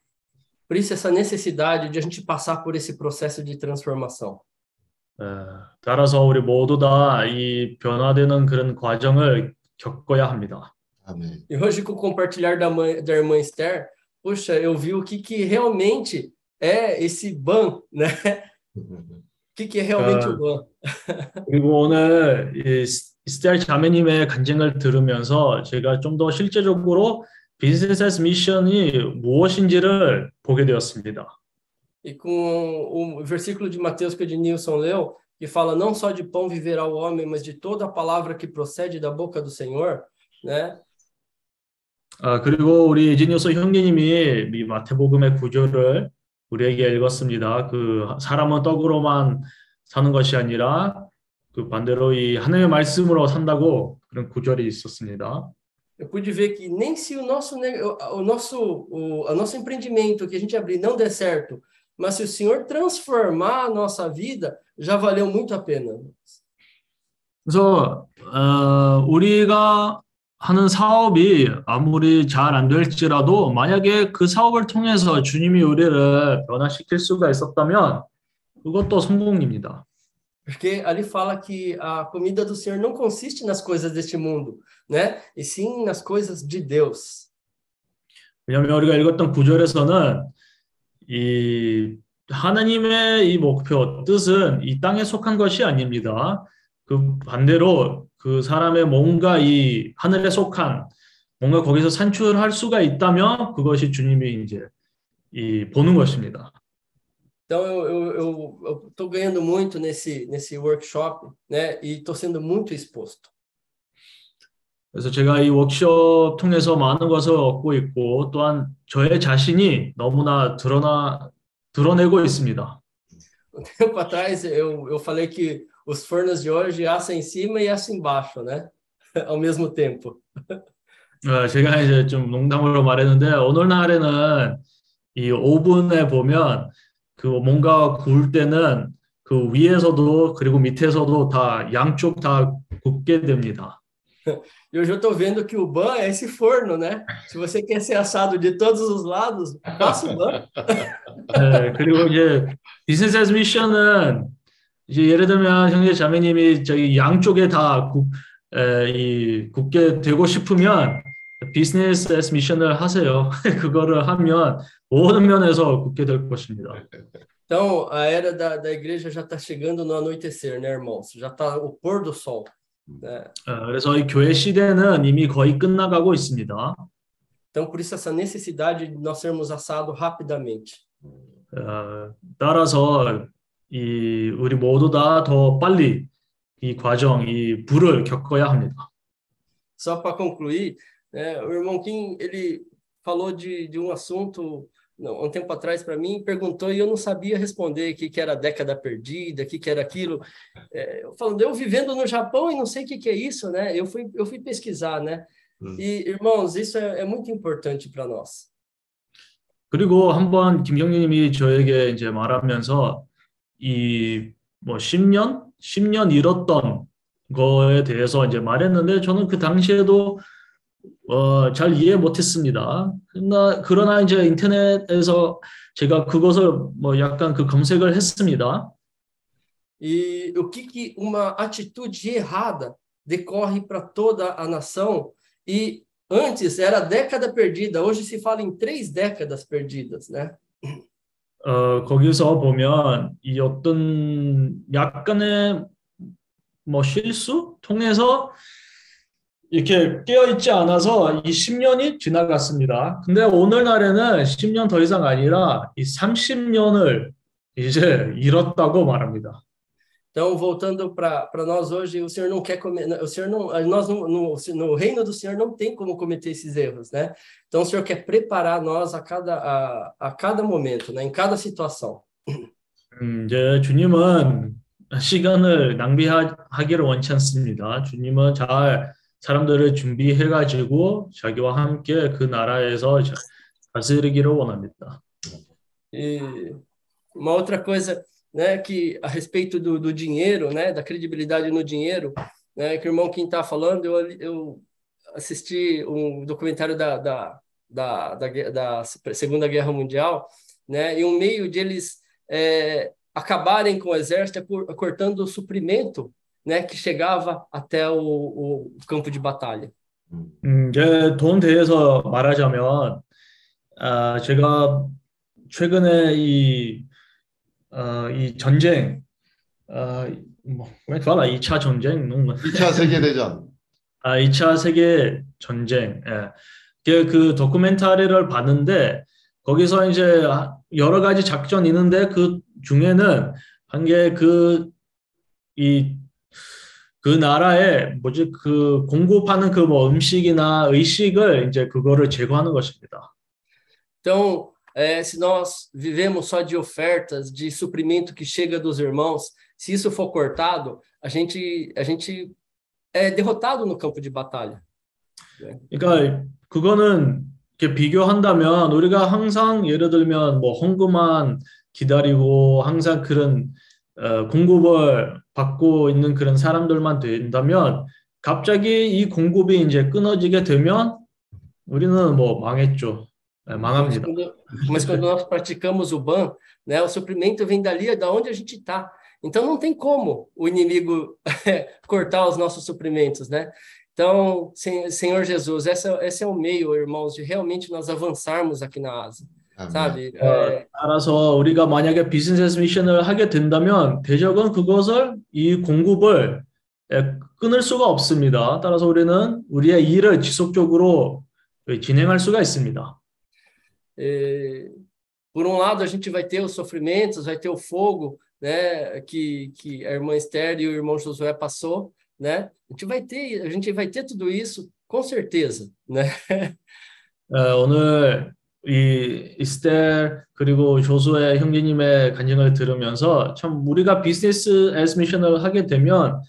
Por 0.68 0.76
isso, 0.78 0.94
essa 0.94 1.10
necessidade 1.10 1.90
de 1.90 1.98
a 1.98 2.02
gente 2.02 2.22
passar 2.22 2.62
por 2.64 2.74
esse 2.74 2.96
processo 2.96 3.44
de 3.44 3.56
transformação. 3.56 4.40
예, 5.21 5.25
따라서 5.81 6.23
우리 6.23 6.41
모두 6.41 6.77
다 6.79 7.25
이 7.25 7.77
변화되는 7.79 8.45
그런 8.45 8.75
과정을 8.75 9.53
겪어야 9.77 10.29
합니다. 10.29 10.75
아멘. 11.05 11.45
E 11.49 11.55
hoje, 11.55 11.83
com 11.83 11.93
o 11.93 11.97
compartilhar 12.01 12.57
da, 12.59 12.69
mãe, 12.69 13.03
da 13.03 13.13
irmã 13.15 13.37
Esther, 13.37 13.87
puxa, 14.23 14.53
eu 14.59 14.75
vi 14.77 14.93
o 14.93 15.03
que, 15.03 15.19
que 15.19 15.43
realmente 15.45 16.31
é 16.59 17.01
esse 17.03 17.33
ban, 17.33 17.79
né? 17.93 18.07
O 18.75 19.55
que, 19.55 19.67
que 19.67 19.79
é 19.79 19.83
realmente 19.83 20.25
Ah. 20.25 20.29
o 20.29 20.37
ban. 20.37 20.65
그리고 21.49 21.81
오늘 21.81 22.53
이 22.55 22.85
스텔 23.25 23.59
자매님의 23.59 24.27
간증을 24.27 24.77
들으면서 24.79 25.63
제가 25.63 25.99
좀 26.01 26.17
더 26.17 26.29
실제적으로 26.31 27.25
비즈니스 27.57 28.21
미션이 28.21 28.91
무엇인지를 29.15 30.31
보게 30.43 30.65
되었습니다. 30.65 31.36
E 32.06 32.14
com 32.14 33.18
o 33.20 33.24
versículo 33.24 33.70
de 33.70 33.78
Mateus 33.78 34.14
que 34.14 34.22
o 34.22 34.26
Ednilson 34.26 34.76
leu, 34.76 35.16
que 35.38 35.46
fala 35.46 35.76
não 35.76 35.94
só 35.94 36.10
de 36.10 36.24
pão 36.24 36.48
viverá 36.48 36.84
o 36.84 36.94
homem, 36.94 37.26
mas 37.26 37.42
de 37.44 37.54
toda 37.54 37.84
a 37.84 37.88
palavra 37.88 38.34
que 38.34 38.46
procede 38.46 38.98
da 38.98 39.10
boca 39.10 39.40
do 39.40 39.50
Senhor, 39.50 40.02
né? 40.44 40.78
아, 42.20 42.40
그리고 42.40 42.86
우리 42.86 43.12
이진효서 43.14 43.52
형제님이 43.52 44.50
이 44.54 44.64
마태복음의 44.64 45.36
구절을 45.36 46.10
우리에게 46.50 46.94
읽었습니다. 46.94 47.68
그 47.68 48.06
사람은 48.20 48.62
떡으로만 48.62 49.42
사는 49.84 50.12
것이 50.12 50.36
아니라 50.36 51.06
그 51.54 51.68
반대로 51.68 52.12
이 52.12 52.36
하나님의 52.36 52.68
말씀으로 52.68 53.26
산다고 53.26 53.98
그런 54.08 54.28
구절이 54.28 54.66
있었습니다. 54.66 55.50
Eu 55.98 56.08
pude 56.08 56.32
ver 56.32 56.54
que 56.54 56.68
nem 56.68 56.96
se 56.96 57.16
o 57.16 57.24
nosso 57.24 57.56
ne- 57.60 57.80
o 57.80 57.96
o 58.18 58.22
nosso 58.22 58.58
o, 58.90 59.30
o 59.30 59.34
nosso 59.34 59.56
empreendimento 59.56 60.26
que 60.26 60.34
a 60.36 60.40
gente 60.40 60.56
abrir 60.56 60.78
não 60.78 60.96
der 60.96 61.10
certo, 61.10 61.62
mas 61.96 62.14
se 62.14 62.22
o 62.24 62.28
Senhor 62.28 62.64
transformar 62.64 63.66
a 63.66 63.70
nossa 63.70 64.08
vida, 64.08 64.58
já 64.78 64.96
valeu 64.96 65.26
muito 65.26 65.54
a 65.54 65.58
pena. 65.58 65.92
그래서 67.44 68.06
어, 68.32 69.04
우리가 69.08 70.00
하는 70.38 70.68
사업이 70.68 71.48
아무리 71.66 72.26
잘 72.26 72.54
안 72.54 72.68
될지라도 72.68 73.52
만약에 73.52 74.12
그 74.12 74.26
사업을 74.26 74.66
통해서 74.66 75.22
주님이 75.22 75.62
우리를 75.62 76.46
변화시킬 76.46 76.98
수가 76.98 77.30
있었다면 77.30 78.04
그것도 78.62 79.00
성공입니다. 79.00 79.84
Porque 80.44 80.82
ali 80.84 81.04
fala 81.04 81.36
que 81.36 81.78
a 81.80 82.04
comida 82.04 82.44
do 82.44 82.56
Senhor 82.56 82.76
não 82.80 82.92
consiste 82.94 83.44
nas 83.46 83.62
coisas 83.62 83.92
deste 83.92 84.16
mundo, 84.16 84.58
né? 84.90 85.20
E 85.36 85.44
sim 85.44 85.84
nas 85.84 86.02
coisas 86.02 86.42
de 86.42 86.60
Deus. 86.60 87.30
왜냐하면 88.46 88.72
우리가 88.72 88.96
읽었던 88.96 89.30
구절에서는 89.32 90.24
이 91.07 91.95
하나님의 92.29 93.31
이 93.33 93.37
목표 93.37 94.03
뜻은 94.05 94.61
이 94.63 94.79
땅에 94.81 95.03
속한 95.03 95.37
것이 95.37 95.63
아닙니다. 95.63 96.45
그 96.85 97.17
반대로 97.19 98.07
그 98.17 98.41
사람의 98.41 98.85
뭔가 98.85 99.37
이 99.37 99.93
하늘에 99.95 100.29
속한 100.29 100.87
뭔가 101.39 101.61
거기서 101.63 101.89
산출할 101.89 102.51
수가 102.51 102.81
있다면 102.81 103.53
그것이 103.53 103.91
주님이 103.91 104.43
이제 104.43 104.67
이 105.31 105.65
보는 105.69 105.95
것입니다. 105.95 106.51
Então 107.49 107.63
eu 107.65 108.59
eu 108.65 108.91
tô 108.93 109.07
ganhando 109.07 109.41
muito 109.41 109.79
nesse 109.79 110.27
nesse 110.27 110.57
workshop, 110.57 111.31
né? 111.49 111.79
E 111.81 112.03
tô 112.03 112.13
sendo 112.13 112.41
muito 112.41 112.73
exposto. 112.73 113.29
그래서 114.97 115.11
제가 115.11 115.41
이 115.41 115.49
워크숍 115.49 116.37
통해서 116.39 116.75
많은 116.75 117.07
것을 117.07 117.35
얻고 117.35 117.73
있고 117.73 118.31
또한 118.31 118.65
저의 118.87 119.19
자신이 119.19 119.93
너무나 119.95 120.57
드러나 120.57 121.29
드러내고 121.71 122.21
있습니다. 122.21 122.81
Um 123.53 123.63
tempo 123.77 123.99
atrás 123.99 124.43
eu 124.43 124.89
eu 124.89 124.97
falei 124.97 125.27
que 125.27 125.67
os 125.85 126.03
fornos 126.03 126.41
de 126.41 126.49
hoje 126.49 126.87
assam 126.87 127.15
em 127.15 127.21
cima 127.21 127.61
e 127.61 127.69
assam 127.69 127.95
embaixo, 127.95 128.41
né? 128.41 128.67
Ao 129.27 129.37
mesmo 129.37 129.71
tempo. 129.71 130.19
어, 131.27 131.47
제가 131.47 131.79
이제 131.81 132.07
좀 132.07 132.31
농담으로 132.31 132.81
말했는데 132.81 133.35
오늘날에는 133.35 134.57
이 135.13 135.29
오븐에 135.29 136.07
보면 136.07 136.71
그 137.17 137.27
뭔가 137.27 137.93
구울 137.97 138.31
때는 138.31 138.87
그 139.21 139.53
위에서도 139.53 140.33
그리고 140.33 140.57
밑에서도 140.57 141.29
다 141.29 141.71
양쪽 141.71 142.19
다 142.19 142.51
굽게 142.81 143.21
됩니다. 143.21 143.79
E 144.72 144.78
hoje 144.78 144.92
eu 144.92 145.00
tô 145.00 145.12
vendo 145.12 145.44
que 145.44 145.56
o 145.56 145.66
ban 145.66 145.96
é 145.96 146.08
esse 146.08 146.28
forno, 146.28 146.76
né? 146.76 147.04
Se 147.26 147.36
você 147.36 147.60
quer 147.60 147.80
ser 147.80 147.96
assado 147.96 148.38
de 148.38 148.56
todos 148.56 148.80
os 148.80 149.04
lados, 149.04 149.58
passa 149.78 150.12
o 150.12 150.16
ban. 150.16 150.46
네, 151.36 151.72
그리고 151.76 152.06
이제 152.06 152.46
비즈니스 152.86 153.16
에스 153.16 153.32
미션은 153.32 154.28
이제 154.86 155.02
예를 155.06 155.26
들면 155.26 155.72
형제 155.72 155.92
자매님이 155.92 156.62
저기 156.62 156.96
양쪽에 156.96 157.48
다 157.48 157.90
굽, 157.90 158.06
에, 158.54 158.90
이 158.90 159.50
굽게 159.50 160.00
되고 160.00 160.24
싶으면 160.26 161.02
비즈니스 161.52 162.12
에스 162.12 162.32
미션을 162.32 162.80
하세요. 162.80 163.30
그거를 163.60 164.06
하면 164.06 164.60
모든 164.88 165.26
면에서 165.26 165.82
굽게 165.82 166.04
될 166.04 166.28
것입니다. 166.28 166.74
Então, 167.44 167.88
a 167.90 168.06
era 168.06 168.32
da, 168.32 168.56
da 168.56 168.70
igreja 168.70 169.10
já 169.10 169.20
está 169.20 169.36
chegando 169.36 169.84
no 169.84 169.94
anoitecer, 169.94 170.58
né, 170.60 170.70
irmãos? 170.70 171.10
Já 171.14 171.26
está 171.26 171.56
o 171.56 171.76
pôr 171.82 172.02
do 172.02 172.12
sol. 172.12 172.44
어, 172.89 173.65
그래서 173.65 173.97
이 173.97 174.07
교회 174.07 174.33
시대는 174.33 175.05
이미 175.05 175.27
거의 175.27 175.59
끝나가고 175.59 176.13
있습니다. 176.13 176.75
Então, 177.51 177.69
por 177.71 177.79
isso, 177.79 177.95
essa 177.95 178.11
necessidade 178.11 178.87
de 178.87 178.97
nós 178.97 179.19
sermos 179.19 179.51
assados 179.51 179.97
rapidamente. 179.99 180.85
어, 181.53 182.13
따라서 182.37 183.27
이 183.69 184.29
우리 184.37 184.55
모두 184.55 184.89
다 184.91 185.23
더 185.23 185.57
빨리 185.59 186.07
이 186.61 186.75
과정, 186.75 187.27
이 187.27 187.65
불을 187.65 188.03
겪어야 188.03 188.45
합니다. 188.45 188.89
Só 189.77 190.01
para 190.01 190.15
concluir, 190.17 190.77
né, 191.13 191.39
o 191.43 191.51
irmão 191.51 191.81
Kim, 191.81 192.17
ele 192.19 192.65
falou 193.03 193.31
de, 193.31 193.67
de 193.67 193.77
um 193.77 193.91
assunto 193.91 194.67
não, 194.98 195.24
um 195.24 195.30
tempo 195.30 195.52
atrás 195.52 195.82
para 195.82 195.96
mim, 195.96 196.22
perguntou 196.24 196.72
e 196.72 196.78
eu 196.78 196.86
não 196.86 196.96
sabia 196.96 197.38
responder 197.38 197.92
o 197.92 197.96
que, 197.96 198.10
que 198.10 198.20
era 198.20 198.34
década 198.34 198.76
perdida, 198.76 199.42
o 199.42 199.46
que, 199.46 199.58
que 199.58 199.70
era 199.70 199.80
aquilo. 199.80 200.20
É, 200.72 201.04
eu 201.04 201.14
falando, 201.14 201.40
eu 201.40 201.52
vivendo 201.54 201.94
no 201.94 202.06
Japão 202.06 202.50
e 202.50 202.56
não 202.56 202.66
sei 202.66 202.84
o 202.84 202.86
que, 202.86 202.98
que 202.98 203.08
é 203.08 203.14
isso, 203.14 203.50
né? 203.50 203.76
Eu 203.76 203.86
fui, 203.86 204.10
eu 204.14 204.26
fui 204.26 204.38
pesquisar, 204.38 205.00
né? 205.00 205.26
E, 205.78 206.08
irmãos, 206.08 206.56
isso 206.56 206.76
é, 206.76 207.00
é 207.00 207.04
muito 207.04 207.30
importante 207.30 207.88
para 207.88 208.06
nós. 208.06 208.50
그리고 209.70 210.12
한번 210.12 210.62
김경님이 210.62 211.32
저에게 211.32 211.90
이제 211.90 212.10
말하면서 212.10 213.06
이 213.60 214.32
뭐 214.64 214.76
10년, 214.76 215.44
10년 215.60 216.12
잃었던 216.12 216.86
거에 217.34 217.84
대해서 217.84 218.24
이제 218.26 218.40
말했는데 218.40 219.00
저는 219.00 219.26
그 219.26 219.38
당시에도 219.38 220.18
어, 221.09 221.53
잘 221.53 221.73
이해 221.73 221.95
못했습니다. 221.95 222.93
그러나, 223.07 223.61
그러나 223.61 224.01
이제 224.01 224.25
인터넷에서 224.25 225.39
제가 225.75 226.05
그것을 226.05 226.51
뭐 226.79 226.99
약간 226.99 227.33
그 227.33 227.45
검색을 227.45 227.95
했습니다. 227.95 228.71
E 229.79 230.33
o 230.35 230.49
que, 230.49 230.63
que 230.63 230.95
uma 230.97 231.29
atitude 231.37 232.09
errada 232.09 232.73
decorre 233.05 233.61
para 233.61 233.81
toda 233.81 234.33
a 234.33 234.47
nação. 234.47 235.11
E 235.47 235.83
antes 236.09 236.59
era 236.59 236.79
década 236.79 237.31
perdida, 237.31 237.83
hoje 237.83 238.03
se 238.03 238.19
fala 238.19 238.41
em 238.41 238.51
três 238.55 238.91
décadas 238.91 239.45
perdidas, 239.45 240.09
né? 240.09 240.35
어, 241.45 241.85
거기서 241.85 242.39
보면 242.39 243.15
이 243.21 243.39
어떤 243.39 244.59
약간의 244.73 245.65
뭐 246.65 246.83
실수 246.83 247.55
통해서 247.61 248.31
이렇게 249.49 250.03
깨어있지 250.05 250.51
않아서 250.51 251.21
이 251.23 251.31
10년이 251.31 251.99
지나갔습니다. 251.99 253.01
근데 253.05 253.23
오늘날에는 253.23 254.23
10년 254.23 254.69
더 254.69 254.79
이상 254.79 255.05
아니라 255.05 255.71
이 255.75 255.83
30년을 255.83 257.11
이제 257.55 258.13
잃었다고 258.17 258.85
말합니다. 258.85 259.41
Então, 260.11 260.35
voltando 260.35 260.95
para 260.95 261.45
nós 261.45 261.71
hoje, 261.71 262.01
o 262.01 262.09
Senhor 262.09 262.27
não 262.27 262.41
quer 262.41 262.57
comer, 262.57 262.87
o 263.03 263.07
Senhor 263.07 263.29
não, 263.29 263.49
nós 263.67 263.87
no, 263.87 264.07
no, 264.07 264.35
no 264.55 264.75
reino 264.75 265.03
do 265.03 265.13
Senhor 265.13 265.37
não 265.37 265.55
tem 265.55 265.75
como 265.75 265.95
cometer 265.95 266.31
esses 266.31 266.55
erros, 266.55 266.91
né? 266.91 267.13
Então, 267.47 267.61
o 267.61 267.65
Senhor 267.65 267.83
quer 267.83 268.03
preparar 268.03 268.59
nós 268.59 268.95
a 268.95 268.99
cada, 268.99 269.35
a, 269.35 269.93
a 269.99 270.11
cada 270.11 270.41
momento, 270.41 270.91
né? 270.91 271.03
Em 271.03 271.11
cada 271.11 271.37
situação. 271.37 272.01
음, 272.99 273.25
이제 273.25 273.61
주님은 273.61 274.55
시간을 274.99 275.77
낭비하기를 275.77 276.83
원치 276.83 277.13
않습니다. 277.13 277.83
주님은 277.83 278.33
잘 278.33 278.96
사람들을 279.20 279.74
준비해가지고 279.74 281.10
자기와 281.14 281.56
함께 281.56 282.10
그 282.10 282.24
나라에서 282.24 282.98
다스리기를 283.72 284.30
원합니다. 284.30 285.00
E 285.94 286.52
uma 287.14 287.34
outra 287.34 287.62
coisa 287.62 288.02
né, 288.34 288.58
que 288.58 288.98
a 289.02 289.08
respeito 289.08 289.60
do, 289.60 289.78
do 289.78 289.92
dinheiro, 289.92 290.50
né, 290.52 290.72
da 290.72 290.82
credibilidade 290.82 291.50
no 291.50 291.62
dinheiro, 291.62 292.14
né, 292.56 292.78
que 292.78 292.88
o 292.88 292.90
irmão 292.90 293.10
Kim 293.10 293.26
está 293.26 293.44
falando, 293.44 293.84
eu, 293.84 294.10
eu 294.18 294.62
assisti 295.14 295.84
um 295.86 296.24
documentário 296.24 296.76
da, 296.76 296.96
da, 296.96 297.40
da, 297.68 298.14
da, 298.14 298.28
gue- 298.28 298.50
da 298.50 298.84
Segunda 298.84 299.46
Guerra 299.46 299.70
Mundial, 299.70 300.26
né, 300.66 300.98
e 300.98 301.04
um 301.04 301.18
meio 301.18 301.48
de 301.48 301.58
eles 301.58 301.98
é, 302.30 302.92
acabarem 303.14 303.78
com 303.78 303.90
o 303.90 303.94
exército 303.96 304.38
é 304.38 304.42
por- 304.42 304.74
cortando 304.74 305.20
o 305.20 305.26
suprimento, 305.26 306.10
né, 306.47 306.63
que 306.63 306.77
chegava 306.77 307.45
até 307.51 307.89
o, 307.89 307.99
o 307.99 308.71
campo 308.87 309.11
de 309.11 309.19
batalha. 309.19 309.69
음, 310.45 310.69
이제 310.69 311.17
돈 311.17 311.41
대해서 311.41 312.01
말하자면, 312.03 313.01
아, 313.79 314.19
제가 314.21 314.85
최근에 315.51 316.13
이, 316.15 316.85
어, 317.71 318.09
이 318.09 318.37
전쟁, 318.37 319.01
아, 319.69 320.07
뭐, 320.45 320.65
como 320.85 320.95
é 320.95 320.99
que 320.99 321.03
fala? 321.03 321.27
2차 321.27 321.59
전쟁? 321.59 322.07
Não- 322.07 322.33
2차 322.37 322.71
세계대전. 322.71 323.49
아, 324.03 324.17
2차 324.17 324.55
세계 324.55 325.23
전쟁. 325.39 326.01
예. 326.07 326.31
그, 326.85 327.05
그 327.07 327.35
도큐멘터리를 327.35 328.29
봤는데 328.29 329.03
거기서 329.43 329.89
이제 329.89 330.23
여러 330.77 331.01
가지 331.01 331.25
작전이 331.25 331.67
있는데 331.67 332.07
그 332.07 332.39
중에는 332.63 333.33
한 333.67 333.83
게 333.83 334.13
그, 334.13 334.69
이, 335.57 335.97
그 337.01 337.09
나라에 337.09 337.95
뭐지 338.01 338.31
그 338.31 338.85
공급하는 338.87 339.51
그 339.51 339.61
뭐 339.61 339.87
음식이나 339.89 340.67
의식을 340.71 341.47
이제 341.47 341.67
그거를 341.67 342.09
제거하는 342.09 342.51
것입니다. 342.53 343.13
Então, 344.01 344.51
é, 344.75 345.01
se 345.03 345.17
nós 345.19 345.69
vivemos 345.73 346.27
só 346.27 346.41
de 346.41 346.55
ofertas, 346.55 347.31
de 347.31 347.49
suprimento 347.51 348.13
que 348.13 348.23
chega 348.23 348.59
dos 348.59 348.79
irmãos, 348.79 349.31
se 349.57 349.73
isso 349.73 349.89
for 349.91 350.11
cortado, 350.11 350.79
a 351.03 351.09
gente, 351.09 351.73
a 351.75 351.83
gente 351.83 352.31
é 352.93 353.11
derrotado 353.11 353.65
no 353.65 353.77
campo 353.77 353.99
de 353.99 354.09
batalha. 354.09 354.61
그러니까 355.69 356.23
그거는 356.49 357.25
이렇게 357.59 357.75
비교한다면 357.75 358.71
우리가 358.71 359.07
항상 359.11 359.67
예를 359.67 359.89
들면 359.89 360.39
뭐 360.39 360.53
헌금만 360.53 361.39
기다리고 361.73 362.61
항상 362.63 363.01
그런 363.01 363.53
어, 363.96 364.28
공급을 364.28 365.20
받고 365.34 365.90
있는 365.90 366.14
그런 366.14 366.36
사람들만 366.36 367.00
된다면 367.00 367.84
갑자기 368.20 368.98
이 368.98 369.08
공급이 369.08 369.60
이제 369.60 369.88
끊어지게 369.90 370.44
되면 370.44 370.98
우리는 371.66 372.16
뭐 372.16 372.40
망했죠. 372.40 373.06
네, 373.46 373.54
Mas 373.56 373.60
망합니다. 373.60 374.06
quando, 374.06 374.34
mas 374.70 374.84
quando 374.86 375.00
nós 375.02 375.24
praticamos 375.28 375.92
o 375.92 375.98
ban, 375.98 376.32
né, 376.64 376.80
o 376.80 376.88
suprimento 376.88 377.44
vem 377.44 377.60
dali, 377.60 377.94
da 377.96 378.10
onde 378.10 378.28
a 378.28 378.32
gente 378.32 378.54
está. 378.56 378.88
Então 379.22 379.44
não 379.44 379.58
tem 379.58 379.74
como 379.74 380.28
o 380.36 380.46
inimigo 380.46 381.18
cortar 381.88 382.28
os 382.28 382.36
nossos 382.36 382.64
suprimentos, 382.64 383.28
né? 383.28 383.50
Então, 383.92 384.52
Sen- 384.54 384.90
Senhor 384.90 385.24
Jesus, 385.24 385.66
essa, 385.66 385.98
esse 386.02 386.22
é 386.24 386.26
o 386.26 386.34
meio, 386.34 386.74
irmãos, 386.74 387.14
de 387.14 387.22
realmente 387.22 387.70
nós 387.70 387.88
avançarmos 387.90 388.62
aqui 388.62 388.78
na 388.80 389.04
Ásia, 389.06 389.26
Sabe? 389.69 390.11
어, 390.21 390.65
따라서 390.79 391.35
우리가 391.35 391.65
만약에 391.65 392.09
비즈니스 392.09 392.59
미션을 392.59 393.01
하게 393.03 393.29
된다면 393.29 394.01
대적은 394.03 394.51
그것을 394.51 395.15
이 395.31 395.55
공급을 395.55 396.43
예, 396.93 397.15
끊을 397.39 397.61
수가 397.61 397.85
없습니다. 397.87 398.61
따라서 398.61 398.87
우리는 398.87 399.41
우리의 399.49 399.89
일을 399.89 400.21
지속적으로 400.21 401.23
진행할 401.81 402.19
수가 402.19 402.41
있습니다. 402.41 402.99
É, 403.99 404.69
por 405.33 405.47
um 405.47 405.57
lado, 405.57 405.83
a 405.83 405.87
gente 405.87 406.09
vai 406.09 406.23
ter 406.23 406.41
os 406.41 406.53
sofrimentos, 406.53 407.25
vai 407.25 407.37
ter 407.37 407.49
o 407.49 407.57
fogo, 407.57 408.19
né, 408.39 409.01
que, 409.01 409.51
que 409.57 409.85
a 409.85 409.91
irmã 409.91 410.15
Esther 410.15 410.59
e 410.59 410.67
o 410.67 410.71
irmão 410.71 410.99
Josué 410.99 411.33
passou, 411.33 411.91
né? 412.19 412.51
A 412.69 412.73
gente 412.73 412.85
vai 412.85 413.01
ter, 413.01 413.41
a 413.41 413.49
gente 413.49 413.71
vai 413.71 413.87
ter 413.87 414.03
tudo 414.03 414.29
isso, 414.29 414.69
com 414.87 415.01
certeza, 415.01 415.71
né? 415.87 416.11
어, 417.33 417.63
오늘 417.63 418.33
이 418.65 419.35
이스텔 419.39 420.23
그리고 420.33 420.81
조수의 420.81 421.39
형제님의 421.39 422.13
간증을 422.15 422.53
들으면서 422.53 423.33
참 423.35 423.67
우리가 423.67 424.01
비즈니스 424.01 424.73
에스 424.75 424.99
미션을 424.99 425.43
하게 425.43 425.67
되면 425.67 426.21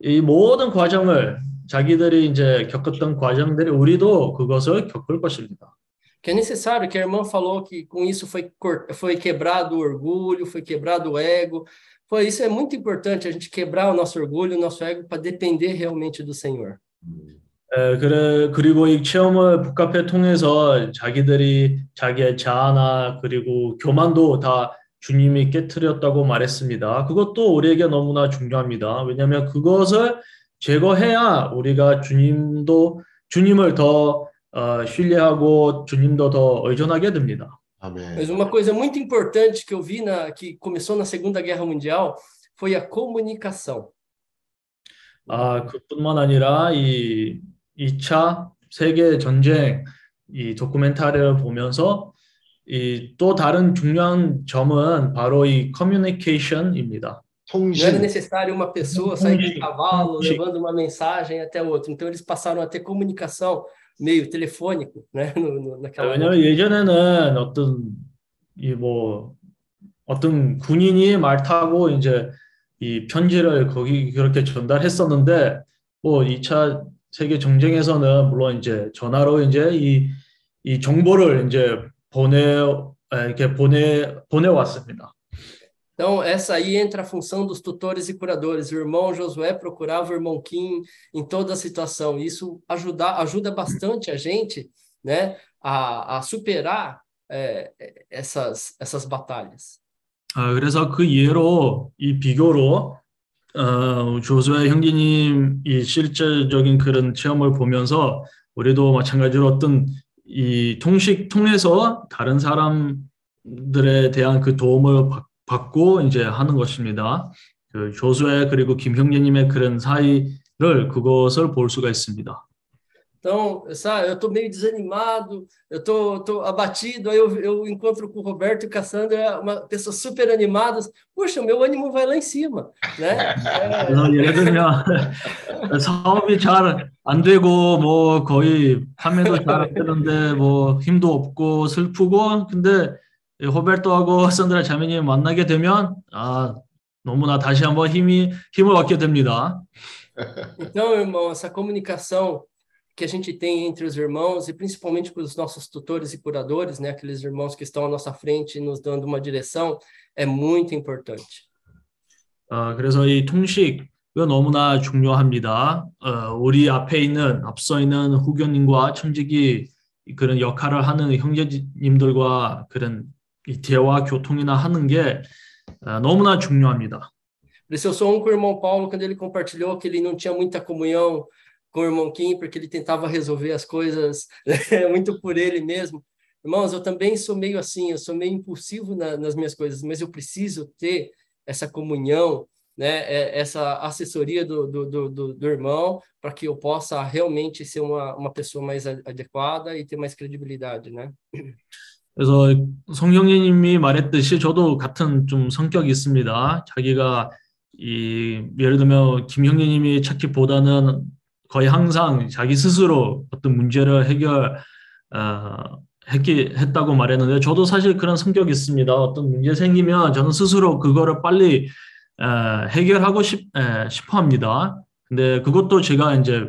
이 0.00 0.18
moden 0.18 0.70
과정을 0.70 1.38
자기들이 1.68 2.26
이제 2.26 2.68
겪었던 2.70 3.16
과정들이 3.16 3.70
우리도 3.70 4.34
그것을 4.34 4.86
겪을 4.88 5.20
것입니다. 5.20 5.76
Que 6.22 6.32
é 6.32 6.34
necessário, 6.34 6.88
que 6.88 6.98
a 6.98 7.02
irmã 7.02 7.24
falou 7.24 7.62
que 7.62 7.86
com 7.86 8.04
isso 8.04 8.26
foi, 8.26 8.50
foi 8.94 9.16
quebrado 9.16 9.76
o 9.76 9.78
orgulho, 9.78 10.44
foi 10.44 10.60
quebrado 10.60 11.12
o 11.12 11.18
ego. 11.18 11.64
Foi, 12.08 12.26
isso 12.26 12.42
é 12.42 12.48
muito 12.48 12.74
importante, 12.74 13.28
a 13.28 13.30
gente 13.30 13.48
quebrar 13.48 13.92
o 13.92 13.94
nosso 13.94 14.18
orgulho, 14.18 14.56
o 14.56 14.60
nosso 14.60 14.82
ego, 14.82 15.06
para 15.06 15.22
depender 15.22 15.74
realmente 15.74 16.24
do 16.24 16.34
Senhor. 16.34 16.80
에, 17.74 17.98
그래 17.98 18.50
그리고 18.52 18.86
이 18.86 19.02
체험을 19.02 19.62
북카페 19.62 20.06
통해서 20.06 20.92
자기들이 20.92 21.80
자기의 21.94 22.36
자아나 22.36 23.20
그리고 23.20 23.76
교만도 23.78 24.40
다 24.40 24.72
주님이 25.00 25.50
깨뜨렸다고 25.50 26.24
말했습니다. 26.24 27.06
그것도 27.06 27.54
우리에게 27.54 27.86
너무나 27.86 28.28
중요합니다. 28.28 29.02
왜냐하면 29.02 29.46
그것을 29.46 30.20
제거해야 30.58 31.50
우리가 31.54 32.00
주님도 32.00 33.02
주님을 33.28 33.74
더 33.74 34.28
어, 34.52 34.86
신뢰하고 34.86 35.84
주님도 35.86 36.30
더 36.30 36.62
의존하게 36.64 37.12
됩니다. 37.12 37.60
Mas 37.78 38.30
uma 38.30 38.50
coisa 38.50 38.72
muito 38.72 38.98
importante 38.98 39.64
que 39.64 39.74
eu 39.74 39.82
vi 39.82 40.02
na, 40.02 40.32
que 40.32 40.56
começou 40.56 40.96
na 40.96 41.04
Segunda 41.04 41.40
Guerra 41.40 41.64
Mundial 41.64 42.16
foi 42.56 42.74
a 42.74 42.80
comunicação. 42.80 43.90
아, 45.28 45.66
그뿐만 45.66 46.18
아니라 46.18 46.70
이 46.72 47.40
2차 47.78 48.50
세계 48.70 49.18
전쟁 49.18 49.84
이 50.32 50.54
도큐멘터리를 50.54 51.36
보면서 51.36 52.12
이 52.68 53.14
또 53.16 53.34
다른 53.36 53.74
중요한 53.74 54.44
점은 54.46 55.12
바로 55.12 55.46
이 55.46 55.70
커뮤니케이션입니다. 55.72 57.22
Não 57.54 57.70
era 57.80 57.96
necessário 58.00 58.52
uma 58.52 58.72
pessoa 58.72 59.16
sair 59.16 59.54
um 59.56 59.60
cavalo 59.60 60.18
levando 60.18 60.56
uma 60.56 60.72
mensagem 60.72 61.40
até 61.40 61.62
outro. 61.62 61.92
Então 61.92 62.08
eles 62.08 62.20
passaram 62.20 62.60
a 62.60 62.66
ter 62.66 62.80
comunicação 62.80 63.64
meio 64.00 64.28
telefônico, 64.28 65.04
né? 65.14 65.32
No, 65.36 65.60
no, 65.60 65.80
naquela 65.80 66.10
왜냐하면 66.10 66.40
예전에는 66.40 67.36
어떤 67.36 67.84
이뭐 68.56 69.32
어떤 70.06 70.58
군인이 70.58 71.18
말 71.18 71.44
타고 71.44 71.88
이제 71.88 72.28
이 72.80 73.06
편지를 73.06 73.68
거기 73.68 74.10
그렇게 74.10 74.42
전달했었는데 74.42 75.60
뭐 76.02 76.24
2차 76.24 76.84
세계 77.15 77.39
전쟁에서는 77.39 78.29
물론 78.29 78.57
이제 78.57 78.89
전화로 78.93 79.41
이제 79.41 79.69
이, 79.73 80.09
이 80.63 80.79
정보를 80.79 81.47
이제 81.47 81.77
보내 82.09 82.39
에, 83.13 83.25
이렇게 83.25 83.53
보내 83.53 84.15
보내왔습니다. 84.29 85.13
Então, 85.93 86.23
essa 86.23 86.55
aí 86.55 86.77
entra 86.77 87.03
a 87.03 87.05
função 87.05 87.45
dos 87.45 87.61
tutores 87.61 88.09
e 88.09 88.17
curadores. 88.17 88.71
O 88.71 88.75
irmão 88.75 89.13
Josué 89.13 89.53
procurava 89.53 90.11
o 90.11 90.15
irmão 90.15 90.41
Kim 90.41 90.81
em 91.13 91.23
toda 91.23 91.53
a 91.53 91.55
situação. 91.55 92.17
Isso 92.17 92.59
ajuda, 92.67 93.17
ajuda 93.17 93.51
bastante 93.51 94.09
a 94.09 94.17
gente 94.17 94.71
né, 95.03 95.37
a, 95.61 96.17
a 96.17 96.21
superar 96.23 97.01
é, 97.29 97.71
essas, 98.09 98.75
essas 98.79 99.05
batalhas. 99.05 99.79
아, 100.33 100.53
그래서 100.53 100.89
그 100.89 101.05
예로 101.13 101.91
이 101.97 102.17
비교로 102.17 102.97
어, 103.56 104.20
조수아 104.20 104.66
형제님 104.66 105.62
이 105.64 105.82
실제적인 105.82 106.78
그런 106.78 107.14
체험을 107.14 107.52
보면서 107.52 108.24
우리도 108.54 108.92
마찬가지로 108.92 109.46
어떤 109.46 109.86
이 110.26 110.78
통식 110.80 111.28
통해서 111.28 112.06
다른 112.10 112.38
사람들에 112.38 114.10
대한 114.12 114.40
그 114.40 114.56
도움을 114.56 115.08
받, 115.08 115.24
받고 115.46 116.02
이제 116.02 116.22
하는 116.24 116.54
것입니다. 116.54 117.30
그 117.72 117.92
조수아 117.92 118.48
그리고 118.48 118.76
김 118.76 118.96
형제님의 118.96 119.48
그런 119.48 119.78
사이를 119.78 120.88
그것을 120.90 121.52
볼 121.52 121.70
수가 121.70 121.88
있습니다. 121.88 122.46
Então, 123.25 123.65
sabe, 123.75 124.07
eu 124.07 124.13
estou 124.13 124.31
meio 124.31 124.49
desanimado, 124.49 125.45
eu 125.69 125.77
estou 125.77 126.19
tô, 126.21 126.39
tô 126.39 126.41
abatido, 126.41 127.07
aí 127.11 127.17
eu, 127.17 127.39
eu 127.39 127.67
encontro 127.67 128.09
com 128.09 128.19
o 128.19 128.23
Roberto 128.23 128.65
e 128.65 128.67
Cassandra, 128.67 129.39
uma 129.39 129.61
pessoa 129.61 129.93
super 129.93 130.31
animadas. 130.31 130.89
Puxa, 131.15 131.39
meu 131.43 131.61
ânimo 131.61 131.91
vai 131.91 132.07
lá 132.07 132.17
em 132.17 132.21
cima, 132.21 132.71
né? 132.97 133.35
그래서 133.85 134.11
예를 134.11 134.33
들면 134.33 134.83
사업이 135.79 136.39
잘 136.39 136.89
안 137.03 137.21
되고 137.21 137.77
뭐 137.77 138.23
거의 138.23 138.85
판매도 138.95 139.43
잘 139.43 139.61
안 139.61 139.73
되는데 139.73 140.33
뭐 140.33 140.79
힘도 140.81 141.13
없고 141.13 141.67
슬프고 141.67 142.47
근데 142.47 142.95
이 143.39 143.45
호베르토하고 143.45 144.29
산드라 144.29 144.63
자매님 144.63 145.05
만나게 145.05 145.45
되면 145.45 145.95
아 146.11 146.55
너무나 147.03 147.39
다시 147.39 147.63
한번 147.63 147.89
힘이 147.89 148.31
힘을 148.53 148.75
얻게 148.75 148.97
됩니다. 148.97 149.61
Então, 150.59 150.93
irmão, 150.93 151.31
essa 151.31 151.49
comunicação 151.49 152.43
que 152.95 153.05
a 153.05 153.07
gente 153.07 153.33
tem 153.33 153.65
entre 153.65 153.85
os 153.85 153.97
irmãos 153.97 154.47
e 154.47 154.53
principalmente 154.53 155.11
com 155.11 155.21
os 155.21 155.35
nossos 155.35 155.67
tutores 155.67 156.13
e 156.13 156.21
curadores, 156.21 156.79
né, 156.79 156.89
aqueles 156.89 157.23
irmãos 157.23 157.55
que 157.55 157.63
estão 157.63 157.85
à 157.85 157.89
nossa 157.89 158.13
frente 158.13 158.59
nos 158.59 158.79
dando 158.79 159.05
uma 159.05 159.19
direção, 159.19 159.79
é 160.15 160.25
muito 160.25 160.75
importante. 160.75 161.49
아, 162.49 162.75
그래서 162.75 163.07
이 163.07 163.25
통식이 163.25 163.87
너무나 164.13 164.79
중요합니다. 164.79 165.85
어, 165.99 166.33
우리 166.37 166.69
앞에 166.69 166.99
있는 166.99 167.45
앞서 167.45 167.79
있는 167.79 168.13
후견님과 168.15 168.93
청직이 168.93 169.69
그런 170.17 170.39
역할을 170.39 170.85
하는 170.85 171.15
형제님들과 171.15 172.67
그런 172.69 173.05
이 173.47 173.61
대화 173.61 174.03
교통이나 174.03 174.53
하는 174.53 174.87
게 174.87 175.21
어, 175.85 175.99
너무나 176.01 176.37
중요합니다. 176.37 177.09
Por 177.69 177.75
isso 177.75 177.87
eu 177.87 177.93
sou 177.93 178.13
um 178.13 178.19
com 178.19 178.27
o 178.27 178.31
irmão 178.33 178.59
Paulo 178.59 178.89
quando 178.89 179.01
ele 179.01 179.15
compartilhou 179.15 179.77
que 179.77 179.87
ele 179.87 180.01
não 180.01 180.13
tinha 180.13 180.33
muita 180.33 180.59
comunhão 180.59 181.25
com 181.75 181.81
o 181.81 181.85
irmão 181.85 182.11
Kim 182.11 182.37
porque 182.37 182.57
ele 182.57 182.67
tentava 182.67 183.07
resolver 183.07 183.51
as 183.53 183.63
coisas 183.65 184.27
né, 184.45 184.87
muito 184.89 185.19
por 185.21 185.37
ele 185.37 185.61
mesmo. 185.61 186.03
Irmãos, 186.43 186.73
eu 186.73 186.81
também 186.81 187.15
sou 187.15 187.35
meio 187.35 187.59
assim, 187.59 187.91
eu 187.91 187.97
sou 187.97 188.15
meio 188.15 188.33
impulsivo 188.33 188.95
na, 188.95 189.15
nas 189.15 189.35
minhas 189.35 189.53
coisas, 189.55 189.81
mas 189.83 190.01
eu 190.01 190.09
preciso 190.09 190.71
ter 190.79 191.11
essa 191.45 191.67
comunhão, 191.69 192.47
né, 192.77 192.99
é- 193.11 193.39
essa 193.39 193.75
assessoria 193.79 194.43
do, 194.45 194.65
do, 194.67 194.85
do, 194.89 195.09
do- 195.09 195.33
do 195.33 195.47
irmão 195.47 196.01
para 196.19 196.31
que 196.33 196.47
eu 196.47 196.55
possa 196.55 197.01
realmente 197.03 197.63
ser 197.63 197.79
uma, 197.81 198.15
uma 198.15 198.31
pessoa 198.33 198.65
mais 198.65 198.87
a- 198.87 198.99
adequada 199.05 199.77
e 199.77 199.85
ter 199.85 199.97
mais 199.97 200.15
credibilidade, 200.15 200.89
né? 200.91 201.11
그래서 202.13 202.53
성경님이 202.93 203.77
말했듯이 203.77 204.39
저도 204.39 204.77
같은 204.77 205.27
좀 205.27 205.49
성격이 205.49 205.89
있습니다. 205.89 206.65
자기가 206.75 207.29
이 207.77 208.43
예를 208.59 208.77
들면 208.77 209.27
김형님이 209.27 210.01
찾기보다는 210.01 211.03
거의 211.56 211.68
항상 211.68 212.28
자기 212.28 212.54
스스로 212.54 213.24
어떤 213.30 213.56
문제를 213.56 214.04
해결 214.04 214.58
어, 215.14 215.56
했기 216.12 216.52
했다고 216.54 216.94
말했는데 216.94 217.40
저도 217.40 217.64
사실 217.64 217.96
그런 217.96 218.18
성격이 218.18 218.50
있습니다. 218.50 218.92
어떤 218.92 219.30
문제 219.30 219.54
생기면 219.54 220.12
저는 220.12 220.32
스스로 220.32 220.78
그거를 220.78 221.22
빨리 221.22 221.70
어, 222.18 222.66
해결하고 222.68 223.22
싶, 223.22 223.48
에, 223.56 223.88
싶어 223.88 224.18
합니다. 224.18 224.82
근데 225.08 225.40
그것도 225.40 225.80
제가 225.80 226.16
이제 226.16 226.46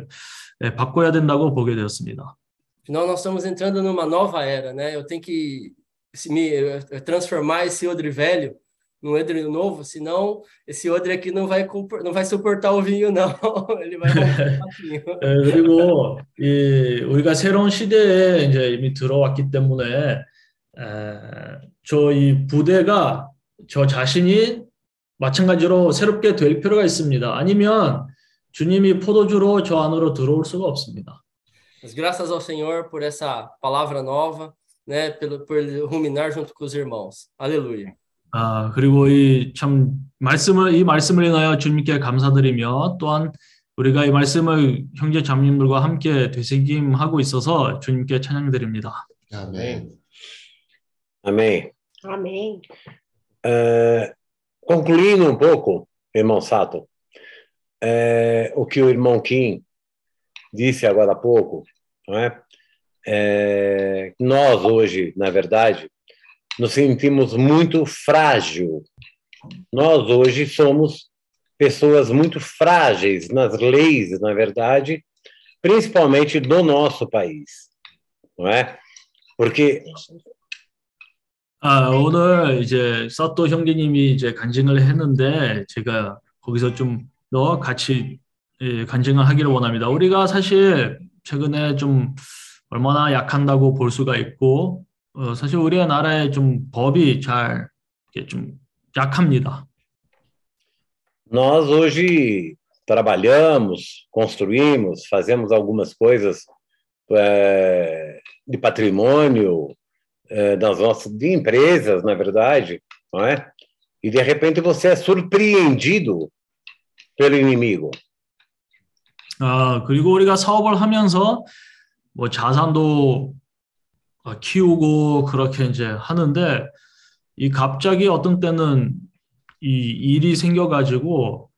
에, 0.60 0.74
바꿔야 0.74 1.10
된다고 1.10 1.54
보게 1.54 1.74
되었습니다. 1.74 2.36
Afinal, 2.82 3.06
nós 3.06 3.20
estamos 3.20 3.46
entrando 3.46 3.82
numa 3.82 4.04
nova 4.04 4.44
era, 4.44 4.74
né? 4.74 4.94
Eu 4.94 5.06
tenho 5.06 5.22
que 5.22 5.72
me 6.28 6.54
eh, 6.54 7.00
transformar 7.00 7.64
esse 7.64 7.86
odre 7.86 8.10
velho 8.10 8.56
num 9.01 9.15
odre 9.19 9.43
novo, 9.43 9.83
senão 9.83 10.41
esse 10.65 10.89
odre 10.89 11.11
aqui 11.11 11.29
não 11.31 11.45
vai 11.45 11.65
compor- 11.65 12.01
não 12.03 12.13
vai 12.13 12.23
suportar 12.25 12.71
o 12.71 12.81
vinho, 12.81 13.11
não. 13.11 13.29
Ele 13.81 13.97
vai 13.97 14.09
romper 14.11 14.55
o 14.55 14.59
patinho. 14.59 15.03
예, 15.21 15.51
그리고 15.51 16.19
이 16.39 17.03
우리가 17.11 17.33
새로운 17.33 17.69
시대에 17.69 18.45
이제 18.45 18.71
이미 18.71 18.93
들어왔기 18.93 19.51
때문에 19.51 20.21
저 21.85 22.11
이 22.13 22.47
부대가 22.47 23.29
저 23.67 23.85
자신이 23.85 24.63
마찬가지로 25.17 25.91
새롭게 25.91 26.35
될 26.35 26.59
필요가 26.61 26.83
있습니다. 26.83 27.37
아니면 27.37 28.07
주님이 28.51 28.99
포도주로 28.99 29.63
저 29.63 29.79
안으로 29.79 30.13
들어올 30.13 30.45
수가 30.45 30.65
없습니다. 30.65 31.21
Mas 31.83 31.93
graças 31.93 32.31
ao 32.31 32.39
Senhor 32.39 32.89
por 32.89 33.03
essa 33.03 33.49
palavra 33.61 34.01
nova, 34.01 34.53
né? 34.87 35.11
Pelo, 35.11 35.45
por 35.45 35.57
ruminar 35.91 36.31
junto 36.31 36.53
com 36.53 36.63
os 36.63 36.73
irmãos. 36.73 37.27
Aleluia. 37.37 37.93
아, 38.32 38.70
그리고 38.74 39.08
이 39.08 39.52
참 39.54 39.92
말씀을 40.18 40.74
이 40.74 40.84
말씀을 40.84 41.24
인하여 41.24 41.58
주님께 41.58 41.98
감사드리며 42.00 42.98
또한 42.98 43.32
우리가 43.76 44.04
이 44.04 44.10
말씀을 44.10 44.84
형제 44.96 45.22
자매님들과 45.22 45.82
함께 45.82 46.30
되새김하고 46.32 47.20
있어서 47.20 47.78
주님께 47.78 48.20
찬양드립니다. 48.20 49.06
아멘. 49.32 49.92
Amém. 51.22 51.70
Amém. 52.04 52.60
É, 53.44 54.14
concluindo 54.60 55.30
um 55.30 55.36
pouco, 55.36 55.88
irmão 56.14 56.40
Sato, 56.40 56.88
é, 57.82 58.52
o 58.56 58.64
que 58.66 58.80
o 58.80 58.88
irmão 58.88 59.20
Kim 59.20 59.62
disse 60.52 60.86
agora 60.86 61.12
há 61.12 61.16
pouco, 61.16 61.64
não 62.06 62.18
é? 62.18 62.40
É, 63.06 64.14
nós 64.18 64.64
hoje, 64.64 65.12
na 65.16 65.30
verdade, 65.30 65.90
nos 66.59 66.73
sentimos 66.73 67.33
muito 67.33 67.85
frágil. 67.85 68.83
Nós 69.71 70.09
hoje 70.09 70.47
somos 70.47 71.09
pessoas 71.57 72.09
muito 72.09 72.39
frágeis 72.39 73.29
nas 73.29 73.57
leis, 73.59 74.19
na 74.19 74.33
verdade, 74.33 75.03
principalmente 75.61 76.39
do 76.39 76.63
nosso 76.63 77.07
país, 77.07 77.69
não 78.37 78.47
é? 78.47 78.77
Porque 79.37 79.83
아, 81.59 81.89
오늘 81.89 82.61
이제 82.61 83.07
사또 83.09 83.47
형제님이 83.47 84.11
이제 84.11 84.33
간증을 84.33 84.81
했는데 84.81 85.65
제가 85.69 86.19
거기서 86.41 86.75
좀 86.75 87.13
더 87.33 87.59
같이 87.59 88.19
예, 88.61 88.85
간증을 88.85 89.27
하기를 89.27 89.49
원합니다. 89.49 89.89
우리가 89.89 90.27
사실 90.27 90.99
최근에 91.23 91.75
좀 91.77 92.13
얼마나 92.69 93.11
약한다고 93.11 93.73
볼 93.73 93.89
수가 93.89 94.15
있고 94.17 94.85
어, 95.17 95.35
사실 95.35 95.57
우리나라의 95.57 96.31
좀 96.31 96.69
법이 96.71 97.21
잘 97.21 97.67
이렇게 98.13 98.27
좀 98.27 98.59
약합니다. 98.95 99.65
Nós 101.31 101.67
hoje 101.69 102.55
trabalhamos, 102.85 104.07
construímos, 104.11 105.07
fazemos 105.07 105.51
algumas 105.51 105.93
coisas 105.93 106.45
eh, 107.11 108.19
de 108.45 108.57
patrimônio 108.57 109.75
eh, 110.29 110.55
das 110.57 110.79
nossas 110.79 111.11
de 111.11 111.33
empresas, 111.33 112.03
na 112.03 112.13
verdade, 112.13 112.81
não 113.11 113.25
é? 113.25 113.51
E 114.03 114.09
de 114.09 114.21
repente 114.21 114.61
você 114.61 114.89
é 114.89 114.95
surpreendido 114.95 116.29
pelo 117.17 117.35
inimigo. 117.35 117.91
아, 119.39 119.83
그리고 119.87 120.13
우리가 120.13 120.35
사업을 120.35 120.79
하면서 120.79 121.43
뭐 122.13 122.29
자산도 122.29 123.33
어, 123.33 123.33
키우고 124.40 125.24
그렇게 125.24 125.64
이제 125.64 125.86
하는데 125.86 126.66
이 127.36 127.50
갑자기 127.50 128.08
어떤 128.08 128.40
때는 128.40 128.94
이 129.60 129.68
일이 129.68 130.36
생겨가지고 130.36 131.50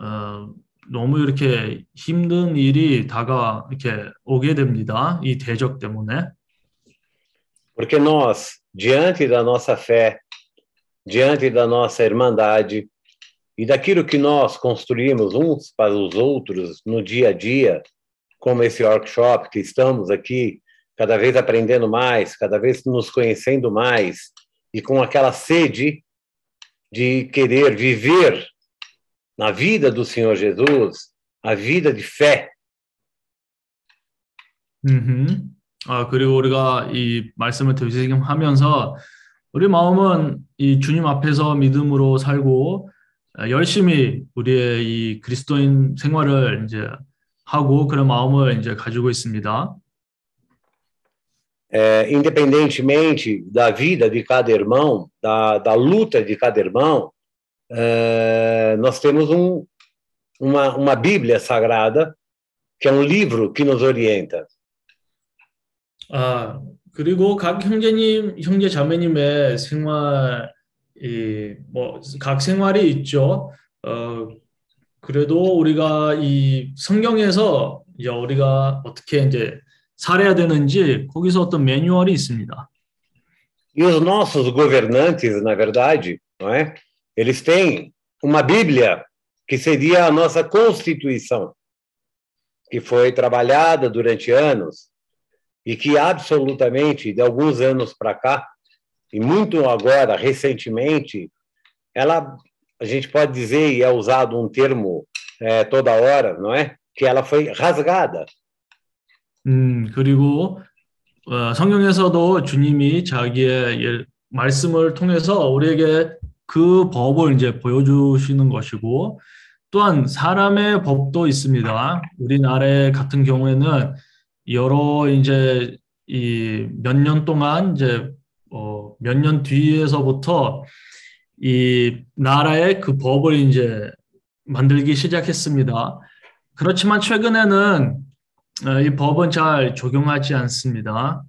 어, 0.00 0.48
너무 0.90 1.18
이렇게 1.20 1.84
힘든 1.94 2.56
일이 2.56 3.06
다가 3.06 3.66
이렇게 3.70 4.10
오게 4.24 4.54
됩니다. 4.54 5.20
이 5.22 5.38
대적 5.38 5.78
때문에. 5.78 6.30
Porque 7.74 7.96
nós, 7.96 8.58
diante 8.74 9.28
da 9.28 9.40
nossa 9.40 9.76
fé, 9.76 10.18
diante 11.06 11.48
da 11.48 11.64
nossa 11.64 12.02
irmandade 12.02 12.88
e 13.56 13.64
daquilo 13.64 14.04
que 14.04 14.18
nós 14.18 14.56
construímos 14.56 15.34
uns 15.34 15.72
para 15.76 15.94
os 15.94 16.14
outros 16.16 16.82
no 16.84 17.02
dia 17.02 17.28
a 17.28 17.32
dia, 17.32 17.82
como 18.38 18.64
esse 18.64 18.82
workshop 18.82 19.48
que 19.50 19.60
estamos 19.60 20.10
aqui, 20.10 20.60
cada 20.97 21.17
vez 21.17 21.35
aprendendo 21.35 21.89
mais, 21.89 22.35
cada 22.35 22.59
vez 22.59 22.83
nos 22.85 23.09
conhecendo 23.09 23.71
mais 23.71 24.31
e 24.73 24.81
com 24.81 25.01
aquela 25.01 25.31
sede 25.31 26.03
de 26.91 27.25
querer 27.25 27.75
viver 27.75 28.47
na 29.37 29.51
vida 29.51 29.91
do 29.91 30.05
Senhor 30.05 30.35
Jesus 30.35 31.11
a 31.43 31.55
vida 31.55 31.93
de 31.93 32.03
fé. 32.03 32.49
음흠. 34.87 35.53
아, 35.87 36.07
그리고 36.07 36.35
우리가 36.35 36.89
이 36.93 37.31
말씀을 37.35 37.75
되새김하면서 37.75 38.97
우리 39.53 39.67
마음은 39.67 40.39
이 40.57 40.79
주님 40.79 41.05
앞에서 41.05 41.55
믿음으로 41.55 42.17
살고 42.17 42.89
아, 43.35 43.49
열심히 43.49 44.23
우리의 44.35 44.85
이 44.85 45.21
그리스도인 45.21 45.95
생활을 45.97 46.65
이제 46.65 46.87
하고 47.45 47.87
그런 47.87 48.07
마음을 48.07 48.59
이제 48.59 48.75
가지고 48.75 49.09
있습니다. 49.09 49.75
é, 51.71 52.11
independentemente 52.11 53.43
da 53.47 53.71
vida 53.71 54.09
de 54.09 54.23
cada 54.23 54.51
irmão, 54.51 55.09
da, 55.21 55.57
da 55.57 55.73
luta 55.73 56.23
de 56.23 56.35
cada 56.35 56.59
irmão, 56.59 57.11
é, 57.71 58.75
nós 58.77 58.99
temos 58.99 59.29
um, 59.31 59.65
uma, 60.39 60.75
uma 60.75 60.95
Bíblia 60.95 61.39
sagrada, 61.39 62.15
que 62.79 62.87
é 62.87 62.91
um 62.91 63.01
livro 63.01 63.51
que 63.51 63.63
nos 63.63 63.81
orienta. 63.81 64.45
아, 66.11 66.61
그리고 66.91 67.35
각 67.35 67.63
형제님, 67.65 68.35
형제 68.43 68.69
자매님의 68.69 69.57
생활, 69.57 70.53
이, 71.01 71.55
뭐, 71.71 71.99
각 72.19 72.39
생활이 72.39 72.87
있죠. 72.91 73.51
어, 73.81 74.27
그래도 74.99 75.57
우리가 75.57 76.15
이 76.15 76.73
성경에서 76.77 77.83
이제 77.97 78.09
우리가 78.09 78.83
어떻게 78.85 79.23
이제 79.23 79.59
살아야 79.97 80.35
되는지 80.35 81.07
거기서 81.13 81.41
어떤 81.41 81.65
매뉴얼이 81.65 82.11
있습니다. 82.13 82.69
E 83.75 83.83
os 83.83 83.99
nossos 84.01 84.49
governantes, 84.51 85.41
na 85.41 85.55
verdade, 85.55 86.21
não 86.39 86.53
é? 86.53 86.75
eles 87.17 87.41
têm 87.41 87.91
uma 88.21 88.43
Bíblia 88.43 89.03
que 89.47 89.57
seria 89.57 90.05
a 90.05 90.11
nossa 90.11 90.43
Constituição. 90.43 91.53
que 92.73 92.81
foi 92.81 93.11
trabalhada 93.11 93.87
durante 93.87 94.31
anos 94.31 94.89
e 95.63 95.75
que 95.77 95.95
absolutamente, 95.95 97.13
de 97.13 97.21
alguns 97.21 97.61
anos 97.61 97.93
para 97.93 98.15
cá, 98.15 98.49
e 99.13 99.19
muito 99.19 99.69
agora, 99.69 100.15
recentemente, 100.17 101.31
ela, 101.93 102.35
a 102.81 102.85
gente 102.85 103.07
pode 103.09 103.31
dizer, 103.31 103.73
e 103.73 103.83
é 103.83 103.89
usado 103.91 104.41
um 104.41 104.49
termo 104.49 105.07
é, 105.39 105.63
toda 105.63 105.91
hora, 105.93 106.33
não 106.39 106.51
é? 106.51 106.75
Que 106.95 107.05
ela 107.05 107.23
foi 107.23 107.51
rasgada. 107.51 108.25
음, 109.48 109.90
그리고 109.94 110.60
어, 111.26 111.54
성경에서도 111.54 112.42
주님이 112.44 113.04
자기의 113.04 113.84
예- 113.84 114.04
말씀을 114.30 114.94
통해서 114.94 115.48
우리에게 115.48 116.10
그 116.46 116.90
법을 116.90 117.34
이제 117.34 117.58
보여주시는 117.60 118.48
것이고 118.50 119.20
또한 119.70 120.06
사람의 120.06 120.82
법도 120.82 121.26
있습니다. 121.26 122.02
우리나라 122.18 122.92
같은 122.92 123.24
경우에는 123.24 123.94
여러 124.52 125.08
이제 125.10 125.76
이 126.06 126.66
몇 126.82 126.94
년 126.96 127.24
동안 127.26 127.74
이제 127.76 128.10
어, 128.50 128.94
몇 129.00 129.14
년 129.18 129.42
뒤에서부터 129.42 130.64
이 131.42 131.98
나라의 132.16 132.80
그 132.80 132.96
법을 132.98 133.34
이제 133.34 133.90
만들기 134.46 134.94
시작했습니다. 134.94 136.00
그렇지만 136.56 137.00
최근에는 137.02 137.94
어, 137.94 138.07
이 138.83 138.95
법은 138.95 139.31
잘 139.31 139.75
적용하지 139.75 140.33
않습니다. 140.35 141.23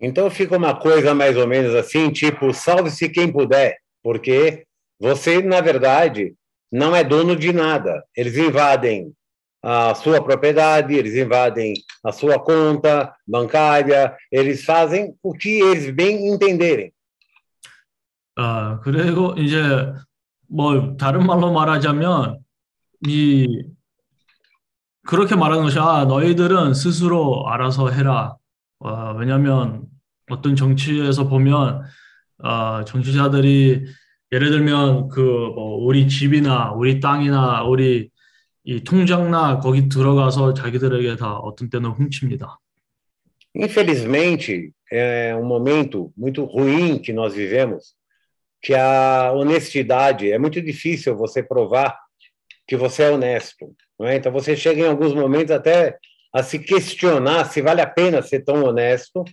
Então 0.00 0.28
fica 0.28 0.56
uma 0.56 0.74
coisa 0.74 1.14
mais 1.14 1.36
ou 1.36 1.46
menos 1.46 1.74
assim, 1.74 2.10
tipo, 2.10 2.52
salve-se 2.52 3.08
quem 3.08 3.32
puder, 3.32 3.78
porque 4.02 4.66
você, 5.00 5.40
na 5.40 5.60
verdade, 5.60 6.34
não 6.70 6.94
é 6.94 7.02
dono 7.04 7.36
de 7.36 7.52
nada. 7.52 8.04
Eles 8.16 8.36
invadem 8.36 9.14
a 9.62 9.94
sua 9.94 10.22
propriedade, 10.22 10.94
eles 10.94 11.14
invadem 11.14 11.74
a 12.04 12.12
sua 12.12 12.38
conta 12.38 13.14
bancária, 13.26 14.14
eles 14.30 14.64
fazem 14.64 15.16
o 15.22 15.32
que 15.32 15.60
eles 15.60 15.90
bem 15.90 16.28
entenderem. 16.28 16.92
아, 18.36 18.80
그리고 18.82 19.34
이제 19.38 19.62
뭐 20.48 20.96
다른 20.96 21.24
말로 21.24 21.52
말하자면 21.52 22.38
이 23.06 23.46
그렇게 25.09 25.35
말하는 25.35 25.63
것이 25.63 25.79
아, 25.79 26.05
너희들은 26.05 26.75
스스로 26.75 27.49
알아서 27.49 27.89
해라. 27.89 28.35
어, 28.77 29.15
왜냐하면 29.17 29.87
어떤 30.29 30.55
정치에서 30.55 31.27
보면 31.27 31.81
어, 32.43 32.85
정치자들이 32.85 33.87
예를 34.31 34.51
들면 34.51 35.07
그 35.07 35.19
뭐 35.19 35.83
우리 35.83 36.07
집이나 36.07 36.73
우리 36.73 36.99
땅이나 36.99 37.63
우리 37.63 38.11
이 38.63 38.83
통장나 38.83 39.59
거기 39.61 39.89
들어가서 39.89 40.53
자기들에게 40.53 41.15
다 41.15 41.37
어떤 41.37 41.71
때는 41.71 41.89
훔칩니다. 41.89 42.59
Infelizmente, 43.55 44.71
é 44.91 45.35
um 45.35 45.45
momento 45.45 46.13
muito 46.15 46.45
ruim 46.45 46.99
que 47.01 47.11
nós 47.11 47.33
vivemos, 47.33 47.95
que 48.61 48.75
a 48.75 49.31
honestidade 49.33 50.31
é 50.31 50.37
muito 50.37 50.61
difícil 50.61 51.17
você 51.17 51.41
provar 51.41 51.97
que 52.67 52.77
você 52.77 53.05
é 53.05 53.09
honesto. 53.09 53.73
Não 53.98 54.06
é? 54.06 54.16
Então 54.16 54.32
você 54.32 54.56
chega 54.56 54.82
em 54.82 54.88
alguns 54.88 55.14
momentos 55.14 55.50
até 55.50 55.98
a 56.32 56.42
se 56.42 56.58
questionar 56.58 57.44
se 57.46 57.62
vale 57.62 57.80
a 57.80 57.86
pena 57.86 58.20
ser 58.22 58.40
tão 58.44 58.64
honesto, 58.64 59.24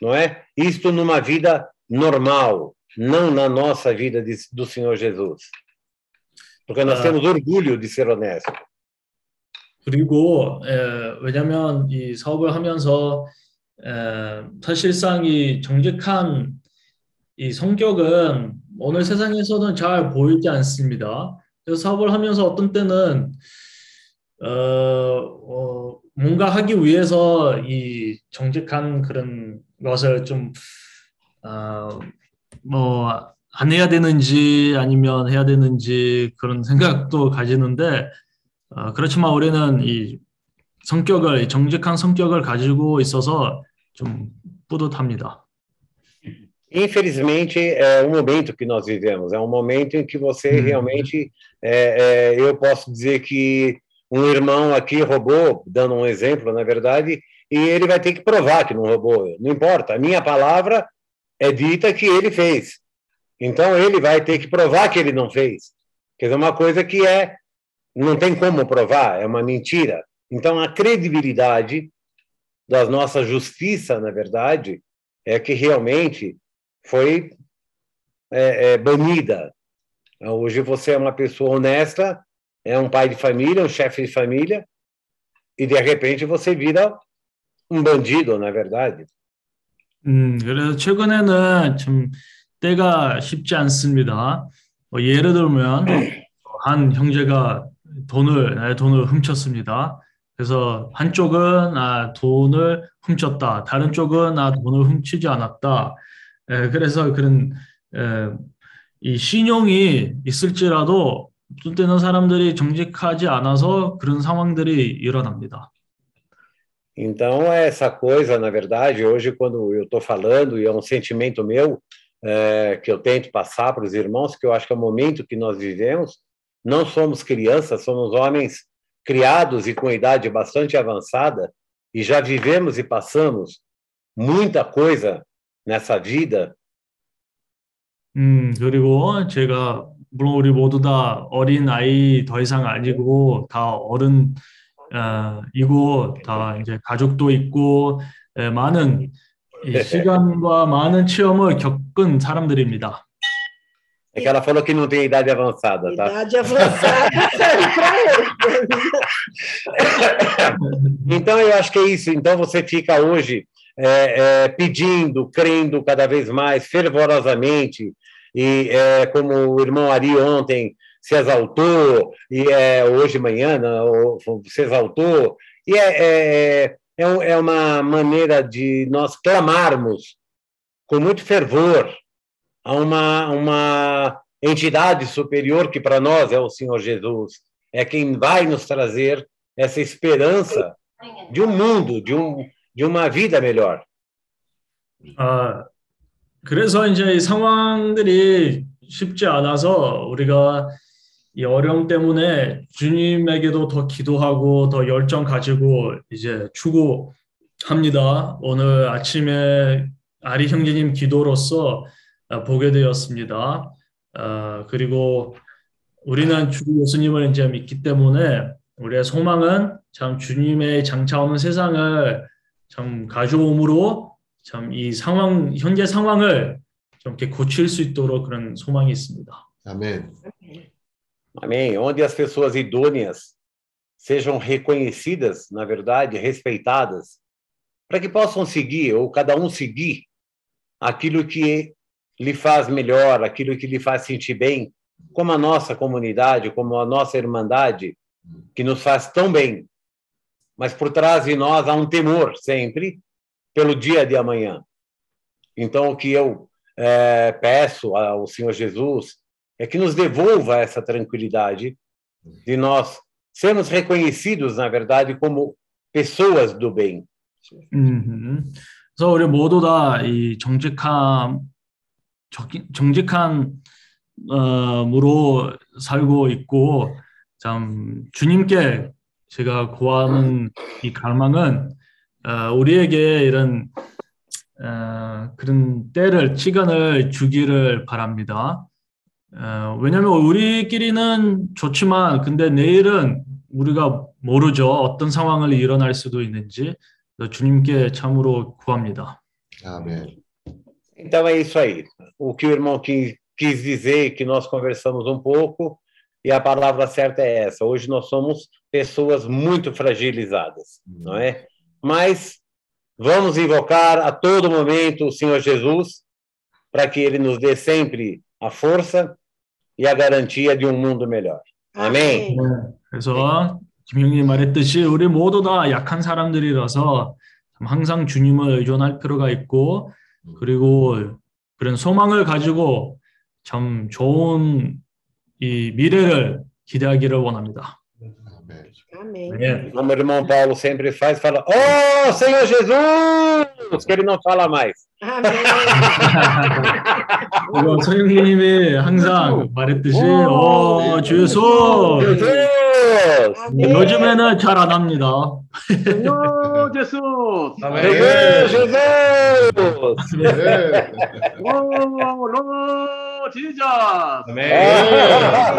não 0.00 0.14
é? 0.14 0.44
Isto 0.56 0.92
numa 0.92 1.20
vida 1.20 1.68
normal, 1.90 2.74
não 2.96 3.30
na 3.30 3.48
nossa 3.48 3.92
vida 3.94 4.22
de, 4.22 4.36
do 4.52 4.64
Senhor 4.66 4.96
Jesus. 4.96 5.42
Porque 6.66 6.84
nós 6.84 7.00
Ah. 7.00 7.02
temos 7.02 7.24
orgulho 7.24 7.76
de 7.78 7.88
ser 7.88 8.08
honesto. 8.08 8.52
그리고 9.84 10.60
에, 10.66 11.16
왜냐하면 11.22 11.88
이 11.90 12.14
사업을 12.14 12.54
하면서 12.54 13.26
에, 13.84 14.44
사실상 14.62 15.24
이 15.24 15.60
정직한 15.62 16.52
이 17.36 17.52
성격은 17.52 18.52
오늘 18.78 19.02
세상에서는 19.04 19.74
잘 19.76 20.10
보이지 20.10 20.48
않습니다. 20.48 21.36
그래서 21.64 21.82
사업을 21.82 22.12
하면서 22.12 22.44
어떤 22.44 22.72
때는 22.72 23.32
어, 24.43 24.49
어, 24.49 25.99
뭔가 26.15 26.49
하기 26.49 26.83
위해서 26.83 27.59
이 27.59 28.19
정직한 28.29 29.01
그런 29.01 29.61
것을 29.83 30.25
좀 30.25 30.51
어, 31.43 31.99
뭐, 32.61 33.33
안 33.53 33.71
해야 33.71 33.87
되는지 33.87 34.75
아니면 34.77 35.29
해야 35.29 35.45
되는지 35.45 36.31
그런 36.37 36.63
생각도 36.63 37.29
가지는데, 37.29 38.07
어, 38.69 38.93
그렇지만 38.93 39.31
우리는 39.31 39.81
이 39.83 40.17
성격을, 40.85 41.41
이 41.41 41.47
정직한 41.47 41.97
성격을 41.97 42.41
가지고 42.41 42.99
있어서 43.01 43.63
좀 43.93 44.29
뿌듯합니다. 44.67 45.45
Infelizmente, 46.75 47.59
é 47.59 48.01
um 48.01 48.09
momento 48.09 48.55
que 48.55 48.65
nós 48.65 48.87
vivemos, 48.87 49.31
é 49.31 49.39
um 49.39 49.47
momento 49.47 49.95
em 49.95 50.07
que 50.07 50.17
você 50.17 50.59
realmente, 50.59 51.31
é, 51.61 52.33
é, 52.33 52.39
eu 52.39 52.57
posso 52.57 52.91
dizer 52.91 53.19
que 53.19 53.77
um 54.15 54.27
irmão 54.27 54.75
aqui 54.75 55.01
roubou, 55.01 55.63
dando 55.65 55.95
um 55.95 56.05
exemplo, 56.05 56.53
na 56.53 56.63
verdade, 56.63 57.19
e 57.49 57.57
ele 57.57 57.87
vai 57.87 57.99
ter 57.99 58.13
que 58.13 58.21
provar 58.21 58.63
que 58.63 58.75
não 58.75 58.83
roubou. 58.83 59.35
Não 59.39 59.51
importa, 59.51 59.95
a 59.95 59.97
minha 59.97 60.21
palavra 60.21 60.87
é 61.39 61.51
dita 61.51 61.91
que 61.91 62.05
ele 62.05 62.29
fez. 62.29 62.79
Então, 63.41 63.75
ele 63.75 63.99
vai 63.99 64.23
ter 64.23 64.37
que 64.37 64.47
provar 64.47 64.87
que 64.89 64.99
ele 64.99 65.11
não 65.11 65.31
fez. 65.31 65.71
Quer 66.19 66.27
dizer, 66.27 66.35
uma 66.35 66.55
coisa 66.55 66.83
que 66.83 67.03
é, 67.05 67.35
não 67.95 68.15
tem 68.15 68.35
como 68.35 68.67
provar, 68.67 69.19
é 69.19 69.25
uma 69.25 69.41
mentira. 69.41 70.05
Então, 70.29 70.59
a 70.59 70.71
credibilidade 70.71 71.89
da 72.69 72.85
nossa 72.85 73.23
justiça, 73.23 73.99
na 73.99 74.11
verdade, 74.11 74.79
é 75.25 75.39
que 75.39 75.53
realmente 75.53 76.37
foi 76.85 77.31
é, 78.31 78.73
é, 78.73 78.77
banida. 78.77 79.51
Hoje 80.21 80.61
você 80.61 80.91
é 80.91 80.97
uma 80.97 81.11
pessoa 81.11 81.55
honesta, 81.55 82.23
é 82.65 82.77
um 82.79 82.89
pai 82.89 83.09
de 83.09 83.15
família, 83.15 83.63
um 83.63 83.69
chefe 83.69 84.05
de 84.05 84.11
família, 84.11 84.65
e 85.57 85.67
de 85.67 85.79
repente 85.81 86.25
você 86.25 86.55
vira 86.55 86.97
um 87.69 87.83
bandido, 87.83 88.37
na 88.37 88.51
verdade. 88.51 89.05
음, 90.05 90.37
그래서 90.39 90.75
최근에는 90.75 91.77
좀 91.77 92.11
때가 92.59 93.19
쉽지 93.21 93.55
않습니다. 93.55 94.47
뭐 94.89 95.01
예를 95.01 95.33
들면 95.33 95.85
한 96.65 96.93
형제가 96.93 97.65
돈을 98.07 98.55
나의 98.55 98.75
돈을 98.75 99.05
훔쳤습니다. 99.05 99.99
그래서 100.35 100.89
한쪽은 100.93 101.77
아 101.77 102.13
돈을 102.13 102.89
훔쳤다, 103.03 103.63
다른 103.65 103.91
쪽은 103.91 104.37
아 104.37 104.51
돈을 104.51 104.85
훔치지 104.85 105.27
않았다. 105.27 105.95
에, 106.49 106.69
그래서 106.69 107.13
그런 107.13 107.53
에, 107.95 108.29
이 109.01 109.17
신용이 109.17 110.13
있을지라도 110.25 111.29
어떤 111.62 111.74
때는 111.74 111.98
사람들이 111.98 112.54
정직하지 112.54 113.26
않아서 113.28 113.98
그런 113.98 114.20
상황들이 114.20 114.86
일어납니다. 114.86 115.70
Então, 117.00 117.52
essa 117.52 117.90
coisa, 117.90 118.38
na 118.38 118.50
verdade, 118.50 119.04
hoje, 119.04 119.30
quando 119.30 119.72
eu 119.72 119.84
estou 119.84 120.00
falando, 120.00 120.58
e 120.58 120.66
é 120.66 120.72
um 120.72 120.82
sentimento 120.82 121.44
meu, 121.44 121.80
é, 122.24 122.76
que 122.82 122.90
eu 122.90 122.98
tento 122.98 123.30
passar 123.30 123.72
para 123.72 123.84
os 123.84 123.94
irmãos, 123.94 124.34
que 124.34 124.44
eu 124.44 124.52
acho 124.52 124.66
que 124.66 124.72
é 124.72 124.76
o 124.76 124.78
momento 124.78 125.24
que 125.24 125.36
nós 125.36 125.58
vivemos, 125.58 126.18
não 126.64 126.84
somos 126.84 127.22
crianças, 127.22 127.84
somos 127.84 128.12
homens 128.12 128.66
criados 129.04 129.68
e 129.68 129.74
com 129.74 129.90
idade 129.90 130.28
bastante 130.28 130.76
avançada, 130.76 131.52
e 131.94 132.02
já 132.02 132.20
vivemos 132.20 132.78
e 132.78 132.82
passamos 132.82 133.60
muita 134.16 134.64
coisa 134.64 135.24
nessa 135.64 135.98
vida, 135.98 136.56
음, 138.16 138.52
그리고 138.58 139.28
제가, 139.28 139.86
물론 140.13 140.35
우리 140.35 140.51
모두 140.51 140.79
다 140.81 141.25
어린 141.31 141.67
아이 141.69 142.25
더 142.25 142.39
이상 142.39 142.65
아니고, 142.67 143.47
다 143.49 143.71
어른, 143.71 144.35
어, 144.93 145.41
이고, 145.53 146.17
다 146.23 146.57
이제 146.61 146.79
가족도 146.83 147.31
있고, 147.31 148.01
에, 148.37 148.49
많은 148.49 149.11
이 149.65 149.83
시간과 149.83 150.65
많은 150.65 151.07
체험을 151.07 151.57
겪은 151.57 152.19
사람들입니다. 152.19 153.05
é 154.15 154.21
que 154.21 154.27
ela 154.27 154.43
falou 154.43 154.63
que 154.63 154.73
não 154.75 154.87
tem 154.87 155.05
idade 155.05 155.31
avançada, 155.31 155.95
tá? 155.95 156.05
Idade 156.05 156.37
avançada. 156.37 157.09
Então, 161.09 161.39
eu 161.39 161.53
acho 161.55 161.71
que 161.71 161.79
é 161.79 161.87
isso. 161.87 162.11
Então, 162.11 162.37
você 162.37 162.61
fica 162.61 163.01
hoje 163.01 163.47
é, 163.77 164.43
é, 164.45 164.47
pedindo, 164.49 165.29
crendo 165.31 165.83
cada 165.83 166.07
vez 166.07 166.29
mais, 166.29 166.67
fervorosamente, 166.67 167.91
e 168.33 168.69
é, 168.69 169.05
como 169.07 169.33
o 169.33 169.61
irmão 169.61 169.91
Ari 169.91 170.15
ontem 170.17 170.75
se 171.01 171.15
exaltou, 171.15 172.13
e 172.31 172.49
é, 172.49 172.85
hoje 172.85 173.19
manhã 173.19 173.57
não, 173.59 174.17
se 174.45 174.61
exaltou, 174.61 175.37
e 175.67 175.77
é, 175.77 176.03
é, 176.63 176.77
é, 176.97 177.07
um- 177.07 177.21
é 177.21 177.37
uma 177.37 177.83
maneira 177.83 178.41
de 178.41 178.87
nós 178.89 179.15
clamarmos 179.17 180.17
com 180.87 180.99
muito 180.99 181.23
fervor 181.23 181.93
a 182.63 182.73
uma, 182.73 183.29
uma 183.29 184.21
entidade 184.41 185.05
superior 185.07 185.69
que 185.69 185.79
para 185.79 185.99
nós 185.99 186.31
é 186.31 186.39
o 186.39 186.49
Senhor 186.49 186.79
Jesus, 186.79 187.33
é 187.73 187.83
quem 187.83 188.17
vai 188.17 188.45
nos 188.45 188.65
trazer 188.65 189.27
essa 189.57 189.81
esperança 189.81 190.75
de 191.31 191.41
um 191.41 191.47
mundo, 191.47 192.01
de, 192.01 192.13
um, 192.13 192.47
de 192.73 192.85
uma 192.85 193.09
vida 193.09 193.41
melhor. 193.41 193.83
아, 195.17 195.67
그래서 196.45 196.87
이제 196.87 197.13
이 197.13 197.19
상황들이 197.19 198.65
쉽지 198.89 199.25
않아서 199.27 200.05
우리가 200.09 200.69
이 201.35 201.45
어려움 201.45 201.87
때문에 201.87 202.65
주님에게도 202.73 203.67
더 203.67 203.87
기도하고 203.87 204.69
더 204.69 204.87
열정 204.87 205.23
가지고 205.23 205.93
이제 206.11 206.47
추구합니다. 206.53 208.37
오늘 208.41 208.89
아침에 208.89 209.87
아리 210.21 210.47
형제님 210.47 210.93
기도로서 210.93 211.85
아, 212.29 212.43
보게 212.43 212.71
되었습니다. 212.71 213.73
아, 214.13 214.65
그리고 214.69 215.35
우리는 216.05 216.51
주 216.51 216.63
예수님을 216.81 217.29
이제 217.29 217.47
믿기 217.47 217.81
때문에 217.81 218.49
우리의 218.77 219.03
소망은 219.03 219.77
참 219.91 220.17
주님의 220.17 220.83
장차오는 220.83 221.37
세상을 221.37 222.27
참 222.69 223.07
가져옴으로 223.07 224.12
참 224.42 224.72
이 224.72 224.92
상황 224.92 225.54
현재 225.56 225.84
상황을 225.84 226.58
좀 227.00 227.12
이렇게 227.12 227.28
고칠 227.28 227.68
수 227.68 227.82
있도록 227.82 228.24
그런 228.24 228.56
소망이 228.56 228.90
있습니다. 228.92 229.50
아멘. 229.64 230.12
Amém. 231.40 231.76
Onde 231.76 232.02
as 232.02 232.14
pessoas 232.14 232.54
idôneas 232.56 233.36
sejam 233.96 234.38
reconhecidas, 234.38 235.50
na 235.50 235.64
verdade, 235.64 236.18
respeitadas, 236.18 237.20
para 237.88 238.00
que 238.00 238.08
possam 238.08 238.44
seguir, 238.44 238.94
ou 238.94 239.10
cada 239.10 239.36
um 239.36 239.48
seguir, 239.48 240.04
aquilo 240.80 241.26
que 241.26 241.74
lhe 242.18 242.34
faz 242.34 242.68
melhor, 242.68 243.22
aquilo 243.22 243.56
que 243.56 243.66
lhe 243.66 243.78
faz 243.78 244.02
sentir 244.02 244.34
bem, 244.34 244.72
como 245.12 245.32
a 245.32 245.38
nossa 245.38 245.76
comunidade, 245.76 246.50
como 246.50 246.76
a 246.80 246.86
nossa 246.86 247.16
irmandade, 247.16 247.96
que 248.54 248.64
nos 248.64 248.82
faz 248.82 249.12
tão 249.12 249.30
bem. 249.30 249.66
Mas 250.56 250.74
por 250.74 250.90
trás 250.90 251.24
de 251.24 251.36
nós 251.36 251.68
há 251.68 251.74
um 251.74 251.88
temor 251.88 252.36
sempre 252.36 252.98
pelo 253.54 253.74
dia 253.74 254.04
de 254.06 254.16
amanhã. 254.16 254.62
Então, 255.56 255.90
o 255.90 255.96
que 255.96 256.10
eu 256.12 256.48
eh, 256.78 257.32
peço 257.32 257.96
ao 257.96 258.26
Senhor 258.26 258.52
Jesus 258.52 259.16
é 259.58 259.66
que 259.66 259.78
nos 259.78 259.94
devolva 259.94 260.58
essa 260.58 260.80
tranquilidade 260.80 261.76
de 262.46 262.56
nós 262.56 262.98
sermos 263.32 263.68
reconhecidos, 263.68 264.56
na 264.56 264.68
verdade, 264.68 265.16
como 265.18 265.56
pessoas 265.92 266.52
do 266.54 266.70
bem. 266.72 267.04
음, 267.72 268.44
그래서 268.96 269.10
우리 269.10 269.26
모두 269.26 269.60
다 269.60 270.02
이 270.04 270.36
정직함, 270.38 271.40
적- 272.30 272.50
정직한 272.74 273.52
어, 274.30 274.84
무로 274.84 275.56
살고 275.80 276.28
있고 276.28 276.94
참 277.38 278.04
주님께 278.12 278.90
제가 279.28 279.70
구하는 279.70 280.50
이 280.82 280.92
갈망은 280.92 281.70
어, 281.70 281.76
우리에게 282.55 283.23
이런 283.23 283.69
어, 284.63 285.31
그런 285.35 285.91
때를 285.91 286.37
시간을 286.37 287.09
주기를 287.11 287.85
바랍니다. 287.85 288.65
어, 289.35 289.77
왜냐하면 289.81 290.11
우리끼리는 290.11 291.49
좋지만 291.55 292.21
근데 292.21 292.49
내일은 292.49 293.23
우리가 293.49 294.05
모르죠. 294.19 294.71
어떤 294.71 295.11
상황을 295.11 295.53
일어날 295.53 295.93
수도 295.93 296.21
있는지 296.21 296.75
주님께 297.29 297.91
참으로 297.91 298.55
구합니다. 298.57 299.21
아멘. 299.65 300.21
Então 300.97 301.27
é 301.27 301.39
isso 301.41 301.59
aí. 301.59 301.83
O 302.17 302.33
que 302.33 302.47
o 302.47 302.51
irmão 302.51 302.79
quis, 302.79 303.15
quis 303.37 303.61
dizer, 303.61 304.11
que 304.11 304.23
nós 304.23 304.47
conversamos 304.47 305.05
um 305.05 305.19
pouco, 305.19 305.79
e 306.23 306.31
a 306.31 306.39
palavra 306.39 306.87
certa 306.87 307.21
é 307.21 307.45
essa. 307.45 307.65
Hoje 307.65 307.89
nós 307.89 308.07
somos 308.07 308.47
pessoas 308.71 309.27
muito 309.27 309.73
fragilizadas, 309.73 310.79
não 310.87 311.17
é? 311.17 311.45
Mas 311.83 312.39
vamos 312.97 313.37
invocar 313.37 313.99
a 313.99 314.11
todo 314.11 314.49
momento 314.49 315.07
o 315.07 315.11
Senhor 315.11 315.41
Jesus, 315.41 316.03
para 316.71 316.87
que 316.87 317.01
ele 317.01 317.19
nos 317.19 317.37
dê 317.37 317.55
sempre 317.55 318.21
a 318.41 318.49
força 318.49 319.17
e 319.77 319.85
a 319.85 319.93
garantia 319.93 320.55
de 320.55 320.65
um 320.65 320.77
mundo 320.77 321.07
melhor. 321.07 321.41
Amém? 321.75 322.35
네, 322.35 322.43
그래서 322.89 323.59
김영님 323.85 324.25
말했듯이 324.25 324.83
우리 324.83 325.07
모두 325.07 325.41
다 325.41 325.69
약한 325.69 326.01
사람들이라서 326.01 327.15
참 327.57 327.67
항상 327.67 328.07
주님을 328.07 328.59
의존할 328.59 328.99
필요가 328.99 329.29
있고 329.29 329.91
그리고 330.39 331.17
그런 331.57 331.75
소망을 331.75 332.23
가지고 332.23 332.99
참 333.43 333.89
좋은 333.89 334.77
이 335.39 335.71
미래를 335.75 336.43
기대하기를 336.65 337.17
원합니다. 337.17 337.82
Amém. 339.02 339.30
네. 339.32 339.70
Como 339.70 339.90
o 339.90 339.92
irmão 339.92 340.26
Paulo 340.26 340.54
sempre 340.56 340.92
faz, 340.92 341.18
fala: 341.18 341.44
Oh, 341.46 342.12
Senhor 342.12 342.46
Jesus! 342.46 343.84
Que 343.86 343.92
ele 343.92 344.02
não 344.02 344.18
fala 344.22 344.48
mais. 344.48 344.72
그리고 347.52 347.80
소영님이 347.82 348.74
항상 348.74 349.48
말했듯이 349.54 350.00
어, 350.02 351.00
주 351.02 351.22
예수 351.22 351.40
요즘에는 353.58 354.38
잘 354.38 354.58
안 354.58 354.70
합니다. 354.72 355.06
Senhor 355.68 356.72
Jesus! 356.72 357.54
Jesus! 358.50 358.66
Jesus! 360.10 360.90
Oh, 361.44 363.01
Lord 363.22 363.32
Jesus! 363.32 364.24
Amém. 364.28 364.52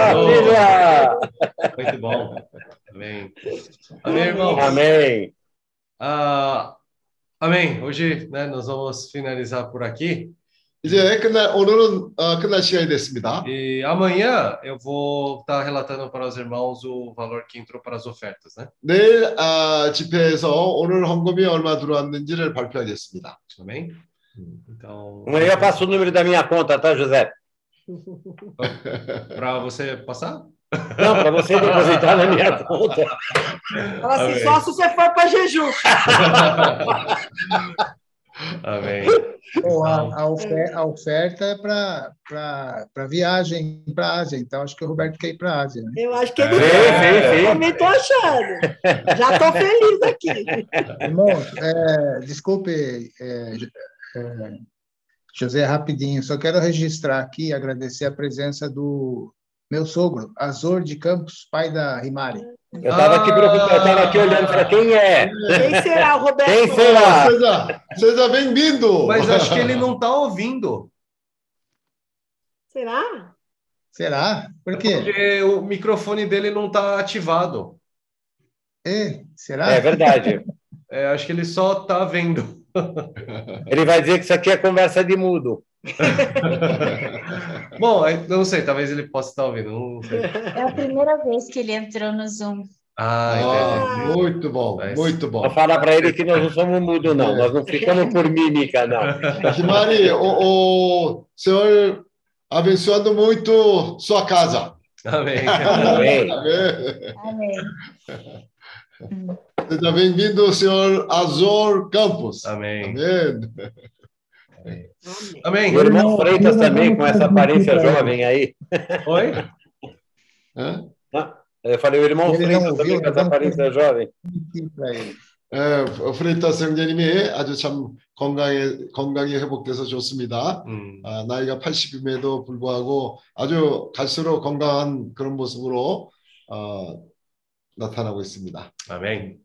Aleluia! 0.03 1.17
Muito 1.77 1.97
bom. 1.99 2.35
Amém. 2.93 3.33
Amém, 4.03 4.23
irmão. 4.23 4.59
Amém. 4.59 5.33
Ah, 5.99 6.75
amém. 7.39 7.81
Hoje, 7.81 8.27
né, 8.29 8.45
nós 8.47 8.67
vamos 8.67 9.09
finalizar 9.11 9.71
por 9.71 9.83
aqui. 9.83 10.33
이제 10.81 11.19
끝날 11.19 11.53
오늘은 11.55 12.13
어, 12.15 12.39
끝날 12.39 12.61
시간이 12.61 12.87
됐습니다. 12.87 13.43
E 13.45 13.83
amanhã 13.83 14.57
eu 14.63 14.77
vou 14.79 15.41
estar 15.41 15.61
relatando 15.61 16.09
para 16.09 16.25
os 16.25 16.37
irmãos 16.37 16.85
o 16.85 17.13
valor 17.13 17.45
que 17.49 17.59
entrou 17.59 17.81
para 17.81 17.97
as 17.97 18.05
ofertas, 18.05 18.55
né? 18.57 18.69
내일 18.81 19.35
아, 19.37 19.91
집회에서 19.93 20.71
오늘 20.75 21.05
헌금이 21.05 21.43
얼마 21.45 21.77
들어왔는지를 21.77 22.53
발표하겠습니다. 22.53 23.37
Amém? 23.59 23.91
Então, 24.69 25.25
Amanhã 25.27 25.51
eu 25.51 25.57
passo 25.59 25.83
o 25.83 25.87
número 25.87 26.13
da 26.13 26.23
minha 26.23 26.41
conta, 26.47 26.79
tá, 26.79 26.95
José? 26.95 27.29
Para 29.36 29.58
você 29.60 29.96
passar? 29.98 30.42
Não, 30.98 31.14
para 31.14 31.30
você 31.30 31.58
depositar 31.60 32.16
na 32.16 32.26
minha 32.26 32.52
conta. 32.64 33.06
Fala 34.00 34.14
assim, 34.14 34.32
Amém. 34.32 34.42
só 34.42 34.60
se 34.60 34.66
você 34.66 34.88
for 34.90 35.14
para 35.14 35.28
jejum. 35.28 35.70
Amém. 38.64 39.06
Ou 39.62 39.84
a, 39.86 40.20
a, 40.20 40.26
ofer- 40.28 40.76
a 40.76 40.84
oferta 40.84 41.44
é 41.44 41.54
para 41.56 43.06
viagem 43.08 43.84
para 43.94 44.06
a 44.08 44.20
Ásia, 44.20 44.36
então 44.36 44.62
acho 44.62 44.74
que 44.74 44.84
o 44.84 44.88
Roberto 44.88 45.16
quer 45.18 45.28
ir 45.28 45.38
para 45.38 45.52
a 45.52 45.62
Ásia. 45.62 45.82
Né? 45.82 45.90
Eu 45.96 46.12
acho 46.14 46.32
que 46.32 46.42
ele 46.42 46.54
sim. 46.56 46.60
Eu 47.44 47.52
também 47.52 47.72
tô 47.76 47.84
achando. 47.84 49.16
Já 49.16 49.38
tô 49.38 49.52
feliz 49.52 50.02
aqui. 50.02 50.66
Irmãos, 51.00 51.46
é, 51.58 52.20
desculpe, 52.26 53.12
é, 53.20 53.54
é, 54.16 54.50
José, 55.36 55.64
rapidinho, 55.64 56.22
só 56.22 56.38
quero 56.38 56.60
registrar 56.60 57.18
aqui 57.18 57.48
e 57.48 57.52
agradecer 57.52 58.04
a 58.04 58.12
presença 58.12 58.70
do 58.70 59.34
meu 59.68 59.84
sogro, 59.84 60.32
Azor 60.38 60.84
de 60.84 60.94
Campos, 60.94 61.48
pai 61.50 61.72
da 61.72 61.98
Rimari. 62.00 62.40
Eu 62.72 62.90
estava 62.90 63.16
aqui, 63.16 63.30
estava 63.30 64.02
aqui 64.04 64.18
olhando 64.18 64.46
para 64.46 64.64
quem 64.64 64.92
é. 64.92 65.26
Quem 65.26 65.82
será, 65.82 66.14
Roberto? 66.14 66.48
Quem 66.48 66.72
será? 66.72 67.26
Seja, 67.28 67.82
seja 67.96 68.28
bem-vindo. 68.28 69.08
Mas 69.08 69.28
acho 69.28 69.52
que 69.52 69.58
ele 69.58 69.74
não 69.74 69.94
está 69.94 70.14
ouvindo. 70.14 70.88
Será? 72.68 73.34
Será? 73.90 74.50
Por 74.64 74.78
quê? 74.78 74.96
Porque 75.02 75.42
o 75.42 75.62
microfone 75.62 76.26
dele 76.26 76.50
não 76.50 76.68
está 76.68 77.00
ativado. 77.00 77.76
É, 78.86 79.24
será? 79.34 79.72
É 79.72 79.80
verdade. 79.80 80.44
É, 80.90 81.06
acho 81.06 81.26
que 81.26 81.32
ele 81.32 81.44
só 81.44 81.82
está 81.82 82.04
vendo. 82.04 82.63
Ele 83.66 83.84
vai 83.84 84.00
dizer 84.00 84.18
que 84.18 84.24
isso 84.24 84.34
aqui 84.34 84.50
é 84.50 84.56
conversa 84.56 85.04
de 85.04 85.16
mudo. 85.16 85.62
Bom, 87.78 88.06
eu 88.08 88.28
não 88.28 88.44
sei, 88.44 88.62
talvez 88.62 88.90
ele 88.90 89.04
possa 89.08 89.30
estar 89.30 89.44
ouvindo. 89.44 89.70
Não 89.70 90.02
sei. 90.02 90.20
É 90.20 90.62
a 90.62 90.72
primeira 90.72 91.22
vez 91.24 91.46
que 91.46 91.60
ele 91.60 91.72
entrou 91.72 92.12
no 92.12 92.26
Zoom. 92.28 92.62
Ah, 92.96 93.96
entendi. 94.06 94.16
muito 94.18 94.50
bom, 94.50 94.76
Mas- 94.76 94.96
muito 94.96 95.28
bom. 95.28 95.40
Vou 95.42 95.50
falar 95.50 95.80
para 95.80 95.96
ele 95.96 96.12
que 96.12 96.24
nós 96.24 96.40
não 96.40 96.50
somos 96.50 96.80
mudo, 96.80 97.12
não. 97.12 97.36
Nós 97.36 97.52
não 97.52 97.64
ficamos 97.66 98.12
por 98.12 98.28
mímica, 98.30 98.86
não. 98.86 99.00
Kimari, 99.52 100.12
o, 100.12 100.22
o 100.22 101.24
senhor 101.36 102.04
abençoando 102.48 103.12
muito 103.12 103.98
sua 103.98 104.24
casa. 104.26 104.74
Amém. 105.04 105.38
Amém. 105.46 106.30
Amém. 106.30 107.14
Amém. 107.24 107.56
Seja 109.68 109.92
bem-vindo, 109.92 110.52
senhor 110.52 111.06
Azor 111.10 111.90
Campos. 111.90 112.44
Amém. 112.44 112.94
Amém. 114.64 114.90
Amém. 115.44 115.76
O 115.76 115.80
irmão 115.80 116.16
Freitas 116.16 116.56
também, 116.56 116.96
com 116.96 117.04
essa 117.04 117.24
aparência 117.26 117.78
jovem 117.80 118.24
aí. 118.24 118.54
Oi? 119.06 119.32
Hã? 120.56 120.88
Ah, 121.14 121.34
Eu 121.62 121.78
falei, 121.78 122.00
o 122.00 122.04
irmão 122.04 122.34
Ele 122.34 122.44
Freitas 122.44 122.76
também 122.76 123.00
com 123.00 123.08
essa 123.08 123.22
aparência 123.22 123.70
jovem. 123.72 124.08
예, 125.54 125.84
프레이타스 126.18 126.64
형제님이 126.64 127.30
아주 127.30 127.54
참 127.56 127.96
건강에 128.16 128.88
건강이 128.92 129.36
회복돼서 129.36 129.84
좋습니다. 129.84 130.64
음. 130.66 131.00
아, 131.04 131.24
나이가 131.28 131.60
80임에도 131.60 132.44
불구하고 132.44 133.20
아주 133.36 133.92
갈수록 133.94 134.40
건강한 134.40 135.14
그런 135.14 135.36
모습으로 135.36 136.10
어, 136.48 136.96
나타나고 137.76 138.20
있습니다. 138.20 138.72
Amém. 138.90 139.38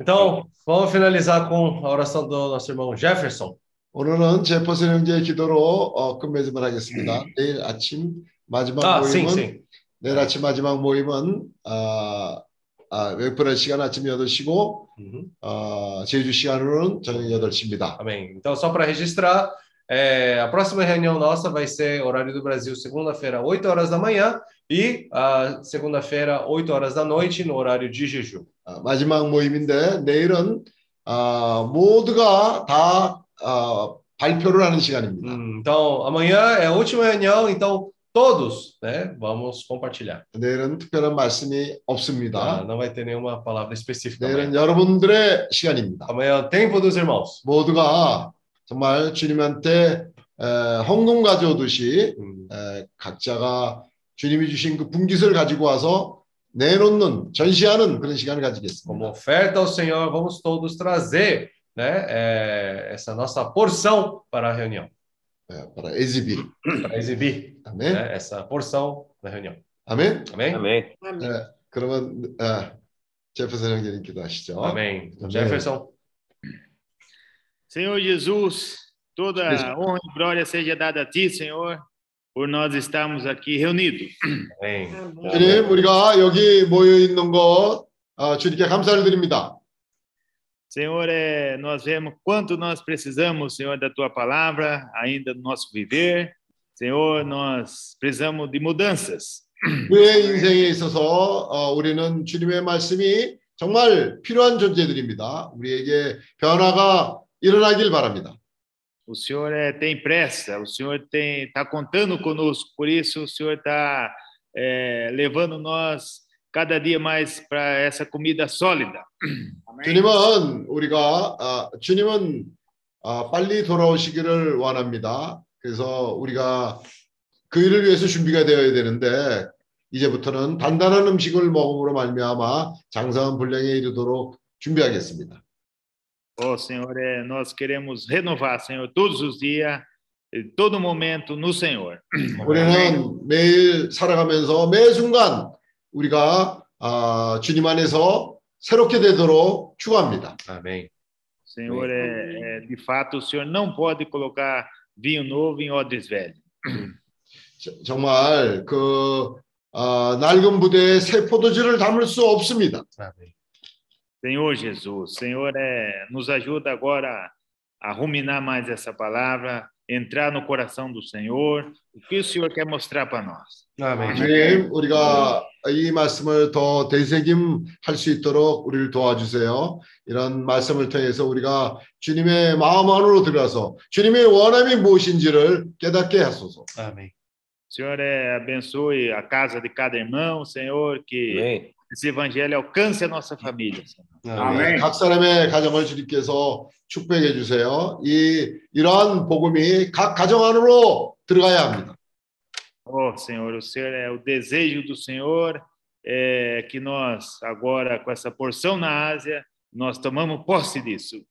Então, 0.00 0.44
vamos 0.66 0.90
finalizar 0.90 1.48
com 1.48 1.86
a 1.86 1.90
oração 1.90 2.26
do 2.26 2.48
nosso 2.48 2.70
irmão 2.70 2.96
Jefferson. 2.96 3.56
오늘은 3.92 4.42
제퍼슨 4.42 4.88
형제의 4.88 5.22
기도로 5.22 5.56
어, 5.56 6.18
끝맺음을 6.18 6.62
하겠습니다. 6.62 7.24
내일 7.36 7.62
아침 7.62 8.24
마지막 8.46 8.84
아, 8.84 9.00
모임은 9.00 9.10
sim, 9.10 9.28
sim. 9.28 9.60
내일 10.00 10.18
아침 10.18 10.42
마지막 10.42 10.80
모임은 10.80 11.44
아, 11.64 12.42
아, 12.90 13.08
웨프럴 13.16 13.56
시간 13.56 13.80
아침 13.80 14.04
8시고 14.04 14.84
Uhum. 14.96 15.24
어, 15.40 16.04
제주 16.06 16.32
시간으로는 16.32 17.02
저녁 17.02 17.22
8시입니다. 17.22 17.98
Amém. 18.00 18.36
Então, 18.36 18.54
só 18.54 18.70
para 18.70 18.84
registrar, 18.84 19.50
é, 19.89 20.39
a 20.39 20.47
próxima 20.47 20.83
reunião 20.83 21.17
nossa 21.17 21.49
vai 21.49 21.65
ser 21.67 22.01
horário 22.03 22.31
do 22.33 22.43
Brasil, 22.43 22.75
segunda-feira, 22.75 23.41
8 23.41 23.67
horas 23.67 23.89
da 23.89 23.97
manhã, 23.97 24.39
e 24.69 25.07
a 25.11 25.63
segunda-feira, 25.63 26.45
8 26.47 26.71
horas 26.71 26.93
da 26.93 27.03
noite, 27.03 27.43
no 27.43 27.55
horário 27.55 27.89
de 27.89 28.05
jejum. 28.05 28.45
아, 28.65 28.79
마지막 28.83 29.27
모임인데 29.29 30.01
내일은 30.05 30.63
아, 31.05 31.67
모두가 31.73 32.65
다 32.67 33.23
아, 33.41 33.89
발표를 34.19 34.61
하는 34.63 34.79
시간입니다. 34.79 35.27
Hum, 35.27 35.57
então, 35.59 36.05
amanhã 36.05 36.37
é 36.59 36.67
a 36.67 36.71
última 36.73 37.05
reunião, 37.05 37.49
então 37.49 37.89
todos, 38.13 38.77
né, 38.83 39.15
vamos 39.19 39.65
compartilhar. 39.67 40.23
내일은 40.37 40.77
특별한 40.77 41.15
말씀이 41.15 41.71
Ah, 41.71 41.77
없습니다. 41.87 42.63
não 42.67 42.77
vai 42.77 42.91
ter 42.93 43.05
nenhuma 43.05 43.41
palavra 43.43 43.73
específica. 43.73 44.27
내일은 44.27 44.49
Amanhã, 44.49 44.61
여러분들의 44.61 45.47
시간입니다. 45.51 46.05
amanhã 46.09 46.31
é 46.31 46.35
o 46.35 46.49
tempo 46.49 46.79
dos 46.79 46.95
irmãos. 46.95 47.41
모두가 47.43 48.31
정말 48.66 49.12
주님한테 49.14 50.06
에, 50.40 50.44
헌금 50.88 51.22
가져오듯이 51.22 52.16
각자가 52.96 53.82
주님이 54.16 54.48
주신 54.48 54.76
그 54.76 54.90
분깃을 54.90 55.32
가지고 55.32 55.66
와서 55.66 56.22
내놓는 56.52 57.32
전시하는 57.32 58.00
그런 58.00 58.16
시간을 58.16 58.42
가지겠습니다. 58.42 58.86
Como 58.86 59.08
oferta 59.08 59.58
ao 59.60 59.66
Senhor, 59.66 60.10
vamos 60.12 60.40
todos 60.40 60.76
trazer, 60.76 61.50
né, 61.76 62.06
é, 62.08 62.90
essa 62.92 63.14
nossa 63.14 63.44
porção 63.44 64.22
para 64.30 64.50
a 64.50 64.52
reunião, 64.52 64.88
에, 65.50 65.66
para 65.74 65.98
exibir. 65.98 66.38
para 66.82 66.96
exibir 66.96 67.56
아멘. 67.64 67.92
né, 67.92 68.14
essa 68.14 68.42
porção 68.44 69.06
na 69.22 69.30
reunião. 69.30 69.56
아멘. 69.86 70.24
Amém? 70.32 70.54
Amém. 70.54 70.94
네, 71.18 71.46
그러면 71.70 72.34
아, 72.38 72.72
제프슨 73.34 73.70
형제님 73.70 74.02
기도하시죠. 74.02 74.62
Amém. 74.64 75.10
Amém. 75.20 75.30
Jefferson. 75.30 75.88
Senhor 77.73 77.99
Jesus, 77.99 78.77
toda 79.15 79.47
Cristo. 79.47 79.67
honra 79.77 79.99
e 80.03 80.13
glória 80.13 80.45
seja 80.45 80.75
dada 80.75 81.01
a 81.01 81.05
Ti, 81.05 81.29
Senhor, 81.29 81.79
por 82.33 82.47
nós 82.47 82.73
estarmos 82.73 83.25
aqui 83.25 83.57
reunidos. 83.57 84.11
Amém. 84.61 84.89
주님, 85.31 85.69
우리가 85.69 86.17
여기 86.19 86.63
모여 86.65 86.97
있는 86.97 87.31
것 87.31 87.87
아, 88.17 88.37
주님께 88.37 88.65
감사를 88.67 89.03
드립니다. 89.03 89.55
Senhor, 90.69 91.09
é, 91.09 91.57
nós 91.57 91.83
vemos 91.83 92.13
quanto 92.23 92.55
nós 92.55 92.79
precisamos, 92.81 93.55
Senhor, 93.55 93.77
da 93.79 93.89
Tua 93.89 94.09
palavra, 94.09 94.87
ainda 94.93 95.33
no 95.33 95.41
nosso 95.41 95.71
viver. 95.73 96.31
Senhor, 96.75 97.25
nós 97.25 97.95
precisamos 97.99 98.49
de 98.51 98.59
mudanças. 98.59 99.43
우리의 99.89 100.25
인생에 100.25 100.69
있어서 100.69 100.99
어, 101.01 101.73
우리는 101.73 102.23
주님의 102.23 102.61
말씀이 102.61 103.37
정말 103.57 104.21
필요한 104.21 104.57
존재들입니다. 104.57 105.51
우리에게 105.55 106.17
변화가 106.37 107.19
일어나길 107.44 107.90
바랍니다. 107.90 108.34
O 109.06 109.14
Senhor 109.14 109.52
é, 109.52 109.70
tem 109.70 110.02
pressa, 110.02 110.58
o 110.58 110.66
Senhor 110.66 111.06
está 111.12 111.62
contando 111.66 112.18
conosco, 112.18 112.70
por 112.74 112.88
isso 112.88 113.24
o 113.24 113.28
Senhor 113.28 113.58
está 113.58 114.10
é, 114.56 115.10
levando 115.12 115.58
nós 115.58 116.22
cada 116.50 116.78
dia 116.78 116.98
mais 116.98 117.44
para 117.46 117.80
essa 117.80 118.06
comida 118.06 118.48
sólida. 118.48 119.04
주님은 119.84 120.66
우리가 120.68 121.36
아, 121.38 121.70
주님은 121.80 122.46
아, 123.02 123.30
빨리 123.30 123.64
돌아오시기를 123.64 124.56
원합니다. 124.56 125.42
그래서 125.58 126.14
우리가 126.14 126.80
그 127.50 127.60
일을 127.60 127.84
위해서 127.84 128.06
준비가 128.06 128.46
되어야 128.46 128.72
되는데 128.72 129.48
이제부터는 129.90 130.56
단단한 130.56 131.06
음식을 131.08 131.50
먹음으로 131.50 131.92
말미암아 131.92 132.72
장사한 132.90 133.36
분량에 133.36 133.68
이르도록 133.68 134.38
준비하겠습니다. 134.60 135.43
Oh, 136.36 136.56
Senhor, 136.58 136.96
é, 136.98 137.22
nós 137.22 137.52
queremos 137.52 138.08
renovar, 138.08 138.58
Senhor, 138.60 138.88
todos 138.92 139.20
os 139.20 139.38
dias, 139.38 139.80
todo 140.56 140.80
momento 140.80 141.36
no 141.36 141.52
Senhor. 141.52 142.00
우리는 142.46 143.20
매일 143.26 143.92
살아가면서 143.92 144.68
매 144.68 144.90
순간 144.92 145.52
우리가 145.92 146.62
아, 146.80 147.40
주님 147.42 147.64
안에서 147.66 148.36
새롭게 148.58 148.98
되도록 149.00 149.76
추구합니다. 149.78 150.36
Amém. 150.48 150.88
Senhor, 151.46 151.88
é, 151.88 152.56
é, 152.56 152.60
de 152.66 152.76
fato, 152.82 153.18
o 153.18 153.22
Senhor 153.22 153.46
não 153.46 153.72
pode 153.76 154.04
colocar 154.06 154.68
vinho 154.96 155.22
novo 155.22 155.62
em 155.62 155.70
odres 155.70 156.08
velhos. 156.08 156.36
저- 157.60 157.80
정말 157.84 158.64
그 158.64 159.36
아, 159.72 160.18
낡은 160.20 160.58
부대에 160.60 160.98
새 160.98 161.26
포도주를 161.26 161.78
담을 161.78 162.06
수 162.08 162.24
없습니다. 162.26 162.82
Amém. 162.98 163.33
Senhor 164.23 164.55
Jesus, 164.55 165.15
Senhor, 165.15 165.53
é, 165.55 166.07
nos 166.09 166.29
ajuda 166.29 166.71
agora 166.71 167.31
a 167.81 167.93
ruminar 167.93 168.41
mais 168.41 168.67
essa 168.67 168.93
palavra, 168.93 169.69
entrar 169.87 170.31
no 170.31 170.45
coração 170.45 170.91
do 170.91 171.01
Senhor, 171.01 171.71
o 171.93 171.99
que 172.07 172.19
o 172.19 172.23
Senhor 172.23 172.53
quer 172.53 172.65
mostrar 172.65 173.05
para 173.05 173.23
nós. 173.23 173.69
Amém. 173.81 174.13
주님, 174.15 174.69
우리가 174.71 175.47
이 175.69 175.91
말씀을 175.91 176.51
더 176.51 176.89
되새김할 176.89 177.95
수 177.95 178.11
있도록 178.11 178.67
우리를 178.67 178.91
도와주세요. 178.91 179.79
이런 180.05 180.45
말씀을 180.45 180.89
통해서 180.89 181.25
우리가 181.25 181.77
주님의 182.01 182.57
마음 182.57 182.89
안으로 182.89 183.23
들어가서 183.23 183.77
주님의 183.89 184.25
원함이 184.25 184.75
무엇인지를 184.77 185.65
깨닫게 185.79 186.19
하소서. 186.19 186.65
Amém. 186.77 187.11
Senhor, 187.69 187.99
é, 187.99 188.35
abençoe 188.35 189.11
a 189.13 189.21
casa 189.21 189.61
de 189.61 189.69
cada 189.69 189.95
irmão, 189.95 190.43
Senhor, 190.43 191.03
que 191.05 191.37
Amém. 191.37 191.73
Esse 191.94 192.08
evangelho 192.08 192.56
alcance 192.56 193.04
a 193.04 193.08
nossa 193.08 193.36
família. 193.36 193.82
Amém. 194.26 194.78
각 194.80 194.94
사람의 194.94 195.50
가정을 195.50 195.86
주님께서 195.86 196.68
축복해 196.88 197.32
주세요. 197.34 198.00
이 198.04 198.52
이러한 198.72 199.28
복음이 199.28 199.92
각 199.92 200.14
가정 200.14 200.44
안으로 200.44 201.14
들어가야 201.26 201.72
합니다. 201.72 201.94
Oh, 202.86 203.16
Senhor, 203.16 203.54
o 203.54 203.62
Senhor 203.62 203.94
é 203.94 204.10
o 204.10 204.18
desejo 204.18 204.82
do 204.86 204.94
Senhor 204.94 205.62
é 206.04 206.66
que 206.70 206.78
nós 206.80 207.42
agora 207.42 207.98
com 208.04 208.10
essa 208.10 208.30
porção 208.30 208.76
na 208.76 209.08
Ásia 209.08 209.42
nós 209.72 209.98
tomamos 209.98 210.44
posse 210.44 210.82
disso. 210.82 211.22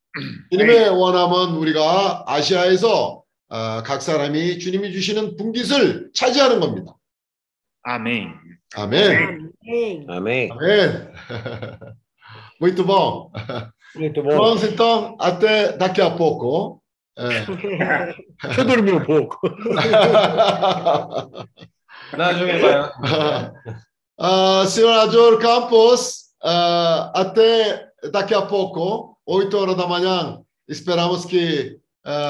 주님의 0.51 0.89
원함은 0.89 1.57
우리가 1.57 2.23
아시아에서 2.27 3.23
어, 3.49 3.83
각 3.83 4.01
사람이 4.01 4.59
주님이 4.59 4.91
주시는 4.93 5.35
분깃을 5.37 6.11
차지하는 6.13 6.59
겁니다. 6.59 6.95
Amém. 7.85 8.33
아멘. 8.75 9.42
Amém. 9.63 10.05
Amém. 10.07 10.51
Amém. 10.51 10.89
Muito 12.59 12.83
bom. 12.83 13.31
Muito 13.95 14.21
bom. 14.21 14.35
Vamos 14.37 14.63
então 14.63 15.15
até 15.19 15.71
daqui 15.77 16.01
a 16.01 16.11
pouco. 16.11 16.81
É. 17.17 17.45
Eu 18.57 18.65
dormir 18.65 18.93
um 18.93 19.05
pouco. 19.05 19.39
Não, 22.17 22.33
Juninho, 22.33 22.61
vai. 22.61 22.81
Né? 22.81 22.91
Ah, 24.19 24.61
uh, 24.63 24.67
senhora 24.67 25.39
Campos, 25.39 26.25
uh, 26.43 27.11
até 27.15 27.87
daqui 28.11 28.33
a 28.33 28.41
pouco, 28.41 29.17
8 29.25 29.57
horas 29.57 29.77
da 29.77 29.87
manhã. 29.87 30.39
Esperamos 30.67 31.25
que 31.25 31.79
ah, 32.05 32.21